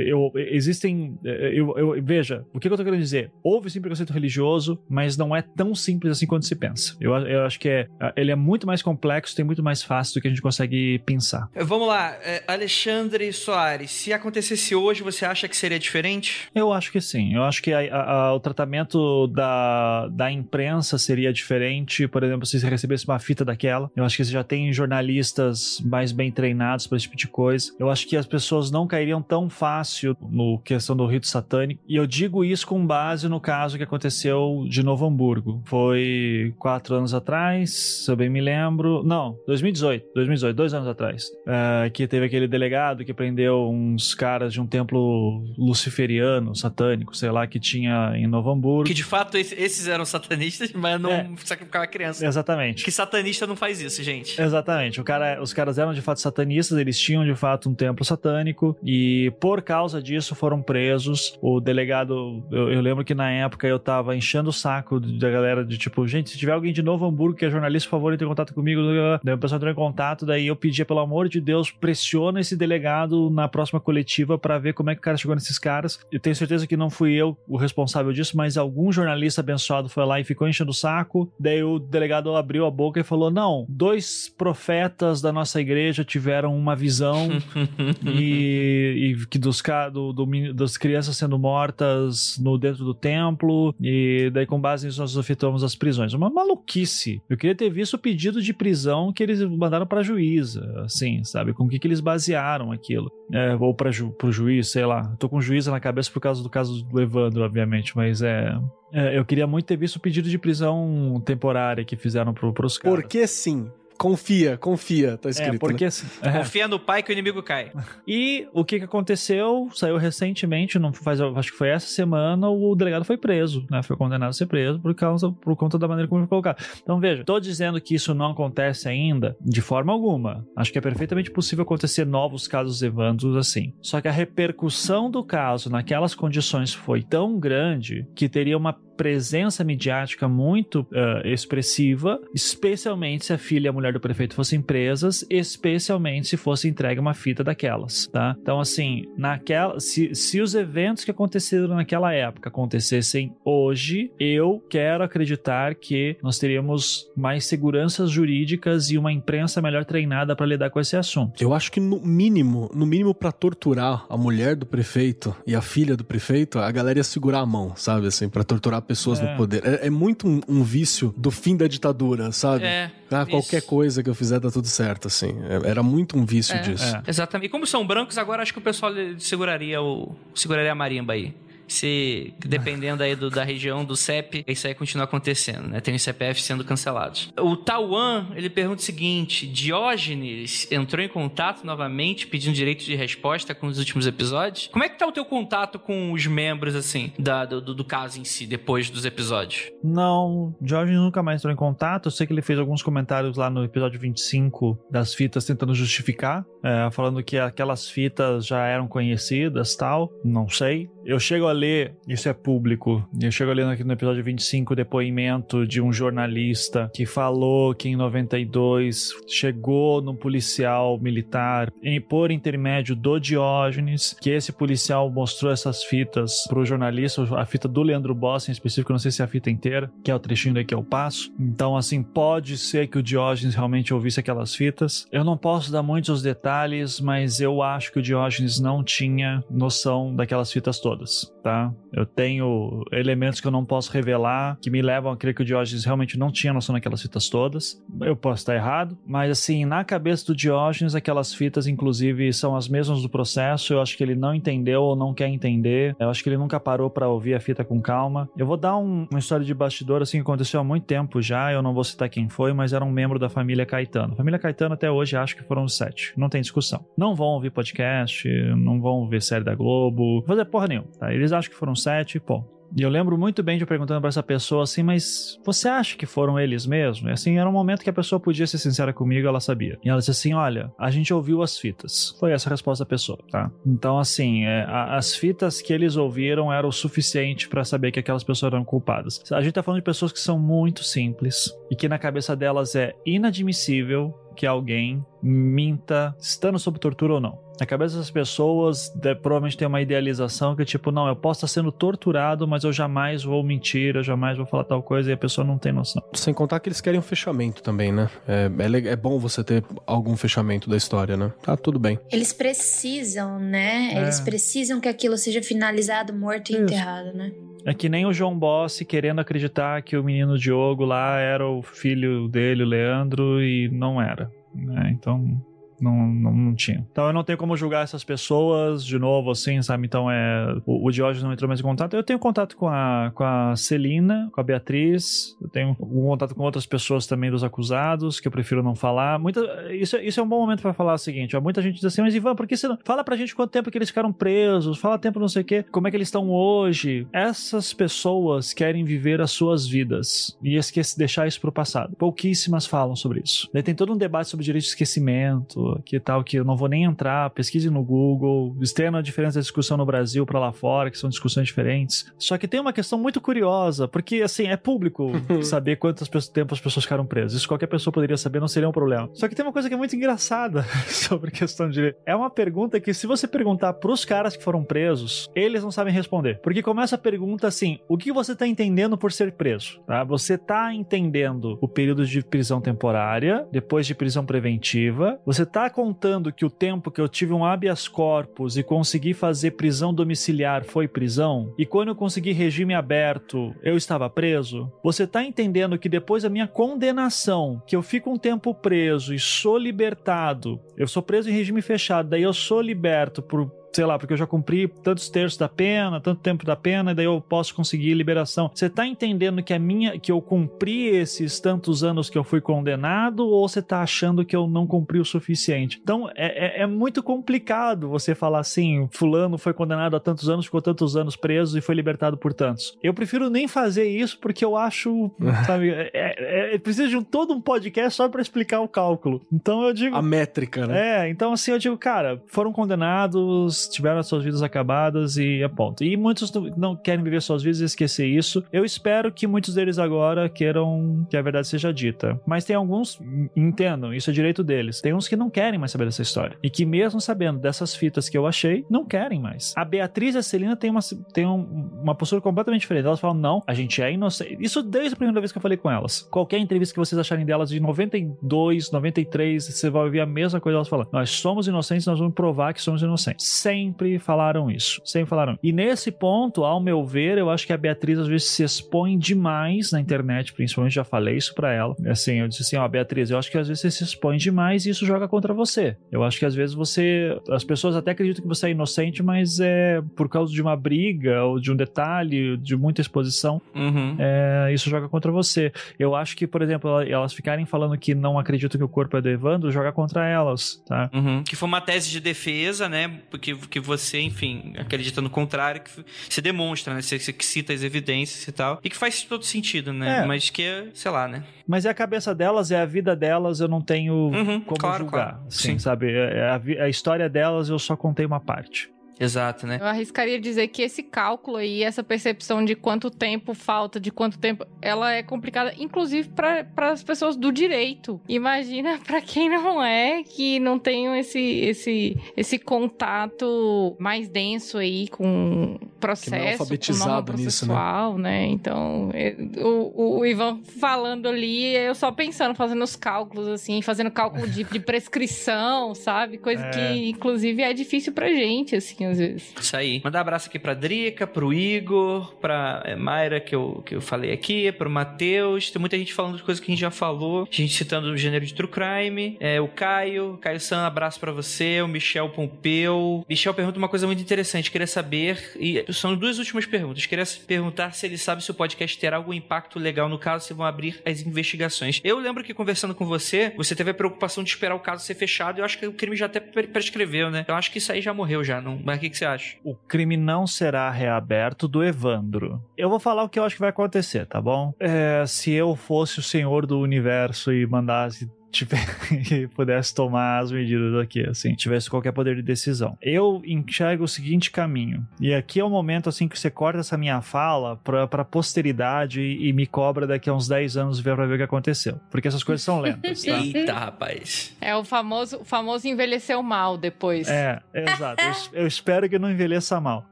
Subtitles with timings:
[0.06, 1.18] Eu, existem.
[1.24, 3.32] Eu, eu, veja, o que eu tô querendo dizer?
[3.44, 6.96] Houve sim preconceito religioso, mas não é tão simples assim quanto se pensa.
[7.00, 10.22] Eu, eu acho que é, ele é muito mais complexo, tem muito mais fácil do
[10.22, 11.50] que a gente consegue pensar.
[11.56, 16.50] Vamos lá, é, Alexandre Soares, se acontecesse hoje, você acha que seria diferente?
[16.54, 17.36] Eu acho que sim.
[17.36, 22.08] Eu acho que a, a, o tratamento da, da imprensa seria diferente.
[22.08, 25.82] Por exemplo, se você recebesse uma fita daquela, eu acho que você já tem jornalistas
[25.84, 27.72] mais bem treinados para esse tipo de coisa.
[27.80, 31.82] Eu acho que as pessoas não cairiam tão fácil no questão do rito satânico.
[31.88, 35.62] E eu digo isso com base no caso que aconteceu de Novo Hamburgo.
[35.66, 39.04] Foi quatro anos atrás, se eu bem me lembro.
[39.04, 40.12] Não, 2018.
[40.14, 41.32] 2018, dois anos atrás.
[41.48, 47.32] É, que teve aquele delegado que prendeu uns caras de um templo luciferiano, satânico, sei
[47.32, 48.88] lá, que tinha em Novo Hamburgo.
[48.88, 51.30] Que de fato esses eram satanistas, mas não é.
[51.44, 52.26] sacrificava criança.
[52.26, 52.84] Exatamente.
[52.84, 54.40] Que satanista não faz isso, gente.
[54.42, 55.02] Exatamente.
[55.04, 59.32] Cara, os caras eram de fato satanistas, eles tinham de fato um templo satânico e
[59.40, 61.38] por causa disso foram presos.
[61.42, 65.66] O delegado, eu, eu lembro que na época eu tava enchendo o saco da galera
[65.66, 68.26] de tipo, gente, se tiver alguém de Novo Hamburgo que é jornalista, por favor, entre
[68.26, 68.82] em contato comigo.
[69.24, 72.56] Daí o pessoal entrou em contato, daí eu pedia, pelo amor de Deus, pressiona esse
[72.56, 76.00] delegado na próxima coletiva para ver como é que o cara chegou nesses caras.
[76.12, 80.06] Eu tenho certeza que não fui eu o responsável disso, mas algum jornalista abençoado foi
[80.06, 80.91] lá e ficou enchendo o saco.
[81.40, 86.56] Daí o delegado abriu a boca e falou: Não, dois profetas da nossa igreja tiveram
[86.56, 87.30] uma visão
[88.06, 89.62] e, e, que dos,
[89.92, 93.74] do, do, das crianças sendo mortas no dentro do templo.
[93.80, 96.14] E daí, com base nisso, nós efetuamos as prisões.
[96.14, 97.22] Uma maluquice.
[97.30, 101.54] Eu queria ter visto o pedido de prisão que eles mandaram pra juíza, assim, sabe?
[101.54, 103.12] Com o que, que eles basearam aquilo.
[103.34, 105.16] É, ou pra ju, pro juiz, sei lá.
[105.20, 108.54] tô com juíza na cabeça por causa do caso do Evandro, obviamente, mas é.
[108.94, 112.78] É, eu queria muito ter visto o pedido de prisão temporária que fizeram pro, pros
[112.78, 113.00] caras.
[113.00, 113.72] Porque sim.
[114.02, 115.52] Confia, confia, tá escrito.
[115.52, 115.86] É, porque.
[115.86, 115.92] Né?
[116.24, 116.32] É.
[116.32, 117.72] Confia no pai que o inimigo cai.
[118.08, 119.70] E o que que aconteceu?
[119.76, 123.84] Saiu recentemente, não faz, acho que foi essa semana, o delegado foi preso, né?
[123.84, 126.64] Foi condenado a ser preso por causa por conta da maneira como foi colocado.
[126.82, 130.46] Então, veja, tô dizendo que isso não acontece ainda de forma alguma.
[130.56, 133.74] Acho que é perfeitamente possível acontecer novos casos Evandros assim.
[133.82, 139.64] Só que a repercussão do caso naquelas condições foi tão grande que teria uma presença
[139.64, 145.26] midiática muito uh, expressiva, especialmente se a filha e a mulher do prefeito fossem presas,
[145.28, 148.36] especialmente se fosse entregue uma fita daquelas, tá?
[148.40, 155.04] Então, assim, naquela, se, se os eventos que aconteceram naquela época acontecessem hoje, eu quero
[155.04, 160.80] acreditar que nós teríamos mais seguranças jurídicas e uma imprensa melhor treinada para lidar com
[160.80, 161.44] esse assunto.
[161.44, 165.62] Eu acho que no mínimo, no mínimo para torturar a mulher do prefeito e a
[165.62, 169.30] filha do prefeito, a galera ia segurar a mão, sabe assim, para torturar pessoas é.
[169.30, 169.66] no poder.
[169.66, 172.66] É, é muito um, um, vício do fim da ditadura, sabe?
[172.66, 172.92] É.
[173.10, 173.68] Ah, qualquer isso.
[173.68, 175.36] coisa que eu fizer dá tudo certo, assim.
[175.50, 176.60] É, era muito um vício é.
[176.60, 176.98] disso.
[177.08, 177.48] Exatamente.
[177.48, 181.34] E como são brancos, agora acho que o pessoal seguraria o seguraria a marimba aí
[181.72, 185.80] se dependendo aí do, da região do CEP, isso aí continua acontecendo, né?
[185.80, 187.32] Tem os CPF sendo cancelados.
[187.40, 193.56] O Tauan, ele pergunta o seguinte: Diógenes entrou em contato novamente pedindo direito de resposta
[193.56, 194.68] com os últimos episódios?
[194.68, 198.20] Como é que tá o teu contato com os membros, assim, da, do, do caso
[198.20, 199.72] em si, depois dos episódios?
[199.84, 202.08] Não, Diógenes nunca mais entrou em contato.
[202.08, 206.46] Eu sei que ele fez alguns comentários lá no episódio 25 das fitas tentando justificar,
[206.64, 210.12] é, falando que aquelas fitas já eram conhecidas tal.
[210.24, 210.90] Não sei.
[211.06, 214.76] Eu chego a ler, isso é público, eu chego ler aqui no episódio 25 o
[214.76, 222.32] depoimento de um jornalista que falou que em 92 chegou no policial militar em, por
[222.32, 228.16] intermédio do Diógenes, que esse policial mostrou essas fitas pro jornalista, a fita do Leandro
[228.16, 230.66] Boss em específico, não sei se é a fita inteira, que é o trechinho daí
[230.66, 231.32] que eu passo.
[231.40, 235.06] Então, assim, pode ser que o Diógenes realmente ouvisse aquelas fitas.
[235.12, 240.16] Eu não posso dar muitos detalhes, mas eu acho que o Diógenes não tinha noção
[240.16, 241.74] daquelas fitas todas todas, tá?
[241.92, 245.46] Eu tenho elementos que eu não posso revelar que me levam a crer que o
[245.46, 247.84] Diógenes realmente não tinha noção daquelas fitas todas.
[248.02, 252.70] Eu posso estar errado, mas assim, na cabeça do Diógenes, aquelas fitas, inclusive, são as
[252.70, 253.74] mesmas do processo.
[253.74, 255.96] Eu acho que ele não entendeu ou não quer entender.
[256.00, 258.30] Eu acho que ele nunca parou para ouvir a fita com calma.
[258.38, 261.52] Eu vou dar um, uma história de bastidor, assim, que aconteceu há muito tempo já.
[261.52, 264.16] Eu não vou citar quem foi, mas era um membro da família Caetano.
[264.16, 266.14] Família Caetano até hoje acho que foram sete.
[266.16, 266.86] Não tem discussão.
[266.98, 270.88] Não vão ouvir podcast, não vão ver série da Globo, fazer porra nenhuma.
[270.98, 271.14] Tá?
[271.14, 272.44] Eles acham que foram sete, pô.
[272.78, 276.06] E eu lembro muito bem de perguntando para essa pessoa assim, mas você acha que
[276.06, 277.10] foram eles mesmo?
[277.10, 279.78] E assim, era um momento que a pessoa podia ser sincera comigo, ela sabia.
[279.84, 282.16] E ela disse assim: olha, a gente ouviu as fitas.
[282.20, 283.52] Foi essa a resposta da pessoa, tá?
[283.66, 288.00] Então, assim, é, a, as fitas que eles ouviram eram o suficiente para saber que
[288.00, 289.22] aquelas pessoas eram culpadas.
[289.32, 292.76] A gente tá falando de pessoas que são muito simples e que na cabeça delas
[292.76, 297.40] é inadmissível que alguém minta estando sob tortura ou não.
[297.60, 301.60] Na cabeça das pessoas, de, provavelmente tem uma idealização que, tipo, não, eu posso estar
[301.60, 305.18] sendo torturado, mas eu jamais vou mentir, eu jamais vou falar tal coisa e a
[305.18, 306.02] pessoa não tem noção.
[306.14, 308.10] Sem contar que eles querem um fechamento também, né?
[308.28, 311.32] É, é, é bom você ter algum fechamento da história, né?
[311.44, 312.00] Tá tudo bem.
[312.12, 313.94] Eles precisam, né?
[313.94, 314.02] É.
[314.02, 316.64] Eles precisam que aquilo seja finalizado, morto e Isso.
[316.64, 317.32] enterrado, né?
[317.66, 321.62] É que nem o João Bossi querendo acreditar que o menino Diogo lá era o
[321.62, 324.32] filho dele, o Leandro, e não era.
[324.54, 324.90] Né?
[324.92, 325.42] Então,
[325.82, 326.86] não, não, não, tinha.
[326.92, 329.86] Então eu não tenho como julgar essas pessoas de novo, assim, sabe?
[329.86, 330.56] Então é.
[330.66, 331.96] O, o Diógenes não entrou mais em contato.
[331.96, 336.36] Eu tenho contato com a, com a Celina, com a Beatriz, eu tenho um contato
[336.36, 339.20] com outras pessoas também dos acusados, que eu prefiro não falar.
[339.20, 339.42] Muita,
[339.74, 342.02] isso, isso é um bom momento para falar o seguinte: ó, muita gente diz assim,
[342.02, 342.78] mas Ivan, por que você não.
[342.84, 345.66] Fala pra gente quanto tempo que eles ficaram presos, fala tempo não sei o quê,
[345.72, 347.08] como é que eles estão hoje.
[347.12, 351.96] Essas pessoas querem viver as suas vidas e esquece, deixar isso pro passado.
[351.96, 353.50] Pouquíssimas falam sobre isso.
[353.54, 356.68] Daí tem todo um debate sobre direito de esquecimento que tal, que eu não vou
[356.68, 360.90] nem entrar, pesquise no Google, externa a diferença da discussão no Brasil para lá fora,
[360.90, 362.12] que são discussões diferentes.
[362.18, 365.12] Só que tem uma questão muito curiosa, porque assim, é público
[365.44, 367.34] saber quantas tempo as pessoas ficaram presas.
[367.34, 369.10] Isso qualquer pessoa poderia saber, não seria um problema.
[369.14, 371.96] Só que tem uma coisa que é muito engraçada sobre questão de.
[372.06, 375.94] É uma pergunta que, se você perguntar pros caras que foram presos, eles não sabem
[375.94, 376.40] responder.
[376.42, 379.82] Porque começa a pergunta assim: o que você tá entendendo por ser preso?
[379.86, 380.04] Tá?
[380.04, 386.32] Você tá entendendo o período de prisão temporária, depois de prisão preventiva, você tá contando
[386.32, 390.88] que o tempo que eu tive um habeas corpus e consegui fazer prisão domiciliar foi
[390.88, 396.24] prisão, e quando eu consegui regime aberto, eu estava preso, você tá entendendo que depois
[396.24, 401.30] da minha condenação, que eu fico um tempo preso e sou libertado, eu sou preso
[401.30, 405.10] em regime fechado, daí eu sou liberto por sei lá, porque eu já cumpri tantos
[405.10, 408.52] terços da pena, tanto tempo da pena, e daí eu posso conseguir liberação.
[408.54, 412.42] Você tá entendendo que a minha, que eu cumpri esses tantos anos que eu fui
[412.42, 415.80] condenado, ou você tá achando que eu não cumpri o suficiente?
[415.82, 420.46] Então é, é, é muito complicado você falar assim: fulano foi condenado a tantos anos,
[420.46, 422.78] ficou tantos anos preso e foi libertado por tantos.
[422.84, 425.12] Eu prefiro nem fazer isso porque eu acho,
[425.46, 429.22] sabe, é, é, é, precisa de um, todo um podcast só para explicar o cálculo.
[429.32, 429.96] Então eu digo.
[429.96, 431.08] A métrica, né?
[431.08, 435.48] É, então assim eu digo, cara, foram condenados tiveram as suas vidas acabadas e é
[435.48, 435.84] ponto.
[435.84, 438.44] E muitos não querem viver suas vidas e esquecer isso.
[438.52, 442.20] Eu espero que muitos deles agora queiram que a verdade seja dita.
[442.26, 443.00] Mas tem alguns,
[443.36, 444.82] entendam, isso é direito deles.
[444.82, 446.38] Tem uns que não querem mais saber dessa história.
[446.42, 449.54] E que mesmo sabendo dessas fitas que eu achei, não querem mais.
[449.56, 450.82] A Beatriz e a Celina têm uma,
[451.14, 452.86] têm um, uma postura completamente diferente.
[452.86, 454.38] Elas falam, não, a gente é inocente.
[454.40, 456.02] Isso desde a primeira vez que eu falei com elas.
[456.12, 460.58] Qualquer entrevista que vocês acharem delas de 92, 93, você vai ouvir a mesma coisa
[460.58, 460.90] elas falando.
[460.92, 464.82] Nós somos inocentes, nós vamos provar que somos inocentes sempre falaram isso.
[464.86, 465.38] Sempre falaram.
[465.44, 468.98] E nesse ponto, ao meu ver, eu acho que a Beatriz às vezes se expõe
[468.98, 471.76] demais na internet, principalmente já falei isso para ela.
[471.88, 474.66] Assim, eu disse assim, ó, Beatriz, eu acho que às vezes você se expõe demais
[474.66, 475.76] e isso joga contra você.
[475.92, 479.40] Eu acho que às vezes você, as pessoas até acreditam que você é inocente, mas
[479.40, 483.96] é por causa de uma briga ou de um detalhe, de muita exposição, Uhum.
[484.00, 485.52] é, isso joga contra você.
[485.78, 489.02] Eu acho que, por exemplo, elas ficarem falando que não acreditam que o corpo é
[489.02, 490.90] do Evandro, joga contra elas, tá?
[490.94, 491.24] Uhum.
[491.24, 493.00] Que foi uma tese de defesa, né?
[493.10, 495.70] Porque que você, enfim, acredita no contrário, que
[496.10, 496.82] você demonstra, né?
[496.82, 498.60] Você, você cita as evidências e tal.
[498.64, 500.00] E que faz todo sentido, né?
[500.00, 500.06] É.
[500.06, 501.24] Mas que é, sei lá, né?
[501.48, 504.84] Mas é a cabeça delas, é a vida delas, eu não tenho Uhum, como claro,
[504.86, 505.12] julgar.
[505.14, 505.28] claro.
[505.28, 505.60] Assim, Sim.
[505.60, 505.92] sabe?
[505.92, 508.70] É A, vi- a história delas eu só contei uma parte.
[509.02, 509.58] Exato, né?
[509.60, 514.20] Eu arriscaria dizer que esse cálculo aí, essa percepção de quanto tempo falta, de quanto
[514.20, 518.00] tempo, ela é complicada, inclusive para as pessoas do direito.
[518.08, 524.88] Imagina para quem não é, que não tem esse, esse, esse contato mais denso aí
[524.90, 527.56] com processo, com alfabetizado norma nisso, né?
[527.98, 528.26] né?
[528.28, 533.92] Então, é, o, o, Ivan falando ali, eu só pensando, fazendo os cálculos, assim, fazendo
[533.92, 536.18] cálculo de, de prescrição, sabe?
[536.18, 536.50] Coisa É.
[536.50, 539.34] que, inclusive, é difícil pra gente, assim, às vezes.
[539.40, 539.82] Isso aí.
[539.84, 544.12] Mandar abraço aqui pra Drica, pro Igor, pra é, Mayra, que eu, que eu falei
[544.12, 545.52] aqui, pro Matheus.
[545.52, 547.28] Tem muita gente falando de coisas que a gente já falou.
[547.32, 549.18] Gente citando o gênero de True Crime.
[549.20, 550.18] É, o Caio.
[550.22, 551.62] Caio San, abraço pra você.
[551.62, 553.06] O Michel Pompeu.
[553.10, 554.52] Michel pergunta uma coisa muito interessante.
[554.52, 555.34] Queria saber.
[555.40, 556.86] E são duas últimas perguntas.
[556.86, 560.34] Queria perguntar se ele sabe se o podcast terá algum impacto legal no caso, se
[560.34, 561.82] vão abrir as investigações.
[561.84, 564.96] Eu lembro que conversando com você, você teve a preocupação de esperar o caso ser
[564.96, 565.40] fechado.
[565.40, 567.26] Eu acho que o crime já até pre- prescreveu, né?
[567.28, 568.42] Eu acho que isso aí já morreu já.
[568.42, 568.60] Não...
[568.64, 569.38] Mas o que, que você acha?
[569.44, 572.44] O crime não será reaberto do Evandro.
[572.58, 574.54] Eu vou falar o que eu acho que vai acontecer, tá bom?
[574.60, 578.66] É, se eu fosse o senhor do universo e mandasse tiver,
[579.12, 582.78] e pudesse tomar as medidas aqui, assim, tivesse qualquer poder de decisão.
[582.82, 586.78] Eu enxergo o seguinte caminho, e aqui é o momento, assim, que você corta essa
[586.78, 591.06] minha fala pra, pra posteridade e, me cobra daqui a uns 10 anos ver pra
[591.06, 591.80] ver o que aconteceu.
[591.90, 593.18] Porque essas coisas são lentas, tá?
[593.22, 594.36] Eita, rapaz.
[594.40, 597.08] É o famoso, o famoso envelheceu mal depois.
[597.08, 598.04] É, exato.
[598.04, 599.86] Eu, eu espero que não envelheça mal.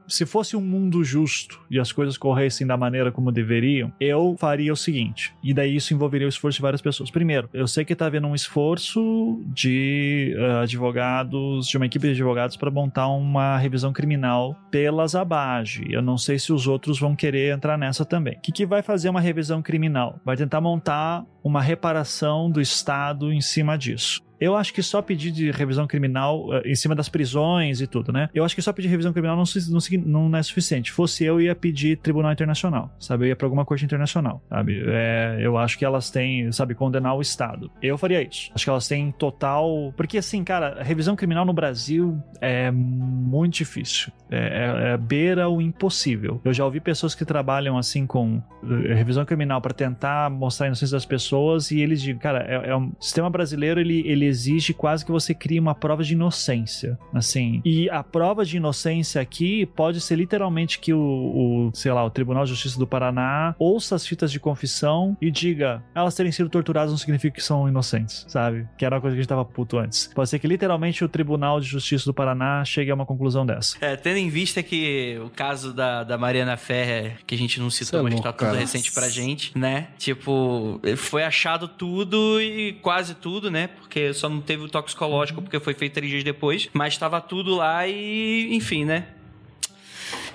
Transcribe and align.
Se 0.06 0.26
fosse 0.26 0.56
um 0.56 0.60
mundo 0.60 1.02
justo 1.02 1.60
e 1.70 1.78
as 1.78 1.92
coisas 1.92 2.16
corressem 2.16 2.66
da 2.66 2.76
maneira 2.76 3.10
como 3.10 3.32
deveriam, 3.32 3.92
eu 3.98 4.36
faria 4.38 4.72
o 4.72 4.76
seguinte. 4.76 5.32
E 5.42 5.52
daí 5.52 5.76
isso 5.76 5.92
envolveria 5.92 6.26
o 6.26 6.30
esforço 6.30 6.56
de 6.56 6.62
várias 6.62 6.82
pessoas. 6.82 7.10
Primeiro, 7.10 7.48
eu 7.52 7.66
sei 7.66 7.84
que 7.84 7.94
tá 7.94 8.06
havendo 8.06 8.29
um 8.30 8.34
esforço 8.34 9.42
de 9.46 10.34
ah, 10.38 10.62
advogados, 10.62 11.66
de 11.66 11.76
uma 11.76 11.86
equipe 11.86 12.06
de 12.06 12.12
advogados 12.12 12.56
para 12.56 12.70
montar 12.70 13.08
uma 13.08 13.58
revisão 13.58 13.92
criminal 13.92 14.56
pelas 14.70 15.14
Abage. 15.14 15.84
Eu 15.90 16.02
não 16.02 16.16
sei 16.16 16.38
se 16.38 16.52
os 16.52 16.66
outros 16.66 16.98
vão 16.98 17.16
querer 17.16 17.52
entrar 17.54 17.76
nessa 17.76 18.04
também. 18.04 18.34
O 18.34 18.40
que, 18.40 18.52
que 18.52 18.66
vai 18.66 18.82
fazer 18.82 19.08
uma 19.08 19.20
revisão 19.20 19.60
criminal? 19.60 20.18
Vai 20.24 20.36
tentar 20.36 20.60
montar 20.60 21.24
uma 21.42 21.60
reparação 21.60 22.50
do 22.50 22.60
Estado 22.60 23.32
em 23.32 23.40
cima 23.40 23.76
disso. 23.76 24.20
Eu 24.40 24.56
acho 24.56 24.72
que 24.72 24.82
só 24.82 25.02
pedir 25.02 25.30
de 25.30 25.50
revisão 25.50 25.86
criminal 25.86 26.46
eh, 26.54 26.62
em 26.66 26.74
cima 26.74 26.94
das 26.94 27.08
prisões 27.08 27.80
e 27.80 27.86
tudo, 27.86 28.12
né? 28.12 28.28
Eu 28.34 28.44
acho 28.44 28.54
que 28.54 28.62
só 28.62 28.72
pedir 28.72 28.88
revisão 28.88 29.12
criminal 29.12 29.36
não, 29.36 29.44
não, 30.06 30.28
não 30.28 30.38
é 30.38 30.42
suficiente. 30.42 30.92
Fosse 30.92 31.24
eu, 31.24 31.40
ia 31.40 31.54
pedir 31.54 31.96
tribunal 31.98 32.32
internacional, 32.32 32.94
sabe? 32.98 33.24
Eu 33.24 33.28
ia 33.28 33.36
pra 33.36 33.46
alguma 33.46 33.64
corte 33.64 33.84
internacional, 33.84 34.42
sabe? 34.48 34.82
É, 34.86 35.38
eu 35.40 35.56
acho 35.56 35.78
que 35.78 35.84
elas 35.84 36.10
têm, 36.10 36.50
sabe, 36.52 36.74
condenar 36.74 37.16
o 37.16 37.20
Estado. 37.20 37.70
Eu 37.82 37.96
faria 37.96 38.22
isso. 38.22 38.50
Acho 38.54 38.64
que 38.64 38.70
elas 38.70 38.88
têm 38.88 39.12
total. 39.12 39.92
Porque, 39.96 40.18
assim, 40.18 40.42
cara, 40.44 40.82
revisão 40.82 41.16
criminal 41.16 41.44
no 41.44 41.52
Brasil 41.52 42.20
é 42.40 42.70
muito 42.70 43.54
difícil. 43.54 44.12
É, 44.30 44.38
é, 44.38 44.92
é 44.92 44.96
beira 44.96 45.48
o 45.48 45.60
impossível. 45.60 46.40
Eu 46.44 46.52
já 46.52 46.64
ouvi 46.64 46.80
pessoas 46.80 47.14
que 47.14 47.24
trabalham, 47.24 47.76
assim, 47.76 48.06
com 48.06 48.42
eh, 48.62 48.94
revisão 48.94 49.24
criminal 49.24 49.60
pra 49.60 49.72
tentar 49.72 50.30
mostrar 50.30 50.66
a 50.66 50.68
inocência 50.68 50.96
das 50.96 51.04
pessoas 51.04 51.70
e 51.70 51.80
eles 51.80 52.00
dizem, 52.00 52.18
cara, 52.18 52.44
é, 52.48 52.70
é 52.70 52.76
um 52.76 52.90
o 52.98 53.02
sistema 53.02 53.30
brasileiro 53.30 53.80
ele, 53.80 54.02
ele 54.06 54.29
exige 54.30 54.72
quase 54.72 55.04
que 55.04 55.12
você 55.12 55.34
crie 55.34 55.60
uma 55.60 55.74
prova 55.74 56.02
de 56.02 56.14
inocência, 56.14 56.98
assim. 57.12 57.60
E 57.64 57.88
a 57.90 58.02
prova 58.02 58.44
de 58.44 58.56
inocência 58.56 59.20
aqui 59.20 59.66
pode 59.66 60.00
ser 60.00 60.16
literalmente 60.16 60.78
que 60.78 60.92
o, 60.92 60.98
o, 60.98 61.70
sei 61.74 61.92
lá, 61.92 62.04
o 62.04 62.10
Tribunal 62.10 62.44
de 62.44 62.50
Justiça 62.50 62.78
do 62.78 62.86
Paraná 62.86 63.54
ouça 63.58 63.94
as 63.94 64.06
fitas 64.06 64.32
de 64.32 64.40
confissão 64.40 65.16
e 65.20 65.30
diga, 65.30 65.82
elas 65.94 66.14
terem 66.14 66.32
sido 66.32 66.48
torturadas 66.48 66.90
não 66.90 66.98
significa 66.98 67.36
que 67.36 67.42
são 67.42 67.68
inocentes, 67.68 68.24
sabe? 68.28 68.66
Que 68.78 68.84
era 68.84 68.96
uma 68.96 69.00
coisa 69.00 69.14
que 69.14 69.20
a 69.20 69.22
gente 69.22 69.28
tava 69.28 69.44
puto 69.44 69.78
antes. 69.78 70.10
Pode 70.14 70.28
ser 70.28 70.38
que 70.38 70.46
literalmente 70.46 71.04
o 71.04 71.08
Tribunal 71.08 71.60
de 71.60 71.66
Justiça 71.66 72.04
do 72.04 72.14
Paraná 72.14 72.64
chegue 72.64 72.90
a 72.90 72.94
uma 72.94 73.06
conclusão 73.06 73.44
dessa. 73.44 73.76
É, 73.80 73.96
tendo 73.96 74.16
em 74.18 74.28
vista 74.28 74.62
que 74.62 75.18
o 75.24 75.30
caso 75.30 75.72
da, 75.72 76.04
da 76.04 76.16
Mariana 76.16 76.56
Ferrer, 76.56 77.18
que 77.26 77.34
a 77.34 77.38
gente 77.38 77.60
não 77.60 77.70
citou, 77.70 78.00
é 78.00 78.02
mas 78.02 78.20
tá 78.20 78.32
tudo 78.32 78.46
cara. 78.46 78.58
recente 78.58 78.92
pra 78.92 79.08
gente, 79.08 79.56
né? 79.56 79.88
Tipo, 79.98 80.80
foi 80.96 81.24
achado 81.24 81.68
tudo 81.68 82.40
e 82.40 82.74
quase 82.82 83.14
tudo, 83.14 83.50
né? 83.50 83.68
Porque 83.68 84.12
só 84.20 84.28
não 84.28 84.40
teve 84.40 84.62
o 84.62 84.68
toxicológico 84.68 85.42
porque 85.42 85.58
foi 85.58 85.74
feito 85.74 85.94
três 85.94 86.10
dias 86.10 86.24
depois, 86.24 86.68
mas 86.72 86.96
tava 86.96 87.20
tudo 87.20 87.56
lá 87.56 87.86
e, 87.86 88.54
enfim, 88.54 88.84
né? 88.84 89.06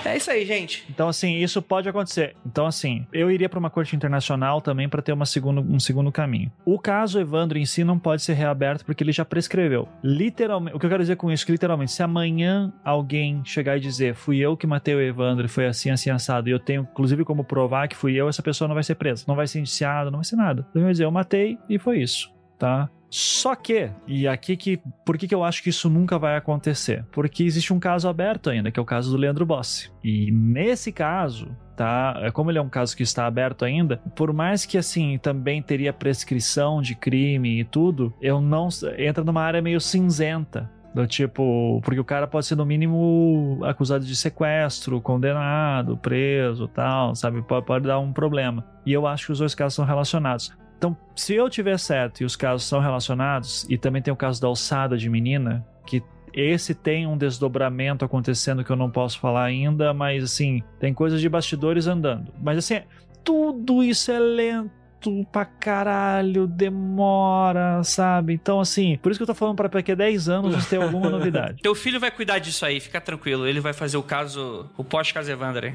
É 0.03 0.16
isso 0.16 0.30
aí, 0.30 0.45
gente. 0.45 0.86
Então, 0.90 1.07
assim, 1.07 1.38
isso 1.38 1.62
pode 1.62 1.90
acontecer. 1.90 2.36
Então, 2.45 2.68
assim, 2.68 3.06
eu 3.12 3.32
iria 3.32 3.49
para 3.49 3.57
uma 3.57 3.72
corte 3.72 3.95
internacional 3.95 4.62
também 4.62 4.88
para 4.88 5.02
ter 5.02 5.12
uma 5.12 5.26
segundo, 5.26 5.62
um 5.62 5.80
segundo 5.80 6.12
caminho. 6.12 6.52
O 6.64 6.78
caso 6.78 7.20
Evandro 7.20 7.57
em 7.57 7.66
si 7.66 7.84
não 7.84 7.98
pode 7.98 8.22
ser 8.22 8.34
reaberto 8.34 8.86
porque 8.86 9.03
ele 9.03 9.12
já 9.12 9.26
prescreveu. 9.26 9.88
Literalmente, 10.03 10.76
o 10.76 10.80
que 10.80 10.86
eu 10.86 10.90
quero 10.90 11.02
dizer 11.02 11.16
com 11.16 11.32
isso 11.32 11.44
é 11.44 11.45
que, 11.48 11.52
literalmente, 11.52 11.91
se 11.91 12.03
amanhã 12.03 12.72
alguém 12.84 13.44
chegar 13.44 13.78
e 13.78 13.80
dizer 13.80 14.14
fui 14.14 14.38
eu 14.38 14.56
que 14.56 14.68
matei 14.68 14.94
o 14.94 15.02
Evandro 15.02 15.45
e 15.45 15.49
foi 15.49 15.66
assim, 15.66 15.90
assim, 15.90 16.10
assado, 16.10 16.49
e 16.49 16.52
eu 16.52 16.60
tenho, 16.60 16.88
inclusive, 16.91 17.26
como 17.26 17.44
provar 17.44 17.88
que 17.88 17.95
fui 17.95 18.14
eu, 18.14 18.30
essa 18.30 18.44
pessoa 18.44 18.68
não 18.68 18.76
vai 18.76 18.84
ser 18.84 18.95
presa. 18.95 19.26
Não 19.28 19.36
vai 19.36 19.48
ser 19.48 19.60
indiciado, 19.60 20.12
não 20.12 20.20
vai 20.20 20.26
ser 20.26 20.36
nada. 20.36 20.68
Ele 20.76 20.84
vai 20.84 20.91
dizer, 20.91 21.06
eu 21.06 21.12
matei 21.12 21.57
e 21.68 21.80
foi 21.80 21.99
isso, 21.99 22.32
tá? 22.60 22.90
Só 23.18 23.56
que, 23.56 23.90
e 24.06 24.28
aqui 24.28 24.58
que, 24.58 24.78
por 25.06 25.18
que, 25.18 25.26
que 25.26 25.34
eu 25.34 25.42
acho 25.42 25.64
que 25.64 25.70
isso 25.70 25.90
nunca 25.90 26.20
vai 26.20 26.36
acontecer? 26.36 27.06
Porque 27.14 27.46
existe 27.46 27.74
um 27.74 27.80
caso 27.80 28.10
aberto 28.10 28.50
ainda, 28.50 28.70
que 28.70 28.78
é 28.78 28.84
o 28.84 28.86
caso 28.86 29.10
do 29.10 29.16
Leandro 29.16 29.46
Bossi. 29.46 29.90
E 30.04 30.30
nesse 30.32 30.92
caso, 30.92 31.56
tá? 31.78 32.20
é 32.22 32.30
Como 32.30 32.52
ele 32.52 32.58
é 32.58 32.62
um 32.62 32.68
caso 32.68 32.94
que 32.94 33.04
está 33.04 33.26
aberto 33.26 33.64
ainda, 33.64 34.02
por 34.18 34.34
mais 34.34 34.66
que 34.66 34.78
assim 34.78 35.18
também 35.18 35.62
teria 35.62 35.94
prescrição 35.94 36.82
de 36.82 36.94
crime 36.94 37.62
e 37.62 37.64
tudo, 37.64 38.14
eu 38.22 38.42
não 38.42 38.68
entra 38.98 39.24
numa 39.24 39.44
área 39.44 39.62
meio 39.62 39.80
cinzenta. 39.80 40.70
Do 40.94 41.08
tipo, 41.08 41.82
porque 41.86 42.00
o 42.00 42.06
cara 42.06 42.28
pode 42.28 42.46
ser 42.46 42.56
no 42.56 42.66
mínimo 42.66 43.62
acusado 43.64 44.06
de 44.06 44.16
sequestro, 44.16 45.00
condenado, 45.00 45.98
preso, 45.98 46.68
tal, 46.68 47.16
sabe? 47.16 47.42
Pode, 47.42 47.66
pode 47.66 47.88
dar 47.88 48.00
um 48.00 48.12
problema. 48.12 48.66
E 48.86 48.92
eu 48.92 49.08
acho 49.08 49.26
que 49.26 49.32
os 49.32 49.40
dois 49.40 49.56
casos 49.56 49.76
são 49.76 49.86
relacionados. 49.86 50.54
Então, 50.77 50.95
se 51.15 51.34
eu 51.34 51.49
tiver 51.49 51.77
certo 51.77 52.22
e 52.22 52.26
os 52.26 52.35
casos 52.35 52.68
são 52.68 52.80
relacionados, 52.80 53.65
e 53.69 53.77
também 53.77 54.02
tem 54.02 54.14
o 54.14 54.18
caso 54.18 54.41
da 54.41 54.47
alçada 54.47 54.97
de 54.97 55.10
menina, 55.10 55.65
que 55.85 56.03
esse 56.34 56.76
tem 56.76 57.07
um 57.07 57.18
desdobramento 57.18 58.03
acontecendo 58.03 58.64
que 58.64 58.69
eu 58.69 58.76
não 58.76 58.91
posso 58.91 59.19
falar 59.19 59.45
ainda, 59.45 59.93
mas 59.93 60.23
assim, 60.23 60.61
tem 60.80 60.93
coisas 60.93 61.22
de 61.22 61.30
bastidores 61.30 61.88
andando. 61.88 62.34
Mas 62.41 62.57
assim, 62.57 62.81
tudo 63.23 63.81
isso 63.81 64.11
é 64.11 64.19
lento. 64.19 64.85
Chato 65.06 65.26
pra 65.32 65.45
caralho, 65.45 66.48
demora, 66.48 67.84
sabe? 67.84 68.34
Então, 68.34 68.60
assim, 68.60 68.98
por 69.02 69.11
isso 69.11 69.19
que 69.19 69.23
eu 69.23 69.27
tô 69.27 69.36
falando 69.36 69.56
pra 69.56 69.68
daqui 69.68 69.91
a 69.91 69.95
10 69.95 70.30
anos 70.30 70.53
gente 70.56 70.68
ter 70.68 70.82
alguma 70.82 71.10
novidade. 71.10 71.61
Teu 71.64 71.76
filho 71.76 71.99
vai 71.99 72.11
cuidar 72.11 72.40
disso 72.40 72.65
aí, 72.65 72.80
fica 72.80 72.99
tranquilo. 72.99 73.45
Ele 73.48 73.60
vai 73.60 73.73
fazer 73.73 73.98
o 73.98 74.03
caso, 74.03 74.69
o 74.77 74.84
pós-caso 74.84 75.32
Evander. 75.32 75.73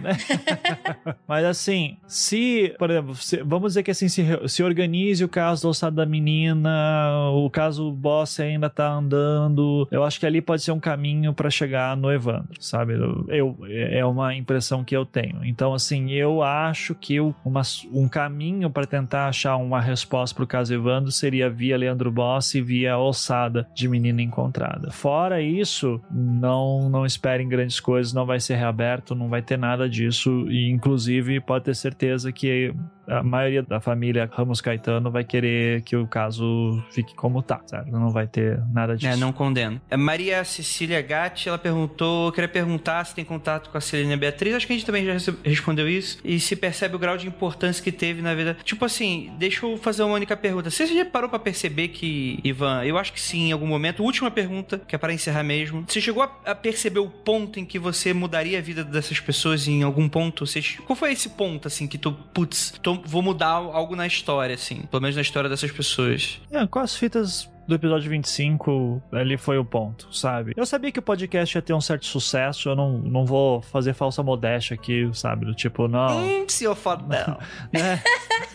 Mas 1.27 1.45
assim, 1.45 1.97
se, 2.07 2.75
por 2.79 2.91
exemplo, 2.91 3.15
se- 3.15 3.43
vamos 3.43 3.71
dizer 3.73 3.83
que 3.83 3.91
assim, 3.91 4.09
se, 4.09 4.25
se 4.49 4.63
organize 4.63 5.25
o 5.25 5.29
caso 5.29 5.63
do 5.63 5.69
ossado 5.69 5.97
da 5.97 6.07
menina, 6.07 7.31
o 7.33 7.49
caso 7.51 7.91
boss 7.93 8.41
ainda 8.41 8.69
tá 8.71 8.89
andando, 8.91 9.87
eu 9.91 10.05
acho 10.05 10.19
que 10.19 10.27
ali 10.27 10.41
pode 10.41 10.63
ser 10.63 10.73
um 10.73 10.81
caminho 10.81 11.33
pra 11.33 11.51
chegar 11.51 11.97
no 11.97 12.11
Evandro, 12.13 12.49
sabe? 12.61 12.95
Eu, 12.95 13.27
eu- 13.29 13.57
é 13.71 14.05
uma 14.05 14.35
impressão 14.35 14.83
que 14.85 14.97
eu 14.97 15.05
tenho. 15.05 15.45
Então, 15.45 15.75
assim, 15.75 16.11
eu 16.13 16.43
acho 16.43 16.95
que 16.95 17.21
o- 17.21 17.35
uma, 17.45 17.63
um 17.93 18.09
caminho 18.09 18.71
pra 18.71 18.87
tentar 18.87 19.20
achar 19.29 19.57
uma 19.57 19.81
resposta 19.81 20.35
pro 20.35 20.47
caso 20.47 20.75
Evandro 20.75 21.11
seria 21.11 21.51
via 21.51 21.77
Leandro 21.77 22.11
Boss 22.11 22.55
e 22.55 22.61
via 22.61 22.99
ossada 22.99 23.69
de 23.75 23.89
menina 23.89 24.23
encontrada. 24.23 24.91
Fora 24.91 25.41
isso, 25.41 26.01
não, 26.11 26.89
não 26.89 27.05
esperem 27.05 27.49
grandes 27.49 27.81
coisas, 27.81 28.13
não 28.13 28.27
vai 28.27 28.41
ser 28.41 28.57
reaberto, 28.57 29.15
não 29.15 29.29
vai 29.29 29.43
ter 29.43 29.59
nada 29.59 29.89
disso. 29.89 30.47
E, 30.51 30.71
inclusive, 30.71 31.41
pode 31.41 31.65
ter 31.65 31.75
certeza 31.75 32.33
que 32.33 32.75
a 33.11 33.23
maioria 33.23 33.63
da 33.63 33.81
família 33.81 34.29
Ramos 34.33 34.61
Caetano 34.61 35.11
vai 35.11 35.25
querer 35.25 35.83
que 35.83 35.97
o 35.97 36.07
caso 36.07 36.83
fique 36.91 37.15
como 37.15 37.43
tá, 37.43 37.61
certo? 37.67 37.91
Não 37.91 38.11
vai 38.11 38.27
ter 38.27 38.61
nada 38.73 38.97
disso. 38.97 39.13
É, 39.13 39.17
não 39.17 39.33
condeno. 39.33 39.81
Maria 39.99 40.45
Cecília 40.45 41.01
Gatti, 41.03 41.49
ela 41.49 41.59
perguntou, 41.59 42.31
queria 42.33 42.49
perguntar 42.49 43.05
se 43.05 43.15
tem 43.15 43.25
contato 43.25 43.71
com 43.71 43.79
a 43.79 43.81
Celina 43.81 44.17
Beatriz, 44.17 44.55
acho 44.55 44.67
que 44.67 44.73
a 44.73 44.77
gente 44.77 44.87
também 44.87 45.05
já 45.05 45.33
respondeu 45.45 45.89
isso, 45.89 46.19
e 46.25 46.39
se 46.41 46.55
percebe 46.57 46.97
o 46.97 46.99
grau 46.99 47.17
de 47.17 47.27
importância 47.27 47.83
que 47.83 47.93
teve 47.93 48.23
na 48.23 48.35
vida. 48.35 48.57
Tipo 48.65 48.85
assim, 48.85 49.33
deixa 49.39 49.65
eu 49.67 49.77
fazer 49.77 50.03
uma 50.03 50.15
única 50.15 50.37
pergunta. 50.37 50.71
Você 50.71 50.87
já 50.87 51.05
parou 51.05 51.29
pra 51.29 51.39
perceber 51.39 51.89
que, 51.89 52.39
Ivan, 52.45 52.85
eu 52.85 52.97
acho 52.99 53.13
que 53.13 53.21
sim, 53.21 53.49
em 53.49 53.53
algum 53.53 53.67
momento, 53.67 54.03
última 54.03 54.31
pergunta, 54.31 54.79
que 54.87 54.95
é 54.95 54.99
para 54.99 55.13
encerrar 55.13 55.43
mesmo, 55.43 55.85
você 55.87 56.01
chegou 56.01 56.23
a, 56.23 56.31
a 56.47 56.55
perceber 56.55 57.01
o 57.01 57.09
ponto 57.09 57.59
em 57.59 57.65
que 57.65 57.79
você 57.79 58.13
mudaria 58.13 58.59
a 58.59 58.63
vida 58.63 58.85
dessas 58.85 59.19
pessoas 59.21 59.67
em 59.67 59.83
algum 59.83 60.09
ponto? 60.09 60.47
Você, 60.47 60.61
qual 60.87 60.97
foi 60.97 61.13
esse 61.13 61.31
ponto, 61.31 61.67
assim, 61.69 61.87
que 61.87 61.99
tu, 61.99 62.13
putz, 62.13 62.73
tô- 62.83 63.00
vou 63.05 63.23
mudar 63.23 63.49
algo 63.49 63.97
na 63.97 64.07
história, 64.07 64.55
assim, 64.55 64.83
pelo 64.91 65.03
menos 65.03 65.17
na 65.17 65.23
história 65.23 65.49
dessas 65.49 65.71
pessoas? 65.71 66.41
É, 66.51 66.67
com 66.67 66.79
as 66.79 66.97
fitas 66.97 67.51
do 67.67 67.75
episódio 67.75 68.11
25, 68.11 69.03
ali 69.13 69.37
foi 69.37 69.59
o 69.59 69.65
ponto, 69.65 70.15
sabe? 70.15 70.53
Eu 70.57 70.67
sabia 70.67 70.91
que 70.91 70.99
o 70.99 71.03
podcast 71.03 71.57
ia 71.57 71.63
ter 71.63 71.73
um 71.73 71.81
certo 71.81 72.07
sucesso, 72.07 72.69
eu 72.69 72.77
não, 72.77 72.99
não 72.99 73.25
vou 73.25 73.63
fazer 73.63 73.95
falsa 73.95 74.23
modéstia 74.23 74.75
aqui, 74.75 75.09
sabe? 75.13 75.47
Do 75.47 75.55
tipo, 75.55 75.89
não. 75.89 76.19
Hum, 76.19 76.47
senhor 76.49 76.75
fodão. 76.75 77.39
né? 77.73 78.03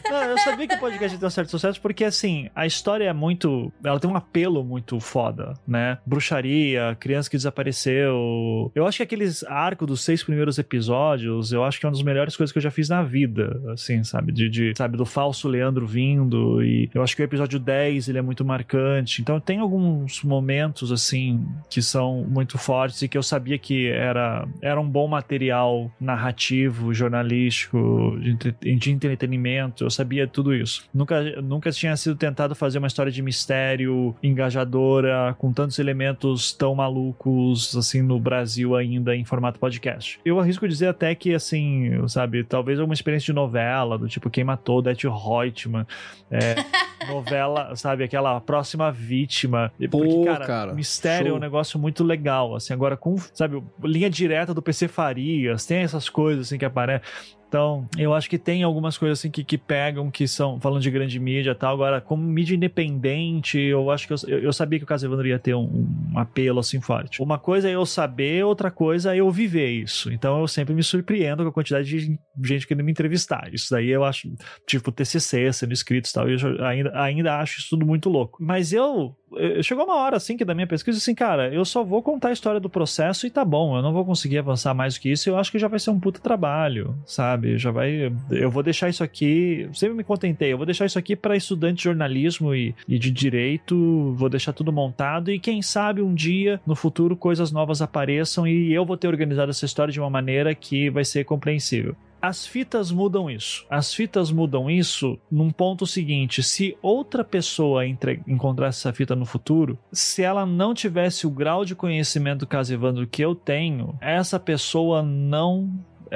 Não, 0.10 0.22
eu 0.24 0.38
sabia 0.38 0.68
que 0.68 0.76
o 0.76 0.80
podcast 0.80 1.16
ia 1.16 1.20
ter 1.20 1.26
um 1.26 1.30
certo 1.30 1.50
sucesso 1.50 1.82
porque, 1.82 2.04
assim, 2.04 2.48
a 2.56 2.66
história 2.66 3.06
é 3.06 3.14
muito. 3.14 3.74
Ela 3.84 4.00
tem 4.00 4.10
um 4.10 4.16
apelo 4.16 4.64
muito 4.64 5.00
foda, 5.00 5.54
né? 5.68 5.98
Bruxaria, 6.06 6.96
criança 7.00 7.30
que 7.30 7.36
desapareceu. 7.36 8.72
Eu 8.76 8.86
acho 8.86 8.98
que 8.98 9.04
aqueles 9.04 9.44
arcos 9.44 9.88
dos 9.88 10.02
seis 10.04 10.24
primeiros 10.24 10.58
episódios, 10.60 11.52
eu 11.52 11.64
acho 11.64 11.80
que 11.80 11.86
é 11.86 11.88
uma 11.88 11.94
das 11.94 12.04
melhores 12.04 12.36
coisas 12.36 12.52
que 12.52 12.58
eu 12.60 12.64
já 12.64 12.72
fiz 12.72 12.88
na 12.90 13.02
vida, 13.02 13.60
assim, 13.74 14.04
sabe? 14.04 14.32
De, 14.32 14.50
de, 14.50 14.74
sabe, 14.76 14.96
do 14.96 15.06
falso 15.06 15.48
Leandro 15.48 15.88
vindo. 15.88 16.64
E 16.64 16.90
eu 16.94 17.02
acho 17.02 17.16
que 17.16 17.22
o 17.22 17.26
episódio 17.26 17.60
10 17.60 18.10
ele 18.10 18.20
é 18.20 18.22
muito 18.22 18.46
marcante. 18.46 18.95
Então 19.22 19.40
tem 19.40 19.60
alguns 19.60 20.24
momentos, 20.24 20.92
assim, 20.92 21.46
que 21.70 21.82
são 21.82 22.26
muito 22.28 22.58
fortes 22.58 23.02
e 23.02 23.08
que 23.08 23.18
eu 23.18 23.24
sabia 23.24 23.58
que 23.58 23.88
era, 23.88 24.48
era 24.62 24.80
um 24.80 24.88
bom 24.88 25.08
material 25.08 25.92
narrativo, 26.00 26.94
jornalístico, 26.94 28.18
de, 28.20 28.76
de 28.78 28.92
entretenimento. 28.92 29.84
Eu 29.84 29.90
sabia 29.90 30.28
tudo 30.28 30.54
isso. 30.54 30.88
Nunca, 30.94 31.42
nunca 31.42 31.72
tinha 31.72 31.96
sido 31.98 32.16
tentado 32.16 32.56
fazer 32.56 32.78
uma 32.78 32.88
história 32.88 33.12
de 33.12 33.22
mistério 33.22 34.16
engajadora, 34.22 35.36
com 35.38 35.52
tantos 35.52 35.80
elementos 35.80 36.54
tão 36.54 36.76
malucos, 36.76 37.76
assim, 37.76 38.02
no 38.02 38.20
Brasil 38.20 38.76
ainda 38.76 39.16
em 39.16 39.24
formato 39.26 39.60
podcast. 39.60 40.20
Eu 40.26 40.40
arrisco 40.40 40.68
dizer 40.68 40.88
até 40.88 41.14
que, 41.16 41.34
assim, 41.34 42.08
sabe, 42.08 42.44
talvez 42.44 42.80
uma 42.80 42.94
experiência 42.94 43.28
de 43.28 43.34
novela, 43.34 43.98
do 43.98 44.08
tipo 44.08 44.30
Quem 44.30 44.44
Matou 44.44 44.82
Death 44.82 45.04
Reutemann, 45.04 45.86
é, 46.30 46.56
novela, 47.08 47.76
sabe, 47.76 48.04
aquela 48.04 48.40
próxima 48.42 48.92
vítima. 48.92 49.72
Porque, 49.78 49.88
Pô, 49.90 50.26
cara, 50.26 50.46
cara, 50.46 50.74
mistério 50.74 51.28
é 51.28 51.30
show. 51.30 51.38
um 51.38 51.42
negócio 51.42 51.80
muito 51.80 52.04
legal, 52.04 52.56
assim, 52.56 52.74
agora 52.74 52.96
com, 52.98 53.16
sabe, 53.34 53.62
linha 53.84 54.10
direta 54.10 54.54
do 54.54 54.62
PC 54.62 54.88
Farias, 54.88 55.66
tem 55.66 55.80
essas 55.80 56.10
coisas, 56.10 56.48
assim, 56.48 56.58
que 56.58 56.66
aparecem. 56.66 57.08
Então, 57.56 57.88
eu 57.98 58.14
acho 58.14 58.30
que 58.30 58.38
tem 58.38 58.64
algumas 58.64 58.98
coisas 58.98 59.18
assim 59.18 59.32
que, 59.32 59.42
que 59.42 59.58
pegam, 59.58 60.12
que 60.12 60.28
são, 60.28 60.60
falando 60.60 60.82
de 60.82 60.92
grande 60.92 61.18
mídia 61.18 61.52
e 61.52 61.56
tal. 61.56 61.74
Agora, 61.74 62.02
como 62.02 62.22
mídia 62.22 62.54
independente, 62.54 63.58
eu 63.58 63.90
acho 63.90 64.06
que 64.08 64.12
eu, 64.12 64.18
eu, 64.28 64.40
eu 64.40 64.52
sabia 64.52 64.78
que 64.78 64.84
o 64.84 64.88
caso 64.88 65.06
Evandro 65.08 65.26
ia 65.26 65.40
ter 65.40 65.56
um, 65.56 65.88
um 66.12 66.20
apelo 66.20 66.60
assim 66.60 66.82
forte. 66.82 67.24
Uma 67.24 67.40
coisa 67.40 67.70
é 67.70 67.72
eu 67.76 67.86
saber, 67.86 68.44
outra 68.44 68.70
coisa 68.70 69.16
é 69.16 69.20
eu 69.22 69.32
viver 69.32 69.70
isso. 69.70 70.12
Então, 70.12 70.42
eu 70.42 70.50
sempre 70.50 70.74
me 70.76 70.84
surpreendo 70.84 71.44
com 71.44 71.50
a 71.50 71.54
quantidade 71.54 71.88
de 71.88 72.20
gente 72.44 72.68
querendo 72.68 72.84
me 72.84 72.92
entrevistar. 72.92 73.48
Isso 73.54 73.72
daí 73.72 73.90
eu 73.90 74.04
acho, 74.04 74.28
tipo, 74.68 74.92
TCC 74.92 75.54
sendo 75.54 75.72
escrito 75.72 76.10
e 76.10 76.14
tal. 76.14 76.30
Eu 76.30 76.66
ainda, 76.66 76.92
ainda 77.02 77.40
acho 77.40 77.60
isso 77.60 77.70
tudo 77.70 77.86
muito 77.86 78.10
louco. 78.10 78.38
Mas 78.44 78.74
eu- 78.74 79.16
chegou 79.62 79.86
uma 79.86 79.96
hora 79.96 80.18
assim 80.18 80.38
que 80.38 80.46
da 80.46 80.54
minha 80.54 80.68
pesquisa 80.68 80.98
assim, 80.98 81.16
cara, 81.16 81.54
eu 81.54 81.64
só 81.66 81.84
vou 81.84 82.02
contar 82.02 82.30
a 82.30 82.34
história 82.34 82.60
do 82.60 82.70
processo 82.70 83.26
e 83.28 83.30
tá 83.30 83.44
bom, 83.44 83.78
eu 83.78 83.82
não 83.82 83.94
vou 83.94 84.06
conseguir 84.06 84.38
avançar 84.38 84.74
mais 84.74 84.96
do 84.96 85.02
que 85.02 85.12
isso. 85.12 85.30
Eu 85.30 85.38
acho 85.38 85.52
que 85.52 85.60
já 85.60 85.68
vai 85.68 85.80
ser 85.80 85.90
um 85.90 86.00
puta 86.00 86.20
trabalho, 86.20 86.96
sabe? 87.06 87.58
Já 87.58 87.72
vai, 87.72 88.12
eu 88.32 88.50
vou 88.50 88.64
deixar 88.64 88.90
isso 88.90 89.04
aqui, 89.04 89.70
sempre 89.74 89.96
me 89.96 90.04
contentei, 90.04 90.54
eu 90.54 90.58
vou 90.58 90.66
deixar 90.66 90.86
isso 90.86 91.00
aqui 91.00 91.16
para 91.16 91.36
estudante 91.36 91.78
de 91.78 91.84
jornalismo 91.84 92.54
e, 92.54 92.76
e 92.88 92.98
de 92.98 93.12
direito, 93.12 94.14
vou 94.16 94.30
deixar 94.30 94.54
tudo 94.54 94.72
montado 94.72 95.32
e 95.32 95.40
quem 95.40 95.62
sabe 95.62 96.02
um 96.02 96.14
dia 96.14 96.60
no 96.66 96.76
futuro 96.76 97.16
coisas 97.16 97.52
novas 97.52 97.82
apareçam 97.82 98.48
e 98.48 98.74
eu 98.74 98.86
vou 98.86 98.98
ter 98.98 99.08
organizado 99.08 99.52
essa 99.52 99.66
história 99.66 99.92
de 99.92 100.00
uma 100.00 100.10
maneira 100.10 100.54
que 100.54 100.90
vai 100.90 101.04
ser 101.04 101.24
compreensível. 101.24 101.96
As 102.26 102.48
fitas 102.48 102.92
mudam 102.92 103.30
isso. 103.30 103.68
As 103.70 103.94
fitas 103.94 104.32
mudam 104.32 104.68
isso 104.68 105.20
num 105.30 105.52
ponto 105.52 105.86
seguinte: 105.86 106.42
se 106.42 106.76
outra 106.82 107.24
pessoa 107.24 107.86
entre- 107.86 108.22
encontrasse 108.28 108.80
essa 108.80 108.92
fita 108.94 109.16
no 109.16 109.26
futuro, 109.26 109.78
se 109.92 110.24
ela 110.24 110.44
não 110.44 110.74
tivesse 110.74 111.28
o 111.28 111.30
grau 111.30 111.64
de 111.64 111.76
conhecimento 111.76 112.48
do 112.92 113.06
que 113.06 113.22
eu 113.24 113.36
tenho, 113.36 113.96
essa 114.02 114.40
pessoa 114.40 115.04
não. 115.04 115.70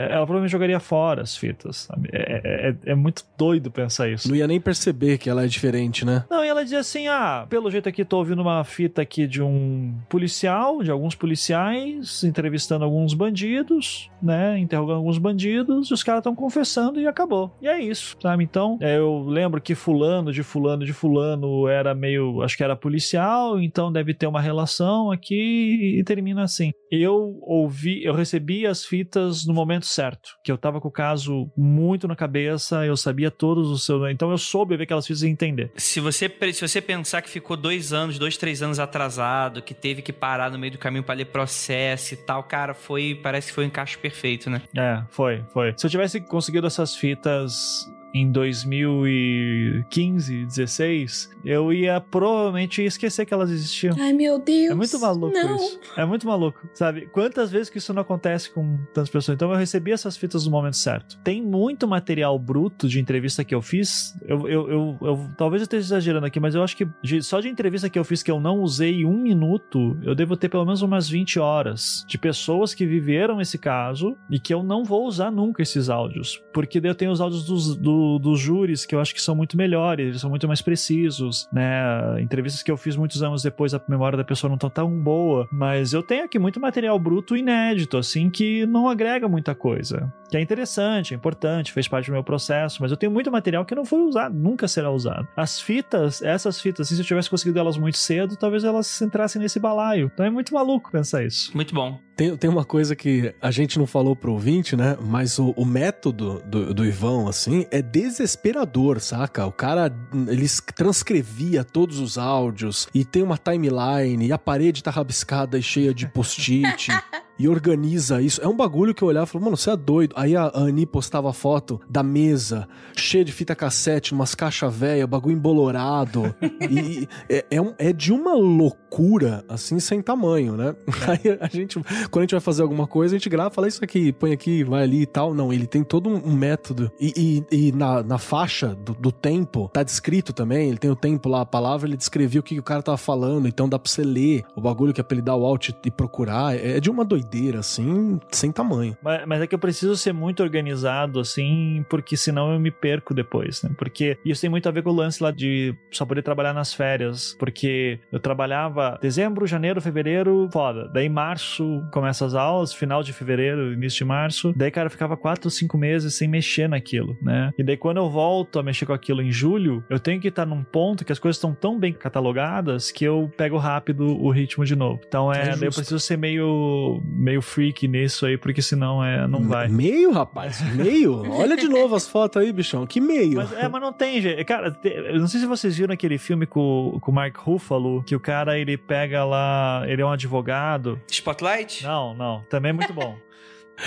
Ela 0.06 0.26
provavelmente 0.26 0.52
jogaria 0.52 0.80
fora 0.80 1.22
as 1.22 1.36
fitas, 1.36 1.78
sabe? 1.90 2.10
É, 2.12 2.70
é- 2.86 2.92
é 2.92 2.96
muito 2.96 3.24
doido 3.38 3.70
pensar 3.72 4.10
isso. 4.10 4.28
Não 4.30 4.36
ia 4.36 4.48
nem 4.48 4.60
perceber 4.60 5.18
que 5.18 5.30
ela 5.30 5.44
é 5.44 5.48
diferente, 5.48 6.06
né? 6.06 6.26
Não, 6.30 6.44
e 6.44 6.48
ela 6.48 6.64
dizia 6.64 6.80
assim: 6.80 7.08
ah, 7.08 7.46
pelo 7.50 7.70
jeito 7.72 7.88
aqui 7.90 8.04
tô 8.06 8.18
ouvindo 8.18 8.42
uma 8.42 8.64
fita 8.64 9.02
aqui 9.02 9.28
de 9.28 9.42
um 9.42 9.94
policial, 10.10 10.82
de 10.84 10.92
alguns 10.92 11.16
policiais, 11.16 12.24
entrevistando 12.24 12.84
alguns 12.86 13.14
bandidos, 13.14 14.10
né? 14.22 14.58
Interrogando 14.60 14.98
alguns 14.98 15.18
bandidos, 15.18 15.90
e 15.90 15.94
os 15.94 16.04
caras 16.04 16.20
estão 16.20 16.36
confessando 16.36 17.00
e 17.00 17.08
acabou. 17.08 17.52
E 17.62 17.68
é 17.68 17.82
isso, 17.82 18.16
sabe? 18.22 18.44
Então, 18.44 18.78
é, 18.82 18.98
eu 18.98 19.24
lembro 19.28 19.60
que 19.62 19.76
fulano 19.76 20.32
de 20.32 20.44
fulano 20.44 20.86
de 20.86 20.94
fulano 20.94 21.68
era 21.68 21.94
meio. 21.96 22.42
acho 22.42 22.56
que 22.58 22.64
era 22.64 22.76
policial, 22.76 23.60
então 23.60 23.92
deve 23.92 24.14
ter 24.14 24.28
uma 24.28 24.42
relação 24.42 25.12
aqui 25.12 25.98
e 26.00 26.04
termina 26.04 26.44
assim. 26.44 26.72
Eu 26.92 27.38
ouvi, 27.42 28.04
eu 28.04 28.14
recebi 28.14 28.66
as 28.66 28.86
fitas 28.86 29.46
no 29.46 29.54
momento 29.54 29.86
certo, 29.90 30.38
que 30.44 30.52
eu 30.52 30.58
tava 30.58 30.80
com 30.80 30.88
o 30.88 30.92
caso 30.92 31.52
muito 31.56 32.08
na 32.08 32.16
cabeça, 32.16 32.86
eu 32.86 32.96
sabia 32.96 33.32
todos 33.32 33.70
os 33.70 33.86
seus. 33.86 34.10
Então 34.12 34.32
eu 34.32 34.38
soube 34.38 34.76
ver 34.78 34.84
aquelas 34.84 35.06
fitas 35.06 35.24
e 35.24 35.28
entender. 35.28 35.72
Se 35.76 36.00
você, 36.00 36.32
se 36.54 36.68
você 36.68 36.82
pensar 36.82 37.22
que 37.22 37.30
ficou 37.30 37.58
dois 37.58 37.94
anos, 37.94 38.18
dois, 38.18 38.38
três 38.38 38.62
anos 38.62 38.80
atrasado, 38.80 39.62
que 39.62 39.74
teve 39.74 40.02
que 40.02 40.14
parar 40.14 40.52
no 40.52 40.60
meio 40.60 40.74
do 40.74 40.78
caminho 40.78 41.04
pra 41.04 41.16
ler 41.16 41.26
processo 41.26 42.14
e 42.14 42.18
tal, 42.18 42.44
cara, 42.44 42.74
foi. 42.74 43.20
Parece 43.22 43.48
que 43.48 43.54
foi 43.54 43.66
um 43.66 43.68
encaixe 43.68 43.98
perfeito, 43.98 44.50
né? 44.50 44.62
É, 44.76 45.04
foi, 45.10 45.44
foi. 45.54 45.74
Se 45.78 45.86
eu 45.86 45.90
tivesse 45.90 46.22
conseguido 46.22 46.68
essas 46.68 46.96
fitas 46.96 47.88
em 48.14 48.32
2015, 48.32 50.46
16, 50.46 51.30
eu 51.46 51.72
ia 51.74 52.00
provavelmente 52.02 52.82
esquecer 52.84 53.26
que 53.26 53.34
elas 53.34 53.50
existiam. 53.52 53.96
Ai, 54.00 54.14
meu 54.14 54.40
Deus. 54.40 54.72
É 54.72 54.76
muito 54.76 55.00
maluco 55.00 55.34
não. 55.34 55.56
isso. 55.56 55.80
É 55.98 56.06
muito 56.06 56.28
maluco, 56.28 56.60
sabe? 56.74 57.08
Quantas 57.12 57.52
vezes 57.52 57.70
que 57.70 57.78
isso 57.78 57.94
não 57.94 58.02
acontece 58.02 58.52
com 58.52 58.78
tantas 58.94 59.10
pessoas? 59.10 59.36
Então 59.36 59.52
eu 59.52 59.58
recebi 59.58 59.92
essas 59.92 60.18
fitas 60.18 60.46
no 60.46 60.52
momento 60.52 60.78
certo. 60.78 61.18
Tem 61.24 61.42
muito 61.42 61.88
material 61.88 62.38
bruto 62.40 62.88
de 62.88 63.00
entrevista 63.00 63.44
que 63.44 63.54
eu 63.54 63.62
fiz. 63.62 64.16
Eu, 64.26 64.48
eu, 64.48 64.70
eu, 64.70 64.98
eu- 65.02 65.30
talvez 65.38 65.62
eu 65.62 65.66
esteja 65.66 65.86
exagerando 65.86 66.26
aqui, 66.26 66.40
mas 66.40 66.56
eu 66.56 66.64
acho 66.64 66.76
que 66.76 66.88
de- 67.04 67.22
só 67.22 67.40
de 67.40 67.50
entrevista 67.50 67.90
que 67.90 68.00
eu 68.00 68.04
fiz 68.04 68.24
que 68.24 68.32
eu 68.32 68.40
não 68.40 68.62
usei 68.62 69.06
um 69.06 69.18
minuto, 69.22 69.98
eu 70.04 70.16
devo 70.16 70.36
ter 70.36 70.50
pelo 70.50 70.66
menos 70.66 70.82
umas 70.82 71.10
20 71.10 71.40
horas 71.40 72.04
de 72.08 72.18
pessoas 72.18 72.74
que 72.74 72.86
viveram 72.86 73.40
esse 73.42 73.58
caso 73.58 74.16
e 74.30 74.40
que 74.40 74.54
eu 74.54 74.64
não 74.64 74.84
vou 74.84 75.06
usar 75.08 75.32
nunca 75.32 75.62
esses 75.62 75.90
áudios. 75.90 76.42
Porque 76.54 76.80
eu 76.84 76.96
tenho 76.96 77.12
os 77.12 77.22
áudios 77.22 77.46
dos, 77.46 77.76
dos 77.76 77.99
do, 78.00 78.18
dos 78.18 78.40
júris 78.40 78.86
que 78.86 78.96
eu 78.96 79.02
acho 79.02 79.14
que 79.14 79.22
são 79.22 79.36
muito 79.36 79.58
melhores, 79.58 80.08
eles 80.08 80.22
são 80.22 80.30
muito 80.30 80.48
mais 80.48 80.62
precisos, 80.62 81.50
né? 81.52 82.22
Entrevistas 82.22 82.64
que 82.64 82.72
eu 82.72 82.78
fiz 82.78 82.96
muitos 82.96 83.22
anos 83.22 83.44
depois, 83.44 83.74
a 83.74 83.82
memória 83.88 84.18
da 84.18 84.24
pessoa 84.24 84.50
não 84.50 84.58
tá 84.58 84.70
tão 84.70 84.90
boa, 84.98 85.48
mas 85.52 85.94
eu 85.94 86.02
tenho 86.02 86.24
aqui 86.24 86.40
muito 86.40 86.60
material 86.60 86.98
bruto 86.98 87.36
inédito, 87.36 87.98
assim, 87.98 88.30
que 88.30 88.66
não 88.66 88.88
agrega 88.88 89.28
muita 89.28 89.54
coisa. 89.54 90.12
Que 90.30 90.38
é 90.38 90.42
interessante, 90.42 91.14
é 91.14 91.18
importante, 91.18 91.74
fez 91.74 91.88
parte 91.88 92.06
do 92.06 92.14
meu 92.14 92.24
processo, 92.24 92.82
mas 92.82 92.92
eu 92.92 92.98
tenho 92.98 93.12
muito 93.12 93.32
material 93.32 93.66
que 93.66 93.76
não 93.76 93.84
foi 93.84 94.00
usado, 94.02 94.36
nunca 94.36 94.68
será 94.68 94.92
usado. 94.92 95.28
As 95.36 95.60
fitas, 95.60 96.22
essas 96.22 96.62
fitas, 96.62 96.88
assim, 96.88 96.96
se 96.96 97.02
eu 97.02 97.06
tivesse 97.06 97.30
conseguido 97.30 97.60
elas 97.60 97.78
muito 97.78 97.98
cedo, 97.98 98.38
talvez 98.38 98.64
elas 98.64 99.02
entrassem 99.02 99.42
nesse 99.42 99.60
balaio. 99.60 100.10
Então 100.14 100.26
é 100.26 100.30
muito 100.30 100.54
maluco 100.54 100.92
pensar 100.92 101.24
isso. 101.26 101.52
Muito 101.56 101.74
bom. 101.74 102.00
Tem, 102.20 102.36
tem 102.36 102.50
uma 102.50 102.66
coisa 102.66 102.98
que 102.98 103.34
a 103.42 103.50
gente 103.50 103.80
não 103.80 103.88
falou 103.88 104.14
pro 104.14 104.34
ouvinte, 104.34 104.76
né? 104.76 104.98
Mas 105.00 105.40
o, 105.40 105.54
o 105.56 105.64
método 105.64 106.44
do, 106.46 106.74
do 106.74 106.86
Ivan, 106.86 107.30
assim, 107.30 107.66
é 107.72 107.82
desesperador, 107.82 109.00
saca? 109.00 109.46
O 109.46 109.54
cara, 109.54 109.90
ele 110.28 110.46
transcrevia 110.76 111.64
todos 111.64 111.98
os 111.98 112.18
áudios 112.18 112.90
e 112.94 113.06
tem 113.06 113.24
uma 113.24 113.38
timeline 113.38 114.28
e 114.28 114.34
a 114.34 114.38
parede 114.38 114.84
tá 114.84 114.92
rabiscada 114.92 115.58
e 115.58 115.64
cheia 115.64 115.94
de 115.94 116.10
post-it. 116.10 116.92
e 117.40 117.48
organiza 117.48 118.22
isso. 118.22 118.42
É 118.44 118.48
um 118.48 118.56
bagulho 118.56 118.94
que 118.94 119.02
eu 119.02 119.08
olhava 119.08 119.24
e 119.26 119.30
falava, 119.30 119.46
mano, 119.46 119.58
você 119.58 119.72
é 119.72 119.78
doido. 119.78 120.14
Aí 120.18 120.36
a 120.36 120.52
Ani 120.54 120.86
postava 120.86 121.32
foto 121.32 121.80
da 121.90 122.04
mesa, 122.04 122.68
cheia 122.96 123.24
de 123.24 123.32
fita 123.32 123.56
cassete, 123.56 124.14
umas 124.14 124.36
caixas 124.36 124.76
velhas, 124.76 125.08
bagulho 125.08 125.38
embolorado. 125.38 126.36
e 126.70 127.08
é, 127.30 127.46
é, 127.50 127.62
um, 127.62 127.74
é, 127.78 127.94
de 127.94 128.12
uma 128.12 128.34
loucura, 128.34 129.46
assim, 129.48 129.80
sem 129.80 130.02
tamanho, 130.02 130.58
né? 130.58 130.76
Aí 131.08 131.38
a 131.40 131.48
gente, 131.48 131.80
quando 132.12 132.18
a 132.18 132.22
gente 132.24 132.32
vai 132.32 132.42
fazer 132.42 132.62
alguma 132.62 132.86
coisa, 132.86 133.16
a 133.16 133.18
gente 133.18 133.30
grava, 133.30 133.50
fala 133.50 133.70
isso 133.70 133.84
aqui, 133.84 134.12
põe 134.12 134.34
aqui, 134.34 134.64
vai 134.66 134.84
ali 134.84 135.04
e 135.04 135.06
tal. 135.06 135.34
Não, 135.34 135.54
ele 135.54 135.66
tem 135.66 135.82
todo 135.82 136.10
um, 136.10 136.34
método. 136.34 136.92
E, 137.00 137.46
e, 137.52 137.68
e 137.68 137.72
na, 137.72 138.04
na, 138.04 138.18
faixa 138.18 138.76
do, 138.76 138.94
do, 138.94 139.12
tempo, 139.14 139.70
tá 139.72 139.82
descrito 139.82 140.34
também, 140.34 140.68
ele 140.68 140.78
tem 140.78 140.92
o 140.92 140.96
tempo 140.96 141.30
lá, 141.30 141.42
a 141.42 141.46
palavra, 141.46 141.88
ele 141.88 141.96
descrevia 141.96 142.42
o 142.42 142.44
que, 142.44 142.56
que 142.56 142.60
o 142.60 142.64
cara 142.64 142.82
tava 142.82 142.98
falando, 142.98 143.48
então 143.48 143.70
dá 143.70 143.80
pra 143.80 143.90
você 143.90 144.04
ler 144.04 144.44
o 144.56 144.62
bagulho 144.62 144.94
que 144.94 145.00
é 145.00 145.04
pra 145.04 145.16
ele 145.16 145.22
dar 145.22 145.36
o 145.38 145.46
alt 145.46 145.70
e 145.86 145.92
procurar. 145.92 146.56
É, 146.56 146.78
é 146.78 146.80
de 146.80 146.90
uma 146.90 147.06
doideira 147.06 147.29
doideira, 147.30 147.60
assim, 147.60 148.20
sem 148.32 148.52
tamanho. 148.52 148.98
Mas, 149.02 149.26
mas, 149.26 149.42
é 149.42 149.48
que 149.48 149.54
eu 149.54 149.60
preciso 149.60 149.96
ser 149.96 150.14
muito 150.14 150.42
organizado, 150.42 151.20
assim, 151.20 151.86
porque 151.90 152.18
senão 152.18 152.52
eu 152.52 152.60
me 152.60 152.72
perco 152.72 153.14
depois, 153.14 153.62
né? 153.62 153.70
Porque 153.78 154.18
isso 154.26 154.42
tem 154.42 154.50
muito 154.50 154.68
a 154.68 154.72
ver 154.72 154.82
com 154.82 154.90
o 154.90 154.94
lance 154.94 155.22
lá 155.22 155.32
de 155.32 155.76
só 155.92 156.06
poder 156.06 156.24
trabalhar 156.24 156.54
nas 156.54 156.74
férias, 156.74 157.36
porque 157.40 158.00
eu 158.12 158.20
trabalhava 158.20 158.98
dezembro, 159.02 159.46
janeiro, 159.46 159.80
fevereiro, 159.80 160.50
foda. 160.52 160.90
Daí 160.94 161.08
março 161.08 161.84
começa 161.92 162.26
as 162.26 162.34
aulas, 162.34 162.74
final 162.74 163.04
de 163.04 163.14
fevereiro, 163.14 163.74
início 163.74 164.00
de 164.00 164.06
março. 164.06 164.54
Daí, 164.56 164.72
cara, 164.72 164.88
eu 164.88 164.92
ficava 164.92 165.16
quatro, 165.16 165.50
cinco 165.50 165.78
meses 165.78 166.16
sem 166.16 166.28
mexer 166.28 166.68
naquilo, 166.68 167.18
né? 167.22 167.52
E 167.58 167.64
daí 167.64 167.78
quando 167.78 167.98
eu 167.98 168.10
volto 168.10 168.60
a 168.60 168.64
mexer 168.64 168.86
com 168.86 168.94
aquilo 168.94 169.22
em 169.22 169.32
julho, 169.32 169.84
eu 169.90 170.00
tenho 170.00 170.20
que 170.20 170.30
estar 170.30 170.46
num 170.46 170.64
ponto 170.64 171.06
que 171.06 171.12
as 171.12 171.20
coisas 171.20 171.38
estão 171.38 171.54
tão 171.54 171.80
bem 171.80 171.94
catalogadas 171.94 172.92
que 172.92 173.06
eu 173.06 173.32
pego 173.38 173.58
rápido 173.58 174.06
o 174.06 174.32
ritmo 174.32 174.66
de 174.66 174.76
novo. 174.76 175.00
Então 175.08 175.32
é, 175.32 175.50
é 175.50 175.54
eu 175.54 175.72
preciso 175.72 176.00
ser 176.00 176.18
meio 176.18 177.02
meio 177.20 177.42
freak 177.42 177.88
nisso 177.88 178.26
aí, 178.26 178.38
porque 178.38 178.62
senão 178.62 179.04
é, 179.04 179.28
não 179.28 179.44
vai. 179.44 179.68
Meio, 179.68 180.12
rapaz? 180.12 180.62
Meio? 180.74 181.22
Olha 181.30 181.58
de 181.58 181.68
novo 181.68 181.94
as 181.96 182.08
fotos 182.08 182.42
aí, 182.42 182.52
bichão. 182.52 182.88
Que 182.88 183.02
meio? 183.02 183.36
Mas, 183.36 183.52
é, 183.52 183.68
mas 183.68 183.82
não 183.82 183.92
tem, 183.92 184.22
gente. 184.22 184.44
Cara, 184.46 184.76
eu 184.84 185.20
não 185.20 185.28
sei 185.28 185.42
se 185.42 185.46
vocês 185.46 185.78
viram 185.78 185.94
aquele 185.94 186.18
filme 186.18 186.46
com, 186.46 186.98
com 187.02 187.12
o 187.12 187.14
Mark 187.14 187.36
Ruffalo, 187.38 188.02
que 188.04 188.16
o 188.16 188.20
cara, 188.20 188.58
ele 188.58 188.78
pega 188.78 189.26
lá, 189.26 189.84
ele 189.86 190.02
é 190.02 190.06
um 190.06 190.12
advogado. 190.12 191.00
Spotlight? 191.10 191.84
Não, 191.84 192.14
não. 192.14 192.42
Também 192.50 192.70
é 192.70 192.74
muito 192.74 192.94
bom. 192.94 193.18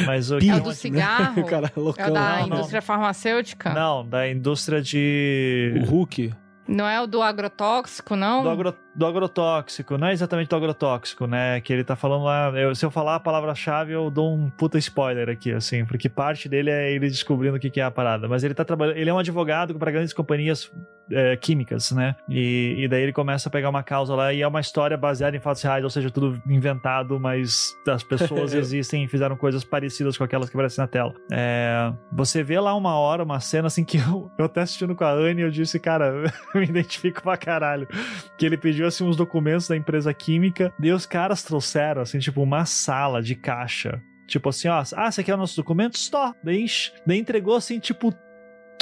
Mas 0.06 0.30
o 0.30 0.38
é 0.38 0.56
o 0.56 0.60
do 0.60 0.72
cigarro? 0.72 1.42
o 1.42 1.46
cara 1.46 1.72
é 1.74 1.80
loucão. 1.80 2.06
É 2.06 2.10
o 2.10 2.14
da 2.14 2.36
não, 2.36 2.46
indústria 2.46 2.80
não. 2.80 2.86
farmacêutica? 2.86 3.70
Não, 3.74 4.06
da 4.06 4.28
indústria 4.28 4.80
de... 4.80 5.74
O 5.82 5.84
Hulk? 5.84 6.32
Não 6.66 6.88
é 6.88 7.00
o 7.00 7.06
do 7.06 7.20
agrotóxico, 7.20 8.14
não? 8.14 8.42
Do, 8.42 8.48
agro, 8.48 8.74
do 8.94 9.06
agrotóxico, 9.06 9.96
não 9.96 10.08
é 10.08 10.12
exatamente 10.12 10.48
do 10.48 10.56
agrotóxico, 10.56 11.26
né? 11.26 11.60
Que 11.60 11.72
ele 11.72 11.84
tá 11.84 11.96
falando 11.96 12.24
lá. 12.24 12.52
Eu, 12.54 12.74
se 12.74 12.84
eu 12.84 12.90
falar 12.90 13.16
a 13.16 13.20
palavra-chave, 13.20 13.92
eu 13.92 14.10
dou 14.10 14.34
um 14.34 14.50
puta 14.50 14.78
spoiler 14.78 15.28
aqui, 15.28 15.52
assim, 15.52 15.84
porque 15.84 16.08
parte 16.08 16.48
dele 16.48 16.70
é 16.70 16.92
ele 16.92 17.08
descobrindo 17.08 17.56
o 17.56 17.60
que, 17.60 17.70
que 17.70 17.80
é 17.80 17.84
a 17.84 17.90
parada. 17.90 18.28
Mas 18.28 18.44
ele 18.44 18.54
tá 18.54 18.64
trabalhando. 18.64 18.96
Ele 18.96 19.08
é 19.08 19.14
um 19.14 19.18
advogado 19.18 19.74
para 19.78 19.90
grandes 19.90 20.12
companhias 20.12 20.70
é, 21.10 21.36
químicas, 21.36 21.90
né? 21.92 22.14
E, 22.28 22.76
e, 22.78 22.88
daí 22.88 23.02
ele 23.02 23.12
começa 23.12 23.48
a 23.48 23.52
pegar 23.52 23.68
uma 23.68 23.82
causa 23.82 24.14
lá 24.14 24.32
e 24.32 24.42
é 24.42 24.46
uma 24.46 24.60
história 24.60 24.96
baseada 24.96 25.36
em 25.36 25.40
fatos 25.40 25.62
reais, 25.62 25.84
ou 25.84 25.90
seja, 25.90 26.10
tudo 26.10 26.40
inventado, 26.46 27.18
mas 27.18 27.74
as 27.88 28.02
pessoas 28.02 28.52
existem 28.54 29.04
e 29.04 29.08
fizeram 29.08 29.36
coisas 29.36 29.64
parecidas 29.64 30.16
com 30.16 30.24
aquelas 30.24 30.48
que 30.48 30.56
aparecem 30.56 30.82
na 30.82 30.88
tela. 30.88 31.14
É, 31.30 31.92
você 32.12 32.42
vê 32.42 32.58
lá 32.58 32.74
uma 32.74 32.94
hora, 32.98 33.22
uma 33.22 33.40
cena 33.40 33.66
assim 33.66 33.84
que 33.84 33.98
eu, 33.98 34.30
eu 34.38 34.44
até 34.44 34.62
assistindo 34.62 34.94
com 34.94 35.04
a 35.04 35.12
Anne, 35.12 35.42
eu 35.42 35.50
disse, 35.50 35.78
cara, 35.78 36.06
eu 36.54 36.60
me 36.60 36.66
identifico 36.66 37.22
pra 37.22 37.36
caralho. 37.36 37.86
Que 38.38 38.46
ele 38.46 38.56
pediu 38.56 38.81
assim 38.86 39.04
uns 39.04 39.16
documentos 39.16 39.68
da 39.68 39.76
empresa 39.76 40.12
química, 40.12 40.72
e 40.82 40.90
os 40.90 41.06
caras 41.06 41.42
trouxeram 41.42 42.02
assim, 42.02 42.18
tipo, 42.18 42.42
uma 42.42 42.64
sala 42.64 43.22
de 43.22 43.34
caixa. 43.34 44.02
Tipo 44.26 44.48
assim, 44.48 44.68
ó, 44.68 44.82
ah, 44.94 45.10
você 45.10 45.22
quer 45.22 45.34
o 45.34 45.38
nosso 45.38 45.56
documento? 45.56 45.94
Stop. 45.96 46.38
Daí, 46.42 46.64
daí 47.06 47.18
entregou 47.18 47.56
assim, 47.56 47.78
tipo, 47.78 48.14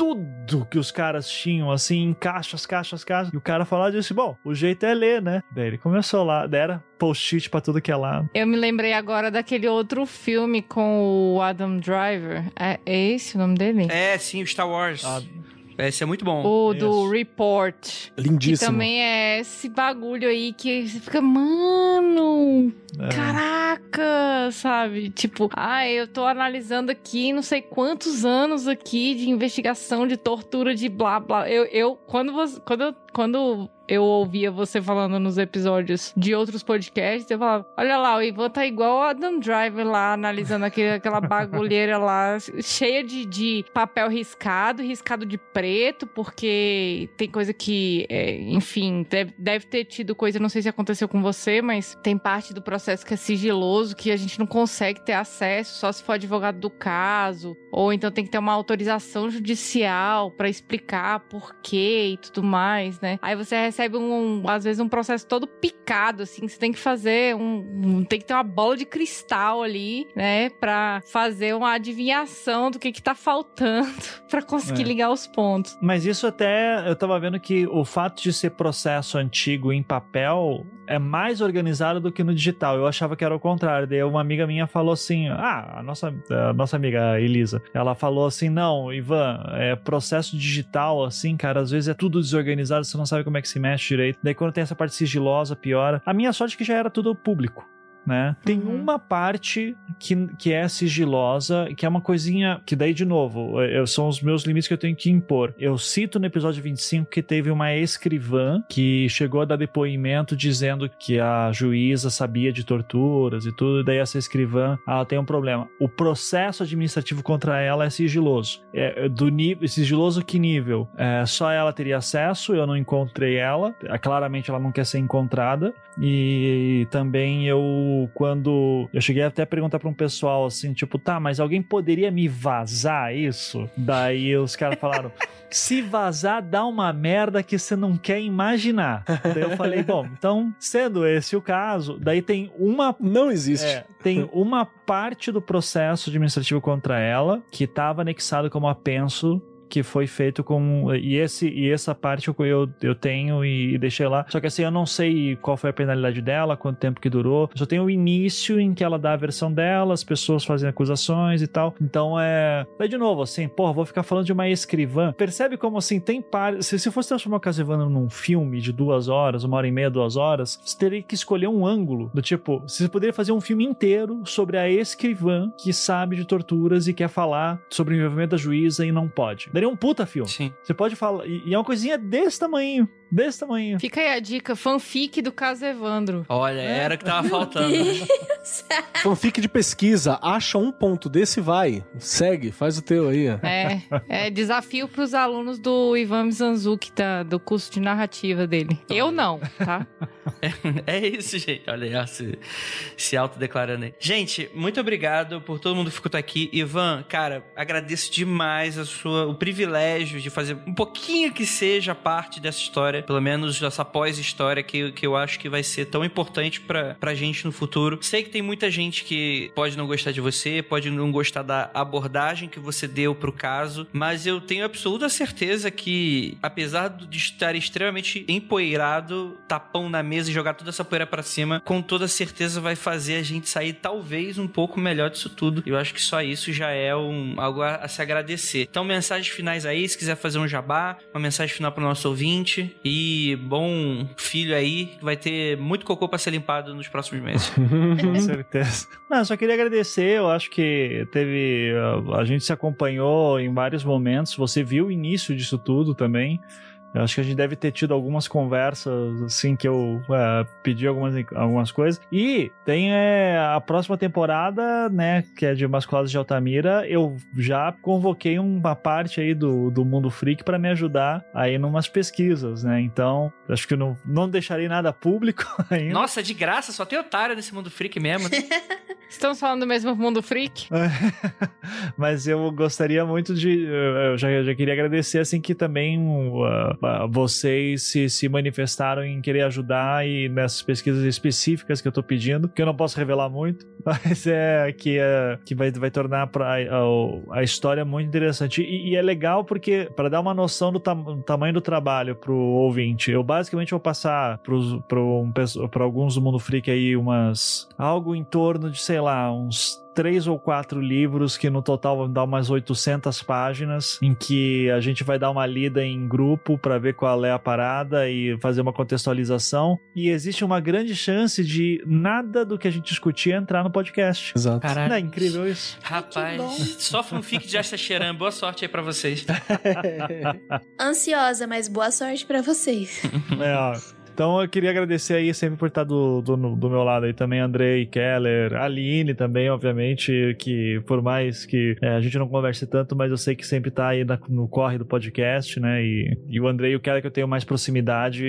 tudo 0.01 0.65
que 0.65 0.79
os 0.79 0.91
caras 0.91 1.29
tinham, 1.29 1.71
assim, 1.71 2.05
em 2.05 2.15
caixas, 2.15 2.65
caixas, 2.65 3.05
caixas. 3.05 3.35
E 3.35 3.37
o 3.37 3.41
cara 3.41 3.67
falou 3.67 3.91
disse: 3.91 4.15
Bom, 4.15 4.35
o 4.43 4.55
jeito 4.55 4.87
é 4.87 4.95
ler, 4.95 5.21
né? 5.21 5.43
Daí 5.55 5.67
ele 5.67 5.79
começou 5.79 6.25
lá, 6.25 6.47
dera 6.47 6.83
post-it 6.99 7.51
pra 7.51 7.61
tudo 7.61 7.83
que 7.83 7.93
é 7.93 7.97
lá. 7.97 8.25
Eu 8.35 8.47
me 8.47 8.57
lembrei 8.57 8.95
agora 8.95 9.31
daquele 9.31 9.69
outro 9.69 10.07
filme 10.07 10.63
com 10.63 11.35
o 11.35 11.43
Adam 11.43 11.77
Driver. 11.77 12.51
É, 12.59 12.81
é 12.87 13.11
esse 13.11 13.37
o 13.37 13.39
nome 13.39 13.57
dele? 13.57 13.89
É, 13.91 14.17
sim, 14.17 14.43
o 14.43 14.47
Star 14.47 14.69
Wars. 14.69 15.05
Ah, 15.05 15.21
esse 15.79 16.03
é 16.03 16.07
muito 16.07 16.25
bom. 16.25 16.45
O 16.45 16.75
do 16.75 17.09
Report. 17.09 18.11
Lindíssimo. 18.17 18.59
Que 18.59 18.73
também 18.73 19.03
é 19.03 19.41
esse 19.41 19.69
bagulho 19.69 20.29
aí 20.29 20.53
que 20.53 20.87
você 20.87 21.01
fica, 21.01 21.21
mano, 21.21 22.73
é. 22.99 23.09
caraca, 23.09 24.51
sabe? 24.53 25.11
Tipo, 25.11 25.49
ah, 25.55 25.89
eu 25.89 26.07
tô 26.07 26.25
analisando 26.25 26.91
aqui 26.91 27.33
não 27.33 27.43
sei 27.43 27.63
quantos 27.63 28.25
anos 28.25 28.69
aqui 28.69 29.15
de 29.15 29.31
investigação, 29.31 30.07
de 30.07 30.17
tortura, 30.17 30.75
de 30.75 30.89
blá 30.89 31.21
blá. 31.21 31.49
Eu, 31.49 31.65
eu 31.65 31.95
quando, 31.95 32.33
você, 32.33 32.61
quando, 32.61 32.95
quando 33.13 33.69
eu 33.91 34.05
ouvia 34.05 34.53
você 34.53 34.81
falando 34.81 35.19
nos 35.19 35.37
episódios 35.37 36.13
de 36.17 36.33
outros 36.33 36.63
podcasts, 36.63 37.29
eu 37.29 37.39
falava: 37.41 37.67
olha 37.77 37.99
lá, 37.99 38.17
o 38.17 38.23
Ivan 38.23 38.49
tá 38.49 38.65
igual 38.65 38.99
o 38.99 39.03
Adam 39.03 39.41
Driver 39.41 39.85
lá, 39.85 40.13
analisando 40.13 40.65
aquele, 40.65 40.91
aquela 40.91 41.19
bagulheira 41.21 41.99
lá, 41.99 42.39
cheia 42.63 43.03
de, 43.03 43.27
de 43.27 43.65
papel 43.75 44.09
riscado, 44.09 44.81
riscado 44.81 45.27
de 45.27 45.37
preto, 45.37 46.07
porque 46.07 47.11
tem 47.17 47.29
coisa 47.29 47.53
que, 47.53 48.07
é, 48.09 48.41
enfim, 48.41 49.05
deve, 49.11 49.35
deve 49.37 49.67
ter 49.67 49.85
tido 49.85 50.15
coisa, 50.15 50.39
não 50.39 50.49
sei 50.49 50.63
se 50.63 50.69
aconteceu 50.69 51.09
com 51.09 51.21
você, 51.21 51.61
mas 51.61 51.99
tem 52.01 52.17
parte 52.17 52.55
do 52.55 52.63
processo 52.63 53.05
que 53.05 53.15
é 53.15 53.17
sigiloso, 53.17 53.97
que 53.97 54.13
a 54.13 54.17
gente 54.17 54.39
não 54.39 54.47
consegue 54.47 55.01
ter 55.01 55.15
acesso, 55.15 55.81
só 55.81 55.91
se 55.91 56.05
for 56.05 56.13
advogado 56.13 56.61
do 56.61 56.71
caso, 56.71 57.57
ou 57.73 57.93
então 57.93 58.09
tem 58.13 58.25
que 58.25 58.31
ter 58.31 58.39
uma 58.39 58.53
autorização 58.53 59.29
judicial 59.29 60.31
para 60.31 60.49
explicar 60.49 61.19
por 61.29 61.57
quê 61.61 62.11
e 62.13 62.17
tudo 62.17 62.45
mais, 62.45 63.00
né? 63.03 63.19
Aí 63.23 63.37
você 63.37 63.57
recebe 63.57 63.81
recebe 63.81 63.97
um, 63.97 64.43
às 64.49 64.65
vezes, 64.65 64.81
um 64.81 64.89
processo 64.89 65.27
todo 65.27 65.47
picado, 65.47 66.23
assim, 66.23 66.47
você 66.47 66.59
tem 66.59 66.73
que 66.73 66.79
fazer 66.79 67.35
um, 67.35 67.99
um 67.99 68.05
tem 68.05 68.19
que 68.19 68.27
ter 68.27 68.35
uma 68.35 68.43
bola 68.43 68.77
de 68.77 68.85
cristal 68.85 69.63
ali, 69.63 70.07
né, 70.15 70.51
para 70.51 71.03
fazer 71.07 71.55
uma 71.55 71.73
adivinhação 71.73 72.71
do 72.71 72.79
que 72.79 72.93
que 72.93 73.03
tá 73.03 73.15
faltando 73.15 73.91
para 74.31 74.43
conseguir 74.43 74.83
é. 74.83 74.87
ligar 74.87 75.11
os 75.11 75.27
pontos. 75.27 75.77
Mas 75.81 76.05
isso 76.05 76.27
até, 76.27 76.89
eu 76.89 76.95
tava 76.95 77.19
vendo 77.19 77.41
que 77.41 77.67
o 77.67 77.85
fato 77.85 78.23
de 78.23 78.33
ser 78.33 78.51
processo 78.51 79.19
antigo 79.19 79.73
em 79.73 79.83
papel 79.83 80.67
é 80.91 80.99
mais 80.99 81.41
organizado 81.41 82.01
do 82.01 82.11
que 82.11 82.25
no 82.25 82.35
digital. 82.35 82.77
Eu 82.77 82.87
achava 82.87 83.15
que 83.15 83.25
era 83.25 83.35
o 83.35 83.39
contrário. 83.39 83.87
Daí 83.87 84.03
uma 84.03 84.21
amiga 84.21 84.45
minha 84.47 84.67
falou 84.67 84.93
assim: 84.93 85.29
Ah, 85.29 85.79
a 85.79 85.83
nossa, 85.83 86.13
a 86.29 86.53
nossa 86.53 86.77
amiga 86.77 87.19
Elisa, 87.21 87.63
ela 87.73 87.95
falou 87.95 88.27
assim: 88.27 88.49
Não, 88.49 88.93
Ivan, 88.93 89.41
é 89.55 89.77
processo 89.77 90.37
digital, 90.37 91.05
assim, 91.05 91.37
cara, 91.37 91.61
às 91.61 91.71
vezes 91.71 91.89
é 91.89 91.95
tudo 91.95 92.21
desorganizado, 92.21 92.85
você 92.85 92.99
não 92.99 93.07
sabe 93.07 93.23
como 93.23 93.39
é 93.39 93.43
que 93.43 93.49
se 93.49 93.61
mexe 93.61 93.89
direito. 93.89 94.19
Daí 94.23 94.35
quando 94.35 94.53
tem 94.53 94.63
essa 94.63 94.75
parte 94.75 94.95
sigilosa, 94.95 95.55
piora. 95.55 96.03
A 96.05 96.13
minha 96.13 96.33
sorte 96.33 96.57
é 96.57 96.59
que 96.59 96.65
já 96.65 96.75
era 96.75 96.91
tudo 96.91 97.15
público 97.15 97.65
né? 98.07 98.37
Tem 98.45 98.59
uhum. 98.59 98.75
uma 98.75 98.99
parte 98.99 99.77
que, 99.99 100.27
que 100.39 100.53
é 100.53 100.67
sigilosa, 100.69 101.69
que 101.77 101.85
é 101.85 101.89
uma 101.89 102.01
coisinha 102.01 102.61
que 102.65 102.75
daí, 102.75 102.95
de 102.95 103.05
novo, 103.05 103.63
eu, 103.63 103.87
são 103.87 104.09
os 104.09 104.21
meus 104.21 104.45
limites 104.45 104.69
que 104.69 104.75
eu 104.75 104.79
tenho 104.79 104.97
que 104.97 105.11
impor. 105.11 105.55
Eu 105.59 105.77
cito 105.79 106.19
no 106.19 106.27
episódio 106.27 106.63
25 106.63 107.11
que 107.11 107.23
teve 107.23 107.51
uma 107.51 107.75
escrivã 107.75 108.63
que 108.69 109.09
chegou 109.09 109.43
a 109.43 109.45
dar 109.45 109.57
depoimento 109.57 110.37
dizendo 110.37 110.89
que 110.89 111.19
a 111.19 111.51
juíza 111.53 112.11
sabia 112.11 112.53
de 112.53 112.65
torturas 112.65 113.47
e 113.47 113.53
tudo, 113.53 113.81
e 113.81 113.85
daí 113.85 113.99
essa 113.99 114.19
escrivã, 114.19 114.79
ela 114.87 115.05
tem 115.05 115.19
um 115.19 115.25
problema. 115.25 115.69
O 115.81 115.89
processo 115.89 116.63
administrativo 116.63 117.23
contra 117.23 117.61
ela 117.61 117.85
é 117.85 117.91
sigiloso. 117.91 118.63
É, 118.73 119.09
do 119.09 119.29
nível, 119.29 119.69
sigiloso 119.69 120.25
que 120.25 120.39
nível? 120.39 120.89
É, 120.97 121.25
só 121.27 121.51
ela 121.51 121.73
teria 121.73 121.99
acesso, 121.99 122.55
eu 122.55 122.67
não 122.67 122.77
encontrei 122.77 123.37
ela, 123.37 123.75
é, 123.85 123.99
claramente 123.99 124.51
ela 124.51 124.59
não 124.59 124.73
quer 124.73 124.87
ser 124.87 124.99
encontrada, 124.99 125.75
e 126.01 126.87
também 126.91 127.47
eu 127.47 127.61
tipo, 127.91 128.11
quando 128.15 128.89
eu 128.93 129.01
cheguei 129.01 129.23
até 129.23 129.43
a 129.43 129.47
perguntar 129.47 129.79
pra 129.79 129.89
um 129.89 129.95
pessoal 129.95 130.47
assim, 130.47 130.73
tipo, 130.73 130.99
tá, 130.99 131.19
mas 131.19 131.41
alguém 131.41 131.63
poderia 131.63 132.11
me 132.11 132.29
vazar 132.29 133.15
isso? 133.15 133.69
Daí 133.77 134.37
os 134.37 134.55
caras 134.57 134.79
falaram. 134.79 135.13
Se 135.53 135.83
vazar, 135.83 136.41
dá 136.41 136.65
uma 136.65 136.93
merda 136.93 137.43
que 137.43 137.59
você 137.59 137.75
não 137.75 137.97
quer 137.97 138.21
imaginar. 138.21 139.03
Daí 139.05 139.43
eu 139.43 139.57
falei, 139.57 139.83
bom, 139.83 140.07
então, 140.07 140.55
sendo 140.61 141.05
esse 141.05 141.35
o 141.35 141.43
caso, 141.43 141.99
daí 142.01 142.23
tem 142.23 142.53
uma 142.57 142.95
Não 143.01 143.33
existe. 143.33 143.67
é, 143.67 143.85
tem 144.01 144.31
uma 144.33 144.65
parte 144.65 145.33
do 145.33 145.43
processo 145.43 146.09
administrativo 146.09 146.61
contra 146.61 147.01
ela 147.01 147.43
que 147.51 147.65
estava 147.65 148.03
anexado 148.03 148.49
como 148.49 148.69
apenso 148.69 149.43
que 149.71 149.83
foi 149.85 150.07
feito 150.07 150.43
com 150.43 150.93
e 150.95 151.17
esse 151.17 151.49
e 151.49 151.71
essa 151.71 151.95
parte 151.95 152.29
eu, 152.29 152.69
eu, 152.83 152.95
tenho 152.95 153.45
e, 153.45 153.75
e 153.75 153.79
deixei 153.79 154.07
lá. 154.09 154.27
Só 154.29 154.41
que 154.41 154.49
assim, 154.49 154.63
eu 154.63 154.71
não 154.71 154.85
sei 154.85 155.37
qual 155.37 155.57
foi 155.57 155.71
a 155.71 155.73
penalidade 155.73 156.21
dela, 156.21 156.57
quanto 156.57 156.79
tempo 156.79 157.01
que 157.01 157.09
durou. 157.09 157.49
Só 157.55 157.65
tenho 157.65 157.85
o 157.85 157.91
início 157.91 158.59
em 158.61 158.75
que 158.75 158.83
ela 158.83 158.99
dá 158.99 159.13
a 159.13 159.17
versão 159.17 159.53
dela, 159.53 159.95
as 159.95 160.03
pessoas 160.03 160.45
fazem 160.45 160.69
acusações 160.69 161.41
e 161.41 161.47
tal. 161.47 161.75
Então 161.81 162.21
é. 162.21 162.67
Daí 162.79 162.89
de 162.89 162.99
novo, 162.99 163.23
assim, 163.23 163.49
porra, 163.49 163.73
vou 163.73 163.87
ficar 163.87 164.03
falando 164.03 164.27
de 164.27 164.33
uma 164.33 164.49
escrivã. 164.49 165.13
Percebe 165.13 165.57
como 165.57 165.79
assim, 165.79 166.01
tem 166.01 166.21
par. 166.21 166.61
Se, 166.63 166.79
se 166.79 166.91
fosse 166.91 167.09
transformar 167.09 167.37
o 167.37 167.41
Castlevania 167.41 167.87
num 167.87 168.11
filme 168.11 168.61
de 168.61 168.73
duas 168.73 169.09
horas, 169.09 169.45
uma 169.45 169.57
hora 169.57 169.69
e 169.69 169.73
meia, 169.73 169.89
duas 169.89 170.17
horas, 170.17 170.61
você 170.65 170.77
teria 170.77 171.03
que 171.03 171.15
escolher 171.15 171.49
um 171.49 171.65
ângulo. 171.65 172.11
Do 172.13 172.21
tipo, 172.21 172.61
você 172.61 172.89
poderia 172.89 173.13
fazer 173.13 173.33
um 173.33 173.41
filme 173.41 173.65
inteiro 173.65 174.23
sobre 174.25 174.59
a 174.59 174.69
escrivã 174.69 175.53
que 175.57 175.73
sabe 175.73 176.17
de 176.17 176.25
torturas 176.25 176.89
e 176.89 176.95
quer 176.95 177.09
falar 177.09 177.61
sobre 177.69 177.95
o 177.95 177.99
envolvimento 177.99 178.31
da 178.31 178.37
juíza 178.37 178.85
e 178.85 178.91
não 178.91 179.09
pode. 179.09 179.51
Daria 179.61 179.69
um 179.69 179.77
puta 179.77 180.07
filme. 180.07 180.31
Sim. 180.31 180.55
Você 180.63 180.73
pode 180.73 180.97
falar. 180.97 181.27
E, 181.27 181.43
e 181.45 181.55
é 181.55 181.59
uma 181.59 181.65
coisinha 181.65 181.99
desse 181.99 182.41
tamanho. 182.41 182.89
Desse 183.11 183.41
tamanho. 183.41 183.79
Fica 183.79 184.01
aí 184.01 184.15
a 184.15 184.21
dica, 184.21 184.55
fanfic 184.55 185.21
do 185.21 185.33
caso 185.33 185.67
Evandro. 185.67 186.25
Olha, 186.29 186.61
era 186.61 186.95
o 186.95 186.99
que 186.99 187.05
tava 187.05 187.29
faltando. 187.29 187.75
Fanfic 189.03 189.41
de 189.41 189.49
pesquisa, 189.49 190.19
acha 190.23 190.57
um 190.59 190.71
ponto 190.71 191.09
desse 191.09 191.41
vai. 191.41 191.85
Segue, 191.99 192.53
faz 192.53 192.79
o 192.79 192.83
teu 192.83 193.09
aí. 193.09 193.27
É, 193.43 193.83
é 194.09 194.31
desafio 194.31 194.87
pros 194.87 195.15
alunos 195.15 195.59
do 195.59 195.97
Ivan 195.97 196.25
Mizanzuki, 196.25 196.93
tá, 196.93 197.23
do 197.23 197.41
curso 197.41 197.73
de 197.73 197.81
narrativa 197.81 198.47
dele. 198.47 198.79
Eu 198.89 199.11
não, 199.11 199.41
tá? 199.59 199.87
É 200.87 200.99
isso, 201.07 201.39
gente. 201.39 201.69
Olha 201.69 202.01
aí, 202.01 202.07
se, 202.07 202.39
se 202.97 203.17
autodeclarando 203.17 203.87
aí. 203.87 203.95
Gente, 203.99 204.51
muito 204.55 204.81
obrigado 204.81 205.41
por 205.41 205.59
todo 205.59 205.75
mundo 205.75 205.91
que 205.91 205.97
ficou 205.97 206.19
aqui. 206.19 206.49
Ivan, 206.53 207.05
cara, 207.09 207.45
agradeço 207.57 208.13
demais 208.13 208.79
a 208.79 208.85
sua, 208.85 209.27
o 209.27 209.35
privilégio 209.35 209.50
de 209.53 210.31
fazer 210.31 210.57
um 210.67 210.75
pouquinho 210.75 211.33
que 211.33 211.47
seja 211.47 211.95
parte 211.95 212.41
dessa 212.41 212.59
história, 212.59 213.03
pelo 213.03 213.21
menos 213.21 213.61
dessa 213.61 213.85
pós-história 213.85 214.63
que, 214.63 214.93
que 214.93 215.07
eu 215.07 215.17
acho 215.17 215.39
que 215.39 215.49
vai 215.49 215.63
ser 215.63 215.87
tão 215.87 216.05
importante 216.05 216.61
pra, 216.61 216.95
pra 216.95 217.15
gente 217.15 217.45
no 217.45 217.53
futuro. 217.53 217.99
Sei 218.03 218.23
que 218.23 218.31
tem 218.31 218.43
muita 218.43 218.71
gente 218.71 219.05
que 219.05 219.51
pode 219.55 219.77
não 219.77 219.87
gostar 219.87 220.13
de 220.13 220.21
você, 220.21 220.63
pode 220.63 220.91
não 220.91 221.11
gostar 221.11 221.43
da 221.43 221.71
abordagem 221.75 222.49
que 222.49 222.61
você 222.61 222.87
deu 222.87 223.15
pro 223.15 223.33
caso, 223.33 223.87
mas 223.93 224.27
eu 224.27 224.41
tenho 224.41 224.65
absoluta 224.65 225.09
certeza 225.09 225.71
que, 225.71 226.37
apesar 226.43 226.89
de 226.89 227.19
estar 227.19 227.55
extremamente 227.55 228.25
empoeirado, 228.29 229.37
tapão 229.49 229.89
na 229.89 230.03
mesa 230.03 230.31
e 230.31 230.35
jogar 230.35 230.55
toda 230.55 230.71
essa 230.71 230.85
poeira 230.85 231.07
pra 231.07 231.23
cima, 231.23 231.61
com 231.61 231.83
toda 231.83 232.09
certeza 232.09 232.61
vai 232.61 232.77
fazer 232.77 233.17
a 233.17 233.23
gente 233.23 233.49
sair 233.49 233.73
talvez 233.75 234.39
um 234.39 234.49
pouco 234.49 234.79
melhor 234.81 235.11
disso 235.11 235.29
tudo. 235.29 235.63
Eu 235.67 235.77
acho 235.77 235.95
que 235.95 236.03
só 236.03 236.23
isso 236.23 236.53
já 236.53 236.71
é 236.71 236.95
um, 236.95 237.35
algo 237.39 237.63
a, 237.63 237.77
a 237.77 237.89
se 237.89 238.03
agradecer. 238.03 238.67
Então, 238.71 238.85
mensagens 238.85 239.33
finais 239.41 239.65
aí, 239.65 239.89
se 239.89 239.97
quiser 239.97 240.17
fazer 240.17 240.39
um 240.39 240.47
jabá, 240.47 240.99
uma 241.15 241.21
mensagem 241.21 241.55
final 241.55 241.73
pro 241.73 241.83
nosso 241.83 242.09
ouvinte 242.09 242.77
e 242.85 243.37
bom 243.43 244.07
filho 244.17 244.55
aí, 244.55 244.87
que 244.87 245.05
vai 245.05 245.17
ter 245.17 245.57
muito 245.57 245.85
cocô 245.87 246.09
pra 246.09 246.19
ser 246.19 246.31
limpado 246.31 246.75
nos 246.75 246.89
próximos 246.89 247.23
meses. 247.23 247.51
Com 248.01 248.21
certeza. 248.21 248.87
Não, 249.11 249.25
só 249.25 249.37
queria 249.37 249.55
agradecer. 249.55 250.19
Eu 250.19 250.31
acho 250.31 250.51
que 250.51 251.07
teve. 251.11 251.73
A 252.15 252.25
gente 252.25 252.45
se 252.45 252.53
acompanhou 252.53 253.41
em 253.41 253.53
vários 253.53 253.83
momentos. 253.83 254.35
Você 254.37 254.63
viu 254.63 254.87
o 254.87 254.93
início 254.93 255.35
disso 255.35 255.59
tudo 255.59 255.95
também. 255.95 256.41
Eu 256.95 257.03
acho 257.03 257.15
que 257.15 257.21
a 257.21 257.25
gente 257.25 257.37
deve 257.37 257.57
ter 257.57 257.71
tido 257.71 257.95
algumas 257.95 258.27
conversas, 258.27 259.23
assim, 259.23 259.55
que 259.55 259.67
eu 259.69 260.03
é, 260.11 260.47
pedi 260.63 260.87
algumas, 260.87 261.15
algumas 261.35 261.71
coisas. 261.71 262.01
E 262.11 262.51
tem 262.65 262.93
é, 262.93 263.39
a 263.39 263.61
próxima 263.61 263.97
temporada, 263.97 264.89
né, 264.89 265.25
que 265.37 265.47
é 265.47 265.55
de 265.55 265.67
Masculados 265.67 266.11
de 266.11 266.19
Altamira. 266.19 266.87
Eu 266.89 267.17
já 267.37 267.73
convoquei 267.81 268.39
uma 268.39 268.75
parte 268.75 269.21
aí 269.21 269.35
do, 269.35 269.71
do 269.71 269.85
Mundo 269.85 270.11
Freak 270.11 270.43
para 270.43 270.59
me 270.59 270.69
ajudar 270.69 271.25
aí 271.33 271.59
numas 271.59 271.89
pesquisas, 271.89 272.65
né? 272.65 272.81
Então, 272.81 273.33
acho 273.53 273.67
que 273.67 273.75
eu 273.75 273.79
não, 273.79 273.97
não 274.05 274.29
deixarei 274.29 274.69
nada 274.69 274.93
público 274.93 275.45
ainda. 275.71 275.93
Nossa, 275.93 276.23
de 276.23 276.35
graça, 276.35 276.73
só 276.73 276.85
tem 276.85 276.99
otário 276.99 277.35
nesse 277.35 277.55
mundo 277.55 277.71
freak 277.71 277.99
mesmo, 278.01 278.29
né? 278.29 278.39
Estamos 279.11 279.41
falando 279.41 279.61
do 279.61 279.67
mesmo 279.67 279.95
mundo 279.97 280.23
freak? 280.23 280.69
Mas 281.99 282.29
eu 282.29 282.51
gostaria 282.53 283.05
muito 283.05 283.35
de. 283.35 283.65
Eu 283.65 284.17
já, 284.17 284.41
já 284.45 284.55
queria 284.55 284.73
agradecer, 284.73 285.19
assim, 285.19 285.41
que 285.41 285.53
também 285.53 285.99
uh, 285.99 286.45
uh, 286.45 287.09
vocês 287.11 287.83
se, 287.83 288.09
se 288.09 288.29
manifestaram 288.29 289.05
em 289.05 289.21
querer 289.21 289.43
ajudar 289.43 290.07
e 290.07 290.29
nessas 290.29 290.63
pesquisas 290.63 291.05
específicas 291.05 291.81
que 291.81 291.89
eu 291.89 291.93
tô 291.93 292.05
pedindo, 292.05 292.49
que 292.49 292.63
eu 292.63 292.67
não 292.67 292.75
posso 292.75 292.97
revelar 292.97 293.29
muito, 293.29 293.67
mas 293.85 294.29
é 294.29 294.73
que, 294.73 294.99
é, 295.01 295.37
que 295.45 295.57
vai, 295.57 295.73
vai 295.73 295.91
tornar 295.91 296.29
pra, 296.29 296.55
a, 296.55 297.39
a 297.39 297.43
história 297.43 297.85
muito 297.85 298.07
interessante. 298.07 298.63
E, 298.63 298.91
e 298.91 298.97
é 298.97 299.03
legal 299.03 299.45
porque, 299.45 299.91
para 299.97 300.09
dar 300.09 300.21
uma 300.21 300.33
noção 300.33 300.71
do, 300.71 300.79
tam, 300.79 301.03
do 301.03 301.23
tamanho 301.23 301.53
do 301.53 301.61
trabalho 301.61 302.15
pro 302.15 302.37
ouvinte, 302.37 303.11
eu 303.11 303.25
basicamente 303.41 303.71
vou 303.71 303.81
passar 303.81 304.39
para 304.89 305.83
alguns 305.83 306.15
do 306.15 306.21
Mundo 306.21 306.39
Freak 306.39 306.71
aí 306.71 306.95
umas. 306.97 307.67
algo 307.79 308.15
em 308.15 308.23
torno 308.23 308.71
de, 308.71 308.81
sei 308.81 309.01
lá, 309.01 309.33
uns 309.33 309.83
três 310.01 310.27
ou 310.27 310.39
quatro 310.39 310.81
livros 310.81 311.37
que 311.37 311.51
no 311.51 311.61
total 311.61 311.99
vão 311.99 312.11
dar 312.11 312.25
umas 312.25 312.49
800 312.49 313.23
páginas, 313.23 313.99
em 314.01 314.15
que 314.15 314.71
a 314.71 314.81
gente 314.81 315.05
vai 315.05 315.19
dar 315.19 315.31
uma 315.31 315.45
lida 315.45 315.85
em 315.85 316.09
grupo 316.09 316.57
para 316.57 316.79
ver 316.79 316.95
qual 316.95 317.23
é 317.23 317.31
a 317.31 317.39
parada 317.39 318.09
e 318.09 318.35
fazer 318.41 318.63
uma 318.63 318.73
contextualização. 318.73 319.79
E 319.95 320.09
existe 320.09 320.43
uma 320.43 320.59
grande 320.59 320.97
chance 320.97 321.45
de 321.45 321.85
nada 321.87 322.47
do 322.47 322.57
que 322.57 322.67
a 322.67 322.71
gente 322.71 322.87
discutir 322.87 323.33
entrar 323.33 323.63
no 323.63 323.71
podcast. 323.71 324.33
Exato. 324.35 324.61
Caralho. 324.61 324.89
Não 324.89 324.97
é 324.97 325.01
incrível 325.01 325.47
isso? 325.47 325.77
Rapaz, 325.83 326.41
só 326.79 327.03
fanfic 327.03 327.47
de 327.47 327.59
Asta 327.59 327.77
Cheran. 327.77 328.15
Boa 328.15 328.33
sorte 328.33 328.65
aí 328.65 328.71
pra 328.71 328.81
vocês. 328.81 329.27
Ansiosa, 330.81 331.47
mas 331.47 331.69
boa 331.69 331.91
sorte 331.91 332.25
pra 332.25 332.41
vocês. 332.41 333.03
É, 333.39 333.55
ó. 333.55 334.00
Então 334.21 334.39
eu 334.43 334.47
queria 334.47 334.69
agradecer 334.69 335.15
aí 335.15 335.33
sempre 335.33 335.57
por 335.57 335.69
estar 335.69 335.83
do, 335.83 336.21
do, 336.21 336.37
do, 336.37 336.69
meu 336.69 336.85
lado 336.85 337.07
aí 337.07 337.15
também, 337.15 337.41
Andrei, 337.41 337.87
Keller, 337.87 338.53
Aline 338.53 339.15
também, 339.15 339.49
obviamente, 339.49 340.37
que 340.39 340.79
por 340.87 341.01
mais 341.01 341.47
que 341.47 341.75
é, 341.81 341.89
a 341.89 342.03
gente 342.03 342.19
não 342.19 342.29
converse 342.29 342.67
tanto, 342.67 342.95
mas 342.95 343.11
eu 343.11 343.17
sei 343.17 343.35
que 343.35 343.47
sempre 343.47 343.71
tá 343.71 343.89
aí 343.89 344.05
na, 344.05 344.19
no 344.29 344.47
corre 344.47 344.77
do 344.77 344.85
podcast, 344.85 345.59
né? 345.59 345.83
E, 345.83 346.19
e 346.29 346.39
o 346.39 346.47
Andrei 346.47 346.73
e 346.73 346.77
o 346.77 346.81
Keller 346.81 347.01
que 347.01 347.07
eu 347.07 347.11
tenho 347.11 347.27
mais 347.27 347.45
proximidade, 347.45 348.23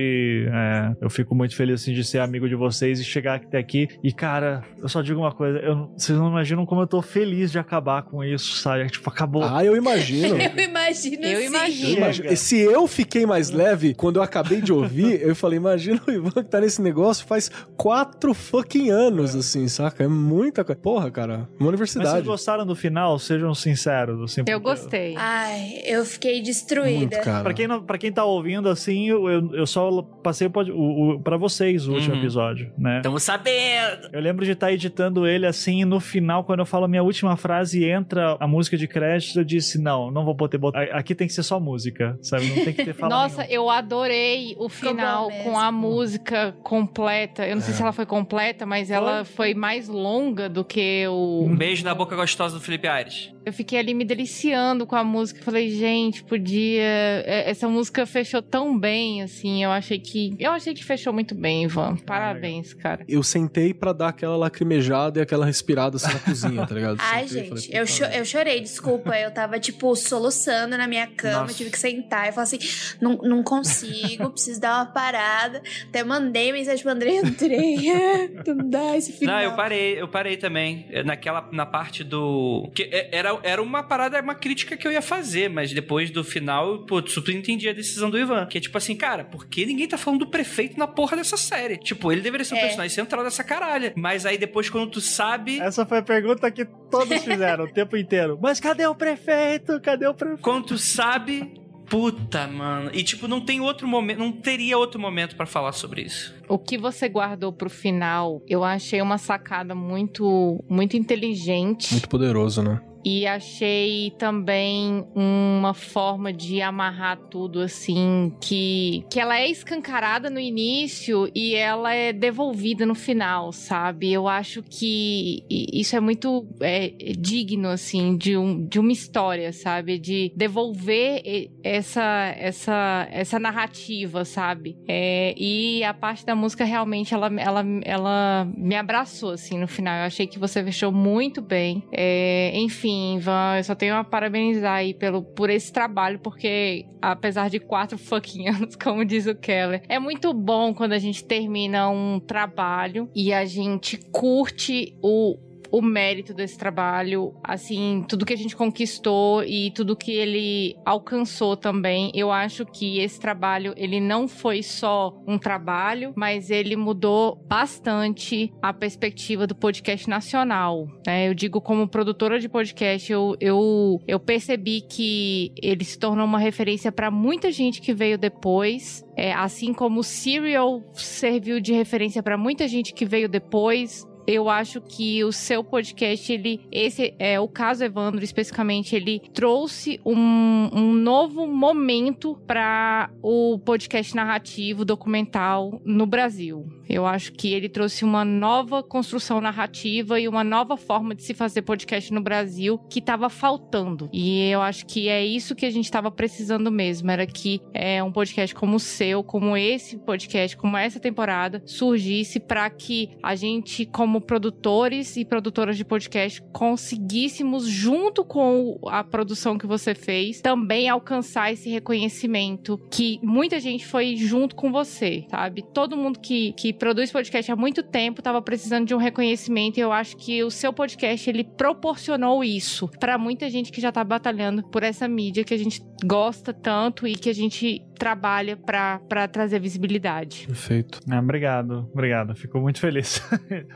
é, 0.48 0.95
eu 1.02 1.10
fico 1.10 1.36
muito 1.36 1.58
feliz 1.58 1.82
assim, 1.82 1.92
de 1.92 2.06
ser 2.06 2.20
amigo 2.20 2.48
de 2.48 2.56
vocês 2.56 2.98
e 2.98 3.03
chegar 3.03 3.36
até 3.36 3.58
aqui. 3.58 3.90
E 4.02 4.14
cara, 4.14 4.64
eu 4.82 4.88
só 4.88 5.02
digo 5.02 5.20
uma 5.20 5.34
coisa, 5.34 5.60
eu, 5.60 5.92
vocês 5.98 6.18
não 6.18 6.30
imaginam 6.30 6.66
como 6.66 6.84
eu 6.84 6.88
tô 6.88 7.02
feliz 7.02 7.52
de 7.52 7.60
acabar 7.60 8.03
com 8.03 8.24
isso, 8.24 8.56
sabe? 8.61 8.90
Tipo, 8.90 9.10
acabou. 9.10 9.44
Ah, 9.44 9.66
eu 9.66 9.76
imagino. 9.76 10.38
eu 10.40 10.64
imagino 10.64 11.26
Eu 11.26 11.42
sim. 11.42 11.48
imagino. 11.48 11.90
Eu 11.90 11.98
imagino. 11.98 12.38
Se 12.38 12.58
eu 12.58 12.88
fiquei 12.88 13.26
mais 13.26 13.50
leve 13.50 13.94
quando 13.94 14.16
eu 14.16 14.24
acabei 14.24 14.61
de 14.61 14.72
ouvir, 14.72 15.22
eu 15.22 15.36
falei, 15.36 15.58
imagina 15.58 15.81
o 15.90 16.11
Ivan 16.11 16.30
que 16.32 16.43
tá 16.43 16.60
nesse 16.61 16.82
negócio 16.82 17.26
faz 17.26 17.50
quatro 17.77 18.34
fucking 18.34 18.90
anos, 18.90 19.35
assim, 19.35 19.68
saca? 19.68 20.03
É 20.03 20.08
muita 20.08 20.64
coisa. 20.64 20.80
Porra, 20.82 21.10
cara, 21.11 21.34
uma 21.60 21.72
Mas 21.72 21.80
vocês 21.80 21.95
universidade. 21.95 22.26
gostaram 22.27 22.66
do 22.66 22.76
final? 22.76 23.18
Sejam 23.19 23.53
sinceros. 23.56 24.22
Assim, 24.22 24.42
Eu 24.48 24.60
gostei. 24.60 25.16
Ai, 25.18 25.82
eu 25.85 26.06
fiquei 26.06 26.35
Muito, 26.35 26.45
destruída. 26.45 27.19
cara. 27.22 27.43
Pra 27.43 27.53
quem, 27.53 27.68
não, 27.68 27.82
pra 27.84 27.98
quem 27.98 28.11
tá 28.11 28.24
ouvindo, 28.24 28.69
assim, 28.69 29.08
eu, 29.10 29.30
eu, 29.30 29.56
eu 29.56 29.66
só 29.68 30.01
passei 30.24 30.48
o, 30.48 30.51
o, 30.72 31.11
o, 31.16 31.19
pra 31.22 31.38
vocês 31.38 31.88
o 31.88 31.93
último 31.93 32.11
Uhum. 32.16 32.19
episódio, 32.19 32.72
né? 32.77 32.98
Estamos 32.98 33.24
sabendo. 33.24 34.10
Eu 34.11 34.19
lembro 34.22 34.43
de 34.45 34.51
estar 34.51 34.72
editando 34.72 35.26
ele 35.27 35.45
assim, 35.45 35.82
e 35.82 35.85
no 35.85 36.00
final, 36.00 36.43
quando 36.43 36.60
eu 36.60 36.66
falo 36.66 36.85
a 36.85 36.88
minha 36.88 37.03
última 37.03 37.38
frase 37.38 37.80
e 37.84 37.90
entra 37.90 38.35
a 38.40 38.48
música 38.48 38.76
de 38.77 38.88
crédito, 38.88 39.40
eu 39.40 39.43
disse: 39.43 39.80
não, 39.80 40.11
não 40.11 40.26
vou 40.26 40.35
poder 40.35 40.58
botar. 40.58 40.82
Aqui 40.92 41.16
tem 41.16 41.27
que 41.27 41.34
ser 41.34 41.43
só 41.43 41.60
música, 41.60 42.18
sabe? 42.22 42.48
Não 42.48 42.64
tem 42.66 42.74
que 42.74 42.84
ter 42.84 42.93
fala 42.95 43.14
Nossa, 43.16 43.38
nenhuma. 43.43 43.53
eu 43.53 43.69
adorei 43.69 44.56
o 44.58 44.68
final 44.68 45.30
com 45.43 45.58
a 45.58 45.61
mesmo. 45.70 45.90
música 45.90 46.56
completa. 46.64 47.46
Eu 47.46 47.56
não 47.56 47.62
sei 47.62 47.74
se 47.74 47.82
ela 47.82 47.92
foi 47.92 48.06
completa, 48.06 48.66
mas 48.66 48.90
ela 48.90 49.26
foi 49.26 49.54
mais 49.54 49.90
longa 49.90 50.48
do 50.48 50.64
que 50.64 51.06
o. 51.08 51.44
Um 51.46 51.56
beijo 51.56 51.84
na 51.84 51.94
boca 51.94 52.16
gostosa 52.16 52.56
do 52.56 52.62
Felipe 52.62 52.88
Aires. 52.88 53.34
Eu 53.45 53.52
fiquei 53.53 53.80
ali 53.80 53.94
me 53.94 54.06
deliciando 54.06 54.86
com 54.86 54.95
a 54.95 55.03
música. 55.03 55.42
Falei, 55.44 55.70
gente, 55.72 56.24
podia. 56.24 56.82
é, 56.82 57.50
Essa 57.50 57.68
música 57.68 58.06
fechou 58.06 58.42
tão 58.42 58.78
bem, 58.78 59.22
assim. 59.24 59.64
Eu 59.64 59.72
achei 59.72 60.00
que. 60.00 60.36
Eu 60.40 60.52
achei 60.52 60.74
que 60.74 60.84
fechou 60.84 61.11
muito 61.11 61.34
bem, 61.34 61.64
Ivan. 61.64 61.95
Parabéns, 61.98 62.74
cara. 62.74 63.03
Eu 63.08 63.24
sentei 63.24 63.74
pra 63.74 63.94
dar 63.94 64.10
aquela 64.10 64.36
lacrimejada 64.38 65.20
e 65.20 65.22
aquela 65.22 65.45
respirada 65.45 65.98
assim 65.98 66.14
na 66.14 66.20
cozinha, 66.20 66.68
tá 66.68 66.76
ligado? 66.76 66.98
Ai, 67.00 67.28
Sentei 67.28 67.44
gente, 67.45 67.50
falei, 67.50 67.82
eu, 67.82 67.86
"Puta 67.86 67.92
cho- 68.11 68.18
eu 68.20 68.26
chorei, 68.26 68.60
desculpa. 68.61 69.16
Eu 69.18 69.32
tava, 69.32 69.60
tipo, 69.60 69.95
soluçando 69.95 70.78
na 70.78 70.88
minha 70.88 71.08
cama, 71.08 71.42
Nossa. 71.42 71.53
tive 71.56 71.70
que 71.72 71.80
sentar. 71.80 72.28
Eu 72.28 72.34
falei 72.34 72.44
assim: 72.44 72.60
não, 73.02 73.18
não 73.18 73.44
consigo, 73.44 74.30
preciso 74.30 74.60
dar 74.61 74.76
uma 74.78 74.86
parada. 74.86 75.61
Até 75.88 76.03
mandei 76.03 76.52
mensagem 76.52 76.82
pro 76.84 76.92
André, 76.92 77.18
André, 77.18 78.30
não 78.45 78.68
dá 78.70 78.95
esse 78.98 79.11
final. 79.14 79.36
Não, 79.36 79.42
eu 79.44 79.52
parei, 79.53 80.00
eu 80.02 80.08
parei 80.08 80.38
também. 80.38 80.86
Naquela, 81.06 81.48
na 81.52 81.66
parte 81.66 82.03
do. 82.03 82.70
Que 82.74 82.84
é- 82.84 83.10
era, 83.40 83.40
era 83.53 83.61
uma 83.61 83.84
parada, 83.84 84.22
uma 84.22 84.35
crítica 84.35 84.76
que 84.77 84.88
eu 84.88 84.92
ia 84.92 85.01
fazer, 85.01 85.50
mas 85.50 85.72
depois 85.74 86.10
do 86.11 86.24
final, 86.24 86.80
pô, 86.85 87.06
super 87.08 87.34
entendi 87.35 87.68
a 87.69 87.74
decisão 87.74 88.10
do 88.10 88.18
Ivan. 88.19 88.45
Que 88.45 88.58
é 88.58 88.61
tipo 88.61 88.77
assim, 88.77 88.95
cara, 88.95 89.24
por 89.24 89.45
que 89.48 89.66
ninguém 89.66 89.88
tá 89.88 89.98
falando 89.98 90.19
do 90.22 90.27
prefeito 90.27 90.77
na 90.77 90.88
porra 90.88 91.18
dessa 91.18 91.38
série? 91.38 91.77
Tipo, 91.77 92.11
ele 92.11 92.22
deveria 92.22 92.45
ser 92.45 92.56
um 92.56 92.58
É. 92.58 92.61
personagem 92.61 92.93
central 92.95 93.24
dessa 93.24 93.43
caralha. 93.43 93.93
Mas 93.95 94.26
aí 94.26 94.38
depois, 94.38 94.69
quando 94.69 94.90
tu 94.92 95.01
sabe. 95.01 95.60
Essa 95.60 95.85
foi 95.85 96.00
a 96.00 96.03
pergunta 96.03 96.50
que 96.51 96.66
todos 96.90 97.18
fizeram 97.24 97.66
o 97.66 97.72
tempo 97.72 97.95
inteiro. 97.98 98.38
Mas 98.42 98.60
cadê 98.60 98.85
o 98.85 98.95
prefeito? 98.95 99.80
Cadê 99.82 100.08
o 100.08 100.14
prefeito? 100.14 100.42
Quando 100.42 100.66
tu 100.68 100.77
sabe. 100.77 101.60
Puta, 101.90 102.48
mano. 102.48 102.90
E 102.93 103.03
tipo, 103.03 103.27
não 103.27 103.42
tem 103.42 103.60
outro 103.60 103.85
momento. 103.85 104.18
Não 104.19 104.32
teria 104.32 104.77
outro 104.77 104.98
momento 104.98 105.35
pra 105.35 105.45
falar 105.45 105.74
sobre 105.74 106.03
isso. 106.03 106.34
O 106.48 106.58
que 106.58 106.77
você 106.77 107.10
guardou 107.10 107.51
pro 107.51 107.69
final, 107.69 108.42
eu 108.48 108.64
achei 108.64 109.01
uma 109.01 109.18
sacada 109.18 109.76
muito, 109.76 110.64
muito 110.69 110.95
inteligente. 110.95 111.92
Muito 111.92 112.08
poderoso, 112.08 112.64
né? 112.64 112.80
E 113.04 113.26
achei 113.26 114.12
também 114.18 115.06
uma 115.16 115.74
forma 115.74 116.32
de 116.32 116.62
amarrar 116.62 117.18
tudo 117.30 117.62
assim, 117.62 118.34
que, 118.42 119.06
que 119.10 119.20
ela 119.20 119.40
é 119.40 119.50
escancarada 119.50 120.30
no 120.30 120.40
início 120.40 121.30
e 121.34 121.56
ela 121.56 121.94
é 121.94 122.14
devolvida 122.14 122.86
no 122.86 122.96
final, 122.96 123.52
sabe? 123.52 124.12
Eu 124.12 124.28
acho 124.28 124.62
que 124.64 125.44
isso 125.50 125.96
é 125.96 126.00
muito 126.00 126.48
é, 126.60 126.90
digno, 127.18 127.70
assim, 127.70 128.18
de, 128.18 128.38
um, 128.38 128.66
de 128.66 128.80
uma 128.80 128.92
história, 128.92 129.52
sabe? 129.52 129.98
De 129.98 130.32
devolver 130.36 131.22
essa, 131.64 132.34
essa, 132.38 133.08
essa 133.12 133.40
narrativa, 133.40 134.26
sabe? 134.26 134.78
É, 134.88 135.34
e 135.38 135.84
a 135.84 135.94
parte 135.94 136.26
da 136.26 136.36
música 136.36 136.64
realmente 136.64 137.14
ela, 137.14 137.32
ela, 137.38 137.64
ela 137.84 138.48
me 138.56 138.76
abraçou, 138.76 139.32
assim, 139.32 139.58
no 139.58 139.68
final. 139.68 140.00
Eu 140.00 140.06
achei 140.06 140.28
que 140.28 140.40
você 140.40 140.64
fechou 140.64 140.92
muito 140.92 141.42
bem. 141.42 141.84
É, 141.92 142.52
enfim, 142.56 142.91
Ivan, 143.16 143.58
eu 143.58 143.64
só 143.64 143.76
tenho 143.76 143.95
a 143.95 144.03
parabenizar 144.03 144.76
aí 144.76 144.94
pelo, 144.94 145.24
por 145.24 145.50
esse 145.50 145.72
trabalho, 145.72 146.20
porque 146.20 146.86
apesar 147.02 147.50
de 147.50 147.60
quatro 147.60 147.98
fucking 147.98 148.48
anos, 148.50 148.76
como 148.76 149.06
diz 149.06 149.28
o 149.28 149.36
Keller, 149.36 149.84
é 149.88 150.00
muito 150.00 150.34
bom 150.34 150.74
quando 150.74 150.94
a 150.94 151.00
gente 151.00 151.24
termina 151.24 151.90
um 151.90 152.20
trabalho 152.20 153.10
e 153.16 153.34
a 153.34 153.45
gente 153.45 153.98
curte 154.11 154.98
o, 155.02 155.38
o 155.72 155.82
mérito 155.82 156.33
desse 156.33 156.58
trabalho, 156.58 157.33
assim, 157.43 158.03
tudo 158.08 158.25
que 158.25 158.33
a 158.33 158.38
gente 158.38 158.56
conquistou 158.56 159.43
e 159.43 159.72
tudo 159.72 159.95
que 159.95 160.11
ele 160.11 160.75
alcançou 160.85 161.56
também. 161.56 162.11
Eu 162.14 162.32
acho 162.32 162.66
que 162.66 163.00
esse 163.00 163.19
trabalho, 163.19 163.74
ele 163.77 164.00
não 164.00 164.27
foi 164.27 164.61
só 164.61 165.17
um 165.25 165.38
trabalho, 165.38 166.14
mas 166.16 166.50
ele 166.50 166.75
mudou 166.75 167.41
bastante 167.48 168.51
a 168.61 168.74
perspectiva 168.74 169.48
do 169.48 169.56
podcast 169.56 170.09
nacional. 170.09 170.88
né? 171.06 171.30
Eu 171.30 171.33
digo 171.33 171.61
como 171.61 171.88
produtora 171.88 172.40
de 172.40 172.50
podcast, 172.50 173.11
eu, 173.11 173.35
eu, 173.40 174.01
eu 174.08 174.19
percebi 174.19 174.82
que 174.82 175.51
ele 175.61 175.85
se 175.85 175.98
tornou 175.98 176.25
uma 176.25 176.40
referência 176.40 176.91
para 176.91 177.09
muita 177.09 177.51
gente 177.51 177.82
que 177.82 177.93
veio 177.93 178.17
depois. 178.17 179.06
É, 179.16 179.33
assim 179.33 179.74
como 179.74 180.00
o 180.00 180.03
Serial 180.03 180.82
serviu 180.93 181.59
de 181.59 181.74
referência 181.74 182.24
para 182.24 182.38
muita 182.38 182.67
gente 182.67 182.93
que 182.93 183.06
veio 183.06 183.30
depois, 183.30 184.06
eu 184.32 184.50
acho 184.50 184.80
que 184.80 185.24
o 185.24 185.32
seu 185.32 185.64
podcast, 185.64 186.32
ele, 186.32 186.61
esse 186.72 187.14
é 187.19 187.40
o 187.40 187.48
caso 187.48 187.84
Evandro 187.84 188.24
especificamente, 188.24 188.95
ele 188.95 189.22
trouxe 189.34 190.00
um, 190.06 190.69
um 190.72 190.93
novo 190.93 191.45
momento 191.45 192.40
para 192.48 193.10
o 193.22 193.60
podcast 193.60 194.16
narrativo 194.16 194.85
documental 194.85 195.82
no 195.84 196.06
Brasil. 196.06 196.66
Eu 196.90 197.06
acho 197.06 197.32
que 197.34 197.53
ele 197.53 197.69
trouxe 197.69 198.03
uma 198.03 198.26
nova 198.26 198.84
construção 198.84 199.40
narrativa 199.40 200.19
e 200.19 200.27
uma 200.27 200.43
nova 200.43 200.76
forma 200.76 201.16
de 201.16 201.24
se 201.24 201.34
fazer 201.34 201.61
podcast 201.61 202.14
no 202.14 202.22
Brasil 202.22 202.77
que 202.90 203.00
estava 203.00 203.30
faltando. 203.30 204.10
E 204.11 204.50
eu 204.50 204.61
acho 204.61 204.85
que 204.85 205.08
é 205.08 205.26
isso 205.26 205.56
que 205.56 205.66
a 205.66 205.69
gente 205.69 205.85
estava 205.85 206.11
precisando 206.11 206.72
mesmo. 206.72 207.10
Era 207.10 207.26
que 207.26 207.61
é, 207.74 208.03
um 208.03 208.11
podcast 208.11 208.53
como 208.53 208.76
o 208.76 208.80
seu, 208.80 209.24
como 209.24 209.56
esse 209.56 209.98
podcast, 209.98 210.56
como 210.58 210.77
essa 210.77 211.00
temporada, 211.00 211.61
surgisse 211.66 212.40
para 212.40 212.69
que 212.69 213.11
a 213.24 213.35
gente, 213.35 213.85
como 213.85 214.20
produtores 214.22 215.17
e 215.17 215.25
produtoras 215.25 215.77
de 215.77 215.85
podcast, 215.85 216.41
conseguíssemos, 216.53 217.67
junto 217.67 218.24
com 218.24 218.80
a 218.88 219.03
produção 219.03 219.58
que 219.58 219.67
você 219.67 219.95
fez, 219.95 220.41
também 220.41 220.90
alcançar 220.90 221.51
esse 221.51 221.69
reconhecimento 221.69 222.80
que 222.91 223.19
muita 223.24 223.59
gente 223.59 223.85
foi 223.85 224.16
junto 224.16 224.56
com 224.56 224.72
você, 224.72 225.25
sabe? 225.30 225.64
Todo 225.74 225.98
mundo 225.98 226.19
que, 226.19 226.53
que 226.53 226.74
produz 226.74 227.11
podcast 227.11 227.51
há 227.51 227.56
muito 227.56 227.83
tempo 227.83 228.22
estava 228.22 228.41
precisando 228.41 228.85
de 228.85 228.95
um 228.95 228.98
reconhecimento 228.98 229.77
e 229.77 229.82
eu 229.82 229.91
acho 229.91 230.17
que 230.17 230.43
o 230.43 230.51
seu 230.51 230.72
podcast 230.72 231.30
ele 231.30 231.43
proporcionou 231.43 232.43
isso 232.43 232.88
para 233.00 233.17
muita 233.17 233.50
gente 233.50 233.72
que 233.72 233.82
já 233.82 233.91
tá 233.91 234.03
batalhando 234.03 234.64
por 234.64 234.83
essa 234.83 235.08
mídia 235.08 235.43
que 235.43 235.53
a 235.53 235.58
gente 235.58 235.82
gosta 236.03 236.53
tanto 236.53 237.08
e 237.08 237.16
que 237.16 237.30
a 237.30 237.33
gente 237.33 237.82
trabalha 238.02 238.58
para 238.58 239.28
trazer 239.28 239.60
visibilidade. 239.60 240.48
Perfeito. 240.48 241.00
Ah, 241.08 241.20
obrigado, 241.20 241.88
obrigado. 241.94 242.34
Fico 242.34 242.60
muito 242.60 242.80
feliz. 242.80 243.22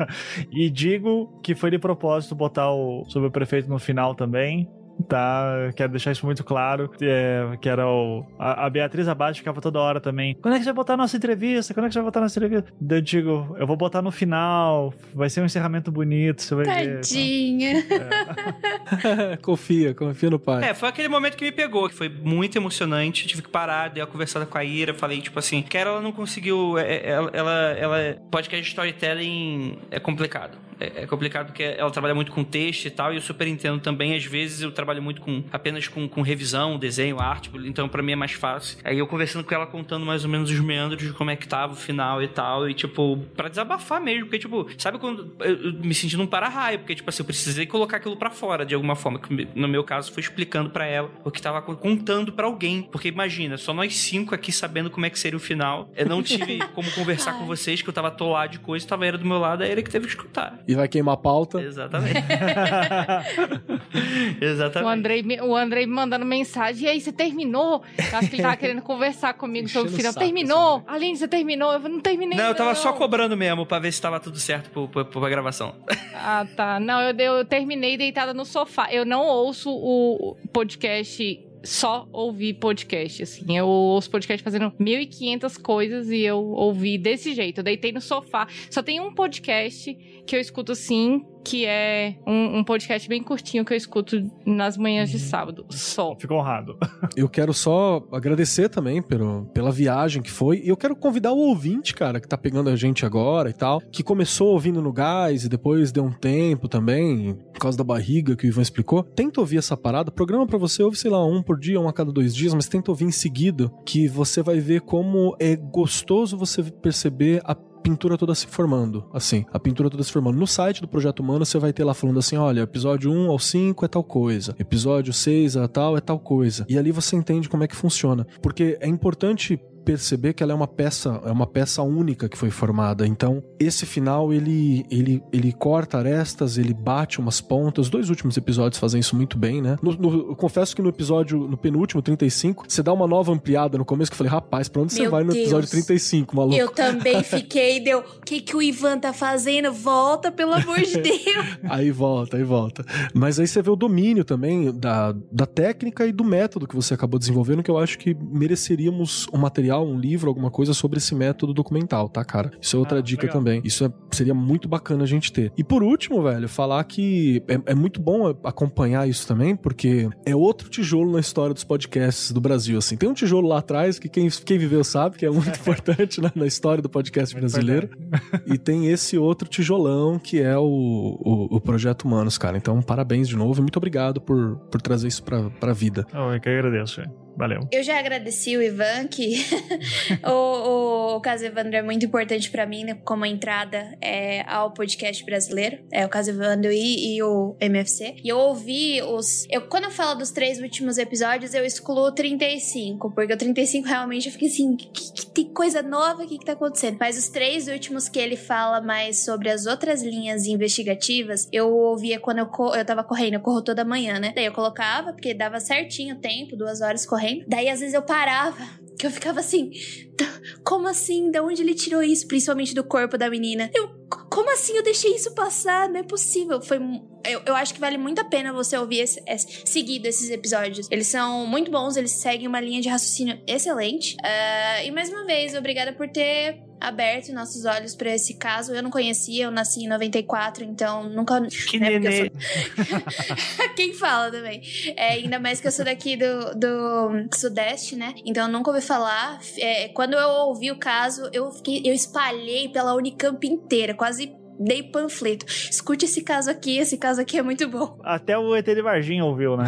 e 0.52 0.68
digo 0.72 1.40
que 1.44 1.54
foi 1.54 1.70
de 1.70 1.78
propósito 1.78 2.34
botar 2.34 2.72
o 2.72 3.06
sobre 3.06 3.28
o 3.28 3.32
prefeito 3.32 3.70
no 3.70 3.78
final 3.78 4.16
também. 4.16 4.68
Tá, 5.08 5.72
quero 5.76 5.92
deixar 5.92 6.12
isso 6.12 6.26
muito 6.26 6.44
claro. 6.44 6.90
É, 7.02 7.58
que 7.62 7.70
era 7.70 7.88
o. 7.88 8.26
A, 8.40 8.66
a 8.66 8.70
Beatriz 8.70 9.08
Abate 9.08 9.40
ficava 9.40 9.62
toda 9.62 9.80
hora 9.80 10.00
também. 10.00 10.36
Quando 10.42 10.56
é 10.56 10.58
que 10.58 10.64
você 10.64 10.70
vai 10.70 10.76
botar 10.76 10.94
a 10.94 10.98
nossa 10.98 11.16
entrevista? 11.18 11.74
Quando 11.74 11.86
é 11.86 11.90
que 11.90 11.94
você 11.94 12.00
vai 12.00 12.06
botar 12.06 12.20
a 12.20 12.24
nossa 12.24 12.40
entrevista? 12.40 12.72
Daí 12.80 13.00
Eu 13.00 13.02
digo, 13.02 13.56
eu 13.60 13.68
vou 13.68 13.76
botar 13.76 14.02
no 14.02 14.12
final. 14.12 14.94
Vai 15.14 15.30
ser 15.30 15.42
um 15.42 15.46
encerramento 15.46 15.92
bonito, 15.92 16.42
você 16.42 16.56
vai 16.56 16.66
ver. 16.66 16.96
Tadinha. 16.96 17.84
confia, 19.42 19.94
confia 19.94 20.30
no 20.30 20.40
pai. 20.40 20.70
É, 20.70 20.74
foi 20.74 20.90
aquele 20.90 21.08
momento 21.08 21.36
que 21.36 21.46
me 21.46 21.52
pegou, 21.52 21.90
que 21.90 21.96
foi 21.96 22.10
muito 22.10 22.58
emocionante. 22.58 23.28
Tive 23.28 23.42
que 23.42 23.50
parar, 23.50 23.90
dei 23.90 24.02
uma 24.02 24.08
conversada 24.08 24.46
com 24.46 24.58
a 24.58 24.64
Ira, 24.64 24.94
falei, 24.94 25.22
tipo 25.22 25.38
assim, 25.38 25.62
que 25.62 25.78
ela 25.78 26.02
não 26.02 26.12
conseguiu. 26.12 26.78
é, 26.78 26.96
é, 26.96 27.10
Ela, 27.10 27.30
ela, 27.34 27.52
ela. 27.78 28.18
Podcast 28.32 28.62
de 28.62 28.68
storytelling 28.70 29.78
é 29.92 30.00
complicado. 30.00 30.58
É, 30.80 31.04
é 31.04 31.08
complicado 31.08 31.48
porque 31.48 31.64
ela 31.64 31.90
trabalha 31.92 32.14
muito 32.14 32.32
com 32.32 32.44
texto 32.44 32.86
e 32.86 32.90
tal, 32.92 33.14
e 33.14 33.18
eu 33.18 33.22
super 33.22 33.48
entendo 33.48 33.80
também. 33.80 34.16
Às 34.16 34.26
vezes 34.26 34.62
eu 34.62 34.72
trabalho 34.72 34.85
muito 35.02 35.22
com 35.22 35.44
apenas 35.52 35.88
com, 35.88 36.08
com 36.08 36.22
revisão, 36.22 36.78
desenho, 36.78 37.20
arte, 37.20 37.52
então 37.66 37.88
pra 37.88 38.02
mim 38.02 38.14
é 38.14 38.16
mais 38.16 38.34
fácil. 38.34 38.78
Aí 38.84 39.00
eu 39.00 39.08
conversando 39.08 39.44
com 39.44 39.54
ela, 39.54 39.66
contando 39.66 40.06
mais 40.06 40.24
ou 40.24 40.30
menos 40.30 40.50
os 40.50 40.60
meandros 40.60 41.02
de 41.02 41.14
como 41.14 41.30
é 41.30 41.36
que 41.36 41.48
tava 41.48 41.74
o 41.74 41.76
final 41.76 42.22
e 42.22 42.28
tal, 42.28 42.70
e 42.70 42.74
tipo, 42.74 43.18
pra 43.36 43.50
desabafar 43.50 44.02
mesmo, 44.02 44.26
porque 44.26 44.40
tipo, 44.40 44.68
sabe 44.78 44.98
quando 44.98 45.34
eu, 45.40 45.56
eu 45.56 45.74
me 45.74 45.94
senti 45.94 46.18
num 46.18 46.28
para-raio, 46.28 46.80
porque 46.80 46.96
tipo 46.96 47.10
assim, 47.10 47.22
eu 47.22 47.26
precisei 47.26 47.66
colocar 47.66 47.98
aquilo 47.98 48.18
pra 48.18 48.30
fora 48.30 48.66
de 48.66 48.76
alguma 48.76 48.96
forma, 48.96 49.20
que 49.20 49.48
no 49.56 49.68
meu 49.68 49.84
caso 49.84 50.12
foi 50.12 50.22
explicando 50.22 50.70
pra 50.70 50.86
ela 50.86 51.10
o 51.24 51.32
que 51.32 51.42
tava 51.42 51.62
contando 51.62 52.32
pra 52.32 52.46
alguém, 52.46 52.82
porque 52.82 53.08
imagina, 53.08 53.58
só 53.58 53.74
nós 53.74 53.96
cinco 53.96 54.36
aqui 54.36 54.52
sabendo 54.52 54.90
como 54.90 55.06
é 55.06 55.10
que 55.10 55.20
seria 55.20 55.38
o 55.38 55.40
final. 55.40 55.90
Eu 55.96 56.06
não 56.06 56.22
tive 56.22 56.60
como 56.74 56.90
conversar 56.92 57.34
com 57.34 57.46
vocês, 57.46 57.82
que 57.82 57.90
eu 57.90 57.94
tava 57.94 58.10
atolado 58.10 58.54
de 58.54 58.60
coisa, 58.60 58.88
tava 58.88 59.06
era 59.06 59.18
do 59.18 59.26
meu 59.26 59.40
lado, 59.40 59.64
é 59.64 59.72
ele 59.72 59.82
que 59.82 59.90
teve 59.90 60.06
que 60.06 60.12
escutar. 60.12 60.60
E 60.68 60.76
vai 60.76 60.88
queimar 60.88 61.16
a 61.16 61.18
pauta. 61.18 61.62
Exatamente. 61.62 62.16
O 64.42 64.46
Exatamente. 64.80 65.00
Andrei, 65.00 65.24
me- 65.24 65.42
o 65.42 65.56
Andrei 65.56 65.86
me 65.86 65.94
mandando 65.94 66.26
mensagem. 66.26 66.86
E 66.88 66.90
aí, 66.90 67.02
você 67.02 67.12
terminou? 67.12 67.84
Eu 67.98 68.18
acho 68.18 68.30
que 68.30 68.36
ele 68.36 68.44
tava 68.44 68.56
querendo 68.58 68.82
conversar 68.82 69.34
comigo 69.34 69.68
sobre 69.70 69.90
o 69.92 69.96
final. 69.96 70.12
o 70.12 70.16
Terminou? 70.16 70.76
assim, 70.78 70.86
Aline, 70.88 71.18
você 71.18 71.28
terminou? 71.28 71.74
Eu 71.74 71.80
não 71.80 72.00
terminei. 72.00 72.38
Não, 72.38 72.46
eu 72.48 72.56
tava 72.56 72.76
só 72.76 72.94
cobrando 72.94 73.36
mesmo 73.38 73.66
pra 73.66 73.80
ver 73.80 73.92
se 73.92 74.02
tava 74.02 74.20
tudo 74.20 74.40
certo 74.40 74.70
pro, 74.70 74.88
pro, 74.88 75.06
pra 75.06 75.30
gravação. 75.30 75.76
Ah, 76.14 76.46
tá. 76.56 76.80
Não, 76.80 77.02
eu, 77.02 77.16
eu 77.18 77.46
terminei 77.46 77.98
deitada 77.98 78.34
no 78.34 78.46
sofá. 78.46 78.92
Eu 78.92 79.06
não 79.06 79.26
ouço 79.26 79.70
o 79.72 80.36
podcast 80.54 81.42
só 81.64 82.08
ouvir 82.14 82.54
podcast, 82.56 83.24
assim. 83.24 83.58
Eu 83.58 83.68
ouço 83.68 84.10
podcast 84.10 84.44
fazendo 84.44 84.72
1.500 84.80 85.60
coisas 85.62 86.10
e 86.12 86.22
eu 86.22 86.38
ouvi 86.44 86.98
desse 86.98 87.34
jeito. 87.34 87.60
Eu 87.60 87.64
deitei 87.64 87.92
no 87.92 88.00
sofá. 88.02 88.48
Só 88.70 88.84
tem 88.84 89.00
um 89.00 89.14
podcast 89.14 89.94
que 90.28 90.36
eu 90.36 90.40
escuto 90.40 90.72
assim, 90.74 91.26
que 91.46 91.64
é 91.64 92.18
um, 92.26 92.58
um 92.58 92.64
podcast 92.64 93.08
bem 93.08 93.22
curtinho 93.22 93.64
que 93.64 93.72
eu 93.72 93.78
escuto 93.78 94.18
nas 94.44 94.76
manhãs 94.78 95.12
de 95.12 95.20
sábado. 95.20 95.64
Só. 95.70 96.16
Fico 96.20 96.34
honrado. 96.34 96.76
Eu 97.16 97.30
quero 97.30 97.54
só 97.54 98.06
agradecer 98.12 98.68
também 98.68 99.02
pelo, 99.02 99.46
pela 99.54 99.72
viagem 99.72 100.22
que 100.22 100.32
foi. 100.32 100.62
E 100.66 100.70
eu 100.70 100.76
quero 100.76 100.96
convidar 100.96 101.32
o 101.32 101.38
ouvinte, 101.38 101.94
cara, 101.94 102.20
que 102.20 102.28
tá 102.28 102.38
pegando 102.38 102.70
a 102.70 102.76
gente 102.76 103.06
agora 103.06 103.50
e 103.50 103.54
tal, 103.54 103.80
que 103.80 104.04
começou 104.04 104.50
ouvindo 104.50 104.82
no 104.82 104.92
gás 104.92 105.46
e 105.46 105.50
depois 105.50 105.92
deu 105.92 106.04
um 106.04 106.12
tempo 106.12 106.68
também, 106.68 107.36
por 107.54 107.60
causa 107.60 107.78
da 107.78 107.84
barriga 107.84 108.36
que 108.36 108.46
o 108.46 108.50
Ivan 108.50 108.62
explicou. 108.62 109.04
Tenta 109.04 109.40
ouvir 109.40 109.58
essa 109.58 109.78
parada. 109.78 110.12
Programa 110.12 110.48
para 110.48 110.58
você, 110.58 110.82
ouve, 110.84 110.98
sei 110.98 111.12
lá, 111.12 111.24
um 111.26 111.44
por 111.44 111.60
dia, 111.60 111.80
um 111.80 111.88
a 111.88 111.94
cada 111.94 112.12
dois 112.12 112.36
dias, 112.36 112.54
mas 112.54 112.68
tenta 112.68 112.92
ouvir 112.92 113.06
em 113.06 113.12
seguida, 113.12 113.72
que 113.86 114.08
você 114.08 114.42
vai 114.42 114.60
ver 114.60 114.82
como 114.82 115.36
é 115.40 115.56
gostoso 115.56 116.38
você 116.38 116.64
perceber 116.64 117.42
a 117.44 117.56
pintura 117.86 118.18
toda 118.18 118.34
se 118.34 118.48
formando, 118.48 119.06
assim, 119.14 119.46
a 119.54 119.60
pintura 119.60 119.92
toda 119.92 120.02
se 120.02 120.12
formando. 120.12 120.40
No 120.40 120.48
site 120.48 120.82
do 120.82 120.88
Projeto 120.88 121.20
Humano 121.20 121.46
você 121.46 121.60
vai 121.60 121.72
ter 121.72 121.84
lá 121.84 121.94
falando 121.94 122.18
assim, 122.18 122.36
olha, 122.36 122.62
episódio 122.62 123.12
1 123.12 123.30
ao 123.30 123.38
5 123.38 123.86
é 123.86 123.88
tal 123.88 124.04
coisa, 124.04 124.56
episódio 124.58 125.14
6 125.14 125.56
a 125.56 125.68
tal 125.68 125.96
é 125.96 126.02
tal 126.02 126.18
coisa. 126.18 126.66
E 126.68 126.80
ali 126.80 126.92
você 126.92 127.16
entende 127.16 127.48
como 127.48 127.64
é 127.64 127.68
que 127.68 127.76
funciona. 127.76 128.26
Porque 128.42 128.76
é 128.82 128.88
importante 128.88 129.62
perceber 129.86 130.34
que 130.34 130.42
ela 130.42 130.52
é 130.52 130.56
uma 130.56 130.68
peça, 130.68 131.22
é 131.24 131.32
uma 131.32 131.46
peça 131.48 131.82
única 131.84 132.28
que 132.28 132.38
foi 132.38 132.50
formada. 132.50 133.06
Então, 133.06 133.44
esse 133.60 133.86
final 133.86 134.34
ele 134.34 134.86
ele 134.90 135.24
ele 135.32 135.54
corta 135.54 135.98
arestas, 136.00 136.58
ele 136.58 136.74
bate 136.74 137.20
umas 137.20 137.40
pontas. 137.40 137.86
Os 137.86 137.90
dois 137.92 138.10
últimos 138.10 138.36
episódios 138.36 138.80
fazem 138.80 139.00
isso 139.00 139.16
muito 139.16 139.38
bem, 139.38 139.62
né? 139.62 139.78
No, 139.82 139.94
no, 139.94 140.30
eu 140.30 140.36
confesso 140.36 140.76
que 140.76 140.82
no 140.82 140.90
episódio, 140.90 141.40
no 141.40 141.56
penúltimo, 141.58 142.02
35, 142.02 142.66
você 142.68 142.82
dá 142.82 142.92
uma 142.92 143.08
nova 143.08 143.32
ampliada 143.32 143.78
no 143.78 143.86
começo 143.86 144.10
que 144.10 144.16
eu 144.16 144.18
falei, 144.18 144.32
rapaz, 144.32 144.68
pra 144.68 144.82
onde 144.82 144.94
Meu 144.96 145.04
você 145.04 145.10
vai 145.10 145.24
no 145.24 145.32
Deus. 145.32 145.44
episódio 145.44 145.70
35, 145.70 146.36
maluco? 146.36 146.56
Eu 146.56 146.70
também 146.70 147.22
fiquei, 147.24 147.80
deu. 147.80 148.00
O 148.00 148.22
que, 148.26 148.42
que 148.42 148.56
o 148.56 148.62
Ivan 148.62 148.98
tá 148.98 149.14
fazendo? 149.14 149.72
Volta, 149.72 150.32
pelo 150.32 150.54
amor 150.54 150.80
de 150.82 150.98
Deus. 151.00 151.60
Aí 151.70 151.92
volta, 151.92 152.38
aí 152.38 152.44
volta. 152.44 152.84
Mas 153.14 153.40
aí 153.40 153.48
você 153.48 153.62
vê 153.62 153.70
o 153.70 153.76
domínio 153.76 154.24
também 154.24 154.72
da, 154.72 155.14
da 155.32 155.46
técnica 155.46 156.06
e 156.06 156.12
do 156.12 156.24
método 156.24 156.68
que 156.68 156.76
você 156.76 156.94
acabou 156.94 157.20
desenvolvendo, 157.20 157.62
que 157.62 157.70
eu 157.70 157.78
acho 157.78 157.98
que 157.98 158.16
mereceríamos 158.16 159.28
um 159.34 159.38
material, 159.38 159.75
um 159.82 159.98
livro, 160.00 160.28
alguma 160.30 160.50
coisa 160.52 160.74
sobre 160.74 160.98
esse 160.98 161.14
método 161.16 161.54
documental, 161.54 162.10
tá, 162.10 162.24
cara? 162.24 162.52
Isso 162.62 162.76
é 162.76 162.80
outra 162.80 163.00
Ah, 163.00 163.02
dica 163.02 163.24
legal. 163.24 163.38
também. 163.38 163.62
Isso 163.64 163.86
é- 163.86 163.92
seria 164.12 164.34
muito 164.34 164.68
bacana 164.68 165.04
a 165.04 165.08
gente 165.08 165.32
ter. 165.32 165.52
E 165.58 165.64
por 165.64 165.84
último, 165.84 166.22
velho, 166.24 166.48
falar 166.48 166.84
que 166.84 167.42
é, 167.48 167.72
é 167.72 167.76
muito 167.76 168.02
bom 168.02 168.28
acompanhar 168.44 169.08
isso 169.08 169.28
também, 169.28 169.56
porque 169.56 170.08
é 170.26 170.36
outro 170.36 170.70
tijolo 170.70 171.12
na 171.12 171.20
história 171.20 171.54
dos 171.54 171.64
podcasts 171.64 172.32
do 172.32 172.40
Brasil, 172.42 172.78
assim. 172.78 172.96
Tem 172.98 173.10
um 173.10 173.14
tijolo 173.14 173.48
lá 173.48 173.60
atrás 173.60 174.00
que 174.00 174.08
quem, 174.10 174.30
quem 174.30 174.58
viveu 174.58 174.84
sabe, 174.84 175.18
que 175.18 175.26
é 175.26 175.30
muito 175.30 175.50
importante 175.60 176.22
né, 176.22 176.32
na 176.36 176.46
história 176.46 176.82
do 176.82 176.90
podcast 176.90 177.34
Muito 177.36 177.42
brasileiro. 177.52 177.90
E 178.46 178.58
tem 178.58 178.88
esse 178.88 179.18
outro 179.18 179.48
tijolão 179.48 180.18
que 180.20 180.42
é 180.42 180.58
o, 180.58 180.64
o, 180.64 181.56
o 181.58 181.62
Projeto 181.62 182.04
Humanos, 182.04 182.38
cara. 182.38 182.58
Então, 182.58 182.82
parabéns 182.82 183.28
de 183.28 183.36
novo 183.36 183.60
e 183.60 183.62
muito 183.62 183.78
obrigado 183.78 184.22
por, 184.22 184.58
por 184.72 184.82
trazer 184.82 185.08
isso 185.08 185.24
pra, 185.24 185.50
pra 185.50 185.74
vida. 185.74 186.06
Oh, 186.14 186.32
eu 186.34 186.40
que 186.40 186.50
agradeço, 186.50 187.02
velho. 187.02 187.25
Valeu. 187.38 187.68
Eu 187.72 187.84
já 187.84 188.00
agradeci 188.00 188.56
o 188.56 188.62
Ivan, 188.62 189.08
que 189.08 189.36
o, 190.26 191.16
o 191.16 191.22
caso 191.22 191.46
Evandro 191.46 191.76
é 191.76 191.82
muito 191.82 192.06
importante 192.06 192.50
pra 192.50 192.66
mim, 192.66 192.84
né, 192.84 192.98
como 193.04 193.26
entrada 193.26 193.98
é, 194.02 194.42
ao 194.48 194.72
podcast 194.72 195.24
brasileiro. 195.26 195.80
É 195.92 196.06
o 196.06 196.10
caso 196.10 196.30
Evandro 196.30 196.72
e, 196.72 197.16
e 197.16 197.24
o 197.24 197.56
MFC. 197.60 198.16
E 198.24 198.30
eu 198.30 198.38
ouvi 198.38 199.02
os. 199.02 199.46
Eu, 199.50 199.68
quando 199.68 199.86
eu 199.86 199.92
falo 199.92 200.16
dos 200.16 200.32
três 200.32 200.60
últimos 200.60 200.98
episódios, 200.98 201.54
eu 201.54 201.66
excluo 201.66 202.08
o 202.08 202.12
35, 202.12 203.12
porque 203.12 203.34
o 203.34 203.38
35 203.38 203.88
realmente 203.88 204.28
eu 204.28 204.32
fiquei 204.32 204.48
assim: 204.48 204.76
que, 204.76 204.88
que 204.88 205.26
tem 205.28 205.46
coisa 205.54 205.82
nova, 205.82 206.24
o 206.24 206.28
que, 206.28 206.38
que 206.38 206.46
tá 206.46 206.54
acontecendo? 206.54 206.98
Mas 207.00 207.18
os 207.18 207.28
três 207.28 207.68
últimos 207.68 208.08
que 208.08 208.20
ele 208.20 208.38
fala 208.38 208.82
mais 208.82 209.26
sobre 209.26 209.50
as 209.50 209.66
outras 209.66 210.02
linhas 210.02 210.46
investigativas, 210.46 211.48
eu 211.52 211.70
ouvia 211.70 212.20
quando 212.20 212.40
eu, 212.40 212.50
eu 212.76 212.86
tava 212.86 213.04
correndo, 213.04 213.36
eu 213.36 213.42
corro 213.42 213.62
toda 213.62 213.84
manhã, 213.84 214.20
né? 214.20 214.32
Daí 214.36 214.46
eu 214.46 214.54
colocava, 214.54 215.12
porque 215.12 215.34
dava 215.34 215.60
certinho 215.60 216.16
o 216.16 216.20
tempo, 216.20 216.56
duas 216.56 216.82
horas 216.82 217.06
correndo. 217.06 217.25
Daí 217.48 217.70
às 217.70 217.80
vezes 217.80 217.94
eu 217.94 218.02
parava, 218.02 218.58
que 218.98 219.06
eu 219.06 219.12
ficava 219.12 219.40
assim, 219.40 219.72
"Tá, 220.18 220.26
como 220.64 220.88
assim? 220.88 221.30
Da 221.32 221.44
onde 221.44 221.62
ele 221.62 221.74
tirou 221.76 222.02
isso? 222.02 222.28
Principalmente 222.28 222.74
do 222.74 222.84
corpo 222.84 223.18
da 223.18 223.30
menina. 223.30 223.70
Eu, 223.74 223.88
"Co- 223.88 224.05
como 224.30 224.52
assim 224.52 224.76
eu 224.76 224.84
deixei 224.84 225.16
isso 225.16 225.34
passar? 225.34 225.90
Não 225.90 226.00
é 226.00 226.04
possível. 226.04 226.62
Foi. 226.62 226.78
Eu, 227.28 227.42
eu 227.46 227.56
acho 227.56 227.74
que 227.74 227.80
vale 227.80 227.98
muito 227.98 228.20
a 228.22 228.24
pena 228.24 228.54
você 228.54 228.78
ouvir 228.78 229.00
esse, 229.00 229.22
esse- 229.28 229.64
seguido 229.66 230.08
esses 230.08 230.30
episódios. 230.30 230.88
Eles 230.92 231.08
são 231.08 231.46
muito 231.48 231.72
bons, 231.72 231.98
eles 231.98 232.12
seguem 232.12 232.48
uma 232.48 232.60
linha 232.60 232.82
de 232.82 232.88
raciocínio 232.90 233.42
excelente. 233.48 234.16
Ah, 234.24 234.84
e 234.84 234.92
mais 234.92 235.10
uma 235.10 235.26
vez, 235.26 235.56
obrigada 235.56 235.92
por 235.94 236.08
ter 236.08 236.62
aberto 236.80 237.32
nossos 237.34 237.66
olhos 237.66 237.96
pra 237.96 238.14
esse 238.14 238.36
caso. 238.36 238.72
Eu 238.76 238.84
não 238.84 238.92
conhecia, 238.92 239.46
eu 239.46 239.52
nasci 239.52 239.86
em 239.86 239.88
94, 239.88 240.64
então 240.64 241.10
nunca. 241.10 241.42
Que 241.68 241.80
né, 241.80 241.92
porque 241.92 242.08
eu 242.08 242.12
nenê. 242.12 242.32
Quem 243.76 243.94
fala 243.94 244.30
também. 244.32 244.62
É, 244.96 245.14
ainda 245.14 245.40
mais 245.40 245.60
que 245.60 245.68
eu 245.68 245.72
sou 245.72 245.84
daqui 245.84 246.16
do, 246.16 246.54
do 246.56 247.28
Sudeste, 247.36 247.96
né? 247.96 248.14
Então 248.24 248.46
eu 248.46 248.52
nunca 248.52 248.70
ouvi 248.70 248.82
falar. 248.82 249.40
É, 249.58 249.88
quando 249.90 250.14
eu 250.14 250.28
ouvi 250.48 250.70
o 250.70 250.78
caso, 250.78 251.28
eu, 251.34 251.52
fiquei, 251.52 251.82
eu 251.84 251.94
espalhei 251.94 252.70
pela 252.70 252.94
Unicamp 252.94 253.46
inteira, 253.48 253.95
quase 253.96 254.32
dei 254.58 254.82
panfleto. 254.84 255.46
Escute 255.48 256.06
esse 256.06 256.22
caso 256.24 256.50
aqui, 256.50 256.78
esse 256.78 256.98
caso 256.98 257.20
aqui 257.20 257.38
é 257.38 257.42
muito 257.44 257.68
bom. 257.68 258.00
Até 258.04 258.38
o 258.38 258.56
ET 258.56 258.66
de 258.66 258.82
Varginha 258.82 259.26
ouviu, 259.26 259.58
né? 259.58 259.66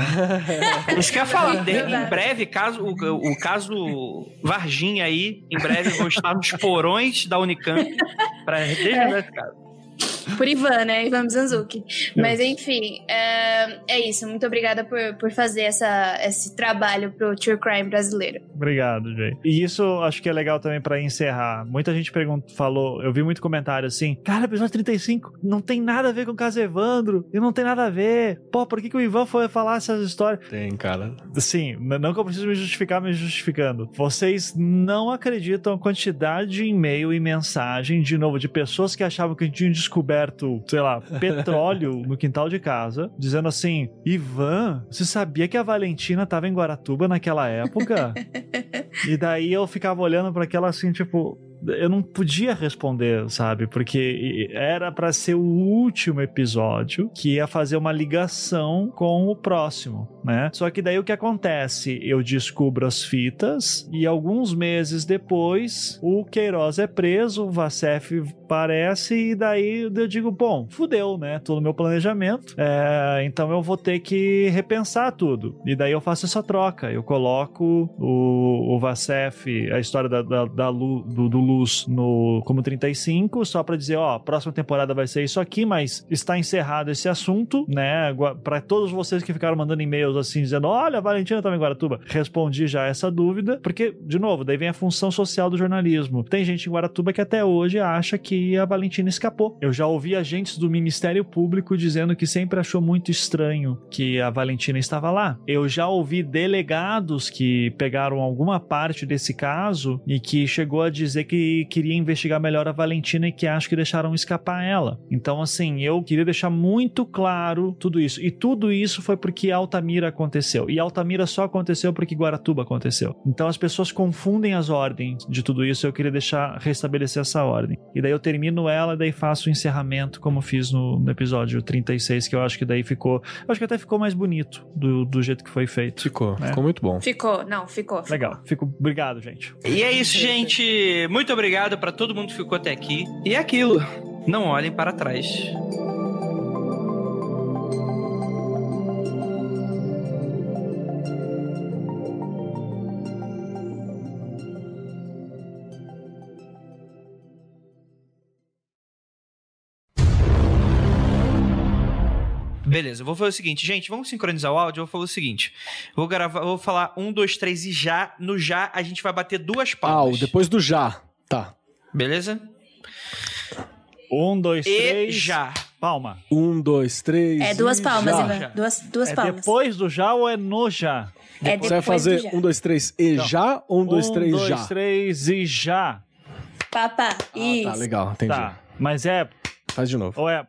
Isso 0.98 1.12
que 1.12 1.18
eu 1.18 1.24
ia 1.24 1.26
falar. 1.26 1.56
de- 1.66 1.72
Verdade. 1.74 2.06
em 2.06 2.10
breve, 2.10 2.46
caso, 2.46 2.82
o, 2.82 2.92
o 2.94 3.38
caso 3.38 4.26
Varginha 4.42 5.04
aí, 5.04 5.44
em 5.52 5.58
breve 5.58 5.90
vão 5.90 6.08
estar 6.08 6.34
nos 6.34 6.52
porões 6.52 7.26
da 7.26 7.38
Unicamp 7.38 7.86
pra 8.46 8.60
desvendar 8.60 9.20
esse 9.20 9.32
caso. 9.32 9.67
Por 10.36 10.48
Ivan, 10.48 10.86
né? 10.86 11.08
Ivan 11.08 11.24
Mizanzuki. 11.24 11.84
Mas 12.16 12.40
enfim, 12.40 13.02
é, 13.08 13.80
é 13.88 14.10
isso. 14.10 14.28
Muito 14.28 14.46
obrigada 14.46 14.84
por, 14.84 15.00
por 15.20 15.32
fazer 15.32 15.62
essa, 15.62 16.18
esse 16.24 16.56
trabalho 16.56 17.12
pro 17.12 17.36
True 17.36 17.58
Crime 17.58 17.90
brasileiro. 17.90 18.42
Obrigado, 18.54 19.16
Jay. 19.16 19.34
E 19.44 19.64
isso 19.64 19.84
acho 20.02 20.22
que 20.22 20.30
é 20.30 20.34
legal 20.34 20.60
também 20.60 20.82
pra 20.82 21.02
encerrar. 21.02 21.66
Muita 21.66 21.94
gente 21.94 22.12
perguntou, 22.12 22.50
falou, 22.56 23.02
eu 23.04 23.14
vi 23.14 23.24
muito 23.24 23.42
comentário 23.42 23.88
assim: 23.88 24.16
Cara, 24.24 24.46
episódio 24.46 24.74
35 24.74 25.40
não 25.44 25.62
tem 25.62 25.82
nada 25.82 26.10
a 26.10 26.12
ver 26.12 26.26
com 26.26 26.32
o 26.32 26.36
caso 26.36 26.60
Evandro, 26.60 27.28
e 27.34 27.40
não 27.40 27.54
tem 27.54 27.64
nada 27.64 27.86
a 27.86 27.90
ver. 27.90 28.40
Pô, 28.52 28.66
por 28.66 28.82
que, 28.82 28.90
que 28.90 28.98
o 28.98 29.02
Ivan 29.02 29.26
foi 29.26 29.48
falar 29.48 29.78
essas 29.78 30.06
histórias? 30.06 30.48
Tem, 30.50 30.76
cara. 30.76 31.16
Sim, 31.36 31.78
não 31.80 32.14
que 32.14 32.20
eu 32.20 32.26
preciso 32.26 32.48
me 32.48 32.56
justificar, 32.56 33.02
me 33.02 33.14
justificando. 33.14 33.90
Vocês 33.94 34.54
não 34.56 35.12
acreditam 35.12 35.74
a 35.74 35.80
quantidade 35.80 36.52
de 36.52 36.66
e-mail 36.66 37.14
e 37.14 37.20
mensagem, 37.20 38.02
de 38.02 38.18
novo, 38.18 38.40
de 38.40 38.48
pessoas 38.48 38.96
que 38.96 39.04
achavam 39.04 39.36
que 39.36 39.50
tinham 39.50 39.72
descoberto, 39.72 40.17
sei 40.68 40.82
lá, 40.82 41.02
petróleo 41.20 42.04
no 42.06 42.18
quintal 42.18 42.50
de 42.50 42.60
casa, 42.60 43.12
dizendo 43.18 43.48
assim: 43.48 43.90
Ivan, 44.06 44.86
você 44.90 45.06
sabia 45.06 45.48
que 45.48 45.58
a 45.58 45.64
Valentina 45.64 46.26
tava 46.26 46.48
em 46.48 46.54
Guaratuba 46.54 47.08
naquela 47.08 47.48
época? 47.48 48.14
e 49.08 49.18
daí 49.18 49.54
eu 49.54 49.66
ficava 49.68 50.02
olhando 50.02 50.32
para 50.34 50.44
aquela 50.44 50.68
assim, 50.70 50.92
tipo. 50.92 51.38
Eu 51.66 51.90
não 51.90 52.02
podia 52.02 52.54
responder, 52.54 53.30
sabe? 53.30 53.68
Porque 53.68 54.50
era 54.52 54.92
pra 54.92 55.12
ser 55.12 55.36
o 55.36 55.42
último 55.42 56.22
episódio 56.22 57.10
que 57.16 57.36
ia 57.36 57.48
fazer 57.48 57.78
uma 57.78 57.92
ligação 57.92 58.92
com 58.96 59.28
o 59.28 59.36
próximo, 59.36 60.08
né? 60.24 60.50
Só 60.54 60.70
que 60.70 60.82
daí 60.82 61.00
o 61.00 61.04
que 61.04 61.12
acontece? 61.12 62.00
Eu 62.04 62.22
descubro 62.22 62.86
as 62.86 63.04
fitas 63.04 63.90
e 63.92 64.06
alguns 64.06 64.54
meses 64.54 65.06
depois 65.06 66.00
o 66.02 66.24
Queiroz 66.26 66.80
é 66.80 66.88
preso, 66.88 67.46
o 67.46 67.52
Vacef 67.52 68.24
aparece 68.46 69.32
e 69.32 69.36
daí 69.36 69.90
eu 69.94 70.08
digo, 70.08 70.32
bom, 70.32 70.68
fudeu, 70.70 71.18
né? 71.18 71.40
Todo 71.40 71.58
o 71.60 71.62
meu 71.62 71.74
planejamento. 71.74 72.56
É, 72.58 73.24
então 73.26 73.52
eu 73.52 73.62
vou 73.62 73.78
ter 73.78 74.00
que 74.00 74.48
repensar 74.50 75.12
tudo. 75.12 75.60
E 75.66 75.76
daí 75.76 75.92
eu 75.92 76.02
faço 76.02 76.26
essa 76.26 76.42
troca. 76.42 76.92
Eu 76.92 77.04
coloco 77.04 77.90
o, 77.98 78.76
o 78.76 78.80
Vacef, 78.80 79.46
a 79.72 79.80
história 79.80 80.10
da, 80.10 80.22
da, 80.22 80.46
da 80.46 80.70
Lu- 80.70 81.04
do, 81.04 81.28
do 81.30 81.40
Luz 81.48 81.86
no, 81.88 82.42
como 82.46 82.62
35, 82.62 83.46
só 83.46 83.64
pra 83.64 83.76
dizer, 83.76 83.96
ó, 83.96 84.20
próxima 84.20 84.52
temporada 84.52 84.94
vai 84.94 85.08
ser 85.08 85.24
isso 85.24 85.40
aqui, 85.40 85.66
mas 85.66 86.06
está 86.10 86.38
encerrado 86.38 86.92
esse 86.92 87.08
assunto, 87.08 87.66
né? 87.68 88.14
Pra 88.44 88.60
todos 88.60 88.92
vocês 88.92 89.24
que 89.24 89.34
ficaram 89.34 89.56
mandando 89.56 89.82
e-mails 89.82 90.18
assim, 90.18 90.42
dizendo, 90.42 90.68
olha, 90.68 90.98
a 90.98 91.02
Valentina 91.02 91.42
tava 91.42 91.56
em 91.56 91.60
Guaratuba. 91.60 92.00
Respondi 92.06 92.68
já 92.68 92.86
essa 92.86 93.10
dúvida, 93.10 93.60
porque, 93.64 93.96
de 94.02 94.20
novo, 94.20 94.44
daí 94.44 94.58
vem 94.58 94.70
a 94.70 94.74
função 94.74 95.10
social 95.10 95.50
do 95.50 95.58
jornalismo. 95.58 96.24
Tem 96.24 96.44
gente 96.44 96.68
em 96.68 96.72
Guaratuba 96.72 97.14
que 97.14 97.22
até 97.22 97.44
hoje 97.44 97.80
acha 97.80 98.18
que 98.18 98.58
a 98.58 98.66
Valentina 98.66 99.10
escapou. 99.10 99.58
Eu 99.62 99.72
já 99.72 99.88
ouvi 99.88 100.16
agentes 100.16 100.58
do 100.58 100.70
Ministério 100.70 101.24
Público 101.24 101.78
dizendo 101.78 102.16
que 102.16 102.28
sempre 102.28 102.60
achou 102.60 102.82
muito 102.82 103.12
estranho 103.12 103.78
que 103.90 104.20
a 104.20 104.30
Valentina 104.30 104.80
estava 104.80 105.12
lá. 105.12 105.40
Eu 105.48 105.68
já 105.68 105.88
ouvi 105.88 106.24
delegados 106.24 107.30
que 107.30 107.72
pegaram 107.78 108.20
alguma 108.20 108.60
parte 108.60 109.06
desse 109.06 109.34
caso 109.34 110.02
e 110.06 110.20
que 110.20 110.48
chegou 110.48 110.82
a 110.82 110.90
dizer 110.90 111.24
que 111.26 111.37
que 111.38 111.66
queria 111.66 111.94
investigar 111.94 112.40
melhor 112.40 112.68
a 112.68 112.72
Valentina 112.72 113.28
e 113.28 113.32
que 113.32 113.46
acho 113.46 113.70
que 113.70 113.76
deixaram 113.76 114.14
escapar 114.16 114.64
ela. 114.64 115.00
Então, 115.12 115.40
assim, 115.42 115.82
eu 115.84 116.02
queria 116.02 116.26
deixar 116.26 116.50
muito 116.50 117.06
claro 117.06 117.76
tudo 117.80 118.00
isso. 118.00 118.20
E 118.22 118.32
tudo 118.32 118.72
isso 118.72 119.02
foi 119.02 119.16
porque 119.16 119.52
Altamira 119.52 120.08
aconteceu. 120.08 120.70
E 120.70 120.80
Altamira 120.80 121.26
só 121.28 121.44
aconteceu 121.44 121.94
porque 121.94 122.16
Guaratuba 122.16 122.64
aconteceu. 122.64 123.16
Então 123.26 123.48
as 123.48 123.58
pessoas 123.58 123.92
confundem 123.92 124.54
as 124.56 124.70
ordens 124.70 125.26
de 125.30 125.44
tudo 125.44 125.64
isso. 125.64 125.86
Eu 125.86 125.94
queria 125.94 126.12
deixar 126.12 126.58
restabelecer 126.60 127.22
essa 127.22 127.44
ordem. 127.44 127.78
E 127.94 128.02
daí 128.02 128.12
eu 128.12 128.20
termino 128.20 128.68
ela 128.68 128.94
e 128.96 128.98
daí 128.98 129.12
faço 129.12 129.48
o 129.48 129.52
encerramento, 129.52 130.20
como 130.20 130.42
fiz 130.42 130.72
no, 130.72 131.00
no 131.00 131.12
episódio 131.12 131.62
36, 131.62 132.28
que 132.28 132.36
eu 132.36 132.42
acho 132.42 132.58
que 132.58 132.66
daí 132.66 132.84
ficou. 132.84 133.16
Eu 133.48 133.52
acho 133.52 133.60
que 133.60 133.66
até 133.66 133.78
ficou 133.78 134.00
mais 134.00 134.14
bonito 134.14 134.66
do, 134.76 135.06
do 135.06 135.22
jeito 135.22 135.44
que 135.44 135.50
foi 135.50 135.68
feito. 135.68 136.02
Ficou, 136.02 136.36
É. 136.42 136.48
ficou 136.48 136.64
muito 136.64 136.82
bom. 136.82 137.00
Ficou, 137.00 137.46
não, 137.46 137.68
ficou. 137.68 137.98
ficou. 138.02 138.12
Legal. 138.12 138.42
Fico. 138.46 138.74
Obrigado, 138.80 139.22
gente. 139.22 139.54
E 139.66 139.84
é 139.84 139.92
isso, 139.92 140.18
gente. 140.18 141.08
Muito 141.10 141.27
obrigado 141.34 141.78
pra 141.78 141.92
todo 141.92 142.14
mundo 142.16 142.28
que 142.30 142.36
ficou 142.36 142.56
até 142.56 142.72
aqui. 142.72 143.06
E 143.26 143.34
é 143.34 143.38
aquilo. 143.38 143.80
Não 144.28 144.46
olhem 144.46 144.72
para 144.72 144.92
trás. 144.92 145.28
Beleza, 162.66 163.02
eu 163.02 163.06
vou 163.06 163.16
fazer 163.16 163.30
o 163.30 163.34
seguinte, 163.34 163.66
gente, 163.66 163.90
vamos 163.90 164.10
sincronizar 164.10 164.52
o 164.52 164.58
áudio. 164.58 164.82
Eu 164.82 164.86
vou 164.86 164.92
falar 164.92 165.06
o 165.06 165.08
seguinte: 165.08 165.54
vou 165.96 166.06
gravar, 166.08 166.42
vou 166.42 166.58
falar 166.58 166.94
um, 166.98 167.14
dois, 167.14 167.38
três 167.38 167.66
e 167.66 167.72
já. 167.72 168.14
No 168.20 168.38
já 168.38 168.70
a 168.74 168.82
gente 168.84 169.02
vai 169.02 169.14
bater 169.14 169.40
duas 169.40 169.72
Ah, 169.74 169.78
palmas. 169.78 170.18
o 170.18 170.20
depois 170.20 170.50
do 170.50 170.60
já. 170.60 171.02
Tá. 171.30 171.54
Beleza? 171.94 172.40
Um, 174.12 174.40
dois, 174.40 174.66
E 174.66 174.76
três. 174.78 175.16
já. 175.16 175.54
Palma. 175.80 176.18
Um, 176.32 176.60
dois, 176.62 177.02
três. 177.02 177.42
É 177.42 177.54
duas 177.54 177.80
e 177.80 177.82
palmas, 177.84 178.16
já. 178.18 178.24
Ivan. 178.36 178.52
Duas, 178.56 178.80
duas 178.80 179.10
é 179.10 179.16
palmas. 179.16 179.36
depois 179.36 179.76
do 179.78 179.90
já 179.90 180.14
ou 180.14 180.28
é 180.28 180.36
no 180.38 180.70
já? 180.70 181.12
É 181.44 181.56
Você 181.58 181.70
vai 181.70 181.80
depois 181.80 181.86
fazer 181.86 182.16
do 182.18 182.24
já. 182.24 182.30
um, 182.34 182.42
dois, 182.42 182.60
três 182.60 182.94
e 182.98 183.12
Não. 183.12 183.28
já 183.28 183.64
ou 183.68 183.82
um, 183.82 183.86
dois, 183.86 184.10
três 184.10 184.32
dois, 184.32 184.48
já? 184.48 184.66
três 184.66 185.28
e 185.28 185.46
já. 185.46 186.02
Papá, 186.72 187.10
Ah, 187.20 187.38
isso. 187.38 187.70
tá, 187.70 187.76
legal, 187.76 188.12
entendi. 188.14 188.32
Tá. 188.34 188.60
Mas 188.80 189.06
é. 189.06 189.30
Faz 189.72 189.90
de 189.90 189.98
novo. 189.98 190.20
Ou 190.20 190.30
é. 190.30 190.48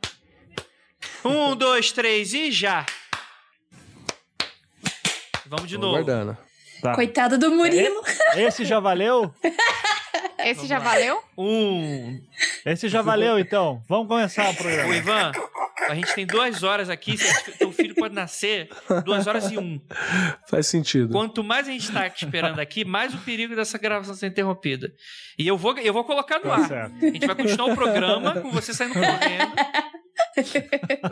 Um, 1.24 1.54
dois, 1.56 1.92
três 1.92 2.32
e 2.32 2.50
já. 2.50 2.86
Vamos 5.46 5.68
de 5.68 5.76
novo. 5.76 5.92
guardando. 5.92 6.36
Tá. 6.82 6.94
Coitado 6.94 7.36
do 7.38 7.50
Murilo. 7.50 8.02
Esse 8.36 8.64
já 8.64 8.78
valeu? 8.80 9.32
Esse 10.38 10.66
já 10.66 10.78
valeu? 10.78 11.20
Um. 11.36 12.20
Esse 12.64 12.88
já 12.88 13.02
valeu, 13.02 13.38
então. 13.38 13.82
Vamos 13.88 14.06
começar 14.08 14.46
o 14.46 14.50
Ô, 14.50 14.54
programa. 14.54 14.94
Ivan, 14.94 15.32
a 15.88 15.94
gente 15.94 16.14
tem 16.14 16.24
duas 16.26 16.62
horas 16.62 16.88
aqui. 16.88 17.18
Se 17.18 17.52
teu 17.58 17.72
filho 17.72 17.94
pode 17.96 18.14
nascer 18.14 18.68
duas 19.04 19.26
horas 19.26 19.50
e 19.50 19.58
um. 19.58 19.80
Faz 20.48 20.66
sentido. 20.68 21.10
Quanto 21.12 21.42
mais 21.42 21.66
a 21.68 21.72
gente 21.72 21.90
tá 21.90 22.06
esperando 22.06 22.60
aqui, 22.60 22.84
mais 22.84 23.12
o 23.14 23.18
perigo 23.18 23.56
dessa 23.56 23.76
gravação 23.78 24.14
ser 24.14 24.28
interrompida. 24.28 24.92
E 25.38 25.46
eu 25.46 25.56
vou, 25.56 25.76
eu 25.78 25.92
vou 25.92 26.04
colocar 26.04 26.36
no 26.38 26.44
Tá 26.44 26.54
ar. 26.54 26.68
certo. 26.68 26.94
A 27.04 27.10
gente 27.10 27.26
vai 27.26 27.34
continuar 27.36 27.72
o 27.72 27.74
programa 27.74 28.40
com 28.40 28.50
você 28.52 28.72
saindo 28.72 28.94
correndo. 28.94 29.52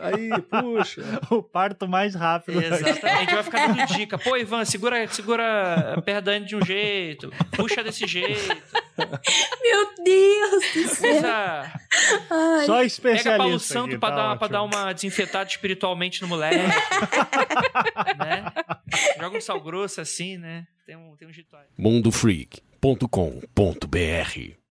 Aí, 0.03 0.29
puxa. 0.51 1.03
O 1.31 1.43
parto 1.43 1.89
mais 1.89 2.15
rápido. 2.15 2.63
Exatamente. 2.63 3.07
A 3.07 3.19
gente 3.21 3.35
vai 3.35 3.43
ficar 3.43 3.67
dando 3.69 3.87
dica. 3.97 4.19
Pô, 4.19 4.37
Ivan, 4.37 4.65
segura, 4.65 5.07
segura 5.09 5.95
a 5.97 6.03
perna 6.03 6.41
de 6.41 6.55
um 6.57 6.65
jeito. 6.65 7.31
Puxa 7.57 7.83
desse 7.83 8.07
jeito. 8.07 8.55
Meu 8.97 9.95
Deus 10.05 10.65
do 10.75 10.89
céu. 10.95 11.17
Usa. 11.17 11.73
Ai, 12.31 12.67
Só 12.67 12.75
Pega 12.75 12.87
especialista. 12.87 13.37
Paulo 13.39 13.59
Santo 13.59 13.89
aqui, 13.91 13.99
pra, 13.99 14.11
tá 14.11 14.17
dar, 14.17 14.37
pra 14.39 14.49
dar 14.49 14.63
uma 14.63 14.93
desinfetada 14.93 15.49
espiritualmente 15.49 16.23
no 16.23 16.29
moleque. 16.29 16.57
né? 18.19 18.53
Joga 19.19 19.37
um 19.37 19.41
sal 19.41 19.61
grosso 19.61 20.01
assim, 20.01 20.37
né? 20.39 20.67
Tem 20.87 20.95
um, 20.97 21.17
tem 21.17 21.27
um 21.27 21.33
ritual. 21.33 21.63
mundofreak.com.br 21.77 24.66